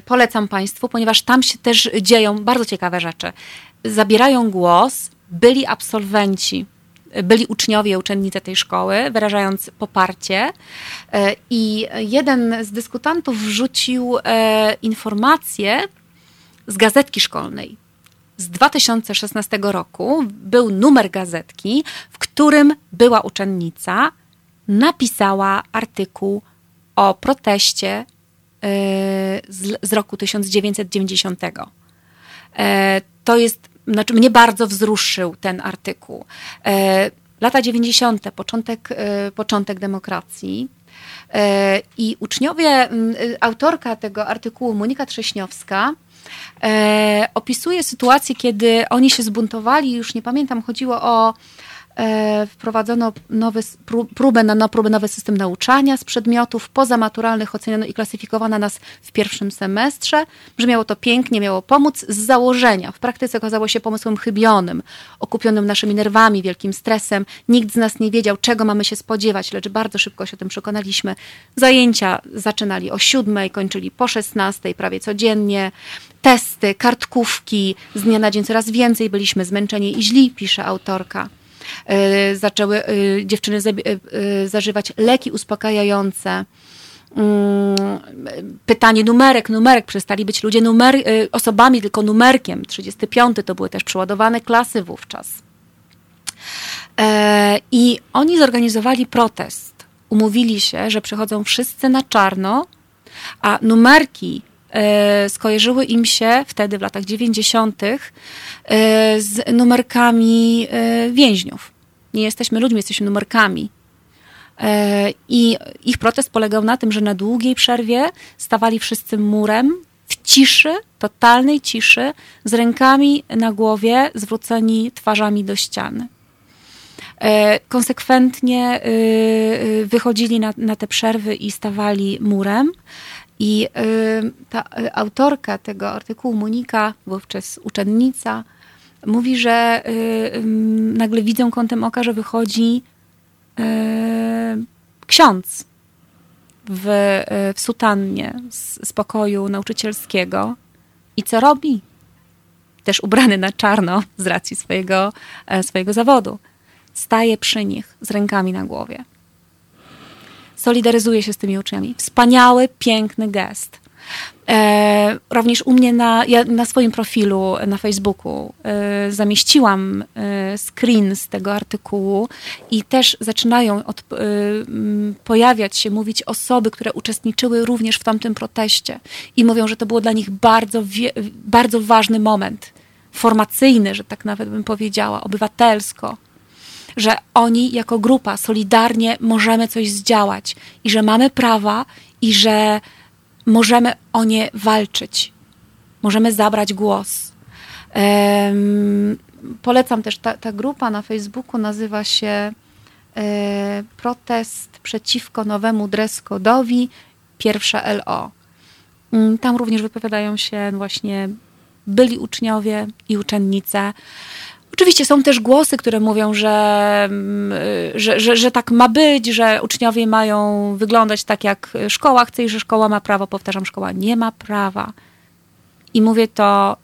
Polecam 0.06 0.48
Państwu, 0.48 0.90
ponieważ 0.90 1.22
tam 1.22 1.44
się 1.44 1.58
też 1.58 1.90
dzieją 2.02 2.44
bardzo 2.44 2.66
ciekawe 2.66 3.00
rzeczy. 3.00 3.34
Zabierają 3.86 4.52
głos 4.52 5.10
byli 5.32 5.66
absolwenci 5.66 6.66
byli 7.24 7.46
uczniowie, 7.46 8.00
uczennice 8.00 8.42
tej 8.42 8.56
szkoły, 8.56 9.12
wyrażając 9.12 9.72
poparcie. 9.80 10.52
E, 11.14 11.36
I 11.50 11.88
jeden 11.98 12.66
z 12.66 12.72
dyskutantów 12.72 13.38
wrzucił 13.38 14.18
e, 14.24 14.78
informację 14.82 15.82
z 16.68 16.78
gazetki 16.78 17.20
szkolnej. 17.20 17.78
Z 18.38 18.50
2016 18.50 19.60
roku 19.62 20.24
był 20.30 20.72
numer 20.72 21.10
gazetki, 21.10 21.84
w 22.12 22.18
którym 22.18 22.76
była 22.92 23.22
uczennica 23.22 24.12
napisała 24.68 25.64
artykuł 25.72 26.42
o 26.96 27.14
proteście 27.14 28.06
z, 29.50 29.80
z 29.82 29.94
roku 29.94 30.18
1990. 30.18 31.42
To 33.24 33.38
jest, 33.38 33.70
znaczy 33.88 34.14
mnie 34.14 34.30
bardzo 34.30 34.68
wzruszył 34.68 35.36
ten 35.42 35.62
artykuł. 35.62 36.26
Lata 37.42 37.62
90., 37.62 38.32
początek, 38.32 38.90
początek 39.36 39.80
demokracji. 39.80 40.68
I 41.98 42.18
uczniowie, 42.20 42.90
autorka 43.42 43.96
tego 43.96 44.28
artykułu, 44.28 44.74
Monika 44.74 45.06
Trześniowska, 45.06 45.94
e, 46.64 47.28
opisuje 47.34 47.84
sytuację, 47.84 48.36
kiedy 48.36 48.86
oni 48.90 49.10
się 49.10 49.24
zbuntowali, 49.24 49.94
już 49.94 50.16
nie 50.16 50.22
pamiętam, 50.22 50.62
chodziło 50.62 51.02
o 51.02 51.30
e, 51.30 51.34
wprowadzono 52.50 53.14
nowy, 53.30 53.60
próbę 54.16 54.44
na 54.44 54.70
próbę 54.70 54.90
nowy 54.90 55.08
system 55.08 55.38
nauczania 55.38 55.98
z 55.98 56.04
przedmiotów 56.04 56.70
pozamaturalnych 56.70 57.56
oceniono 57.56 57.86
i 57.86 57.94
klasyfikowano 57.94 58.60
nas 58.60 58.80
w 59.02 59.12
pierwszym 59.12 59.52
semestrze. 59.52 60.26
Brzmiało 60.58 60.86
to 60.86 60.96
pięknie, 60.96 61.42
miało 61.42 61.62
pomóc 61.62 62.06
z 62.10 62.18
założenia. 62.18 62.92
W 62.92 63.00
praktyce 63.00 63.38
okazało 63.38 63.68
się 63.68 63.80
pomysłem 63.80 64.18
chybionym, 64.18 64.84
okupionym 65.20 65.66
naszymi 65.66 65.96
nerwami, 65.96 66.42
wielkim 66.42 66.74
stresem. 66.74 67.26
Nikt 67.50 67.74
z 67.74 67.76
nas 67.76 68.00
nie 68.00 68.12
wiedział, 68.12 68.38
czego 68.38 68.66
mamy 68.66 68.86
się 68.86 68.96
spodziewać, 68.96 69.54
lecz 69.54 69.70
bardzo 69.70 69.98
szybko 69.98 70.26
się 70.26 70.34
o 70.34 70.38
tym 70.38 70.48
przekonaliśmy. 70.48 71.16
Zajęcia 71.56 72.22
zaczynali 72.34 72.92
o 72.92 72.98
siódmej, 72.98 73.52
kończyli 73.52 73.92
po 73.92 74.08
szesnastej, 74.08 74.76
prawie 74.76 75.00
codziennie 75.00 75.72
testy, 76.22 76.76
kartkówki, 76.76 77.76
z 77.96 78.04
dnia 78.04 78.20
na 78.20 78.32
dzień 78.32 78.44
coraz 78.44 78.70
więcej 78.70 79.10
byliśmy 79.10 79.46
zmęczeni 79.46 80.00
i 80.00 80.04
źli, 80.04 80.32
pisze 80.32 80.66
autorka. 80.66 81.30
E, 81.86 82.36
zaczęły 82.36 82.86
e, 82.86 82.94
dziewczyny 83.26 83.58
e, 83.58 84.48
zażywać 84.48 84.94
leki 84.98 85.32
uspokajające. 85.32 86.46
Mm, 87.16 87.76
pytanie 88.66 89.04
numerek, 89.04 89.50
numerek, 89.50 89.86
przestali 89.86 90.26
być 90.26 90.44
ludzie 90.44 90.62
numer, 90.62 90.96
osobami, 91.32 91.82
tylko 91.82 92.02
numerkiem. 92.02 92.66
35 92.66 93.38
to 93.46 93.56
były 93.56 93.70
też 93.70 93.84
przeładowane 93.84 94.42
klasy 94.42 94.84
wówczas. 94.84 95.28
I 97.72 98.00
oni 98.14 98.38
zorganizowali 98.38 99.06
protest. 99.06 99.86
Umówili 100.10 100.62
się, 100.62 100.90
że 100.90 101.02
przychodzą 101.02 101.44
wszyscy 101.44 101.90
na 101.90 102.04
czarno, 102.04 102.66
a 103.42 103.60
numerki 103.62 104.42
E, 104.42 104.55
skojarzyły 105.30 105.86
im 105.86 106.06
się 106.06 106.46
wtedy 106.48 106.78
w 106.78 106.82
latach 106.82 107.06
90. 107.06 107.84
E, 107.84 107.98
z 109.22 109.54
numerkami 109.54 110.68
e, 110.70 111.10
więźniów. 111.12 111.72
Nie 112.14 112.24
jesteśmy 112.24 112.60
ludźmi, 112.60 112.78
jesteśmy 112.78 113.06
numerkami. 113.06 113.70
I 115.30 115.58
ich 115.86 115.98
protest 115.98 116.30
polegał 116.30 116.64
na 116.64 116.78
tym, 116.78 116.92
że 116.92 117.02
na 117.02 117.16
długiej 117.16 117.56
przerwie 117.56 118.10
stawali 118.38 118.80
wszyscy 118.80 119.18
murem 119.18 119.76
w 120.08 120.24
ciszy, 120.24 120.74
totalnej 121.00 121.62
ciszy, 121.62 122.14
z 122.46 122.54
rękami 122.54 123.24
na 123.30 123.54
głowie, 123.54 124.12
zwróceni 124.16 124.92
twarzami 124.92 125.44
do 125.44 125.56
ściany. 125.56 126.08
Konsekwentnie 127.68 128.82
wychodzili 129.86 130.40
na, 130.40 130.54
na 130.58 130.76
te 130.76 130.88
przerwy 130.88 131.36
i 131.36 131.52
stawali 131.52 132.18
murem. 132.22 132.72
I 133.40 133.68
y, 133.78 134.32
ta 134.50 134.64
y, 134.80 134.94
autorka 134.94 135.58
tego 135.58 135.90
artykułu, 135.90 136.34
Monika, 136.34 136.94
wówczas 137.08 137.60
uczennica, 137.64 138.44
mówi, 139.06 139.38
że 139.38 139.84
y, 139.88 140.42
nagle 140.94 141.22
widzą 141.22 141.52
kątem 141.52 141.84
oka, 141.84 142.04
że 142.04 142.14
wychodzi 142.14 142.84
ksiądz 145.08 145.66
w, 146.70 146.86
w 147.56 147.60
sutannie 147.60 148.34
z, 148.50 148.88
z 148.88 148.94
pokoju 148.94 149.50
nauczycielskiego. 149.50 150.56
I 151.18 151.24
co 151.24 151.40
robi? 151.40 151.82
Też 152.84 153.00
ubrany 153.04 153.38
na 153.38 153.52
czarno 153.52 154.04
z 154.18 154.28
racji 154.28 154.56
swojego, 154.56 155.14
e, 155.48 155.64
swojego 155.64 155.94
zawodu. 155.94 156.40
Staje 156.94 157.38
przy 157.38 157.66
nich 157.66 157.98
z 158.02 158.12
rękami 158.12 158.54
na 158.54 158.66
głowie 158.66 159.06
solidaryzuje 160.66 161.24
się 161.24 161.34
z 161.34 161.38
tymi 161.38 161.58
uczniami. 161.58 161.96
Wspaniały, 161.98 162.70
piękny 162.80 163.28
gest. 163.28 163.80
E, 164.50 165.20
również 165.30 165.64
u 165.66 165.74
mnie 165.74 165.94
na, 165.94 166.26
ja 166.26 166.44
na 166.44 166.66
swoim 166.66 166.92
profilu 166.92 167.56
na 167.68 167.78
Facebooku 167.78 168.54
e, 168.64 169.12
zamieściłam 169.12 170.04
e, 170.16 170.58
screen 170.58 171.16
z 171.16 171.28
tego 171.28 171.54
artykułu 171.54 172.30
i 172.72 172.84
też 172.84 173.18
zaczynają 173.20 173.86
od, 173.86 174.00
e, 174.00 174.06
pojawiać 175.24 175.78
się, 175.78 175.92
mówić 175.92 176.24
osoby, 176.24 176.72
które 176.72 176.94
uczestniczyły 176.94 177.66
również 177.66 177.96
w 177.96 178.04
tamtym 178.04 178.36
proteście 178.36 179.00
i 179.38 179.46
mówią, 179.46 179.68
że 179.68 179.76
to 179.78 179.86
było 179.86 180.02
dla 180.02 180.12
nich 180.12 180.30
bardzo, 180.30 180.84
bardzo 181.46 181.82
ważny 181.82 182.20
moment, 182.20 182.74
formacyjny, 183.12 183.96
że 183.96 184.04
tak 184.04 184.26
nawet 184.26 184.50
bym 184.50 184.64
powiedziała, 184.64 185.24
obywatelsko 185.24 186.18
że 186.98 187.18
oni 187.34 187.72
jako 187.72 188.00
grupa 188.00 188.38
solidarnie 188.38 189.18
możemy 189.20 189.68
coś 189.68 189.90
zdziałać 189.90 190.56
i 190.84 190.90
że 190.90 191.02
mamy 191.02 191.30
prawa 191.30 191.86
i 192.22 192.34
że 192.34 192.82
możemy 193.46 193.94
o 194.14 194.24
nie 194.24 194.50
walczyć. 194.54 195.32
Możemy 196.02 196.34
zabrać 196.34 196.74
głos. 196.74 197.32
Um, 197.96 199.18
polecam 199.62 200.04
też, 200.04 200.18
ta, 200.18 200.38
ta, 200.38 200.52
grupa 200.52 200.90
na 200.90 201.02
Facebooku 201.02 201.58
nazywa 201.58 202.04
się 202.04 202.52
e, 203.18 203.84
Protest 203.98 204.70
przeciwko 204.84 205.44
nowemu 205.44 205.88
dress 205.88 206.24
code'owi, 206.24 206.88
pierwsza 207.38 207.94
LO. 207.94 208.32
Mm, 209.14 209.38
tam 209.38 209.56
również 209.56 209.82
wypowiadają 209.82 210.38
się 210.38 210.72
właśnie 210.74 211.30
byli 211.88 212.18
uczniowie 212.18 212.88
i 213.10 213.18
uczennice. 213.18 213.94
Oczywiście 214.76 215.06
są 215.06 215.24
też 215.24 215.40
głosy, 215.40 215.78
które 215.78 216.00
mówią, 216.00 216.34
że, 216.34 217.08
mm, 217.10 217.60
że, 217.96 218.20
że, 218.20 218.36
że, 218.36 218.52
tak 218.52 218.72
ma 218.72 218.90
być, 218.90 219.28
że 219.28 219.60
uczniowie 219.62 220.08
mają 220.08 220.76
wyglądać 220.78 221.24
tak, 221.24 221.44
jak 221.44 221.70
szkoła 221.90 222.26
chce 222.26 222.44
i 222.44 222.50
że 222.50 222.60
szkoła 222.60 222.90
ma 222.90 223.02
prawo. 223.02 223.28
Powtarzam, 223.28 223.66
szkoła 223.66 223.92
nie 223.92 224.16
ma 224.16 224.32
prawa. 224.32 224.94
I 225.94 226.02
mówię 226.02 226.28
to 226.28 226.78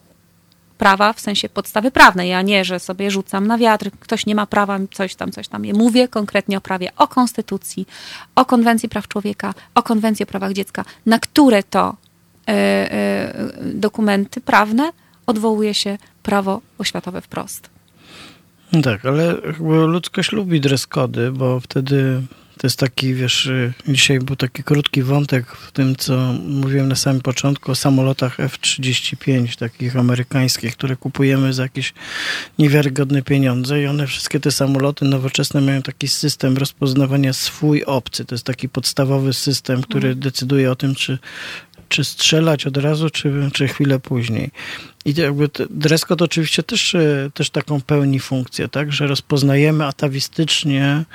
prawa 0.77 1.13
w 1.13 1.19
sensie 1.19 1.49
podstawy 1.49 1.91
prawnej. 1.91 2.29
Ja 2.29 2.41
nie, 2.41 2.65
że 2.65 2.79
sobie 2.79 3.11
rzucam 3.11 3.47
na 3.47 3.57
wiatr, 3.57 3.91
ktoś 3.99 4.25
nie 4.25 4.35
ma 4.35 4.45
prawa, 4.45 4.79
coś 4.93 5.15
tam, 5.15 5.31
coś 5.31 5.47
tam. 5.47 5.65
Ja 5.65 5.73
mówię 5.73 6.07
konkretnie 6.07 6.57
o 6.57 6.61
prawie, 6.61 6.89
o 6.97 7.07
konstytucji, 7.07 7.87
o 8.35 8.45
konwencji 8.45 8.89
praw 8.89 9.07
człowieka, 9.07 9.53
o 9.75 9.83
konwencji 9.83 10.23
o 10.23 10.27
prawach 10.27 10.53
dziecka, 10.53 10.85
na 11.05 11.19
które 11.19 11.63
to 11.63 11.95
y, 12.49 12.53
y, 12.53 13.73
dokumenty 13.73 14.41
prawne 14.41 14.91
odwołuje 15.27 15.73
się 15.73 15.97
prawo 16.23 16.61
oświatowe 16.77 17.21
wprost. 17.21 17.80
No 18.73 18.81
tak, 18.81 19.05
ale 19.05 19.35
ludzkość 19.87 20.31
lubi 20.31 20.61
dress 20.61 20.87
kody, 20.87 21.31
bo 21.31 21.59
wtedy 21.59 22.21
to 22.61 22.67
jest 22.67 22.79
taki, 22.79 23.13
wiesz, 23.13 23.49
dzisiaj 23.87 24.19
był 24.19 24.35
taki 24.35 24.63
krótki 24.63 25.03
wątek 25.03 25.45
w 25.51 25.71
tym, 25.71 25.95
co 25.95 26.33
mówiłem 26.47 26.87
na 26.87 26.95
samym 26.95 27.21
początku 27.21 27.71
o 27.71 27.75
samolotach 27.75 28.39
F-35, 28.39 29.55
takich 29.59 29.95
amerykańskich, 29.95 30.77
które 30.77 30.95
kupujemy 30.95 31.53
za 31.53 31.63
jakieś 31.63 31.93
niewiarygodne 32.59 33.21
pieniądze 33.21 33.81
i 33.81 33.87
one, 33.87 34.07
wszystkie 34.07 34.39
te 34.39 34.51
samoloty 34.51 35.05
nowoczesne 35.05 35.61
mają 35.61 35.81
taki 35.81 36.07
system 36.07 36.57
rozpoznawania 36.57 37.33
swój 37.33 37.83
obcy. 37.83 38.25
To 38.25 38.35
jest 38.35 38.45
taki 38.45 38.69
podstawowy 38.69 39.33
system, 39.33 39.81
który 39.81 40.07
mhm. 40.07 40.19
decyduje 40.19 40.71
o 40.71 40.75
tym, 40.75 40.95
czy 40.95 41.19
czy 41.91 42.03
strzelać 42.03 42.67
od 42.67 42.77
razu, 42.77 43.09
czy, 43.09 43.49
czy 43.53 43.67
chwilę 43.67 43.99
później. 43.99 44.51
I 45.05 45.13
jakby 45.13 45.49
dress 45.69 46.05
code 46.05 46.25
oczywiście 46.25 46.63
też, 46.63 46.95
e, 46.95 47.29
też 47.33 47.49
taką 47.49 47.81
pełni 47.81 48.19
funkcję, 48.19 48.67
tak, 48.67 48.91
że 48.91 49.07
rozpoznajemy 49.07 49.85
atawistycznie 49.85 51.05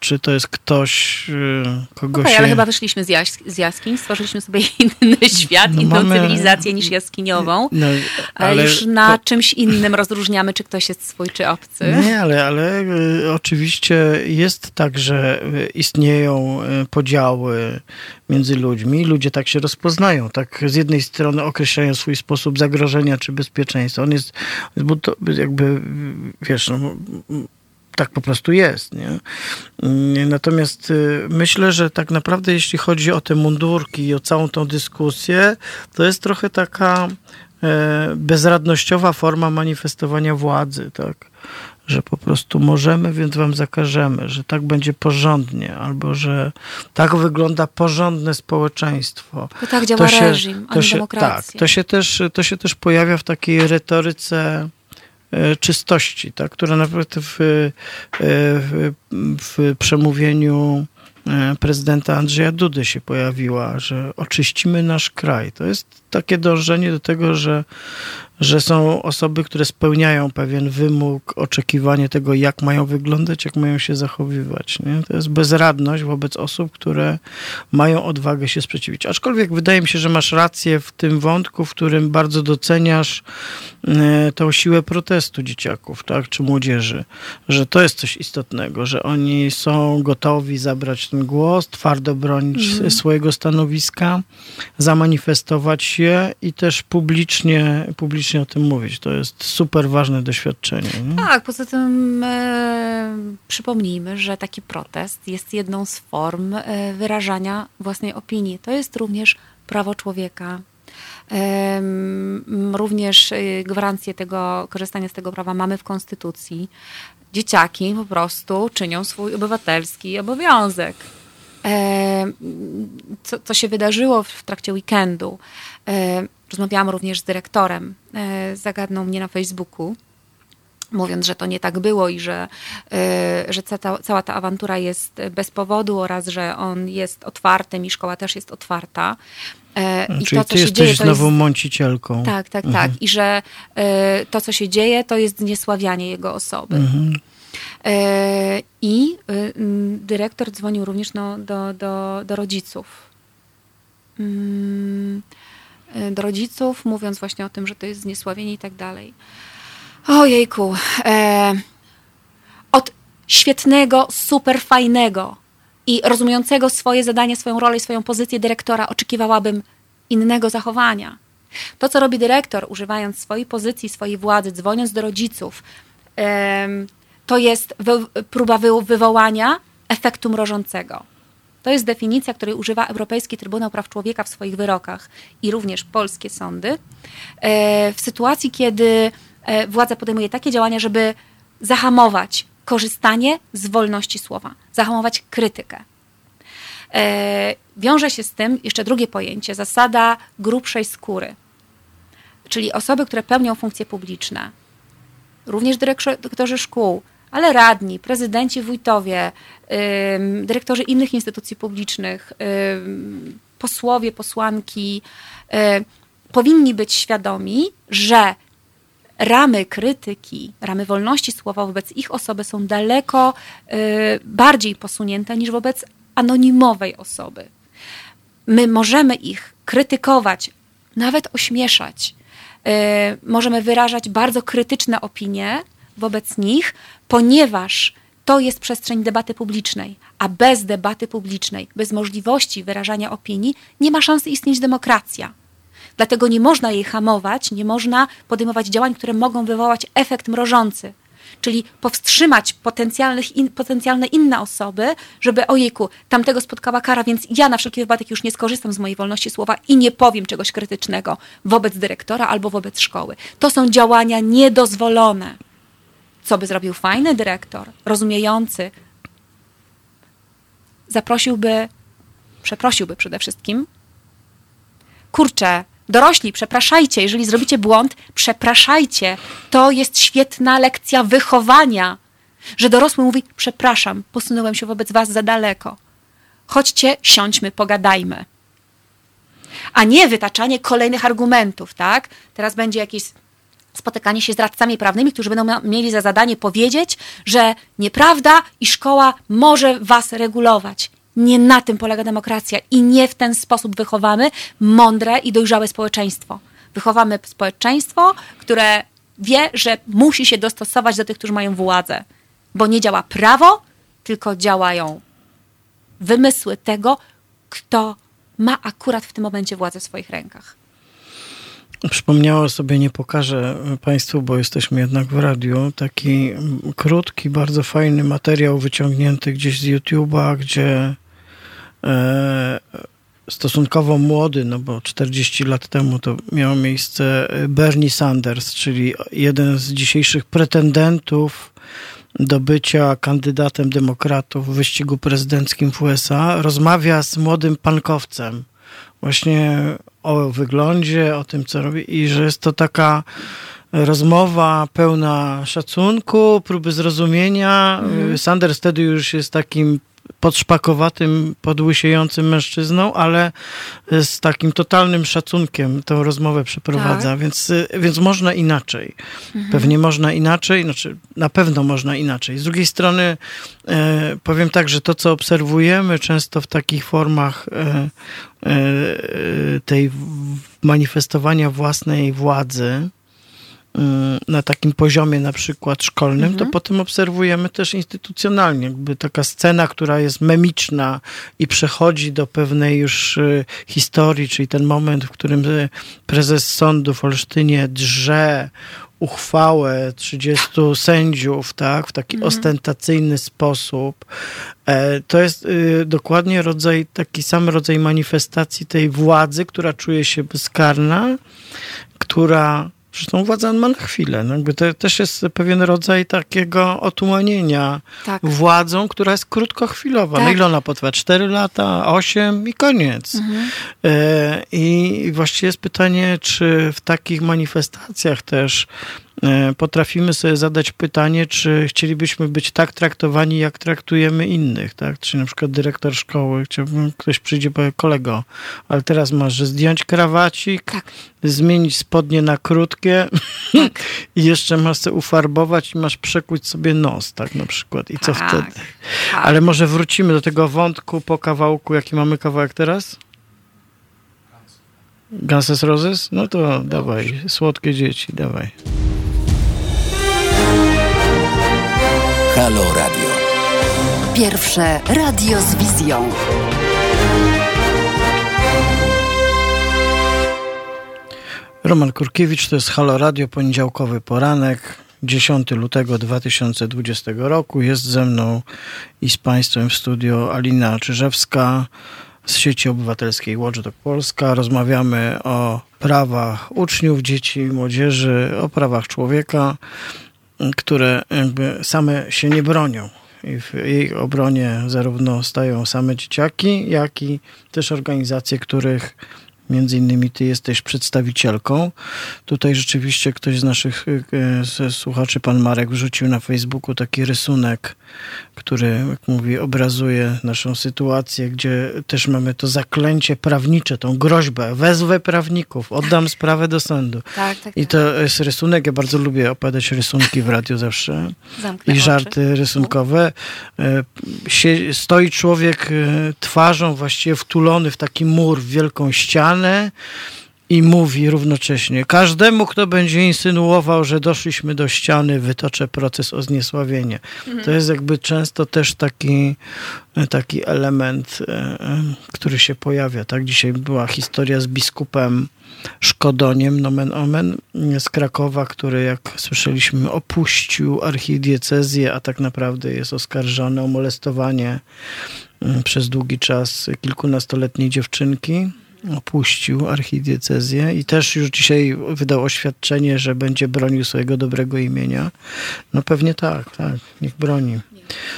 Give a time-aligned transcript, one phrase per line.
[0.00, 1.26] czy to jest ktoś,
[1.64, 3.08] e, kogo okay, ale chyba wyszliśmy z,
[3.46, 4.60] z jaskiń, stworzyliśmy sobie
[5.00, 6.20] inny świat, no inną mamy...
[6.20, 7.68] cywilizację niż jaskiniową.
[7.72, 7.86] No,
[8.34, 9.24] ale już na to...
[9.24, 11.94] czymś innym rozróżniamy, czy ktoś jest swój, czy obcy.
[12.04, 12.84] Nie, ale, ale
[13.34, 13.96] oczywiście
[14.26, 15.42] jest tak, że
[15.74, 17.80] istnieją podziały
[18.32, 19.04] między ludźmi.
[19.04, 20.30] Ludzie tak się rozpoznają.
[20.30, 24.02] Tak z jednej strony określają swój sposób zagrożenia czy bezpieczeństwa.
[24.02, 24.32] On jest,
[24.76, 25.80] bo to jakby,
[26.42, 26.96] wiesz, no,
[28.02, 28.94] tak po prostu jest.
[28.94, 29.18] Nie?
[30.26, 34.64] Natomiast y, myślę, że tak naprawdę jeśli chodzi o te mundurki i o całą tą
[34.66, 35.56] dyskusję,
[35.94, 37.08] to jest trochę taka
[37.62, 41.30] e, bezradnościowa forma manifestowania władzy, tak?
[41.86, 46.52] że po prostu możemy, więc wam zakażemy, że tak będzie porządnie, albo że
[46.94, 49.48] tak wygląda porządne społeczeństwo.
[49.60, 51.52] To tak działa się, reżim, a to nie się, demokracja.
[51.52, 54.68] Tak, to się, też, to się też pojawia w takiej retoryce
[55.60, 57.72] czystości, tak, która naprawdę w, e,
[58.20, 58.92] w,
[59.40, 60.86] w przemówieniu
[61.26, 65.52] e, prezydenta Andrzeja Dudy się pojawiła, że oczyścimy nasz kraj.
[65.52, 67.64] To jest takie dążenie do tego, że
[68.42, 73.96] że są osoby, które spełniają pewien wymóg, oczekiwanie tego, jak mają wyglądać, jak mają się
[73.96, 74.78] zachowywać.
[74.78, 75.02] Nie?
[75.02, 77.18] To jest bezradność wobec osób, które
[77.72, 79.06] mają odwagę się sprzeciwić.
[79.06, 83.22] Aczkolwiek wydaje mi się, że masz rację w tym wątku, w którym bardzo doceniasz
[83.88, 87.04] e, tą siłę protestu dzieciaków, tak, czy młodzieży,
[87.48, 92.90] że to jest coś istotnego, że oni są gotowi zabrać ten głos, twardo bronić mhm.
[92.90, 94.22] swojego stanowiska,
[94.78, 98.98] zamanifestować się i też publicznie, publicznie o tym mówić.
[98.98, 100.90] To jest super ważne doświadczenie.
[101.08, 101.16] Nie?
[101.16, 103.16] Tak, poza tym e,
[103.48, 108.58] przypomnijmy, że taki protest jest jedną z form e, wyrażania własnej opinii.
[108.58, 109.36] To jest również
[109.66, 110.60] prawo człowieka.
[112.72, 116.70] Również e, gwarancję tego, korzystania z tego prawa mamy w Konstytucji.
[117.32, 120.96] Dzieciaki po prostu czynią swój obywatelski obowiązek.
[121.64, 122.32] E,
[123.22, 125.38] co, co się wydarzyło w trakcie weekendu?
[125.88, 127.94] E, Rozmawiałam również z dyrektorem,
[128.54, 129.94] zagadnął mnie na Facebooku,
[130.92, 132.48] mówiąc, że to nie tak było i że,
[132.92, 137.90] e, że cała, cała ta awantura jest bez powodu oraz, że on jest otwartym i
[137.90, 139.16] szkoła też jest otwarta.
[139.76, 141.38] E, I Czyli to, co ty się dzieje, to nową jest...
[141.38, 142.22] mącicielką.
[142.22, 142.90] Tak, tak, mhm.
[142.90, 143.02] tak.
[143.02, 143.42] I że
[144.30, 146.76] to, co się dzieje, to jest zniesławianie jego osoby.
[146.76, 147.18] Mhm.
[148.82, 149.16] I
[149.96, 152.86] dyrektor dzwonił również no, do, do, do rodziców.
[155.96, 159.14] Y, do rodziców, mówiąc właśnie o tym, że to jest zniesławienie i tak dalej.
[160.08, 160.74] Ojejku.
[161.04, 161.54] E,
[162.72, 162.90] od
[163.26, 165.36] świetnego, super fajnego
[165.86, 169.62] i rozumiejącego swoje zadanie, swoją rolę i swoją pozycję dyrektora oczekiwałabym
[170.10, 171.18] innego zachowania.
[171.78, 175.62] To, co robi dyrektor, używając swojej pozycji, swojej władzy, dzwoniąc do rodziców,
[176.18, 176.68] e,
[177.26, 177.74] to jest
[178.30, 181.11] próba wy, wywołania efektu mrożącego.
[181.62, 185.08] To jest definicja, której używa Europejski Trybunał Praw Człowieka w swoich wyrokach
[185.42, 186.78] i również polskie sądy.
[187.40, 189.12] E, w sytuacji, kiedy
[189.42, 191.14] e, władza podejmuje takie działania, żeby
[191.60, 195.84] zahamować korzystanie z wolności słowa, zahamować krytykę.
[196.94, 201.34] E, wiąże się z tym jeszcze drugie pojęcie, zasada grubszej skóry,
[202.48, 204.50] czyli osoby, które pełnią funkcje publiczne,
[205.46, 207.02] również dyrektorzy szkół,
[207.32, 209.32] ale radni, prezydenci, wójtowie,
[210.42, 212.32] dyrektorzy innych instytucji publicznych,
[213.58, 215.02] posłowie, posłanki
[216.32, 218.34] powinni być świadomi, że
[219.18, 223.34] ramy krytyki, ramy wolności słowa wobec ich osoby są daleko
[223.72, 225.84] y, bardziej posunięte niż wobec
[226.14, 227.48] anonimowej osoby.
[228.46, 230.50] My możemy ich krytykować,
[230.96, 232.14] nawet ośmieszać.
[232.14, 232.70] Y,
[233.22, 235.62] możemy wyrażać bardzo krytyczne opinie,
[236.02, 236.74] wobec nich,
[237.08, 243.90] ponieważ to jest przestrzeń debaty publicznej, a bez debaty publicznej, bez możliwości wyrażania opinii, nie
[243.90, 245.34] ma szansy istnieć demokracja.
[245.96, 250.92] Dlatego nie można jej hamować, nie można podejmować działań, które mogą wywołać efekt mrożący,
[251.40, 254.86] czyli powstrzymać potencjalnych in, potencjalne inne osoby,
[255.20, 258.96] żeby ojejku, tamtego spotkała kara, więc ja na wszelki wypadek już nie skorzystam z mojej
[258.96, 263.16] wolności słowa i nie powiem czegoś krytycznego wobec dyrektora albo wobec szkoły.
[263.38, 265.51] To są działania niedozwolone.
[266.22, 268.70] Co by zrobił fajny dyrektor, rozumiejący?
[270.88, 271.68] Zaprosiłby,
[272.42, 273.66] przeprosiłby przede wszystkim.
[275.12, 279.16] Kurczę, dorośli, przepraszajcie, jeżeli zrobicie błąd, przepraszajcie.
[279.50, 281.98] To jest świetna lekcja wychowania,
[282.56, 285.76] że dorosły mówi: Przepraszam, posunąłem się wobec was za daleko.
[286.46, 288.24] Chodźcie, siądźmy, pogadajmy.
[289.72, 292.08] A nie wytaczanie kolejnych argumentów, tak?
[292.34, 293.02] Teraz będzie jakieś
[293.74, 299.14] spotykanie się z radcami prawnymi, którzy będą mieli za zadanie powiedzieć, że nieprawda i szkoła
[299.28, 300.90] może was regulować.
[301.16, 304.30] Nie na tym polega demokracja i nie w ten sposób wychowamy
[304.60, 306.38] mądre i dojrzałe społeczeństwo.
[306.74, 308.82] Wychowamy społeczeństwo, które
[309.18, 312.04] wie, że musi się dostosować do tych, którzy mają władzę,
[312.54, 313.62] bo nie działa prawo,
[314.04, 315.00] tylko działają
[316.00, 316.98] wymysły tego,
[317.50, 317.96] kto
[318.38, 320.61] ma akurat w tym momencie władzę w swoich rękach.
[321.90, 326.30] Przypomniała sobie, nie pokażę Państwu, bo jesteśmy jednak w radiu, taki
[326.76, 330.94] krótki, bardzo fajny materiał wyciągnięty gdzieś z YouTube'a, gdzie
[331.84, 332.60] e,
[333.30, 339.72] stosunkowo młody, no bo 40 lat temu to miało miejsce Bernie Sanders, czyli jeden z
[339.72, 341.52] dzisiejszych pretendentów
[342.20, 348.44] do bycia kandydatem demokratów w wyścigu prezydenckim w USA, rozmawia z młodym pankowcem
[349.02, 349.58] właśnie
[350.02, 353.02] o wyglądzie, o tym, co robi i że jest to taka
[353.72, 357.80] rozmowa pełna szacunku, próby zrozumienia.
[357.82, 358.18] Mhm.
[358.18, 359.80] Sanders wtedy już jest takim
[360.20, 363.32] podszpakowatym, podłysiejącym mężczyzną, ale
[363.90, 367.18] z takim totalnym szacunkiem tą rozmowę przeprowadza, tak.
[367.18, 368.94] więc, więc można inaczej.
[369.26, 369.52] Mhm.
[369.52, 372.38] Pewnie można inaczej, znaczy na pewno można inaczej.
[372.38, 373.16] Z drugiej strony
[373.68, 377.88] e, powiem tak, że to, co obserwujemy często w takich formach e,
[378.46, 378.54] e,
[379.64, 379.90] tej
[380.62, 382.88] manifestowania własnej władzy,
[384.28, 386.38] na takim poziomie na przykład szkolnym, mhm.
[386.38, 391.00] to potem obserwujemy też instytucjonalnie, jakby taka scena, która jest memiczna
[391.38, 395.68] i przechodzi do pewnej już y, historii, czyli ten moment, w którym y,
[396.06, 398.50] prezes sądu w Olsztynie drze
[398.98, 402.28] uchwałę 30 sędziów, tak, w taki mhm.
[402.28, 404.04] ostentacyjny sposób.
[404.66, 410.24] E, to jest y, dokładnie rodzaj, taki sam rodzaj manifestacji tej władzy, która czuje się
[410.24, 411.16] bezkarna,
[411.98, 414.24] która Zresztą władza ma na chwilę.
[414.24, 418.22] No jakby to też jest pewien rodzaj takiego otumanienia tak.
[418.26, 420.16] władzą, która jest krótkochwilowa.
[420.16, 420.26] Tak.
[420.26, 420.92] No ile ona potrwa?
[420.92, 423.14] Cztery lata, osiem i koniec.
[423.14, 423.50] Mhm.
[423.84, 428.66] E, I właściwie jest pytanie, czy w takich manifestacjach też
[429.56, 434.98] potrafimy sobie zadać pytanie, czy chcielibyśmy być tak traktowani, jak traktujemy innych, tak?
[434.98, 438.24] Czy na przykład dyrektor szkoły, chciałbym, ktoś przyjdzie i powie, kolego,
[438.68, 440.84] ale teraz masz że zdjąć krawacik, tak.
[441.22, 443.08] zmienić spodnie na krótkie
[443.52, 443.84] tak.
[444.16, 447.90] i jeszcze masz sobie ufarbować i masz przekuć sobie nos, tak na przykład.
[447.90, 448.28] I co tak.
[448.28, 448.52] wtedy?
[448.52, 449.24] Tak.
[449.24, 452.96] Ale może wrócimy do tego wątku po kawałku, jaki mamy kawałek teraz?
[455.12, 456.08] Guns Roses?
[456.12, 458.81] No to dawaj, słodkie dzieci, dawaj.
[462.34, 463.08] Halo Radio.
[464.14, 466.08] Pierwsze radio z wizją.
[471.64, 477.62] Roman Kurkiewicz, to jest Halo Radio, poniedziałkowy poranek, 10 lutego 2020 roku.
[477.62, 478.42] Jest ze mną
[479.02, 481.66] i z Państwem w studio Alina Czyżewska
[482.26, 484.34] z sieci obywatelskiej Watchdog Polska.
[484.34, 489.56] Rozmawiamy o prawach uczniów, dzieci i młodzieży, o prawach człowieka
[490.56, 492.88] które jakby same się nie bronią.
[493.24, 498.96] I w jej obronie zarówno stają same dzieciaki, jak i też organizacje, których
[499.52, 501.70] Między innymi ty jesteś przedstawicielką.
[502.26, 503.86] Tutaj rzeczywiście ktoś z naszych
[504.60, 507.76] e, słuchaczy, pan Marek, wrzucił na Facebooku taki rysunek,
[508.34, 514.54] który, jak mówi, obrazuje naszą sytuację, gdzie też mamy to zaklęcie prawnicze, tą groźbę.
[514.54, 517.02] Wezwę prawników, oddam sprawę do sądu.
[517.16, 518.02] Tak, tak, I to tak.
[518.02, 521.12] jest rysunek, ja bardzo lubię opowiadać rysunki w radiu zawsze.
[521.42, 522.34] Zamknę I żarty oczy.
[522.34, 523.12] rysunkowe.
[523.58, 529.70] E, stoi człowiek e, twarzą właściwie wtulony w taki mur, w wielką ścianę,
[530.52, 536.98] i mówi równocześnie: Każdemu, kto będzie insynuował, że doszliśmy do ściany, wytoczę proces o zniesławienie.
[537.26, 537.44] Mhm.
[537.44, 539.36] To jest jakby często też taki,
[540.10, 541.58] taki element, e,
[542.12, 543.04] który się pojawia.
[543.04, 543.24] Tak?
[543.24, 545.28] Dzisiaj była historia z biskupem
[545.80, 547.36] Szkodoniem, nomen omen,
[547.78, 554.60] z Krakowa, który, jak słyszeliśmy, opuścił archidiecezję, a tak naprawdę jest oskarżony o molestowanie
[555.64, 558.50] przez długi czas kilkunastoletniej dziewczynki
[558.96, 565.10] opuścił archidiecezję i też już dzisiaj wydał oświadczenie, że będzie bronił swojego dobrego imienia.
[565.74, 567.60] No pewnie tak, tak, niech broni.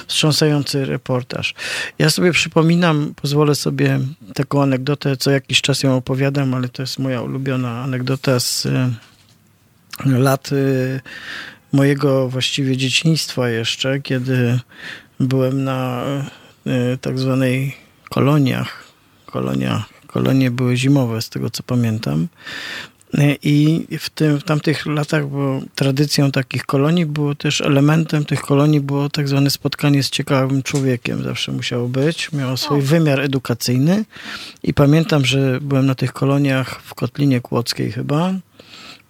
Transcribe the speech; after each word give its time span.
Wstrząsający 0.07 0.85
reportaż. 0.85 1.55
Ja 1.99 2.11
sobie 2.11 2.32
przypominam, 2.32 3.15
pozwolę 3.23 3.55
sobie 3.55 4.01
taką 4.35 4.62
anegdotę, 4.62 5.16
co 5.16 5.31
jakiś 5.31 5.61
czas 5.61 5.82
ją 5.82 5.97
opowiadam, 5.97 6.55
ale 6.55 6.69
to 6.69 6.82
jest 6.82 6.99
moja 6.99 7.23
ulubiona 7.23 7.82
anegdota 7.82 8.41
z 8.41 8.66
y, 8.66 8.70
lat 10.07 10.53
y, 10.53 11.01
mojego 11.73 12.28
właściwie 12.28 12.77
dzieciństwa 12.77 13.49
jeszcze, 13.49 14.01
kiedy 14.01 14.59
byłem 15.20 15.65
na 15.65 16.05
y, 16.66 16.99
tak 17.01 17.19
zwanej 17.19 17.77
koloniach, 18.11 18.85
kolonia 19.27 19.85
kolonie 20.15 20.51
były 20.51 20.77
zimowe, 20.77 21.23
z 21.23 21.28
tego 21.28 21.51
co 21.51 21.62
pamiętam. 21.62 22.28
I 23.43 23.86
w, 23.99 24.11
tym, 24.11 24.41
w 24.41 24.45
tamtych 24.45 24.86
latach 24.86 25.27
było 25.27 25.61
tradycją 25.74 26.31
takich 26.31 26.65
kolonii, 26.66 27.07
było 27.07 27.35
też 27.35 27.61
elementem 27.61 28.24
tych 28.24 28.41
kolonii 28.41 28.81
było 28.81 29.09
tak 29.09 29.28
zwane 29.28 29.51
spotkanie 29.51 30.03
z 30.03 30.11
ciekawym 30.11 30.62
człowiekiem. 30.62 31.23
Zawsze 31.23 31.53
musiało 31.53 31.89
być. 31.89 32.32
Miało 32.32 32.57
swój 32.57 32.81
wymiar 32.82 33.20
edukacyjny. 33.20 34.05
I 34.62 34.74
pamiętam, 34.74 35.24
że 35.24 35.59
byłem 35.61 35.86
na 35.86 35.95
tych 35.95 36.12
koloniach 36.12 36.81
w 36.82 36.95
Kotlinie 36.95 37.41
Kłodzkiej 37.41 37.93
chyba. 37.93 38.35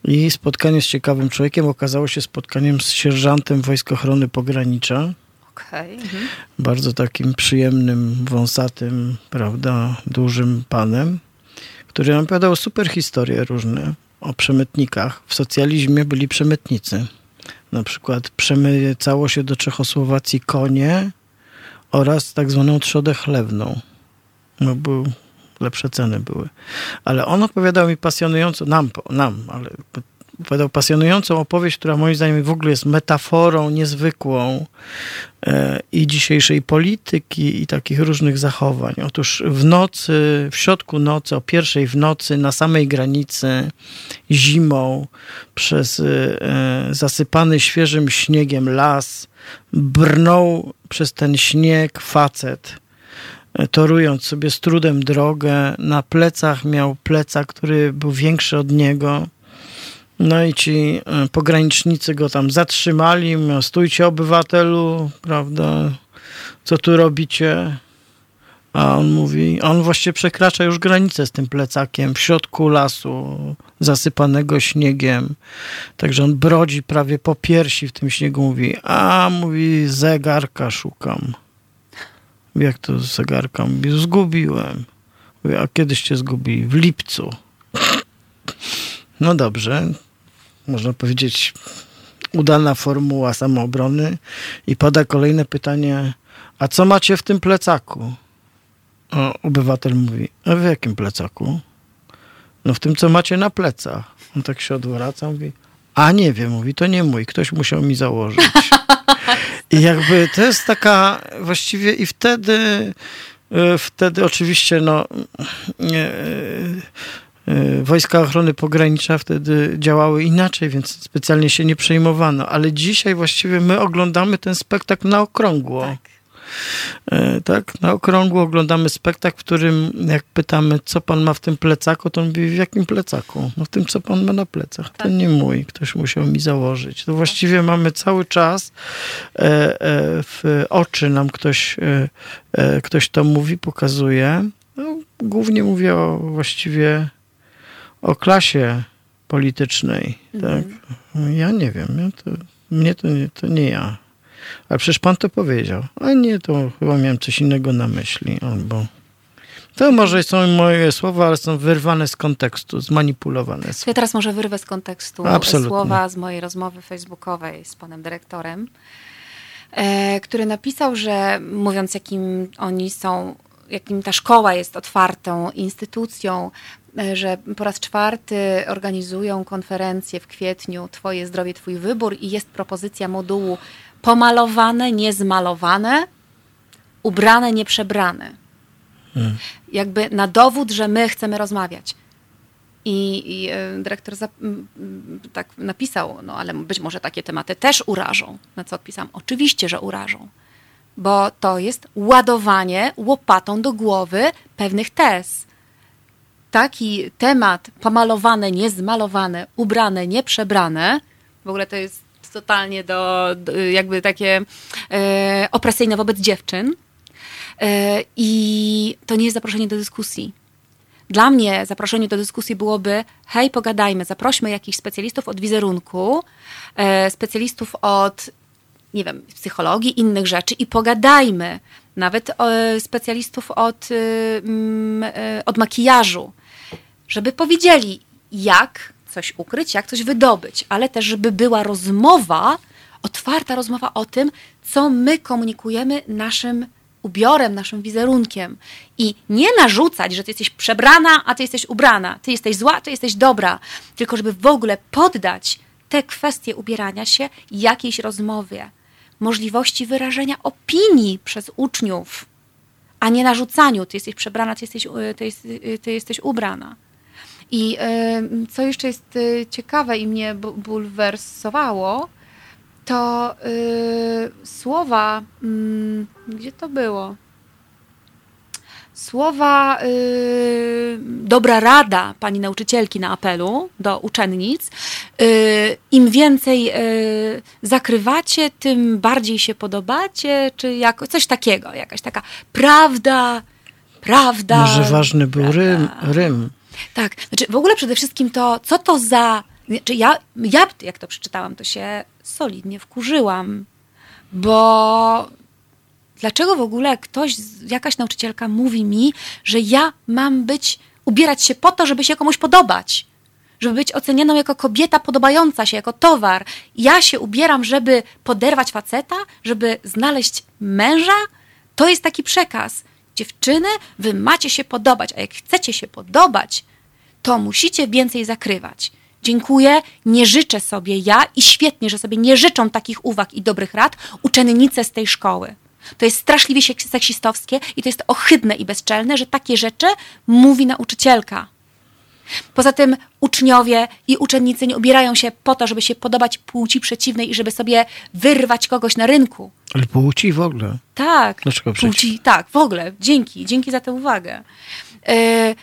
I 0.05 0.31
spotkanie 0.31 0.83
z 0.83 0.87
ciekawym 0.87 1.29
człowiekiem 1.29 1.67
okazało 1.69 2.09
się 2.09 2.21
spotkaniem 2.21 2.81
z 2.81 2.91
sierżantem 2.91 3.63
Wojsk 3.63 3.93
Ochrony 3.93 4.29
Pogranicza 4.29 5.13
Okay. 5.55 5.93
Mhm. 5.93 6.29
Bardzo 6.59 6.93
takim 6.93 7.35
przyjemnym, 7.35 8.25
wąsatym, 8.31 9.17
prawda, 9.31 9.97
dużym 10.07 10.65
panem, 10.69 11.19
który 11.89 12.13
nam 12.13 12.25
opowiadał 12.25 12.57
super 12.57 12.89
historie 12.89 13.45
różne 13.45 13.95
o 14.21 14.35
przemytnikach. 14.35 15.23
W 15.27 15.35
socjalizmie 15.35 16.05
byli 16.05 16.29
przemytnicy. 16.29 17.07
Na 17.73 17.83
przykład 17.83 18.31
przemycało 18.31 19.29
się 19.29 19.45
do 19.45 19.57
Czechosłowacji 19.57 20.41
konie 20.41 21.11
oraz 21.93 22.35
tak 22.35 22.51
zwaną 22.51 22.81
trzodę 22.81 23.15
chlewną. 23.15 23.81
No, 24.61 24.75
był 24.75 25.07
lepsze 25.61 25.91
ceny 25.91 26.21
były. 26.21 26.49
Ale 27.05 27.27
on 27.27 27.43
opowiadał 27.43 27.89
mi 27.89 27.97
pasjonująco, 27.97 28.65
nam, 28.65 28.91
nam, 29.11 29.45
ale 29.49 29.71
opowiadał 30.41 30.69
pasjonującą 30.69 31.39
opowieść, 31.39 31.79
która 31.79 31.97
moim 31.97 32.15
zdaniem 32.15 32.43
w 32.43 32.51
ogóle 32.51 32.71
jest 32.71 32.87
metaforą 32.87 33.71
niezwykłą 33.71 34.67
e, 35.47 35.81
i 35.93 36.07
dzisiejszej 36.07 36.63
polityki 36.63 37.63
i 37.63 37.67
takich 37.67 38.01
różnych 38.01 38.39
zachowań. 38.39 38.95
Otóż 39.07 39.43
w 39.47 39.65
nocy, 39.65 40.13
w 40.53 40.57
środku 40.57 40.99
nocy, 40.99 41.37
o 41.37 41.41
pierwszej 41.41 41.87
w 41.87 41.97
nocy, 41.97 42.37
na 42.37 42.53
samej 42.53 42.89
granicy, 42.89 43.71
zimą, 44.31 45.07
przez 45.55 46.01
e, 46.01 46.05
zasypany 46.91 47.61
świeżym 47.61 48.09
śniegiem 48.09 48.69
las, 48.69 49.29
brnął 49.73 50.73
przez 50.89 51.13
ten 51.13 51.37
śnieg 51.37 52.01
facet 52.01 52.77
e, 53.55 53.69
torując 53.69 54.25
sobie 54.25 54.51
z 54.51 54.61
trudem 54.61 55.05
drogę. 55.05 55.75
Na 55.79 56.03
plecach 56.03 56.65
miał 56.65 56.97
plecak, 57.03 57.47
który 57.47 57.93
był 57.93 58.13
większy 58.13 58.59
od 58.59 58.71
niego. 58.71 59.27
No 60.19 60.45
i 60.45 60.55
ci 60.55 61.01
e, 61.07 61.29
pogranicznicy 61.29 62.15
go 62.15 62.29
tam 62.29 62.51
zatrzymali. 62.51 63.37
Stójcie 63.61 64.07
obywatelu, 64.07 65.11
prawda? 65.23 65.91
Co 66.65 66.79
tu 66.79 66.97
robicie? 66.97 67.77
A 68.73 68.97
on 68.97 69.13
mówi, 69.13 69.61
on 69.61 69.83
właściwie 69.83 70.13
przekracza 70.13 70.65
już 70.65 70.79
granicę 70.79 71.27
z 71.27 71.31
tym 71.31 71.47
plecakiem 71.47 72.15
w 72.15 72.21
środku 72.21 72.69
lasu, 72.69 73.39
zasypanego 73.81 74.61
śniegiem. 74.61 75.35
Także 75.97 76.25
on 76.25 76.37
brodzi 76.37 76.83
prawie 76.83 77.19
po 77.19 77.35
piersi 77.35 77.89
w 77.89 77.93
tym 77.93 78.11
śniegu. 78.11 78.43
Mówi, 78.43 78.77
a 78.83 79.31
mówi, 79.33 79.87
zegarka 79.87 80.71
szukam. 80.71 81.35
Jak 82.57 82.79
to 82.79 82.99
zegarka? 82.99 83.67
Mówi, 83.67 84.01
zgubiłem. 84.01 84.85
Mówi, 85.45 85.57
a 85.57 85.69
kiedyś 85.69 86.03
cię 86.03 86.17
zgubili? 86.17 86.67
W 86.67 86.75
lipcu. 86.75 87.31
No 89.21 89.35
dobrze, 89.35 89.93
można 90.69 90.93
powiedzieć, 90.93 91.55
udana 92.33 92.75
formuła 92.75 93.35
samoobrony 93.35 94.19
i 94.67 94.77
pada 94.77 95.05
kolejne 95.05 95.45
pytanie, 95.45 96.15
a 96.59 96.69
co 96.69 96.85
macie 96.85 97.17
w 97.17 97.23
tym 97.23 97.41
plecaku? 97.41 98.15
O, 99.11 99.35
obywatel 99.43 99.95
mówi, 99.95 100.29
a 100.45 100.55
w 100.55 100.65
jakim 100.65 100.97
plecaku? 100.97 101.61
No 102.65 102.75
w 102.75 102.81
tym, 102.81 102.97
co 102.97 103.09
macie 103.09 103.37
na 103.37 103.51
plecach. 103.51 104.05
On 104.37 104.43
tak 104.43 104.61
się 104.61 104.75
odwraca, 104.75 105.31
mówi, 105.31 105.53
a 105.95 106.13
nie 106.13 106.33
wiem, 106.33 106.51
mówi, 106.51 106.75
to 106.75 106.87
nie 106.87 107.05
mój, 107.05 107.27
ktoś 107.27 107.53
musiał 107.53 107.83
mi 107.83 107.95
założyć. 107.95 108.71
I 109.71 109.83
jakby 109.83 110.29
to 110.35 110.43
jest 110.43 110.67
taka 110.67 111.21
właściwie 111.41 111.93
i 111.93 112.07
wtedy, 112.07 112.93
e, 113.51 113.79
wtedy 113.79 114.25
oczywiście 114.25 114.81
no 114.81 115.07
nie, 115.79 116.11
Wojska 117.83 118.21
Ochrony 118.21 118.55
Pogranicza 118.55 119.19
wtedy 119.19 119.77
działały 119.79 120.25
inaczej, 120.25 120.69
więc 120.69 121.03
specjalnie 121.03 121.51
się 121.51 121.65
nie 121.65 121.77
przejmowano. 121.77 122.49
Ale 122.49 122.73
dzisiaj 122.73 123.15
właściwie 123.15 123.61
my 123.61 123.81
oglądamy 123.81 124.39
ten 124.39 124.55
spektakl 124.55 125.09
na 125.09 125.21
okrągło. 125.21 125.83
Tak. 125.83 126.15
E, 127.11 127.41
tak, 127.41 127.81
na 127.81 127.93
okrągło 127.93 128.43
oglądamy 128.43 128.89
spektakl, 128.89 129.37
w 129.37 129.45
którym 129.45 129.93
jak 130.09 130.25
pytamy, 130.25 130.79
co 130.85 131.01
pan 131.01 131.23
ma 131.23 131.35
w 131.35 131.41
tym 131.41 131.57
plecaku, 131.57 132.11
to 132.11 132.21
on 132.21 132.27
mówi, 132.27 132.49
w 132.49 132.55
jakim 132.55 132.87
plecaku? 132.87 133.51
No 133.57 133.65
w 133.65 133.69
tym, 133.69 133.85
co 133.85 134.01
pan 134.01 134.25
ma 134.25 134.33
na 134.33 134.47
plecach. 134.47 134.91
To 134.91 135.03
tak. 135.03 135.13
nie 135.13 135.29
mój, 135.29 135.65
ktoś 135.65 135.95
musiał 135.95 136.27
mi 136.27 136.41
założyć. 136.41 137.05
To 137.05 137.15
właściwie 137.15 137.63
mamy 137.63 137.93
cały 137.93 138.25
czas 138.25 138.73
e, 139.39 139.43
e, 139.43 139.77
w 140.23 140.65
oczy 140.71 141.11
nam 141.11 141.31
ktoś, 141.31 141.77
ktoś 142.83 143.09
to 143.09 143.25
mówi, 143.25 143.59
pokazuje. 143.59 144.51
No, 144.77 144.99
głównie 145.19 145.63
mówię 145.63 145.95
o 145.95 146.19
właściwie 146.19 147.09
o 148.05 148.17
klasie 148.17 148.83
politycznej. 149.29 150.19
Tak? 150.33 150.65
Mhm. 151.15 151.37
Ja 151.37 151.51
nie 151.51 151.71
wiem. 151.73 151.89
Ja 151.99 152.23
to, 152.25 152.31
mnie 152.71 152.95
to 152.95 153.09
nie, 153.09 153.29
to 153.35 153.47
nie 153.47 153.71
ja. 153.71 153.97
Ale 154.69 154.79
przecież 154.79 154.99
pan 154.99 155.17
to 155.17 155.29
powiedział. 155.29 155.83
A 156.01 156.13
nie, 156.13 156.39
to 156.39 156.71
chyba 156.81 156.99
miałem 156.99 157.19
coś 157.19 157.41
innego 157.41 157.73
na 157.73 157.89
myśli. 157.89 158.39
Albo... 158.43 158.87
To 159.77 159.93
może 159.93 160.23
są 160.23 160.47
moje 160.47 160.93
słowa, 160.93 161.27
ale 161.27 161.37
są 161.37 161.59
wyrwane 161.59 162.09
z 162.09 162.17
kontekstu, 162.17 162.81
zmanipulowane. 162.81 163.67
Ja 163.87 163.95
teraz 163.95 164.15
może 164.15 164.33
wyrwę 164.33 164.59
z 164.59 164.65
kontekstu 164.65 165.27
Absolutnie. 165.27 165.69
słowa 165.69 166.09
z 166.09 166.17
mojej 166.17 166.41
rozmowy 166.41 166.83
facebookowej 166.83 167.65
z 167.65 167.77
panem 167.77 168.03
dyrektorem, 168.03 168.69
e, 169.73 170.21
który 170.21 170.47
napisał, 170.47 170.97
że 170.97 171.41
mówiąc 171.53 171.95
jakim 171.95 172.49
oni 172.59 172.91
są, 172.91 173.35
jakim 173.71 174.03
ta 174.03 174.13
szkoła 174.13 174.55
jest 174.55 174.77
otwartą 174.77 175.51
instytucją, 175.51 176.51
e, 176.99 177.17
że 177.17 177.39
po 177.57 177.65
raz 177.65 177.81
czwarty 177.81 178.65
organizują 178.69 179.45
konferencję 179.45 180.21
w 180.21 180.27
kwietniu 180.27 180.89
Twoje 180.89 181.27
zdrowie, 181.27 181.55
Twój 181.55 181.77
wybór 181.77 182.17
i 182.21 182.31
jest 182.31 182.49
propozycja 182.49 183.09
modułu 183.09 183.59
pomalowane, 184.03 184.93
niezmalowane, 184.93 186.07
ubrane, 187.03 187.53
nieprzebrane. 187.53 188.33
Hmm. 189.15 189.37
Jakby 189.73 190.11
na 190.11 190.29
dowód, 190.29 190.71
że 190.71 190.89
my 190.89 191.09
chcemy 191.09 191.39
rozmawiać. 191.39 191.95
I, 192.85 193.23
i 193.35 193.51
e, 193.51 193.79
dyrektor 193.83 194.17
za, 194.17 194.29
tak 195.33 195.49
napisał, 195.59 196.19
no 196.23 196.37
ale 196.37 196.55
być 196.55 196.81
może 196.81 197.01
takie 197.01 197.23
tematy 197.23 197.57
też 197.57 197.83
urażą. 197.87 198.39
Na 198.57 198.65
co 198.65 198.77
odpisałam? 198.77 199.09
Oczywiście, 199.13 199.69
że 199.69 199.81
urażą. 199.81 200.29
Bo 200.97 201.31
to 201.31 201.59
jest 201.59 201.89
ładowanie 201.95 202.93
łopatą 202.97 203.63
do 203.63 203.73
głowy 203.73 204.31
pewnych 204.57 204.91
tez. 204.91 205.47
Taki 206.51 207.11
temat 207.19 207.71
pomalowane, 207.81 208.51
niezmalowane, 208.51 209.47
ubrane, 209.57 210.07
nieprzebrane, 210.07 211.01
w 211.45 211.49
ogóle 211.49 211.67
to 211.67 211.77
jest 211.77 212.05
totalnie 212.33 212.85
do, 212.85 213.27
jakby 213.73 214.03
takie 214.03 214.41
e, 214.91 215.49
opresyjne 215.53 215.97
wobec 215.97 216.19
dziewczyn. 216.19 216.75
E, 217.61 218.01
I 218.17 218.97
to 219.07 219.17
nie 219.17 219.25
jest 219.25 219.35
zaproszenie 219.35 219.69
do 219.69 219.77
dyskusji. 219.77 220.33
Dla 221.11 221.31
mnie 221.31 221.67
zaproszenie 221.67 222.09
do 222.09 222.17
dyskusji 222.17 222.57
byłoby: 222.57 223.05
hej, 223.27 223.51
pogadajmy, 223.51 224.05
zaprośmy 224.05 224.51
jakichś 224.51 224.79
specjalistów 224.79 225.29
od 225.29 225.41
wizerunku, 225.41 226.23
e, 226.77 227.11
specjalistów 227.11 227.77
od, 227.83 228.31
nie 228.95 229.05
wiem, 229.05 229.23
psychologii, 229.35 230.01
innych 230.01 230.27
rzeczy 230.27 230.55
i 230.55 230.67
pogadajmy. 230.67 231.61
Nawet 231.97 232.31
e, 232.31 232.81
specjalistów 232.81 233.51
od, 233.51 233.91
y, 233.91 234.43
mm, 234.45 235.03
e, 235.03 235.43
od 235.47 235.59
makijażu, 235.59 236.33
żeby 237.09 237.33
powiedzieli, 237.33 238.01
jak 238.33 238.93
coś 239.11 239.35
ukryć, 239.37 239.75
jak 239.75 239.87
coś 239.87 240.03
wydobyć, 240.03 240.65
ale 240.69 240.89
też, 240.89 241.05
żeby 241.05 241.33
była 241.33 241.63
rozmowa, 241.63 242.59
otwarta 243.03 243.55
rozmowa 243.55 243.95
o 243.95 244.05
tym, 244.05 244.31
co 244.63 244.91
my 244.91 245.19
komunikujemy 245.19 246.03
naszym 246.09 246.67
ubiorem, 247.03 247.55
naszym 247.55 247.83
wizerunkiem. 247.83 248.57
I 248.99 249.15
nie 249.29 249.49
narzucać, 249.59 250.15
że 250.15 250.25
ty 250.25 250.31
jesteś 250.31 250.51
przebrana, 250.51 251.25
a 251.25 251.35
ty 251.35 251.43
jesteś 251.43 251.69
ubrana, 251.69 252.19
ty 252.23 252.31
jesteś 252.31 252.57
zła, 252.57 252.81
ty 252.81 252.91
jesteś 252.91 253.15
dobra, 253.15 253.59
tylko 253.97 254.17
żeby 254.17 254.33
w 254.33 254.47
ogóle 254.47 254.77
poddać 254.91 255.59
te 255.89 256.03
kwestie 256.03 256.57
ubierania 256.57 257.07
się 257.07 257.29
jakiejś 257.51 257.99
rozmowie, 257.99 258.71
możliwości 259.21 259.87
wyrażenia 259.87 260.37
opinii 260.43 261.19
przez 261.25 261.51
uczniów, 261.57 262.27
a 263.01 263.09
nie 263.09 263.25
narzucaniu, 263.25 263.87
ty 263.87 263.97
jesteś 263.97 264.15
przebrana, 264.15 264.55
ty 264.55 264.65
jesteś, 264.65 264.89
ty, 265.17 265.25
jest, 265.25 265.49
ty 265.83 265.93
jesteś 265.93 266.21
ubrana. 266.21 266.77
I 267.51 267.79
co 268.51 268.63
jeszcze 268.63 268.87
jest 268.87 269.17
y, 269.17 269.47
ciekawe 269.51 269.99
i 269.99 270.07
mnie 270.07 270.35
bulwersowało, 270.57 272.09
to 272.85 273.35
y, 273.47 274.47
słowa, 274.47 275.23
mm, 275.43 276.07
gdzie 276.29 276.53
to 276.53 276.69
było? 276.69 277.17
Słowa 278.95 279.79
y, 279.83 280.99
dobra 281.01 281.61
rada 281.61 282.15
pani 282.21 282.41
nauczycielki 282.41 283.01
na 283.01 283.11
apelu 283.11 283.69
do 283.81 283.99
uczennic. 283.99 284.71
Im 285.91 286.11
więcej 286.11 286.73
zakrywacie, 287.63 288.51
tym 288.51 288.99
bardziej 288.99 289.39
się 289.39 289.55
podobacie, 289.55 290.51
czy 290.57 290.75
jako, 290.75 291.07
coś 291.07 291.27
takiego, 291.27 291.75
jakaś 291.75 292.01
taka 292.01 292.23
prawda, 292.53 293.43
prawda. 294.01 294.59
Może 294.59 294.83
ważny 294.83 295.27
był 295.27 295.43
prawda. 295.43 295.61
rym, 295.61 295.89
rym. 296.03 296.51
Tak, 296.95 297.17
znaczy 297.29 297.47
w 297.53 297.57
ogóle 297.57 297.77
przede 297.77 297.95
wszystkim 297.95 298.31
to, 298.31 298.61
co 298.63 298.79
to 298.79 298.99
za. 298.99 299.45
Znaczy 299.69 299.95
ja, 299.95 300.19
ja, 300.37 300.67
jak 300.83 300.99
to 300.99 301.07
przeczytałam, 301.07 301.57
to 301.57 301.65
się 301.65 302.05
solidnie 302.23 302.79
wkurzyłam, 302.79 303.65
bo 304.33 305.29
dlaczego 306.25 306.57
w 306.57 306.61
ogóle 306.61 306.99
ktoś, 306.99 307.37
jakaś 307.67 307.99
nauczycielka 307.99 308.49
mówi 308.49 308.85
mi, 308.85 309.15
że 309.45 309.61
ja 309.61 309.93
mam 310.07 310.45
być, 310.45 310.79
ubierać 311.05 311.43
się 311.45 311.55
po 311.55 311.73
to, 311.73 311.87
żeby 311.87 312.05
się 312.05 312.17
komuś 312.17 312.37
podobać? 312.37 313.07
Żeby 313.61 313.75
być 313.75 313.93
ocenianą 313.93 314.35
jako 314.35 314.55
kobieta 314.55 315.01
podobająca 315.01 315.67
się, 315.67 315.77
jako 315.77 315.93
towar. 315.93 316.45
Ja 316.77 317.03
się 317.03 317.21
ubieram, 317.21 317.65
żeby 317.65 318.03
poderwać 318.25 318.71
faceta, 318.71 319.17
żeby 319.43 319.79
znaleźć 319.85 320.43
męża? 320.61 321.19
To 321.77 321.89
jest 321.89 322.03
taki 322.03 322.23
przekaz. 322.23 322.85
Dziewczyny, 323.17 323.69
wy 323.99 324.15
macie 324.15 324.51
się 324.51 324.65
podobać, 324.65 325.11
a 325.17 325.21
jak 325.21 325.35
chcecie 325.35 325.73
się 325.73 325.87
podobać, 325.87 326.65
to 327.23 327.39
musicie 327.39 327.89
więcej 327.89 328.25
zakrywać. 328.25 328.93
Dziękuję, 329.23 329.83
nie 330.07 330.27
życzę 330.27 330.61
sobie 330.61 330.99
ja 330.99 331.27
i 331.37 331.43
świetnie, 331.43 331.91
że 331.91 331.99
sobie 331.99 332.17
nie 332.17 332.37
życzą 332.37 332.71
takich 332.71 333.05
uwag 333.05 333.35
i 333.35 333.43
dobrych 333.43 333.75
rad 333.75 333.97
uczennice 334.23 334.85
z 334.85 334.91
tej 334.91 335.07
szkoły. 335.07 335.55
To 335.99 336.05
jest 336.05 336.17
straszliwie 336.17 336.63
seksistowskie 336.79 337.61
i 337.77 337.83
to 337.83 337.89
jest 337.89 338.03
ohydne 338.07 338.55
i 338.55 338.65
bezczelne, 338.65 339.17
że 339.17 339.27
takie 339.27 339.57
rzeczy 339.57 339.87
mówi 340.27 340.67
nauczycielka. 340.67 341.49
Poza 342.55 342.73
tym 342.73 342.97
uczniowie 343.21 343.89
i 344.09 344.17
uczennicy 344.17 344.67
nie 344.67 344.77
ubierają 344.77 345.15
się 345.15 345.33
po 345.45 345.55
to, 345.55 345.67
żeby 345.67 345.83
się 345.83 345.95
podobać 345.95 346.39
płci 346.39 346.81
przeciwnej 346.81 347.31
i 347.31 347.35
żeby 347.35 347.51
sobie 347.51 347.85
wyrwać 348.15 348.69
kogoś 348.69 348.97
na 348.97 349.07
rynku. 349.07 349.51
Ale 349.75 349.87
płci 349.87 350.33
w 350.33 350.41
ogóle. 350.41 350.79
Tak. 350.95 351.41
Dlaczego 351.43 351.73
płci, 351.73 352.19
tak, 352.19 352.49
w 352.49 352.57
ogóle. 352.57 352.93
Dzięki, 353.01 353.47
dzięki 353.47 353.71
za 353.71 353.81
tę 353.81 353.93
uwagę. 353.93 354.43
E, 355.09 355.55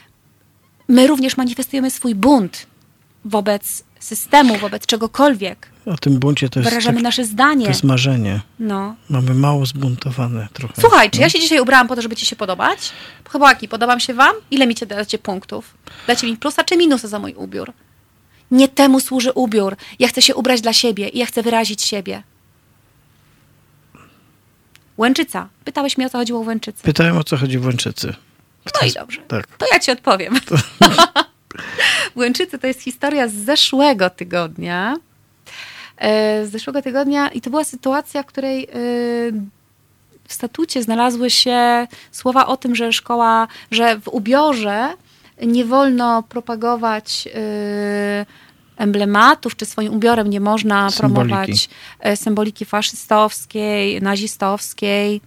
my 0.88 1.08
również 1.08 1.38
manifestujemy 1.38 1.92
swój 1.92 2.16
bunt 2.16 2.68
wobec 3.26 3.84
systemu, 4.04 4.58
wobec 4.58 4.86
czegokolwiek. 4.86 5.70
O 5.86 5.98
tym 5.98 6.20
buncie 6.20 6.50
to 6.50 6.60
jest. 6.60 6.70
Wyrażamy 6.70 6.96
tak, 6.96 7.04
nasze 7.04 7.26
zdanie. 7.26 7.66
To 7.66 7.72
jest 7.72 7.84
marzenie. 7.84 8.42
No. 8.60 8.96
Mamy 9.10 9.34
mało 9.34 9.66
zbuntowane 9.66 10.48
trochę. 10.54 10.74
Słuchaj, 10.82 11.08
no? 11.08 11.12
czy 11.12 11.22
ja 11.22 11.30
się 11.30 11.40
dzisiaj 11.40 11.60
ubrałam 11.60 11.88
po 11.88 11.96
to, 11.96 12.02
żeby 12.02 12.16
ci 12.16 12.26
się 12.26 12.36
podobać? 12.36 12.92
Chłopaki, 13.30 13.68
podobam 13.68 14.00
się 14.00 14.14
wam? 14.14 14.36
Ile 14.52 14.68
mi 14.68 14.76
dacie 14.88 15.18
punktów? 15.18 15.74
Dacie 16.08 16.28
mi 16.28 16.38
plusa 16.38 16.64
czy 16.64 16.78
minusa 16.78 17.08
za 17.08 17.20
mój 17.20 17.34
ubiór? 17.34 17.74
Nie 18.52 18.68
temu 18.68 19.00
służy 19.00 19.32
ubiór. 19.32 19.76
Ja 20.00 20.08
chcę 20.08 20.22
się 20.22 20.36
ubrać 20.36 20.62
dla 20.62 20.74
siebie 20.74 21.10
i 21.10 21.18
ja 21.18 21.26
chcę 21.26 21.44
wyrazić 21.44 21.82
siebie. 21.82 22.24
Łęczyca. 24.98 25.50
Pytałeś 25.66 25.98
mnie, 25.98 26.08
o 26.08 26.10
co 26.10 26.18
chodziło 26.18 26.44
w 26.44 26.48
Łęczycy. 26.48 26.84
Pytałem, 26.84 27.18
o 27.18 27.24
co 27.24 27.38
chodzi 27.38 27.58
w 27.58 27.66
Łęczycy. 27.66 28.14
No 28.82 28.88
i 28.88 28.92
dobrze. 28.92 29.22
Tak. 29.28 29.48
To 29.58 29.66
ja 29.72 29.80
ci 29.80 29.92
odpowiem. 29.92 30.40
To... 30.40 30.56
Łęczycy 32.16 32.60
to 32.60 32.68
jest 32.68 32.82
historia 32.82 33.28
z 33.28 33.34
zeszłego 33.34 34.10
tygodnia. 34.10 34.96
E, 35.98 36.46
z 36.46 36.52
zeszłego 36.52 36.82
tygodnia 36.82 37.30
i 37.30 37.42
to 37.42 37.50
była 37.50 37.64
sytuacja, 37.64 38.24
w 38.24 38.26
której 38.26 38.64
e, 38.64 38.68
w 40.28 40.34
statucie 40.34 40.84
znalazły 40.84 41.30
się 41.30 41.88
słowa 42.12 42.48
o 42.48 42.58
tym, 42.58 42.76
że 42.76 42.94
szkoła, 42.94 43.48
że 43.72 44.00
w 44.00 44.08
ubiorze 44.08 44.94
nie 45.42 45.66
wolno 45.66 46.24
propagować 46.24 47.28
e, 47.36 48.26
emblematów, 48.78 49.56
czy 49.56 49.66
swoim 49.66 49.94
ubiorem 49.94 50.30
nie 50.30 50.40
można 50.40 50.90
symboliki. 50.90 51.30
promować 51.30 51.70
symboliki 52.16 52.66
faszystowskiej, 52.66 54.02
nazistowskiej, 54.02 55.22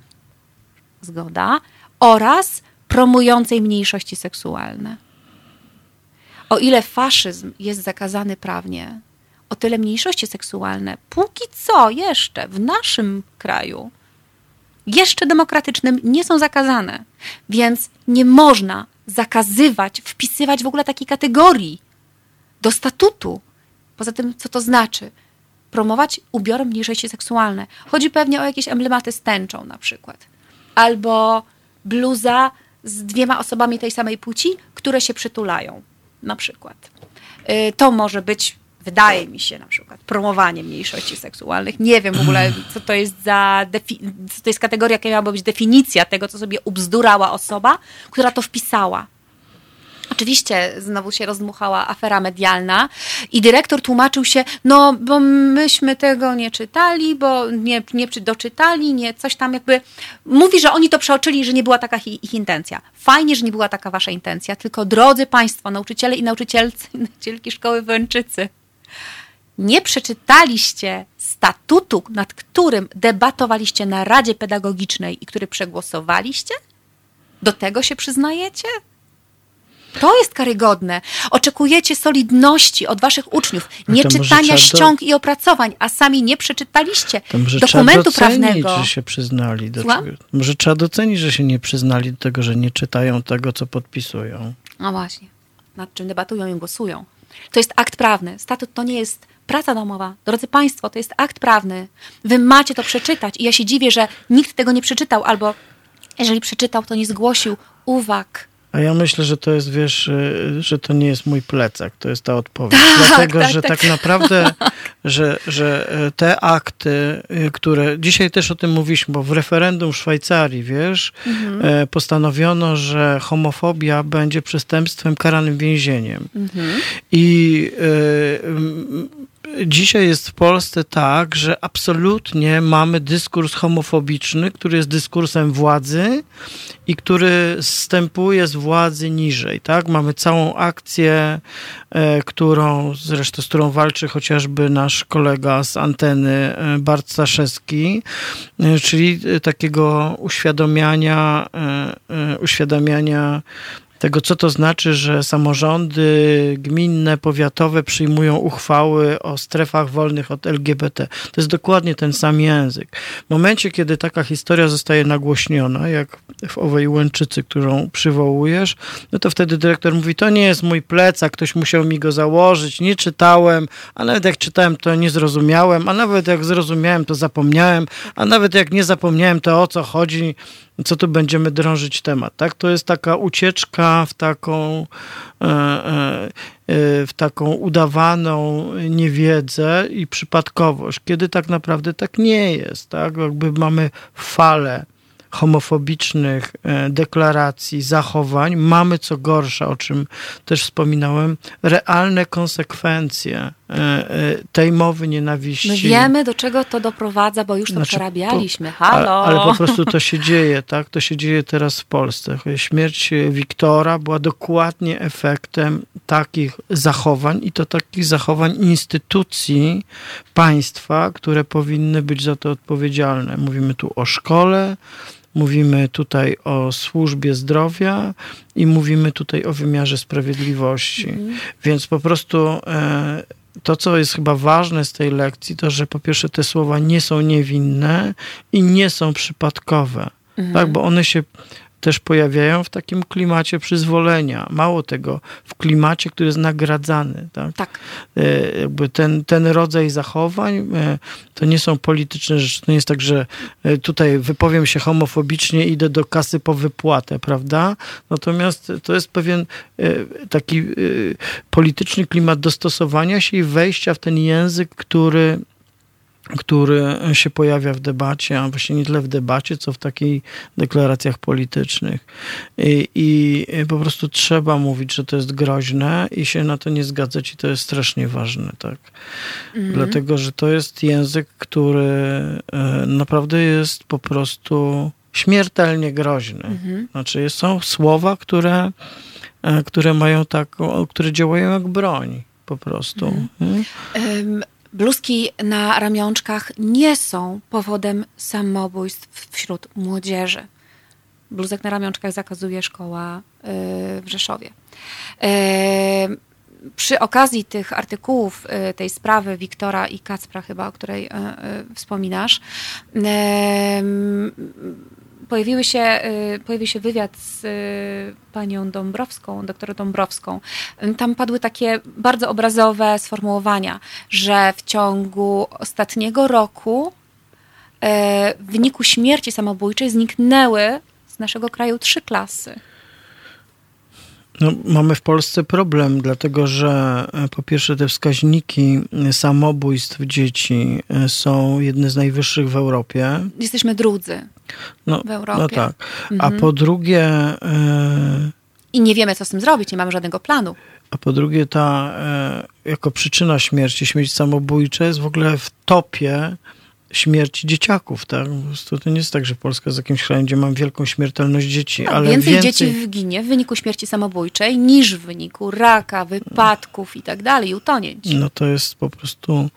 zgoda, 1.00 1.60
oraz 2.00 2.62
promującej 2.88 3.62
mniejszości 3.62 4.16
seksualne. 4.16 5.03
O 6.54 6.58
ile 6.58 6.82
faszyzm 6.82 7.52
jest 7.58 7.82
zakazany 7.82 8.36
prawnie, 8.36 9.00
o 9.50 9.56
tyle 9.56 9.78
mniejszości 9.78 10.26
seksualne 10.26 10.96
póki 11.10 11.44
co 11.52 11.90
jeszcze 11.90 12.48
w 12.48 12.60
naszym 12.60 13.22
kraju, 13.38 13.90
jeszcze 14.86 15.26
demokratycznym, 15.26 16.00
nie 16.04 16.24
są 16.24 16.38
zakazane. 16.38 17.04
Więc 17.48 17.90
nie 18.08 18.24
można 18.24 18.86
zakazywać, 19.06 20.02
wpisywać 20.04 20.62
w 20.62 20.66
ogóle 20.66 20.84
takiej 20.84 21.06
kategorii 21.06 21.82
do 22.62 22.70
statutu. 22.70 23.40
Poza 23.96 24.12
tym, 24.12 24.34
co 24.36 24.48
to 24.48 24.60
znaczy? 24.60 25.10
Promować 25.70 26.20
ubiory 26.32 26.64
mniejszości 26.64 27.08
seksualne. 27.08 27.66
Chodzi 27.86 28.10
pewnie 28.10 28.40
o 28.40 28.44
jakieś 28.44 28.68
emblematy 28.68 29.12
z 29.12 29.20
tęczą 29.20 29.64
na 29.64 29.78
przykład. 29.78 30.26
Albo 30.74 31.42
bluza 31.84 32.50
z 32.84 33.04
dwiema 33.04 33.38
osobami 33.38 33.78
tej 33.78 33.90
samej 33.90 34.18
płci, 34.18 34.48
które 34.74 35.00
się 35.00 35.14
przytulają 35.14 35.82
na 36.24 36.36
przykład. 36.36 36.90
Y, 37.50 37.72
to 37.76 37.90
może 37.90 38.22
być 38.22 38.56
wydaje 38.84 39.28
mi 39.28 39.40
się 39.40 39.58
na 39.58 39.66
przykład, 39.66 40.00
promowanie 40.00 40.62
mniejszości 40.62 41.16
seksualnych. 41.16 41.80
Nie 41.80 42.00
wiem 42.00 42.14
w 42.14 42.20
ogóle, 42.20 42.52
co 42.74 42.80
to 42.80 42.92
jest 42.92 43.22
za, 43.22 43.66
co 44.30 44.42
to 44.42 44.50
jest 44.50 44.58
kategoria, 44.58 44.94
jaka 44.94 45.08
miałaby 45.08 45.32
być 45.32 45.42
definicja 45.42 46.04
tego, 46.04 46.28
co 46.28 46.38
sobie 46.38 46.58
ubzdurała 46.64 47.32
osoba, 47.32 47.78
która 48.10 48.30
to 48.30 48.42
wpisała. 48.42 49.06
Oczywiście 50.16 50.74
znowu 50.78 51.12
się 51.12 51.26
rozdmuchała 51.26 51.88
afera 51.88 52.20
medialna 52.20 52.88
i 53.32 53.40
dyrektor 53.40 53.82
tłumaczył 53.82 54.24
się, 54.24 54.44
no 54.64 54.92
bo 55.00 55.20
myśmy 55.20 55.96
tego 55.96 56.34
nie 56.34 56.50
czytali, 56.50 57.14
bo 57.14 57.50
nie, 57.50 57.82
nie 57.94 58.06
doczytali, 58.06 58.94
nie 58.94 59.14
coś 59.14 59.36
tam 59.36 59.54
jakby. 59.54 59.80
Mówi, 60.26 60.60
że 60.60 60.72
oni 60.72 60.88
to 60.88 60.98
przeoczyli, 60.98 61.44
że 61.44 61.52
nie 61.52 61.62
była 61.62 61.78
taka 61.78 61.96
ich 62.06 62.34
intencja. 62.34 62.82
Fajnie, 62.94 63.36
że 63.36 63.44
nie 63.44 63.52
była 63.52 63.68
taka 63.68 63.90
wasza 63.90 64.10
intencja, 64.10 64.56
tylko 64.56 64.84
drodzy 64.84 65.26
Państwo, 65.26 65.70
nauczyciele 65.70 66.16
i 66.16 66.22
nauczycielcy, 66.22 66.88
nauczycielki 66.94 67.50
szkoły 67.50 67.82
Węczycy, 67.82 68.48
nie 69.58 69.82
przeczytaliście 69.82 71.04
statutu, 71.18 72.02
nad 72.10 72.34
którym 72.34 72.88
debatowaliście 72.94 73.86
na 73.86 74.04
Radzie 74.04 74.34
Pedagogicznej 74.34 75.18
i 75.20 75.26
który 75.26 75.46
przegłosowaliście? 75.46 76.54
Do 77.42 77.52
tego 77.52 77.82
się 77.82 77.96
przyznajecie? 77.96 78.68
To 80.00 80.18
jest 80.18 80.34
karygodne. 80.34 81.00
Oczekujecie 81.30 81.96
solidności 81.96 82.86
od 82.86 83.00
waszych 83.00 83.34
uczniów, 83.34 83.68
nie 83.88 84.04
czytania 84.04 84.56
ściąg 84.56 85.00
do... 85.00 85.06
i 85.06 85.14
opracowań, 85.14 85.74
a 85.78 85.88
sami 85.88 86.22
nie 86.22 86.36
przeczytaliście 86.36 87.20
dokumentu 87.60 87.62
trzeba 87.66 87.94
docenić, 88.02 88.16
prawnego. 88.16 88.78
że 88.78 88.86
się 88.86 89.02
przyznali 89.02 89.70
do 89.70 89.82
czego. 89.82 90.16
Może 90.32 90.54
trzeba 90.54 90.76
docenić, 90.76 91.18
że 91.18 91.32
się 91.32 91.44
nie 91.44 91.58
przyznali 91.58 92.12
do 92.12 92.18
tego, 92.18 92.42
że 92.42 92.56
nie 92.56 92.70
czytają 92.70 93.22
tego, 93.22 93.52
co 93.52 93.66
podpisują. 93.66 94.54
No 94.78 94.92
właśnie. 94.92 95.28
Nad 95.76 95.94
czym 95.94 96.08
debatują 96.08 96.46
i 96.46 96.58
głosują. 96.58 97.04
To 97.52 97.60
jest 97.60 97.72
akt 97.76 97.96
prawny. 97.96 98.38
Statut 98.38 98.74
to 98.74 98.82
nie 98.82 98.98
jest 98.98 99.26
praca 99.46 99.74
domowa. 99.74 100.14
Drodzy 100.24 100.46
Państwo, 100.46 100.90
to 100.90 100.98
jest 100.98 101.14
akt 101.16 101.38
prawny. 101.38 101.88
Wy 102.24 102.38
macie 102.38 102.74
to 102.74 102.82
przeczytać. 102.82 103.34
I 103.38 103.44
ja 103.44 103.52
się 103.52 103.64
dziwię, 103.64 103.90
że 103.90 104.08
nikt 104.30 104.56
tego 104.56 104.72
nie 104.72 104.82
przeczytał, 104.82 105.24
albo 105.24 105.54
jeżeli 106.18 106.40
przeczytał, 106.40 106.82
to 106.82 106.94
nie 106.94 107.06
zgłosił 107.06 107.56
uwag 107.86 108.48
a 108.74 108.80
ja 108.80 108.94
myślę, 108.94 109.24
że 109.24 109.36
to 109.36 109.50
jest, 109.50 109.70
wiesz, 109.70 110.08
y, 110.08 110.62
że 110.62 110.78
to 110.78 110.92
nie 110.92 111.06
jest 111.06 111.26
mój 111.26 111.42
plecak, 111.42 111.92
to 111.98 112.08
jest 112.08 112.22
ta 112.22 112.36
odpowiedź. 112.36 112.80
Tak, 112.80 113.08
Dlatego, 113.08 113.38
tak, 113.40 113.52
że 113.52 113.62
tak, 113.62 113.80
tak 113.80 113.90
naprawdę, 113.90 114.50
że, 115.04 115.38
że 115.46 115.92
y, 116.08 116.12
te 116.12 116.40
akty, 116.40 117.22
y, 117.46 117.50
które 117.52 117.98
dzisiaj 117.98 118.30
też 118.30 118.50
o 118.50 118.54
tym 118.54 118.70
mówiliśmy, 118.70 119.12
bo 119.12 119.22
w 119.22 119.32
referendum 119.32 119.92
w 119.92 119.96
Szwajcarii, 119.96 120.62
wiesz, 120.62 121.12
mhm. 121.26 121.88
postanowiono, 121.88 122.76
że 122.76 123.18
homofobia 123.22 124.02
będzie 124.02 124.42
przestępstwem 124.42 125.14
karanym 125.14 125.58
więzieniem. 125.58 126.28
Mhm. 126.36 126.80
I 127.12 127.70
y, 127.80 129.33
dzisiaj 129.66 130.06
jest 130.06 130.28
w 130.28 130.32
Polsce 130.32 130.84
tak, 130.84 131.34
że 131.34 131.64
absolutnie 131.64 132.60
mamy 132.60 133.00
dyskurs 133.00 133.54
homofobiczny, 133.54 134.50
który 134.50 134.76
jest 134.76 134.88
dyskursem 134.88 135.52
władzy 135.52 136.22
i 136.86 136.96
który 136.96 137.56
zstępuje 137.60 138.46
z 138.46 138.54
władzy 138.54 139.10
niżej, 139.10 139.60
tak? 139.60 139.88
Mamy 139.88 140.14
całą 140.14 140.54
akcję, 140.54 141.40
e, 141.90 142.22
którą, 142.22 142.94
zresztą 142.94 143.42
z 143.42 143.46
którą 143.46 143.70
walczy 143.70 144.08
chociażby 144.08 144.70
nasz 144.70 145.04
kolega 145.04 145.64
z 145.64 145.76
anteny 145.76 146.30
e, 146.30 146.78
Bart 146.78 147.10
Staszewski, 147.10 148.02
e, 148.60 148.80
czyli 148.80 149.20
takiego 149.42 150.16
uświadamiania, 150.18 151.46
uświadamiania 152.40 153.42
tego, 153.98 154.20
co 154.20 154.36
to 154.36 154.50
znaczy, 154.50 154.94
że 154.94 155.22
samorządy 155.22 156.56
gminne, 156.58 157.18
powiatowe 157.18 157.82
przyjmują 157.82 158.36
uchwały 158.36 159.18
o 159.18 159.38
strefach 159.38 159.90
wolnych 159.90 160.30
od 160.30 160.46
LGBT. 160.46 161.06
To 161.06 161.40
jest 161.40 161.48
dokładnie 161.48 161.94
ten 161.94 162.12
sam 162.12 162.40
język. 162.40 162.96
W 163.26 163.30
momencie, 163.30 163.70
kiedy 163.70 163.96
taka 163.96 164.22
historia 164.22 164.68
zostaje 164.68 165.04
nagłośniona, 165.04 165.88
jak 165.88 166.18
w 166.48 166.58
owej 166.58 166.88
Łęczycy, 166.88 167.42
którą 167.42 167.90
przywołujesz, 167.90 168.76
no 169.12 169.18
to 169.18 169.30
wtedy 169.30 169.58
dyrektor 169.58 169.94
mówi, 169.94 170.14
to 170.14 170.30
nie 170.30 170.42
jest 170.42 170.62
mój 170.62 170.82
plecak, 170.82 171.32
ktoś 171.32 171.54
musiał 171.54 171.84
mi 171.84 171.98
go 171.98 172.12
założyć, 172.12 172.80
nie 172.80 172.96
czytałem, 172.96 173.68
a 173.94 174.04
nawet 174.04 174.24
jak 174.24 174.38
czytałem, 174.38 174.76
to 174.76 174.94
nie 174.94 175.10
zrozumiałem, 175.10 175.88
a 175.88 175.94
nawet 175.94 176.26
jak 176.26 176.44
zrozumiałem, 176.44 177.04
to 177.04 177.14
zapomniałem, 177.14 177.86
a 178.14 178.26
nawet 178.26 178.54
jak 178.54 178.72
nie 178.72 178.84
zapomniałem, 178.84 179.40
to 179.40 179.62
o 179.62 179.66
co 179.66 179.82
chodzi, 179.82 180.34
co 180.84 180.96
tu 180.96 181.08
będziemy 181.08 181.50
drążyć 181.50 182.02
temat, 182.02 182.36
tak? 182.36 182.54
To 182.54 182.70
jest 182.70 182.86
taka 182.86 183.16
ucieczka 183.16 184.06
w 184.06 184.14
taką, 184.14 184.86
e, 185.40 185.46
e, 185.46 186.24
e, 186.24 186.30
w 187.06 187.10
taką 187.16 187.52
udawaną 187.52 188.70
niewiedzę 188.74 189.86
i 189.90 190.06
przypadkowość, 190.06 191.00
kiedy 191.04 191.28
tak 191.28 191.48
naprawdę 191.48 191.94
tak 191.94 192.18
nie 192.18 192.56
jest, 192.56 192.88
tak? 192.88 193.16
Jakby 193.16 193.52
mamy 193.52 193.90
falę 194.14 194.86
homofobicznych 195.30 196.52
deklaracji, 196.90 197.82
zachowań, 197.82 198.56
mamy 198.56 198.98
co 198.98 199.18
gorsza, 199.18 199.68
o 199.68 199.76
czym 199.76 200.06
też 200.44 200.62
wspominałem, 200.62 201.36
realne 201.62 202.26
konsekwencje 202.26 203.52
tej 204.52 204.72
mowy 204.72 205.08
nienawiści. 205.08 205.68
My 205.68 205.76
wiemy, 205.76 206.24
do 206.24 206.34
czego 206.34 206.64
to 206.64 206.80
doprowadza, 206.80 207.44
bo 207.44 207.56
już 207.56 207.68
to 207.68 207.74
Znaczy, 207.74 207.88
przerabialiśmy. 207.88 208.70
Halo! 208.70 209.24
Ale, 209.24 209.40
ale 209.40 209.52
po 209.52 209.54
prostu 209.54 209.84
to 209.84 210.00
się 210.00 210.18
dzieje, 210.18 210.62
tak? 210.62 210.90
To 210.90 211.00
się 211.00 211.16
dzieje 211.16 211.42
teraz 211.42 211.80
w 211.80 211.84
Polsce. 211.84 212.38
Śmierć 212.56 213.10
Wiktora 213.30 213.98
była 213.98 214.18
dokładnie 214.18 215.00
efektem 215.00 215.82
takich 216.06 216.60
zachowań 216.70 217.40
i 217.42 217.52
to 217.52 217.66
takich 217.66 218.04
zachowań 218.04 218.56
instytucji 218.60 219.86
państwa, 220.34 221.10
które 221.14 221.44
powinny 221.44 222.02
być 222.02 222.22
za 222.22 222.36
to 222.36 222.50
odpowiedzialne. 222.50 223.36
Mówimy 223.36 223.74
tu 223.74 223.92
o 223.96 224.04
szkole, 224.04 224.76
mówimy 225.34 225.88
tutaj 225.88 226.36
o 226.44 226.72
służbie 226.72 227.34
zdrowia 227.34 228.14
i 228.56 228.66
mówimy 228.66 229.12
tutaj 229.12 229.44
o 229.44 229.52
wymiarze 229.52 229.98
sprawiedliwości. 229.98 231.14
Więc 231.64 231.86
po 231.86 232.00
prostu 232.00 232.48
e, 232.66 233.22
to, 233.62 233.76
co 233.76 233.98
jest 233.98 234.12
chyba 234.12 234.34
ważne 234.34 234.84
z 234.84 234.92
tej 234.92 235.10
lekcji, 235.10 235.56
to 235.56 235.70
że 235.70 235.86
po 235.86 236.00
pierwsze 236.00 236.28
te 236.28 236.44
słowa 236.44 236.78
nie 236.78 237.00
są 237.00 237.20
niewinne 237.20 238.14
i 238.52 238.62
nie 238.62 238.90
są 238.90 239.12
przypadkowe, 239.12 240.10
tak? 240.52 240.72
bo 240.72 240.82
one 240.82 241.04
się 241.04 241.22
też 241.84 241.98
pojawiają 241.98 242.64
w 242.64 242.70
takim 242.70 243.02
klimacie 243.02 243.58
przyzwolenia. 243.58 244.46
Mało 244.50 244.82
tego, 244.82 245.20
w 245.44 245.54
klimacie, 245.54 246.10
który 246.10 246.26
jest 246.26 246.38
nagradzany. 246.38 247.28
Tak? 247.32 247.56
Tak. 247.56 247.78
E, 248.16 248.60
jakby 248.60 248.88
ten, 248.88 249.24
ten 249.24 249.46
rodzaj 249.46 249.90
zachowań 249.90 250.54
e, 250.74 250.98
to 251.34 251.44
nie 251.44 251.58
są 251.58 251.78
polityczne 251.78 252.38
rzeczy. 252.38 252.60
To 252.60 252.72
nie 252.72 252.74
jest 252.74 252.88
tak, 252.88 253.00
że 253.00 253.26
e, 253.62 253.78
tutaj 253.78 254.18
wypowiem 254.18 254.66
się 254.66 254.80
homofobicznie, 254.80 255.66
idę 255.66 255.88
do 255.88 256.04
kasy 256.04 256.40
po 256.40 256.54
wypłatę, 256.54 257.18
prawda? 257.18 257.76
Natomiast 258.10 258.72
to 258.82 258.94
jest 258.94 259.08
pewien 259.08 259.46
taki 260.30 260.62
polityczny 261.50 262.06
klimat 262.06 262.40
dostosowania 262.40 263.20
się 263.20 263.36
i 263.36 263.42
wejścia 263.42 263.94
w 263.94 263.98
ten 263.98 264.18
język, 264.18 264.74
który 264.74 265.38
który 266.24 266.82
się 267.12 267.30
pojawia 267.30 267.74
w 267.74 267.80
debacie, 267.80 268.40
a 268.40 268.48
właśnie 268.48 268.76
nie 268.76 268.84
tyle 268.84 269.00
w 269.00 269.08
debacie, 269.08 269.56
co 269.56 269.72
w 269.72 269.78
takich 269.78 270.22
deklaracjach 270.58 271.18
politycznych. 271.18 272.04
I, 272.58 272.88
I 272.94 273.46
po 273.68 273.78
prostu 273.78 274.08
trzeba 274.08 274.58
mówić, 274.58 274.94
że 274.94 275.04
to 275.04 275.16
jest 275.16 275.32
groźne 275.32 276.08
i 276.10 276.26
się 276.26 276.44
na 276.44 276.58
to 276.58 276.70
nie 276.70 276.84
zgadzać 276.84 277.32
i 277.32 277.36
to 277.36 277.48
jest 277.48 277.62
strasznie 277.62 278.08
ważne, 278.08 278.52
tak. 278.58 278.78
Dlatego, 279.72 280.18
że 280.18 280.32
to 280.32 280.48
jest 280.48 280.82
język, 280.82 281.28
który 281.38 281.80
e, 281.82 282.40
naprawdę 282.86 283.42
jest 283.42 283.84
po 283.84 283.98
prostu 283.98 284.90
śmiertelnie 285.12 285.92
groźny. 285.92 286.58
Znaczy 286.90 287.30
są 287.30 287.60
słowa, 287.60 288.16
które, 288.16 288.70
e, 289.42 289.62
które 289.62 289.94
mają 289.94 290.24
taką, 290.24 290.86
które 290.86 291.12
działają 291.12 291.52
jak 291.52 291.68
broń 291.68 292.22
po 292.46 292.56
prostu. 292.56 293.28
Mm. 293.40 293.64
Ym, 293.96 294.44
Bluzki 294.74 295.30
na 295.44 295.78
ramionczkach 295.78 296.52
nie 296.58 296.96
są 296.96 297.40
powodem 297.50 298.04
samobójstw 298.16 299.28
wśród 299.30 299.68
młodzieży. 299.76 300.46
Bluzek 301.30 301.64
na 301.64 301.70
ramionczkach 301.70 302.12
zakazuje 302.12 302.62
szkoła 302.62 303.22
yy, 303.42 303.50
w 304.00 304.04
Rzeszowie. 304.06 304.50
Yy, 305.22 305.28
przy 306.76 306.98
okazji 306.98 307.44
tych 307.44 307.72
artykułów 307.72 308.46
yy, 308.66 308.74
tej 308.74 308.90
sprawy 308.90 309.36
Wiktora 309.36 309.86
i 309.86 309.98
Kacpra 309.98 310.42
chyba, 310.42 310.68
o 310.68 310.72
której 310.72 311.10
wspominasz, 311.74 312.40
pojawiły 315.34 315.64
się, 315.64 316.00
y, 316.34 316.38
pojawił 316.38 316.66
się 316.66 316.80
wywiad 316.80 317.16
z 317.16 317.44
y, 317.44 318.16
panią 318.32 318.70
Dąbrowską, 318.70 319.46
doktor 319.46 319.74
Dąbrowską. 319.74 320.40
Tam 320.96 321.14
padły 321.14 321.40
takie 321.40 321.80
bardzo 321.96 322.28
obrazowe 322.28 322.98
sformułowania, 322.98 323.80
że 324.10 324.52
w 324.56 324.62
ciągu 324.62 325.46
ostatniego 325.50 326.28
roku 326.28 326.88
y, 326.88 326.92
w 328.40 328.52
wyniku 328.52 328.84
śmierci 328.84 329.32
samobójczej 329.32 329.90
zniknęły 329.90 330.80
z 331.08 331.18
naszego 331.18 331.48
kraju 331.50 331.78
trzy 331.78 332.00
klasy. 332.00 332.60
No, 334.40 334.52
mamy 334.64 334.94
w 334.94 335.02
Polsce 335.02 335.44
problem, 335.44 336.00
dlatego 336.00 336.46
że 336.46 337.04
e, 337.12 337.28
po 337.28 337.42
pierwsze 337.42 337.76
te 337.76 337.88
wskaźniki 337.88 338.80
samobójstw 339.12 339.98
dzieci 340.00 340.82
e, 340.88 341.08
są 341.08 341.60
jedne 341.60 341.90
z 341.90 341.96
najwyższych 341.96 342.50
w 342.50 342.56
Europie. 342.56 343.20
Jesteśmy 343.40 343.74
drudzy 343.74 344.28
No, 344.86 345.02
w 345.04 345.10
Europie. 345.10 345.40
no 345.42 345.48
tak. 345.48 345.72
A 346.18 346.30
po 346.30 346.52
drugie, 346.52 347.04
e, 347.04 348.30
I 348.72 348.80
nie 348.80 348.94
wiemy, 348.94 349.14
co 349.14 349.24
z 349.24 349.28
tym 349.28 349.40
zrobić, 349.40 349.72
nie 349.72 349.78
mamy 349.78 349.92
żadnego 349.92 350.20
planu. 350.20 350.54
a 350.90 350.98
po 350.98 351.12
drugie 351.12 351.46
ta 351.46 351.92
e, 351.98 352.70
jako 352.70 352.90
przyczyna 352.90 353.38
śmierci, 353.38 353.86
śmierć 353.86 354.12
samobójcza 354.12 354.84
jest 354.84 355.00
w 355.00 355.06
ogóle 355.06 355.38
w 355.38 355.50
topie 355.64 356.36
śmierci 356.92 357.46
dzieciaków, 357.46 358.06
tak? 358.06 358.28
Prostu 358.46 358.78
to 358.78 358.90
nie 358.90 358.96
jest 358.96 359.12
tak, 359.12 359.26
że 359.26 359.34
Polska 359.34 359.70
jest 359.70 359.78
jakimś 359.78 360.02
krajem, 360.04 360.26
gdzie 360.26 360.36
mam 360.36 360.54
wielką 360.54 360.84
śmiertelność 360.84 361.46
dzieci, 361.46 361.82
No, 361.82 361.90
ale 361.90 362.10
więcej, 362.10 362.32
więcej, 362.32 362.52
dzieci 362.52 362.88
ginie 362.88 363.22
w 363.22 363.26
wyniku 363.26 363.56
śmierci 363.56 363.86
samobójczej 363.86 364.58
niż 364.58 364.96
w 364.96 365.00
wyniku 365.00 365.50
raka, 365.50 366.04
wypadków 366.04 366.96
i 366.96 367.02
tak 367.02 367.22
dalej, 367.22 367.54
utonięć. 367.54 368.04
no 368.14 368.30
to 368.30 368.46
jest 368.46 368.74
po 368.74 368.90
prostu 368.90 369.50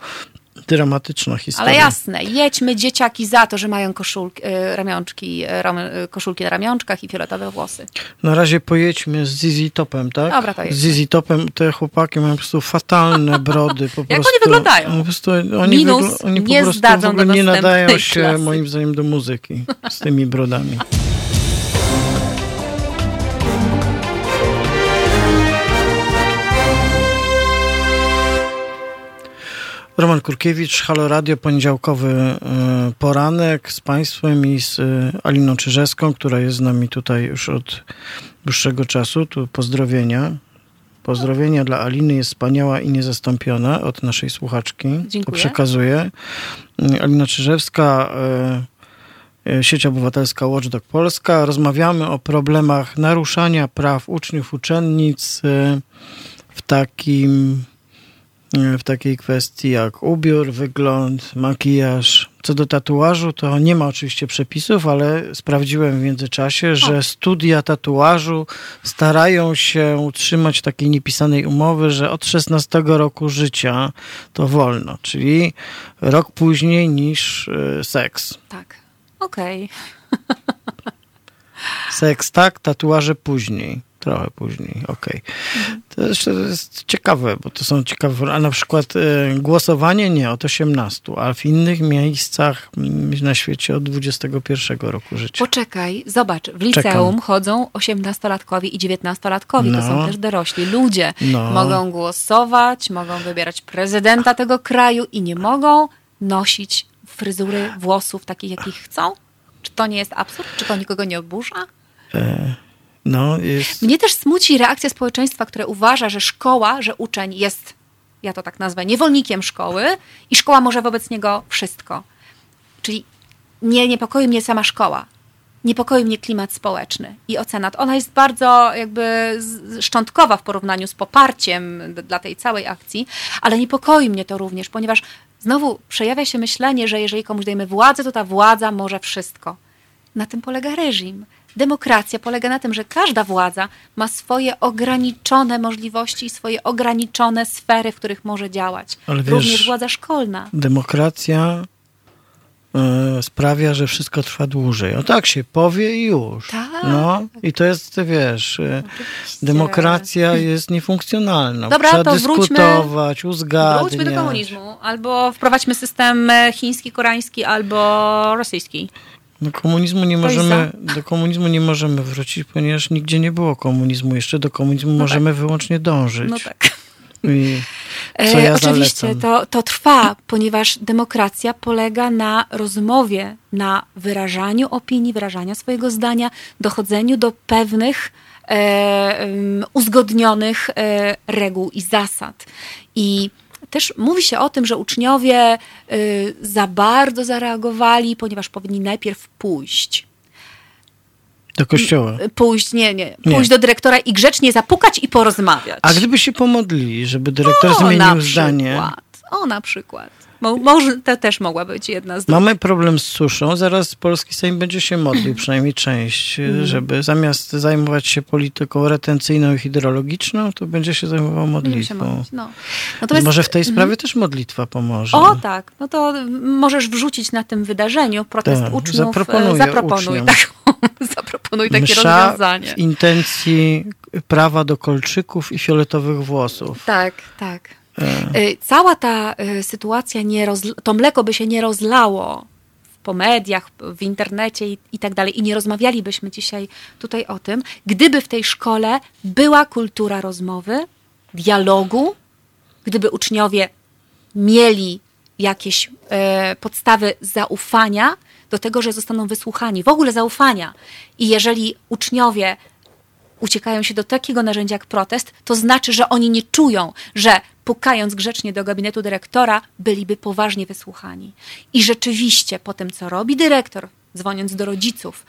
dramatyczna 0.68 1.38
historia. 1.38 1.70
Ale 1.72 1.80
jasne, 1.80 2.24
jedźmy 2.24 2.76
dzieciaki 2.76 3.26
za 3.26 3.48
to, 3.48 3.58
że 3.58 3.68
mają 3.68 3.94
koszulki, 3.94 4.42
e, 4.46 4.76
ramionczki, 4.76 5.44
e, 5.44 5.48
e, 5.50 6.08
koszulki 6.08 6.44
na 6.44 6.50
ramionczkach 6.50 7.04
i 7.04 7.08
fioletowe 7.08 7.52
włosy. 7.52 7.86
Na 8.24 8.36
razie 8.36 8.60
pojedźmy 8.60 9.26
z 9.26 9.30
ZZ 9.30 9.74
Topem, 9.74 10.12
tak? 10.12 10.32
Dobra, 10.32 10.54
to 10.54 10.62
Z 10.62 10.66
jedźmy. 10.84 10.94
ZZ 10.94 11.10
Topem 11.10 11.50
te 11.50 11.72
chłopaki 11.72 12.20
mają 12.20 12.34
po 12.34 12.38
prostu 12.38 12.62
fatalne 12.62 13.40
brody. 13.50 13.90
Po 13.96 14.02
Jak 14.02 14.08
prostu, 14.08 14.30
oni 14.34 14.40
wyglądają? 14.44 14.98
Po 14.98 15.04
prostu 15.04 15.32
oni 15.62 15.78
Minus, 15.78 16.06
wygl- 16.06 16.26
oni 16.26 16.42
po 16.42 16.48
nie 16.48 16.64
prostu 16.64 16.82
w 17.00 17.06
ogóle 17.06 17.26
nie 17.26 17.44
nadają 17.44 17.98
się 17.98 18.22
klasy. 18.22 18.38
moim 18.44 18.68
zdaniem 18.68 18.96
do 18.96 19.04
muzyki 19.04 19.66
z 19.90 20.00
tymi 20.00 20.26
brodami. 20.26 20.78
Roman 29.98 30.22
Kurkiewicz, 30.22 30.82
Halo 30.82 31.08
Radio, 31.08 31.38
poniedziałkowy 31.38 32.10
e, 32.12 32.38
poranek 33.00 33.72
z 33.72 33.82
Państwem 33.82 34.46
i 34.46 34.62
z 34.62 34.80
e, 34.80 35.12
Aliną 35.24 35.56
Czyżewską, 35.56 36.14
która 36.14 36.40
jest 36.40 36.58
z 36.58 36.62
nami 36.62 36.90
tutaj 36.90 37.24
już 37.24 37.50
od 37.50 37.84
dłuższego 38.46 38.86
czasu. 38.86 39.26
Tu 39.26 39.48
pozdrowienia. 39.48 40.32
Pozdrowienia 41.04 41.64
dla 41.64 41.80
Aliny, 41.80 42.14
jest 42.14 42.30
wspaniała 42.30 42.80
i 42.80 42.90
niezastąpiona 42.90 43.82
od 43.82 44.04
naszej 44.04 44.30
słuchaczki. 44.30 44.90
To 45.04 45.10
Dziękuję. 45.10 45.38
przekazuję. 45.38 46.12
Mm, 46.78 47.02
Alina 47.02 47.28
Czyżewska, 47.28 48.12
e, 49.46 49.64
Sieć 49.64 49.86
Obywatelska 49.86 50.48
Watchdog 50.48 50.84
Polska. 50.84 51.46
Rozmawiamy 51.46 52.08
o 52.08 52.20
problemach 52.20 52.98
naruszania 52.98 53.68
praw 53.68 54.10
uczniów, 54.10 54.54
uczennic 54.54 55.42
w 56.50 56.62
takim 56.68 57.64
w 58.54 58.84
takiej 58.84 59.18
kwestii 59.18 59.70
jak 59.70 60.04
ubiór, 60.04 60.52
wygląd, 60.52 61.36
makijaż. 61.36 62.30
Co 62.44 62.54
do 62.54 62.66
tatuażu, 62.66 63.34
to 63.34 63.60
nie 63.60 63.76
ma 63.76 63.88
oczywiście 63.88 64.28
przepisów, 64.28 64.88
ale 64.88 65.36
sprawdziłem 65.36 66.00
w 66.00 66.04
międzyczasie, 66.04 66.76
że 66.76 67.04
studia 67.04 67.62
tatuażu 67.62 68.48
starają 68.84 69.56
się 69.56 69.98
utrzymać 69.98 70.62
takiej 70.62 70.90
niepisanej 70.90 71.46
umowy, 71.46 71.92
że 71.92 72.12
od 72.12 72.26
16 72.26 72.84
roku 72.86 73.30
życia 73.30 73.92
to 74.34 74.48
wolno, 74.48 74.98
czyli 75.02 75.54
rok 76.02 76.32
później 76.32 76.90
niż 76.90 77.48
y, 77.48 77.84
seks. 77.84 78.38
Tak. 78.50 78.76
Okej. 79.20 79.70
Seks 81.92 82.32
tak, 82.32 82.60
tatuaże 82.60 83.16
później. 83.16 83.82
Trochę 84.08 84.32
później, 84.36 84.82
okej. 84.88 85.22
To 85.96 86.02
jeszcze 86.08 86.32
jest 86.32 86.84
ciekawe, 86.88 87.38
bo 87.44 87.50
to 87.50 87.64
są 87.64 87.84
ciekawe. 87.84 88.34
A 88.34 88.40
na 88.40 88.50
przykład 88.50 88.94
e, 88.96 89.00
głosowanie 89.40 90.10
nie 90.10 90.30
od 90.32 90.46
18, 90.46 91.14
a 91.18 91.34
w 91.34 91.46
innych 91.46 91.80
miejscach 91.80 92.70
mm, 92.78 93.12
na 93.22 93.36
świecie 93.36 93.76
od 93.76 93.84
21 93.84 94.78
roku 94.82 95.18
życia. 95.18 95.46
Poczekaj, 95.46 96.04
zobacz, 96.06 96.50
w 96.52 96.62
liceum 96.62 96.84
Czekam. 96.84 97.22
chodzą 97.22 97.68
18-latkowie 97.74 98.66
i 98.66 98.80
19-latkowie, 98.80 99.72
to 99.72 99.78
No. 99.78 99.88
są 99.88 100.06
też 100.08 100.18
dorośli 100.18 100.66
ludzie. 100.66 101.14
No. 101.22 101.52
Mogą 101.52 101.92
głosować, 101.92 102.90
mogą 102.90 103.18
wybierać 103.20 103.62
prezydenta 103.62 104.34
tego 104.34 104.60
kraju 104.60 105.06
i 105.12 105.22
nie 105.22 105.36
mogą 105.36 105.88
nosić 106.22 106.86
fryzury 107.08 107.70
włosów 107.80 108.26
takich, 108.26 108.52
jakich 108.52 108.76
chcą? 108.76 109.12
Czy 109.62 109.72
to 109.72 109.88
nie 109.88 109.98
jest 109.98 110.14
absurd? 110.16 110.48
Czy 110.58 110.66
to 110.66 110.76
nikogo 110.76 111.04
nie 111.04 111.20
oburza? 111.20 111.56
E, 112.16 112.56
no, 113.08 113.38
jest. 113.38 113.82
Mnie 113.82 113.98
też 113.98 114.14
smuci 114.14 114.58
reakcja 114.58 114.90
społeczeństwa, 114.90 115.46
które 115.46 115.68
uważa, 115.68 116.10
że 116.10 116.22
szkoła, 116.22 116.82
że 116.82 116.96
uczeń 116.96 117.34
jest, 117.36 117.74
ja 118.24 118.34
to 118.34 118.44
tak 118.44 118.60
nazwę, 118.60 118.86
niewolnikiem 118.86 119.44
szkoły 119.44 119.86
i 120.32 120.36
szkoła 120.36 120.62
może 120.62 120.82
wobec 120.82 121.10
niego 121.10 121.44
wszystko. 121.50 122.04
Czyli 122.82 123.06
nie 123.62 123.88
niepokoi 123.88 124.28
mnie 124.28 124.42
sama 124.42 124.64
szkoła. 124.64 125.06
niepokoi 125.64 126.06
mnie 126.06 126.18
klimat 126.18 126.54
społeczny 126.54 127.16
i 127.28 127.38
ocena. 127.38 127.72
Ona 127.78 127.96
jest 127.96 128.12
bardzo 128.12 128.76
jakby 128.76 129.40
szczątkowa 129.82 130.38
w 130.38 130.42
porównaniu 130.42 130.88
z 130.88 130.94
poparciem 130.94 131.94
dla 132.08 132.20
tej 132.20 132.36
całej 132.36 132.68
akcji, 132.68 133.08
ale 133.42 133.60
niepokoi 133.60 134.10
mnie 134.10 134.26
to 134.26 134.38
również, 134.38 134.70
ponieważ 134.70 135.02
znowu 135.40 135.80
przejawia 135.90 136.26
się 136.26 136.38
myślenie, 136.38 136.88
że 136.88 137.02
jeżeli 137.02 137.24
komuś 137.24 137.46
dajemy 137.46 137.68
władzę, 137.68 138.04
to 138.04 138.12
ta 138.12 138.24
władza 138.24 138.72
może 138.72 139.00
wszystko. 139.00 139.56
Na 140.16 140.26
tym 140.26 140.42
polega 140.42 140.76
reżim. 140.76 141.26
Demokracja 141.58 142.20
polega 142.20 142.50
na 142.50 142.60
tym, 142.60 142.74
że 142.74 142.86
każda 142.86 143.24
władza 143.24 143.70
ma 143.96 144.08
swoje 144.08 144.60
ograniczone 144.60 145.60
możliwości 145.60 146.26
i 146.26 146.30
swoje 146.30 146.64
ograniczone 146.64 147.46
sfery, 147.46 147.92
w 147.92 147.96
których 147.96 148.26
może 148.26 148.50
działać. 148.50 148.98
Ale 149.08 149.24
wiesz- 149.24 149.32
Również 149.34 149.66
władza 149.66 149.90
szkolna. 149.90 150.50
Demokracja 150.54 151.64
e, 152.76 153.24
sprawia, 153.24 153.74
że 153.74 153.88
wszystko 153.88 154.24
trwa 154.24 154.48
dłużej. 154.48 154.96
O 154.96 155.04
tak 155.04 155.26
się 155.26 155.44
powie 155.44 155.96
i 155.98 156.04
już. 156.06 156.48
Tak. 156.52 156.70
No 156.84 157.22
i 157.44 157.54
to 157.54 157.64
jest, 157.64 158.02
wiesz, 158.02 158.60
e, 158.60 158.84
demokracja 159.44 160.36
jest 160.36 160.72
niefunkcjonalna. 160.72 161.70
Dobra, 161.70 161.90
Trzeba 161.90 162.04
to 162.04 162.12
wróćmy- 162.16 162.38
dyskutować, 162.58 163.26
uzgadniać. 163.26 163.80
Wróćmy 163.94 164.06
do 164.12 164.12
komunizmu. 164.22 164.78
Albo 164.82 165.32
wprowadźmy 165.32 165.76
system 165.76 166.32
chiński, 166.54 166.92
koreański, 166.92 167.44
albo 167.44 167.78
rosyjski. 168.38 168.90
Do 169.42 169.52
komunizmu 169.52 170.06
nie 170.06 170.18
możemy, 170.18 170.72
do 170.74 171.04
komunizmu 171.04 171.48
nie 171.48 171.62
możemy 171.62 172.04
wrócić, 172.04 172.44
ponieważ 172.44 172.90
nigdzie 172.90 173.20
nie 173.20 173.32
było 173.32 173.56
komunizmu. 173.56 174.16
Jeszcze 174.16 174.40
do 174.40 174.50
komunizmu 174.50 174.94
możemy 174.94 175.34
wyłącznie 175.34 175.80
dążyć. 175.80 176.30
No 176.30 176.38
tak. 176.40 176.78
I 177.24 177.62
E, 178.14 178.32
co 178.32 178.40
ja 178.40 178.54
Oczywiście 178.54 179.02
zalecam? 179.02 179.22
to, 179.22 179.46
to 179.46 179.64
trwa, 179.64 180.16
ponieważ 180.28 180.78
demokracja 180.82 181.54
polega 181.54 182.10
na 182.10 182.46
rozmowie, 182.52 183.36
na 183.54 183.86
wyrażaniu 183.96 184.68
opinii, 184.72 185.14
wyrażaniu 185.14 185.56
swojego 185.56 185.92
zdania, 185.92 186.32
dochodzeniu 186.62 187.18
do 187.18 187.32
pewnych 187.32 188.12
e, 188.48 189.20
em, 189.20 189.66
uzgodnionych 189.74 190.70
e, 190.70 191.16
reguł 191.28 191.70
i 191.70 191.82
zasad. 191.82 192.46
I 192.96 193.30
też 193.70 193.94
mówi 193.98 194.24
się 194.24 194.40
o 194.40 194.50
tym, 194.50 194.66
że 194.66 194.78
uczniowie 194.78 195.36
e, 195.38 195.58
za 196.42 196.68
bardzo 196.68 197.26
zareagowali, 197.26 198.16
ponieważ 198.16 198.50
powinni 198.50 198.80
najpierw 198.80 199.28
pójść 199.28 200.08
Do 201.58 201.66
kościoła. 201.66 202.18
pójść, 202.36 202.74
nie, 202.74 202.94
nie, 202.94 203.18
Nie. 203.26 203.36
pójść 203.36 203.50
do 203.50 203.58
dyrektora 203.58 203.98
i 203.98 204.14
grzecznie 204.14 204.52
zapukać 204.52 205.00
i 205.04 205.08
porozmawiać. 205.08 205.80
A 205.82 205.94
gdyby 205.94 206.18
się 206.18 206.32
pomodlili, 206.32 207.08
żeby 207.08 207.32
dyrektor 207.32 207.72
o, 207.72 207.74
zmienił 207.76 207.98
przykład. 208.00 208.24
zdanie. 208.24 208.82
O, 209.32 209.46
na 209.46 209.62
przykład. 209.62 210.10
Mo, 210.42 210.58
może 210.58 210.98
to 210.98 211.18
też 211.18 211.40
mogła 211.40 211.66
być 211.66 211.90
jedna 211.90 212.20
z 212.20 212.26
dróg. 212.26 212.34
Mamy 212.40 212.56
problem 212.56 213.00
z 213.00 213.04
suszą, 213.04 213.56
zaraz 213.56 213.96
polski 213.96 214.34
Sejm 214.36 214.60
będzie 214.60 214.82
się 214.82 214.98
modlił, 214.98 215.36
przynajmniej 215.42 215.74
część, 215.74 216.40
Mhm. 216.40 216.66
żeby 216.66 217.04
zamiast 217.04 217.52
zajmować 217.52 218.08
się 218.08 218.22
polityką 218.22 218.88
retencyjną 218.88 219.54
i 219.54 219.58
hydrologiczną, 219.58 220.54
to 220.54 220.66
będzie 220.66 220.94
się 220.94 221.08
zajmował 221.08 221.46
się 221.46 221.52
modlitwą. 221.52 221.96
modlić, 221.96 222.32
No. 222.32 222.50
Natomiast, 223.02 223.26
Może 223.26 223.44
w 223.44 223.50
tej 223.50 223.64
sprawie 223.64 223.98
też 223.98 224.16
modlitwa 224.16 224.66
pomoże. 224.66 225.18
o 225.18 225.36
tak, 225.36 225.72
no 225.80 225.88
to 225.88 226.14
możesz 226.42 226.90
wrzucić 226.90 227.32
na 227.32 227.44
tym 227.44 227.64
wydarzeniu 227.64 228.26
protest 228.26 228.62
Tak, 228.62 228.74
uczniów. 228.74 228.96
zaproponuję 228.96 229.54
e, 229.54 229.58
zaproponuj, 229.58 230.06
uczniom. 230.20 230.26
tak, 230.26 230.52
zaproponuj 231.16 231.70
takie 231.70 231.84
Msza 231.84 232.24
rozwiązanie. 232.26 232.74
w 232.74 232.78
intencji 232.78 233.86
prawa 234.28 234.64
do 234.64 234.78
kolczyków 234.78 235.52
i 235.52 235.60
fioletowych 235.60 236.26
włosów. 236.26 236.86
Tak, 236.86 237.14
tak. 237.40 237.70
E, 238.02 238.40
Y, 238.40 238.58
Cała 238.62 238.96
ta 238.96 239.36
y, 239.60 239.64
sytuacja, 239.64 240.22
nie 240.22 240.48
rozl- 240.48 240.74
to 240.84 240.94
mleko 240.94 241.24
by 241.24 241.34
się 241.34 241.48
nie 241.48 241.62
rozlało 241.62 242.46
po 243.04 243.14
mediach, 243.14 243.70
w 243.80 244.02
internecie 244.02 244.68
i, 244.68 244.78
i 244.92 245.00
tak 245.00 245.14
dalej, 245.14 245.40
i 245.40 245.44
nie 245.44 245.56
rozmawialibyśmy 245.56 246.32
dzisiaj 246.32 246.68
tutaj 247.00 247.26
o 247.26 247.40
tym, 247.40 247.64
gdyby 247.86 248.22
w 248.22 248.28
tej 248.28 248.44
szkole 248.44 249.00
była 249.24 249.66
kultura 249.66 250.22
rozmowy, 250.22 250.86
dialogu, 251.34 252.16
gdyby 252.84 253.10
uczniowie 253.10 253.70
mieli 254.36 255.00
jakieś 255.40 255.92
e, 256.10 256.56
podstawy 256.56 257.14
zaufania 257.22 258.18
do 258.50 258.60
tego, 258.60 258.82
że 258.82 258.94
zostaną 258.94 259.28
wysłuchani, 259.28 259.84
w 259.84 259.88
ogóle 259.88 260.12
zaufania. 260.12 260.74
I 261.20 261.28
jeżeli 261.28 261.76
uczniowie 261.90 262.58
uciekają 263.40 263.84
się 263.84 263.94
do 263.94 264.04
takiego 264.04 264.44
narzędzia 264.44 264.76
jak 264.76 264.86
protest, 264.86 265.34
to 265.46 265.56
znaczy, 265.56 265.94
że 265.94 266.10
oni 266.10 266.30
nie 266.30 266.44
czują, 266.44 266.94
że 267.16 267.42
pukając 267.66 268.16
grzecznie 268.16 268.54
do 268.54 268.64
gabinetu 268.64 269.02
dyrektora, 269.02 269.62
byliby 269.80 270.18
poważnie 270.18 270.66
wysłuchani. 270.66 271.34
I 271.74 271.84
rzeczywiście 271.84 272.60
po 272.60 272.74
tym, 272.74 272.92
co 272.92 273.10
robi 273.10 273.36
dyrektor, 273.36 273.90
dzwoniąc 274.18 274.56
do 274.56 274.66
rodziców, 274.66 275.26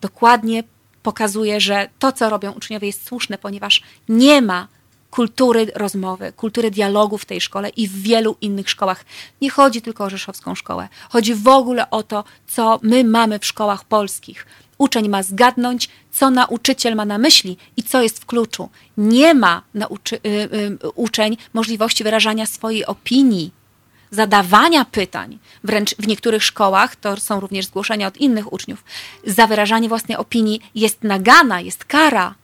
dokładnie 0.00 0.64
pokazuje, 1.02 1.60
że 1.60 1.88
to, 1.98 2.12
co 2.12 2.30
robią 2.30 2.52
uczniowie, 2.52 2.86
jest 2.86 3.06
słuszne, 3.06 3.38
ponieważ 3.38 3.82
nie 4.08 4.42
ma 4.42 4.68
kultury 5.10 5.72
rozmowy, 5.74 6.32
kultury 6.36 6.70
dialogu 6.70 7.18
w 7.18 7.24
tej 7.24 7.40
szkole 7.40 7.68
i 7.68 7.88
w 7.88 8.02
wielu 8.02 8.36
innych 8.40 8.70
szkołach. 8.70 9.04
Nie 9.40 9.50
chodzi 9.50 9.82
tylko 9.82 10.04
o 10.04 10.10
rzeszowską 10.10 10.54
szkołę. 10.54 10.88
Chodzi 11.08 11.34
w 11.34 11.48
ogóle 11.48 11.90
o 11.90 12.02
to, 12.02 12.24
co 12.46 12.80
my 12.82 13.04
mamy 13.04 13.38
w 13.38 13.46
szkołach 13.46 13.84
polskich. 13.84 14.46
Uczeń 14.78 15.08
ma 15.08 15.22
zgadnąć, 15.22 15.88
co 16.12 16.30
nauczyciel 16.30 16.96
ma 16.96 17.04
na 17.04 17.18
myśli 17.18 17.56
i 17.76 17.82
co 17.82 18.02
jest 18.02 18.20
w 18.20 18.26
kluczu. 18.26 18.68
Nie 18.96 19.34
ma 19.34 19.62
nauczy, 19.74 20.16
y, 20.16 20.28
y, 20.84 20.90
uczeń 20.94 21.36
możliwości 21.52 22.04
wyrażania 22.04 22.46
swojej 22.46 22.86
opinii, 22.86 23.52
zadawania 24.10 24.84
pytań. 24.84 25.38
Wręcz 25.64 25.94
w 25.94 26.06
niektórych 26.06 26.44
szkołach, 26.44 26.96
to 26.96 27.16
są 27.16 27.40
również 27.40 27.66
zgłoszenia 27.66 28.06
od 28.06 28.16
innych 28.16 28.52
uczniów, 28.52 28.84
za 29.26 29.46
wyrażanie 29.46 29.88
własnej 29.88 30.16
opinii 30.16 30.60
jest 30.74 31.04
nagana, 31.04 31.60
jest 31.60 31.84
kara. 31.84 32.34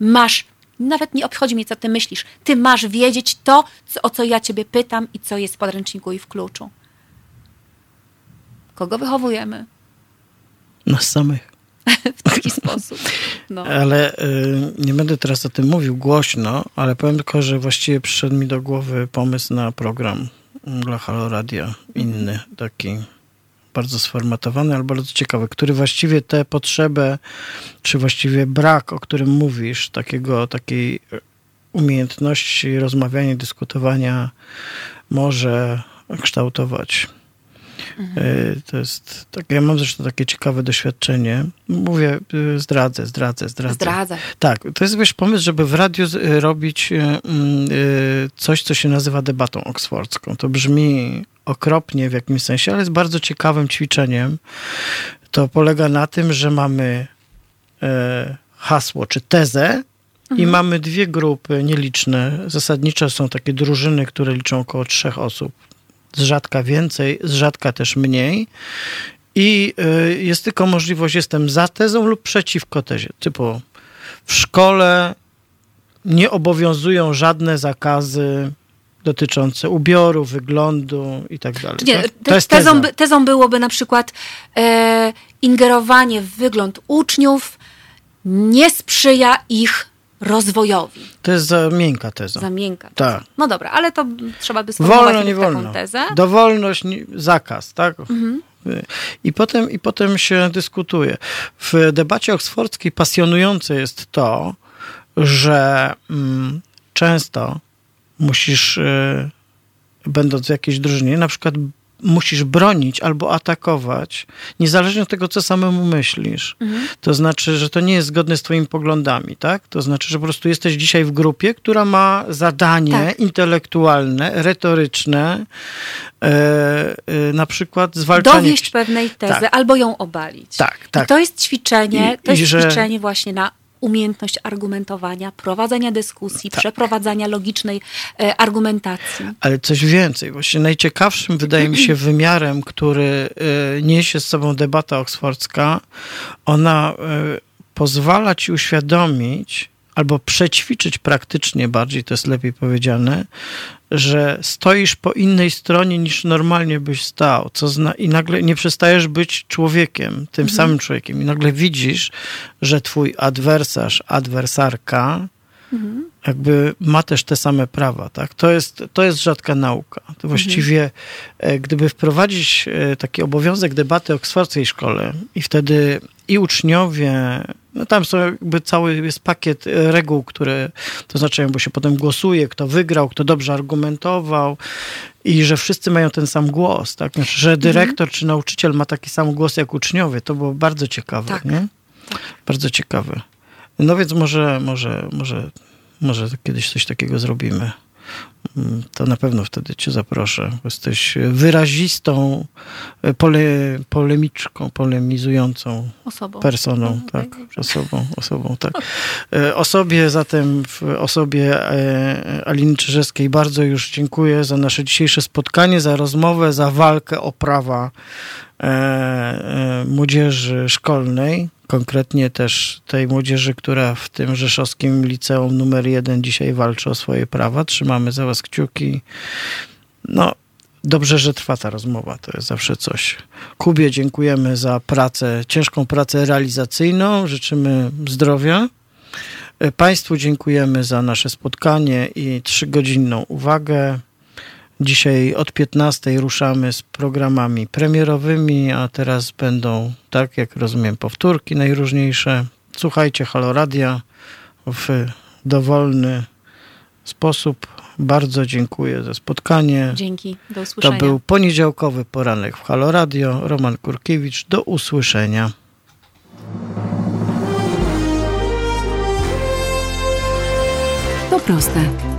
Masz, 0.00 0.46
nawet 0.78 1.14
nie 1.14 1.26
obchodzi 1.26 1.54
mnie, 1.54 1.64
co 1.64 1.76
ty 1.76 1.88
myślisz, 1.88 2.24
ty 2.44 2.56
masz 2.56 2.86
wiedzieć 2.86 3.36
to, 3.44 3.64
o 4.02 4.10
co 4.10 4.24
ja 4.24 4.40
ciebie 4.40 4.64
pytam 4.64 5.08
i 5.14 5.20
co 5.20 5.38
jest 5.38 5.54
w 5.54 5.58
podręczniku 5.58 6.12
i 6.12 6.18
w 6.18 6.26
kluczu. 6.26 6.70
Kogo 8.74 8.98
wychowujemy 8.98 9.66
nas 10.86 11.08
samych. 11.08 11.51
w 12.16 12.22
taki 12.22 12.50
sposób? 12.50 12.98
No. 13.50 13.64
Ale 13.64 14.16
y, 14.18 14.72
nie 14.78 14.94
będę 14.94 15.16
teraz 15.16 15.46
o 15.46 15.48
tym 15.48 15.68
mówił 15.68 15.96
głośno, 15.96 16.64
ale 16.76 16.96
powiem 16.96 17.16
tylko, 17.16 17.42
że 17.42 17.58
właściwie 17.58 18.00
przyszedł 18.00 18.36
mi 18.36 18.46
do 18.46 18.62
głowy 18.62 19.08
pomysł 19.12 19.54
na 19.54 19.72
program 19.72 20.28
dla 20.66 20.98
Halo 20.98 21.28
Radia. 21.28 21.74
Inny, 21.94 22.40
taki 22.56 22.98
bardzo 23.74 23.98
sformatowany, 23.98 24.74
ale 24.74 24.84
bardzo 24.84 25.12
ciekawy, 25.12 25.48
który 25.48 25.74
właściwie 25.74 26.22
tę 26.22 26.44
potrzebę, 26.44 27.18
czy 27.82 27.98
właściwie 27.98 28.46
brak, 28.46 28.92
o 28.92 29.00
którym 29.00 29.28
mówisz, 29.28 29.88
takiego, 29.88 30.46
takiej 30.46 31.00
umiejętności 31.72 32.78
rozmawiania, 32.78 33.36
dyskutowania 33.36 34.30
może 35.10 35.82
kształtować. 36.22 37.08
Y, 38.18 38.60
To 38.66 38.76
jest, 38.76 39.26
tak, 39.30 39.44
ja 39.48 39.60
mam 39.60 39.78
zresztą 39.78 40.04
takie 40.04 40.26
ciekawe 40.26 40.62
doświadczenie. 40.62 41.44
Mówię, 41.68 42.20
y, 42.34 42.58
zdradzę, 42.58 43.06
zdradzę, 43.06 43.48
zdradzę. 43.48 43.74
Zdradzaj. 43.74 44.18
Tak, 44.38 44.58
to 44.74 44.84
jest 44.84 44.98
wiesz, 44.98 45.14
pomysł, 45.14 45.44
żeby 45.44 45.66
w 45.66 45.74
radiu 45.74 46.06
y, 46.14 46.40
robić 46.40 46.92
mm, 46.92 47.68
coś, 48.36 48.62
co 48.62 48.74
się 48.74 48.88
nazywa 48.88 49.22
debatą 49.22 49.64
oksfordzką. 49.64 50.36
To 50.36 50.48
brzmi 50.48 51.24
okropnie 51.44 52.10
w 52.10 52.12
jakimś 52.12 52.42
sensie, 52.42 52.72
ale 52.72 52.80
jest 52.80 52.90
bardzo 52.90 53.20
ciekawym 53.20 53.68
ćwiczeniem. 53.68 54.38
To 55.30 55.48
polega 55.48 55.88
na 55.88 56.06
tym, 56.06 56.32
że 56.32 56.50
mamy 56.50 57.06
e, 57.82 58.36
hasło 58.56 59.06
czy 59.06 59.20
tezę 59.20 59.82
i 60.36 60.46
mamy 60.46 60.78
dwie 60.80 61.06
grupy 61.06 61.64
nieliczne. 61.64 62.38
Zasadniczo 62.46 63.10
są 63.10 63.28
takie 63.28 63.52
drużyny, 63.52 64.06
które 64.06 64.34
liczą 64.34 64.60
około 64.60 64.84
trzech 64.84 65.18
osób. 65.18 65.52
Z 66.16 66.22
rzadka 66.22 66.62
więcej, 66.62 67.18
z 67.24 67.32
rzadka 67.32 67.72
też 67.72 67.96
mniej. 67.96 68.46
I 69.34 69.74
y, 70.10 70.22
jest 70.22 70.44
tylko 70.44 70.66
możliwość, 70.66 71.14
jestem 71.14 71.50
za 71.50 71.68
tezą 71.68 72.06
lub 72.06 72.22
przeciwko 72.22 72.82
tezie. 72.82 73.08
Typu 73.20 73.60
w 74.24 74.32
szkole 74.34 75.14
nie 76.04 76.30
obowiązują 76.30 77.14
żadne 77.14 77.58
zakazy 77.58 78.52
dotyczące 79.04 79.68
ubioru, 79.68 80.24
wyglądu 80.24 81.24
i 81.30 81.38
tak 81.38 81.60
dalej. 81.60 81.78
Nie, 81.84 82.02
To- 82.02 82.08
te, 82.08 82.14
to 82.24 82.34
jest 82.34 82.48
tezą, 82.48 82.80
teza. 82.80 82.92
tezą 82.94 83.24
byłoby 83.24 83.58
na 83.58 83.68
przykład 83.68 84.12
e, 84.56 85.12
ingerowanie 85.42 86.22
w 86.22 86.30
wygląd 86.36 86.80
uczniów 86.88 87.58
nie 88.24 88.70
sprzyja 88.70 89.38
ich 89.48 89.86
rozwojowi. 90.22 91.00
To 91.22 91.32
jest 91.32 91.46
za 91.46 91.68
miękka 91.68 92.10
teza. 92.10 92.40
Za 92.40 92.50
miękka. 92.50 92.90
Tak. 92.94 93.24
No 93.38 93.48
dobra, 93.48 93.70
ale 93.70 93.92
to 93.92 94.06
trzeba 94.40 94.62
by 94.62 94.72
sformułować 94.72 95.14
Wolno, 95.14 95.22
nie 95.28 95.34
taką 95.34 95.52
wolno. 95.52 95.72
tezę. 95.72 96.04
Dowolność, 96.16 96.84
zakaz, 97.14 97.74
tak? 97.74 98.00
Mhm. 98.00 98.42
I 99.24 99.32
potem, 99.32 99.70
I 99.70 99.78
potem 99.78 100.18
się 100.18 100.50
dyskutuje. 100.52 101.16
W 101.60 101.92
debacie 101.92 102.34
oksfordzkiej 102.34 102.92
pasjonujące 102.92 103.74
jest 103.74 104.12
to, 104.12 104.54
że 105.16 105.92
mm, 106.10 106.60
często 106.94 107.60
musisz, 108.18 108.76
y, 108.76 109.30
będąc 110.06 110.46
w 110.46 110.50
jakiejś 110.50 110.78
drużynie, 110.78 111.18
na 111.18 111.28
przykład 111.28 111.54
musisz 112.02 112.44
bronić 112.44 113.00
albo 113.00 113.34
atakować, 113.34 114.26
niezależnie 114.60 115.02
od 115.02 115.08
tego, 115.08 115.28
co 115.28 115.42
samemu 115.42 115.84
myślisz. 115.84 116.56
To 117.00 117.14
znaczy, 117.14 117.56
że 117.56 117.70
to 117.70 117.80
nie 117.80 117.94
jest 117.94 118.08
zgodne 118.08 118.36
z 118.36 118.42
twoimi 118.42 118.66
poglądami, 118.66 119.36
tak? 119.36 119.68
To 119.68 119.82
znaczy, 119.82 120.08
że 120.08 120.18
po 120.18 120.24
prostu 120.24 120.48
jesteś 120.48 120.74
dzisiaj 120.74 121.04
w 121.04 121.10
grupie, 121.10 121.54
która 121.54 121.84
ma 121.84 122.24
zadanie 122.28 122.92
Tak. 122.92 123.18
intelektualne, 123.20 124.42
retoryczne, 124.42 125.46
e, 126.22 126.26
e, 126.26 127.32
na 127.32 127.46
przykład 127.46 127.96
zwalczanie... 127.96 128.36
Dowieść 128.42 128.70
pewnej 128.70 129.10
tezy 129.10 129.34
Tak. 129.40 129.56
albo 129.56 129.76
ją 129.76 129.96
obalić. 129.96 130.56
Tak, 130.56 130.78
tak. 130.90 131.04
I 131.04 131.08
to 131.08 131.18
jest 131.18 131.42
ćwiczenie, 131.42 132.16
I- 132.22 132.26
to 132.26 132.30
jest 132.32 132.42
i 132.42 132.46
że- 132.46 132.60
ćwiczenie 132.62 133.00
właśnie 133.00 133.32
na 133.32 133.50
umiejętność 133.82 134.38
argumentowania, 134.42 135.32
prowadzenia 135.32 135.92
dyskusji, 135.92 136.50
Tak. 136.50 136.60
przeprowadzania 136.60 137.26
logicznej 137.26 137.80
e, 138.20 138.36
argumentacji. 138.36 139.24
Ale 139.40 139.58
coś 139.58 139.84
więcej. 139.84 140.32
Właśnie 140.32 140.60
najciekawszym 140.60 141.38
wydaje 141.38 141.68
mi 141.68 141.78
się 141.78 141.94
wymiarem, 141.94 142.62
który 142.62 143.28
y, 143.78 143.82
niesie 143.82 144.20
z 144.20 144.26
sobą 144.26 144.56
debata 144.56 144.98
oksfordzka, 144.98 145.80
ona 146.46 146.92
y, 147.36 147.40
pozwala 147.74 148.34
ci 148.34 148.52
uświadomić 148.52 149.71
albo 149.94 150.18
przećwiczyć 150.18 150.98
praktycznie 150.98 151.68
bardziej, 151.68 152.04
to 152.04 152.14
jest 152.14 152.26
lepiej 152.26 152.52
powiedziane, 152.52 153.24
że 153.90 154.38
stoisz 154.42 154.96
po 154.96 155.12
innej 155.12 155.50
stronie 155.50 155.98
niż 155.98 156.24
normalnie 156.24 156.80
byś 156.80 157.02
stał, 157.04 157.50
co 157.54 157.68
zna- 157.68 157.94
i 157.94 158.08
nagle 158.08 158.42
nie 158.42 158.54
przestajesz 158.54 159.08
być 159.08 159.44
człowiekiem, 159.48 160.26
tym 160.32 160.48
samym 160.48 160.78
człowiekiem. 160.78 161.22
I 161.22 161.24
nagle 161.24 161.52
widzisz, 161.52 162.12
że 162.62 162.80
twój 162.80 163.14
adwersarz, 163.18 164.02
adwersarka 164.06 165.28
jakby 166.26 166.74
ma 166.80 167.02
też 167.02 167.24
te 167.24 167.36
same 167.36 167.66
prawa, 167.66 168.08
tak? 168.08 168.34
To 168.34 168.50
jest, 168.50 168.84
to 168.92 169.02
jest 169.02 169.22
rzadka 169.22 169.54
nauka. 169.54 170.00
To 170.18 170.28
właściwie, 170.28 170.90
e, 171.38 171.58
gdyby 171.58 171.88
wprowadzić 171.88 172.64
e, 172.68 172.96
taki 172.96 173.22
obowiązek 173.22 173.74
debaty 173.74 174.12
o 174.12 174.16
oksfordzkiej 174.16 174.66
szkole 174.66 175.12
i 175.34 175.42
wtedy 175.42 176.00
i 176.28 176.38
uczniowie, 176.38 177.42
no 177.74 177.86
tam 177.86 178.04
są 178.04 178.18
jakby 178.18 178.60
cały 178.60 178.94
jest 178.94 179.20
pakiet 179.20 179.66
e, 179.66 179.92
reguł, 179.92 180.22
które 180.22 180.70
to 181.06 181.18
znaczy, 181.18 181.46
bo 181.46 181.58
się 181.58 181.70
potem 181.70 181.96
głosuje, 181.96 182.48
kto 182.48 182.66
wygrał, 182.66 183.08
kto 183.08 183.24
dobrze 183.24 183.52
argumentował 183.52 184.56
i 185.24 185.44
że 185.44 185.56
wszyscy 185.56 185.90
mają 185.90 186.10
ten 186.10 186.26
sam 186.26 186.50
głos, 186.50 186.96
tak? 186.96 187.12
Znaczy, 187.14 187.40
że 187.40 187.56
dyrektor 187.56 188.10
czy 188.10 188.26
nauczyciel 188.26 188.72
ma 188.72 188.84
taki 188.84 189.10
sam 189.10 189.32
głos 189.32 189.56
jak 189.56 189.74
uczniowie. 189.74 190.20
To 190.20 190.34
było 190.34 190.54
bardzo 190.54 190.88
ciekawe, 190.88 191.28
Tak. 191.28 191.44
nie? 191.44 191.66
Bardzo 192.46 192.70
ciekawe. 192.70 193.20
No 193.78 193.96
więc 193.96 194.12
może, 194.12 194.60
może, 194.60 195.08
może, 195.12 195.50
może 196.02 196.28
kiedyś 196.42 196.72
coś 196.72 196.86
takiego 196.86 197.18
zrobimy. 197.18 197.70
Mm, 198.56 198.82
To 198.94 199.06
na 199.06 199.16
pewno 199.16 199.44
wtedy 199.44 199.74
cię 199.74 199.90
zaproszę. 199.90 200.50
Jesteś 200.64 201.18
wyrazistą, 201.30 202.44
e, 203.02 203.14
pole, 203.14 203.40
polemiczką, 203.88 204.70
polemizującą 204.70 205.88
Osobą. 206.04 206.40
personą, 206.40 206.86
Mhm, 206.86 207.10
tak, 207.10 207.30
tak, 207.30 207.58
osobą, 207.58 208.06
osobą, 208.16 208.56
tak. 208.58 208.72
E, 209.32 209.54
Osobie 209.56 210.10
zatem, 210.10 210.62
w 210.68 210.82
osobie 210.82 211.70
e, 211.70 212.42
Aliny 212.46 212.76
Czyżewskiej 212.76 213.30
bardzo 213.30 213.62
już 213.62 213.90
dziękuję 213.90 214.44
za 214.44 214.56
nasze 214.56 214.84
dzisiejsze 214.84 215.22
spotkanie, 215.22 215.80
za 215.80 215.96
rozmowę, 215.96 216.52
za 216.52 216.70
walkę 216.70 217.20
o 217.20 217.32
prawa 217.32 217.90
młodzieży 219.86 220.68
szkolnej, 220.68 221.48
konkretnie 221.72 222.30
też 222.30 222.80
tej 222.86 223.06
młodzieży, 223.06 223.54
która 223.54 223.94
w 223.94 224.08
tym 224.08 224.36
rzeszowskim 224.36 225.06
liceum 225.06 225.56
numer 225.58 225.86
jeden 225.86 226.22
dzisiaj 226.22 226.52
walczy 226.52 226.90
o 226.90 226.94
swoje 226.94 227.26
prawa. 227.26 227.64
Trzymamy 227.64 228.12
za 228.12 228.26
was 228.26 228.42
kciuki. 228.42 229.00
No, 230.08 230.34
dobrze, 230.84 231.18
że 231.18 231.34
trwa 231.34 231.56
ta 231.56 231.70
rozmowa, 231.70 232.18
to 232.18 232.30
jest 232.34 232.48
zawsze 232.48 232.76
coś. 232.76 233.16
Kubie 233.58 233.90
dziękujemy 233.90 234.56
za 234.56 234.80
pracę, 234.80 235.42
ciężką 235.48 235.86
pracę 235.86 236.24
realizacyjną, 236.24 237.26
życzymy 237.26 237.90
zdrowia. 238.08 238.68
E, 239.58 239.72
Państwu 239.72 240.16
dziękujemy 240.16 240.84
za 240.84 241.02
nasze 241.02 241.30
spotkanie 241.30 242.08
i 242.14 242.42
trzygodzinną 242.44 243.24
uwagę. 243.28 243.98
Dzisiaj 244.82 245.34
od 245.34 245.52
15 245.52 246.20
ruszamy 246.20 246.72
z 246.72 246.82
programami 246.82 247.66
premierowymi, 247.66 248.72
a 248.72 248.88
teraz 248.88 249.30
będą, 249.30 249.92
tak 250.10 250.36
jak 250.38 250.56
rozumiem, 250.56 250.96
powtórki 250.96 251.56
najróżniejsze. 251.56 252.44
Słuchajcie 252.76 253.24
Halo 253.24 253.52
Radia 253.52 254.00
w 254.66 255.06
dowolny 255.44 256.22
sposób. 257.04 257.66
Bardzo 257.98 258.46
dziękuję 258.46 259.02
za 259.02 259.14
spotkanie. 259.14 259.92
Dzięki, 259.94 260.36
do 260.50 260.54
To 260.54 260.60
usłyszenia. 260.60 260.98
był 260.98 261.20
poniedziałkowy 261.20 262.04
poranek 262.04 262.56
w 262.56 262.62
Halo 262.62 262.92
Radio. 262.92 263.40
Roman 263.48 263.76
Kurkiewicz, 263.76 264.46
do 264.48 264.62
usłyszenia. 264.62 265.52
To 271.30 271.40
proste. 271.40 272.11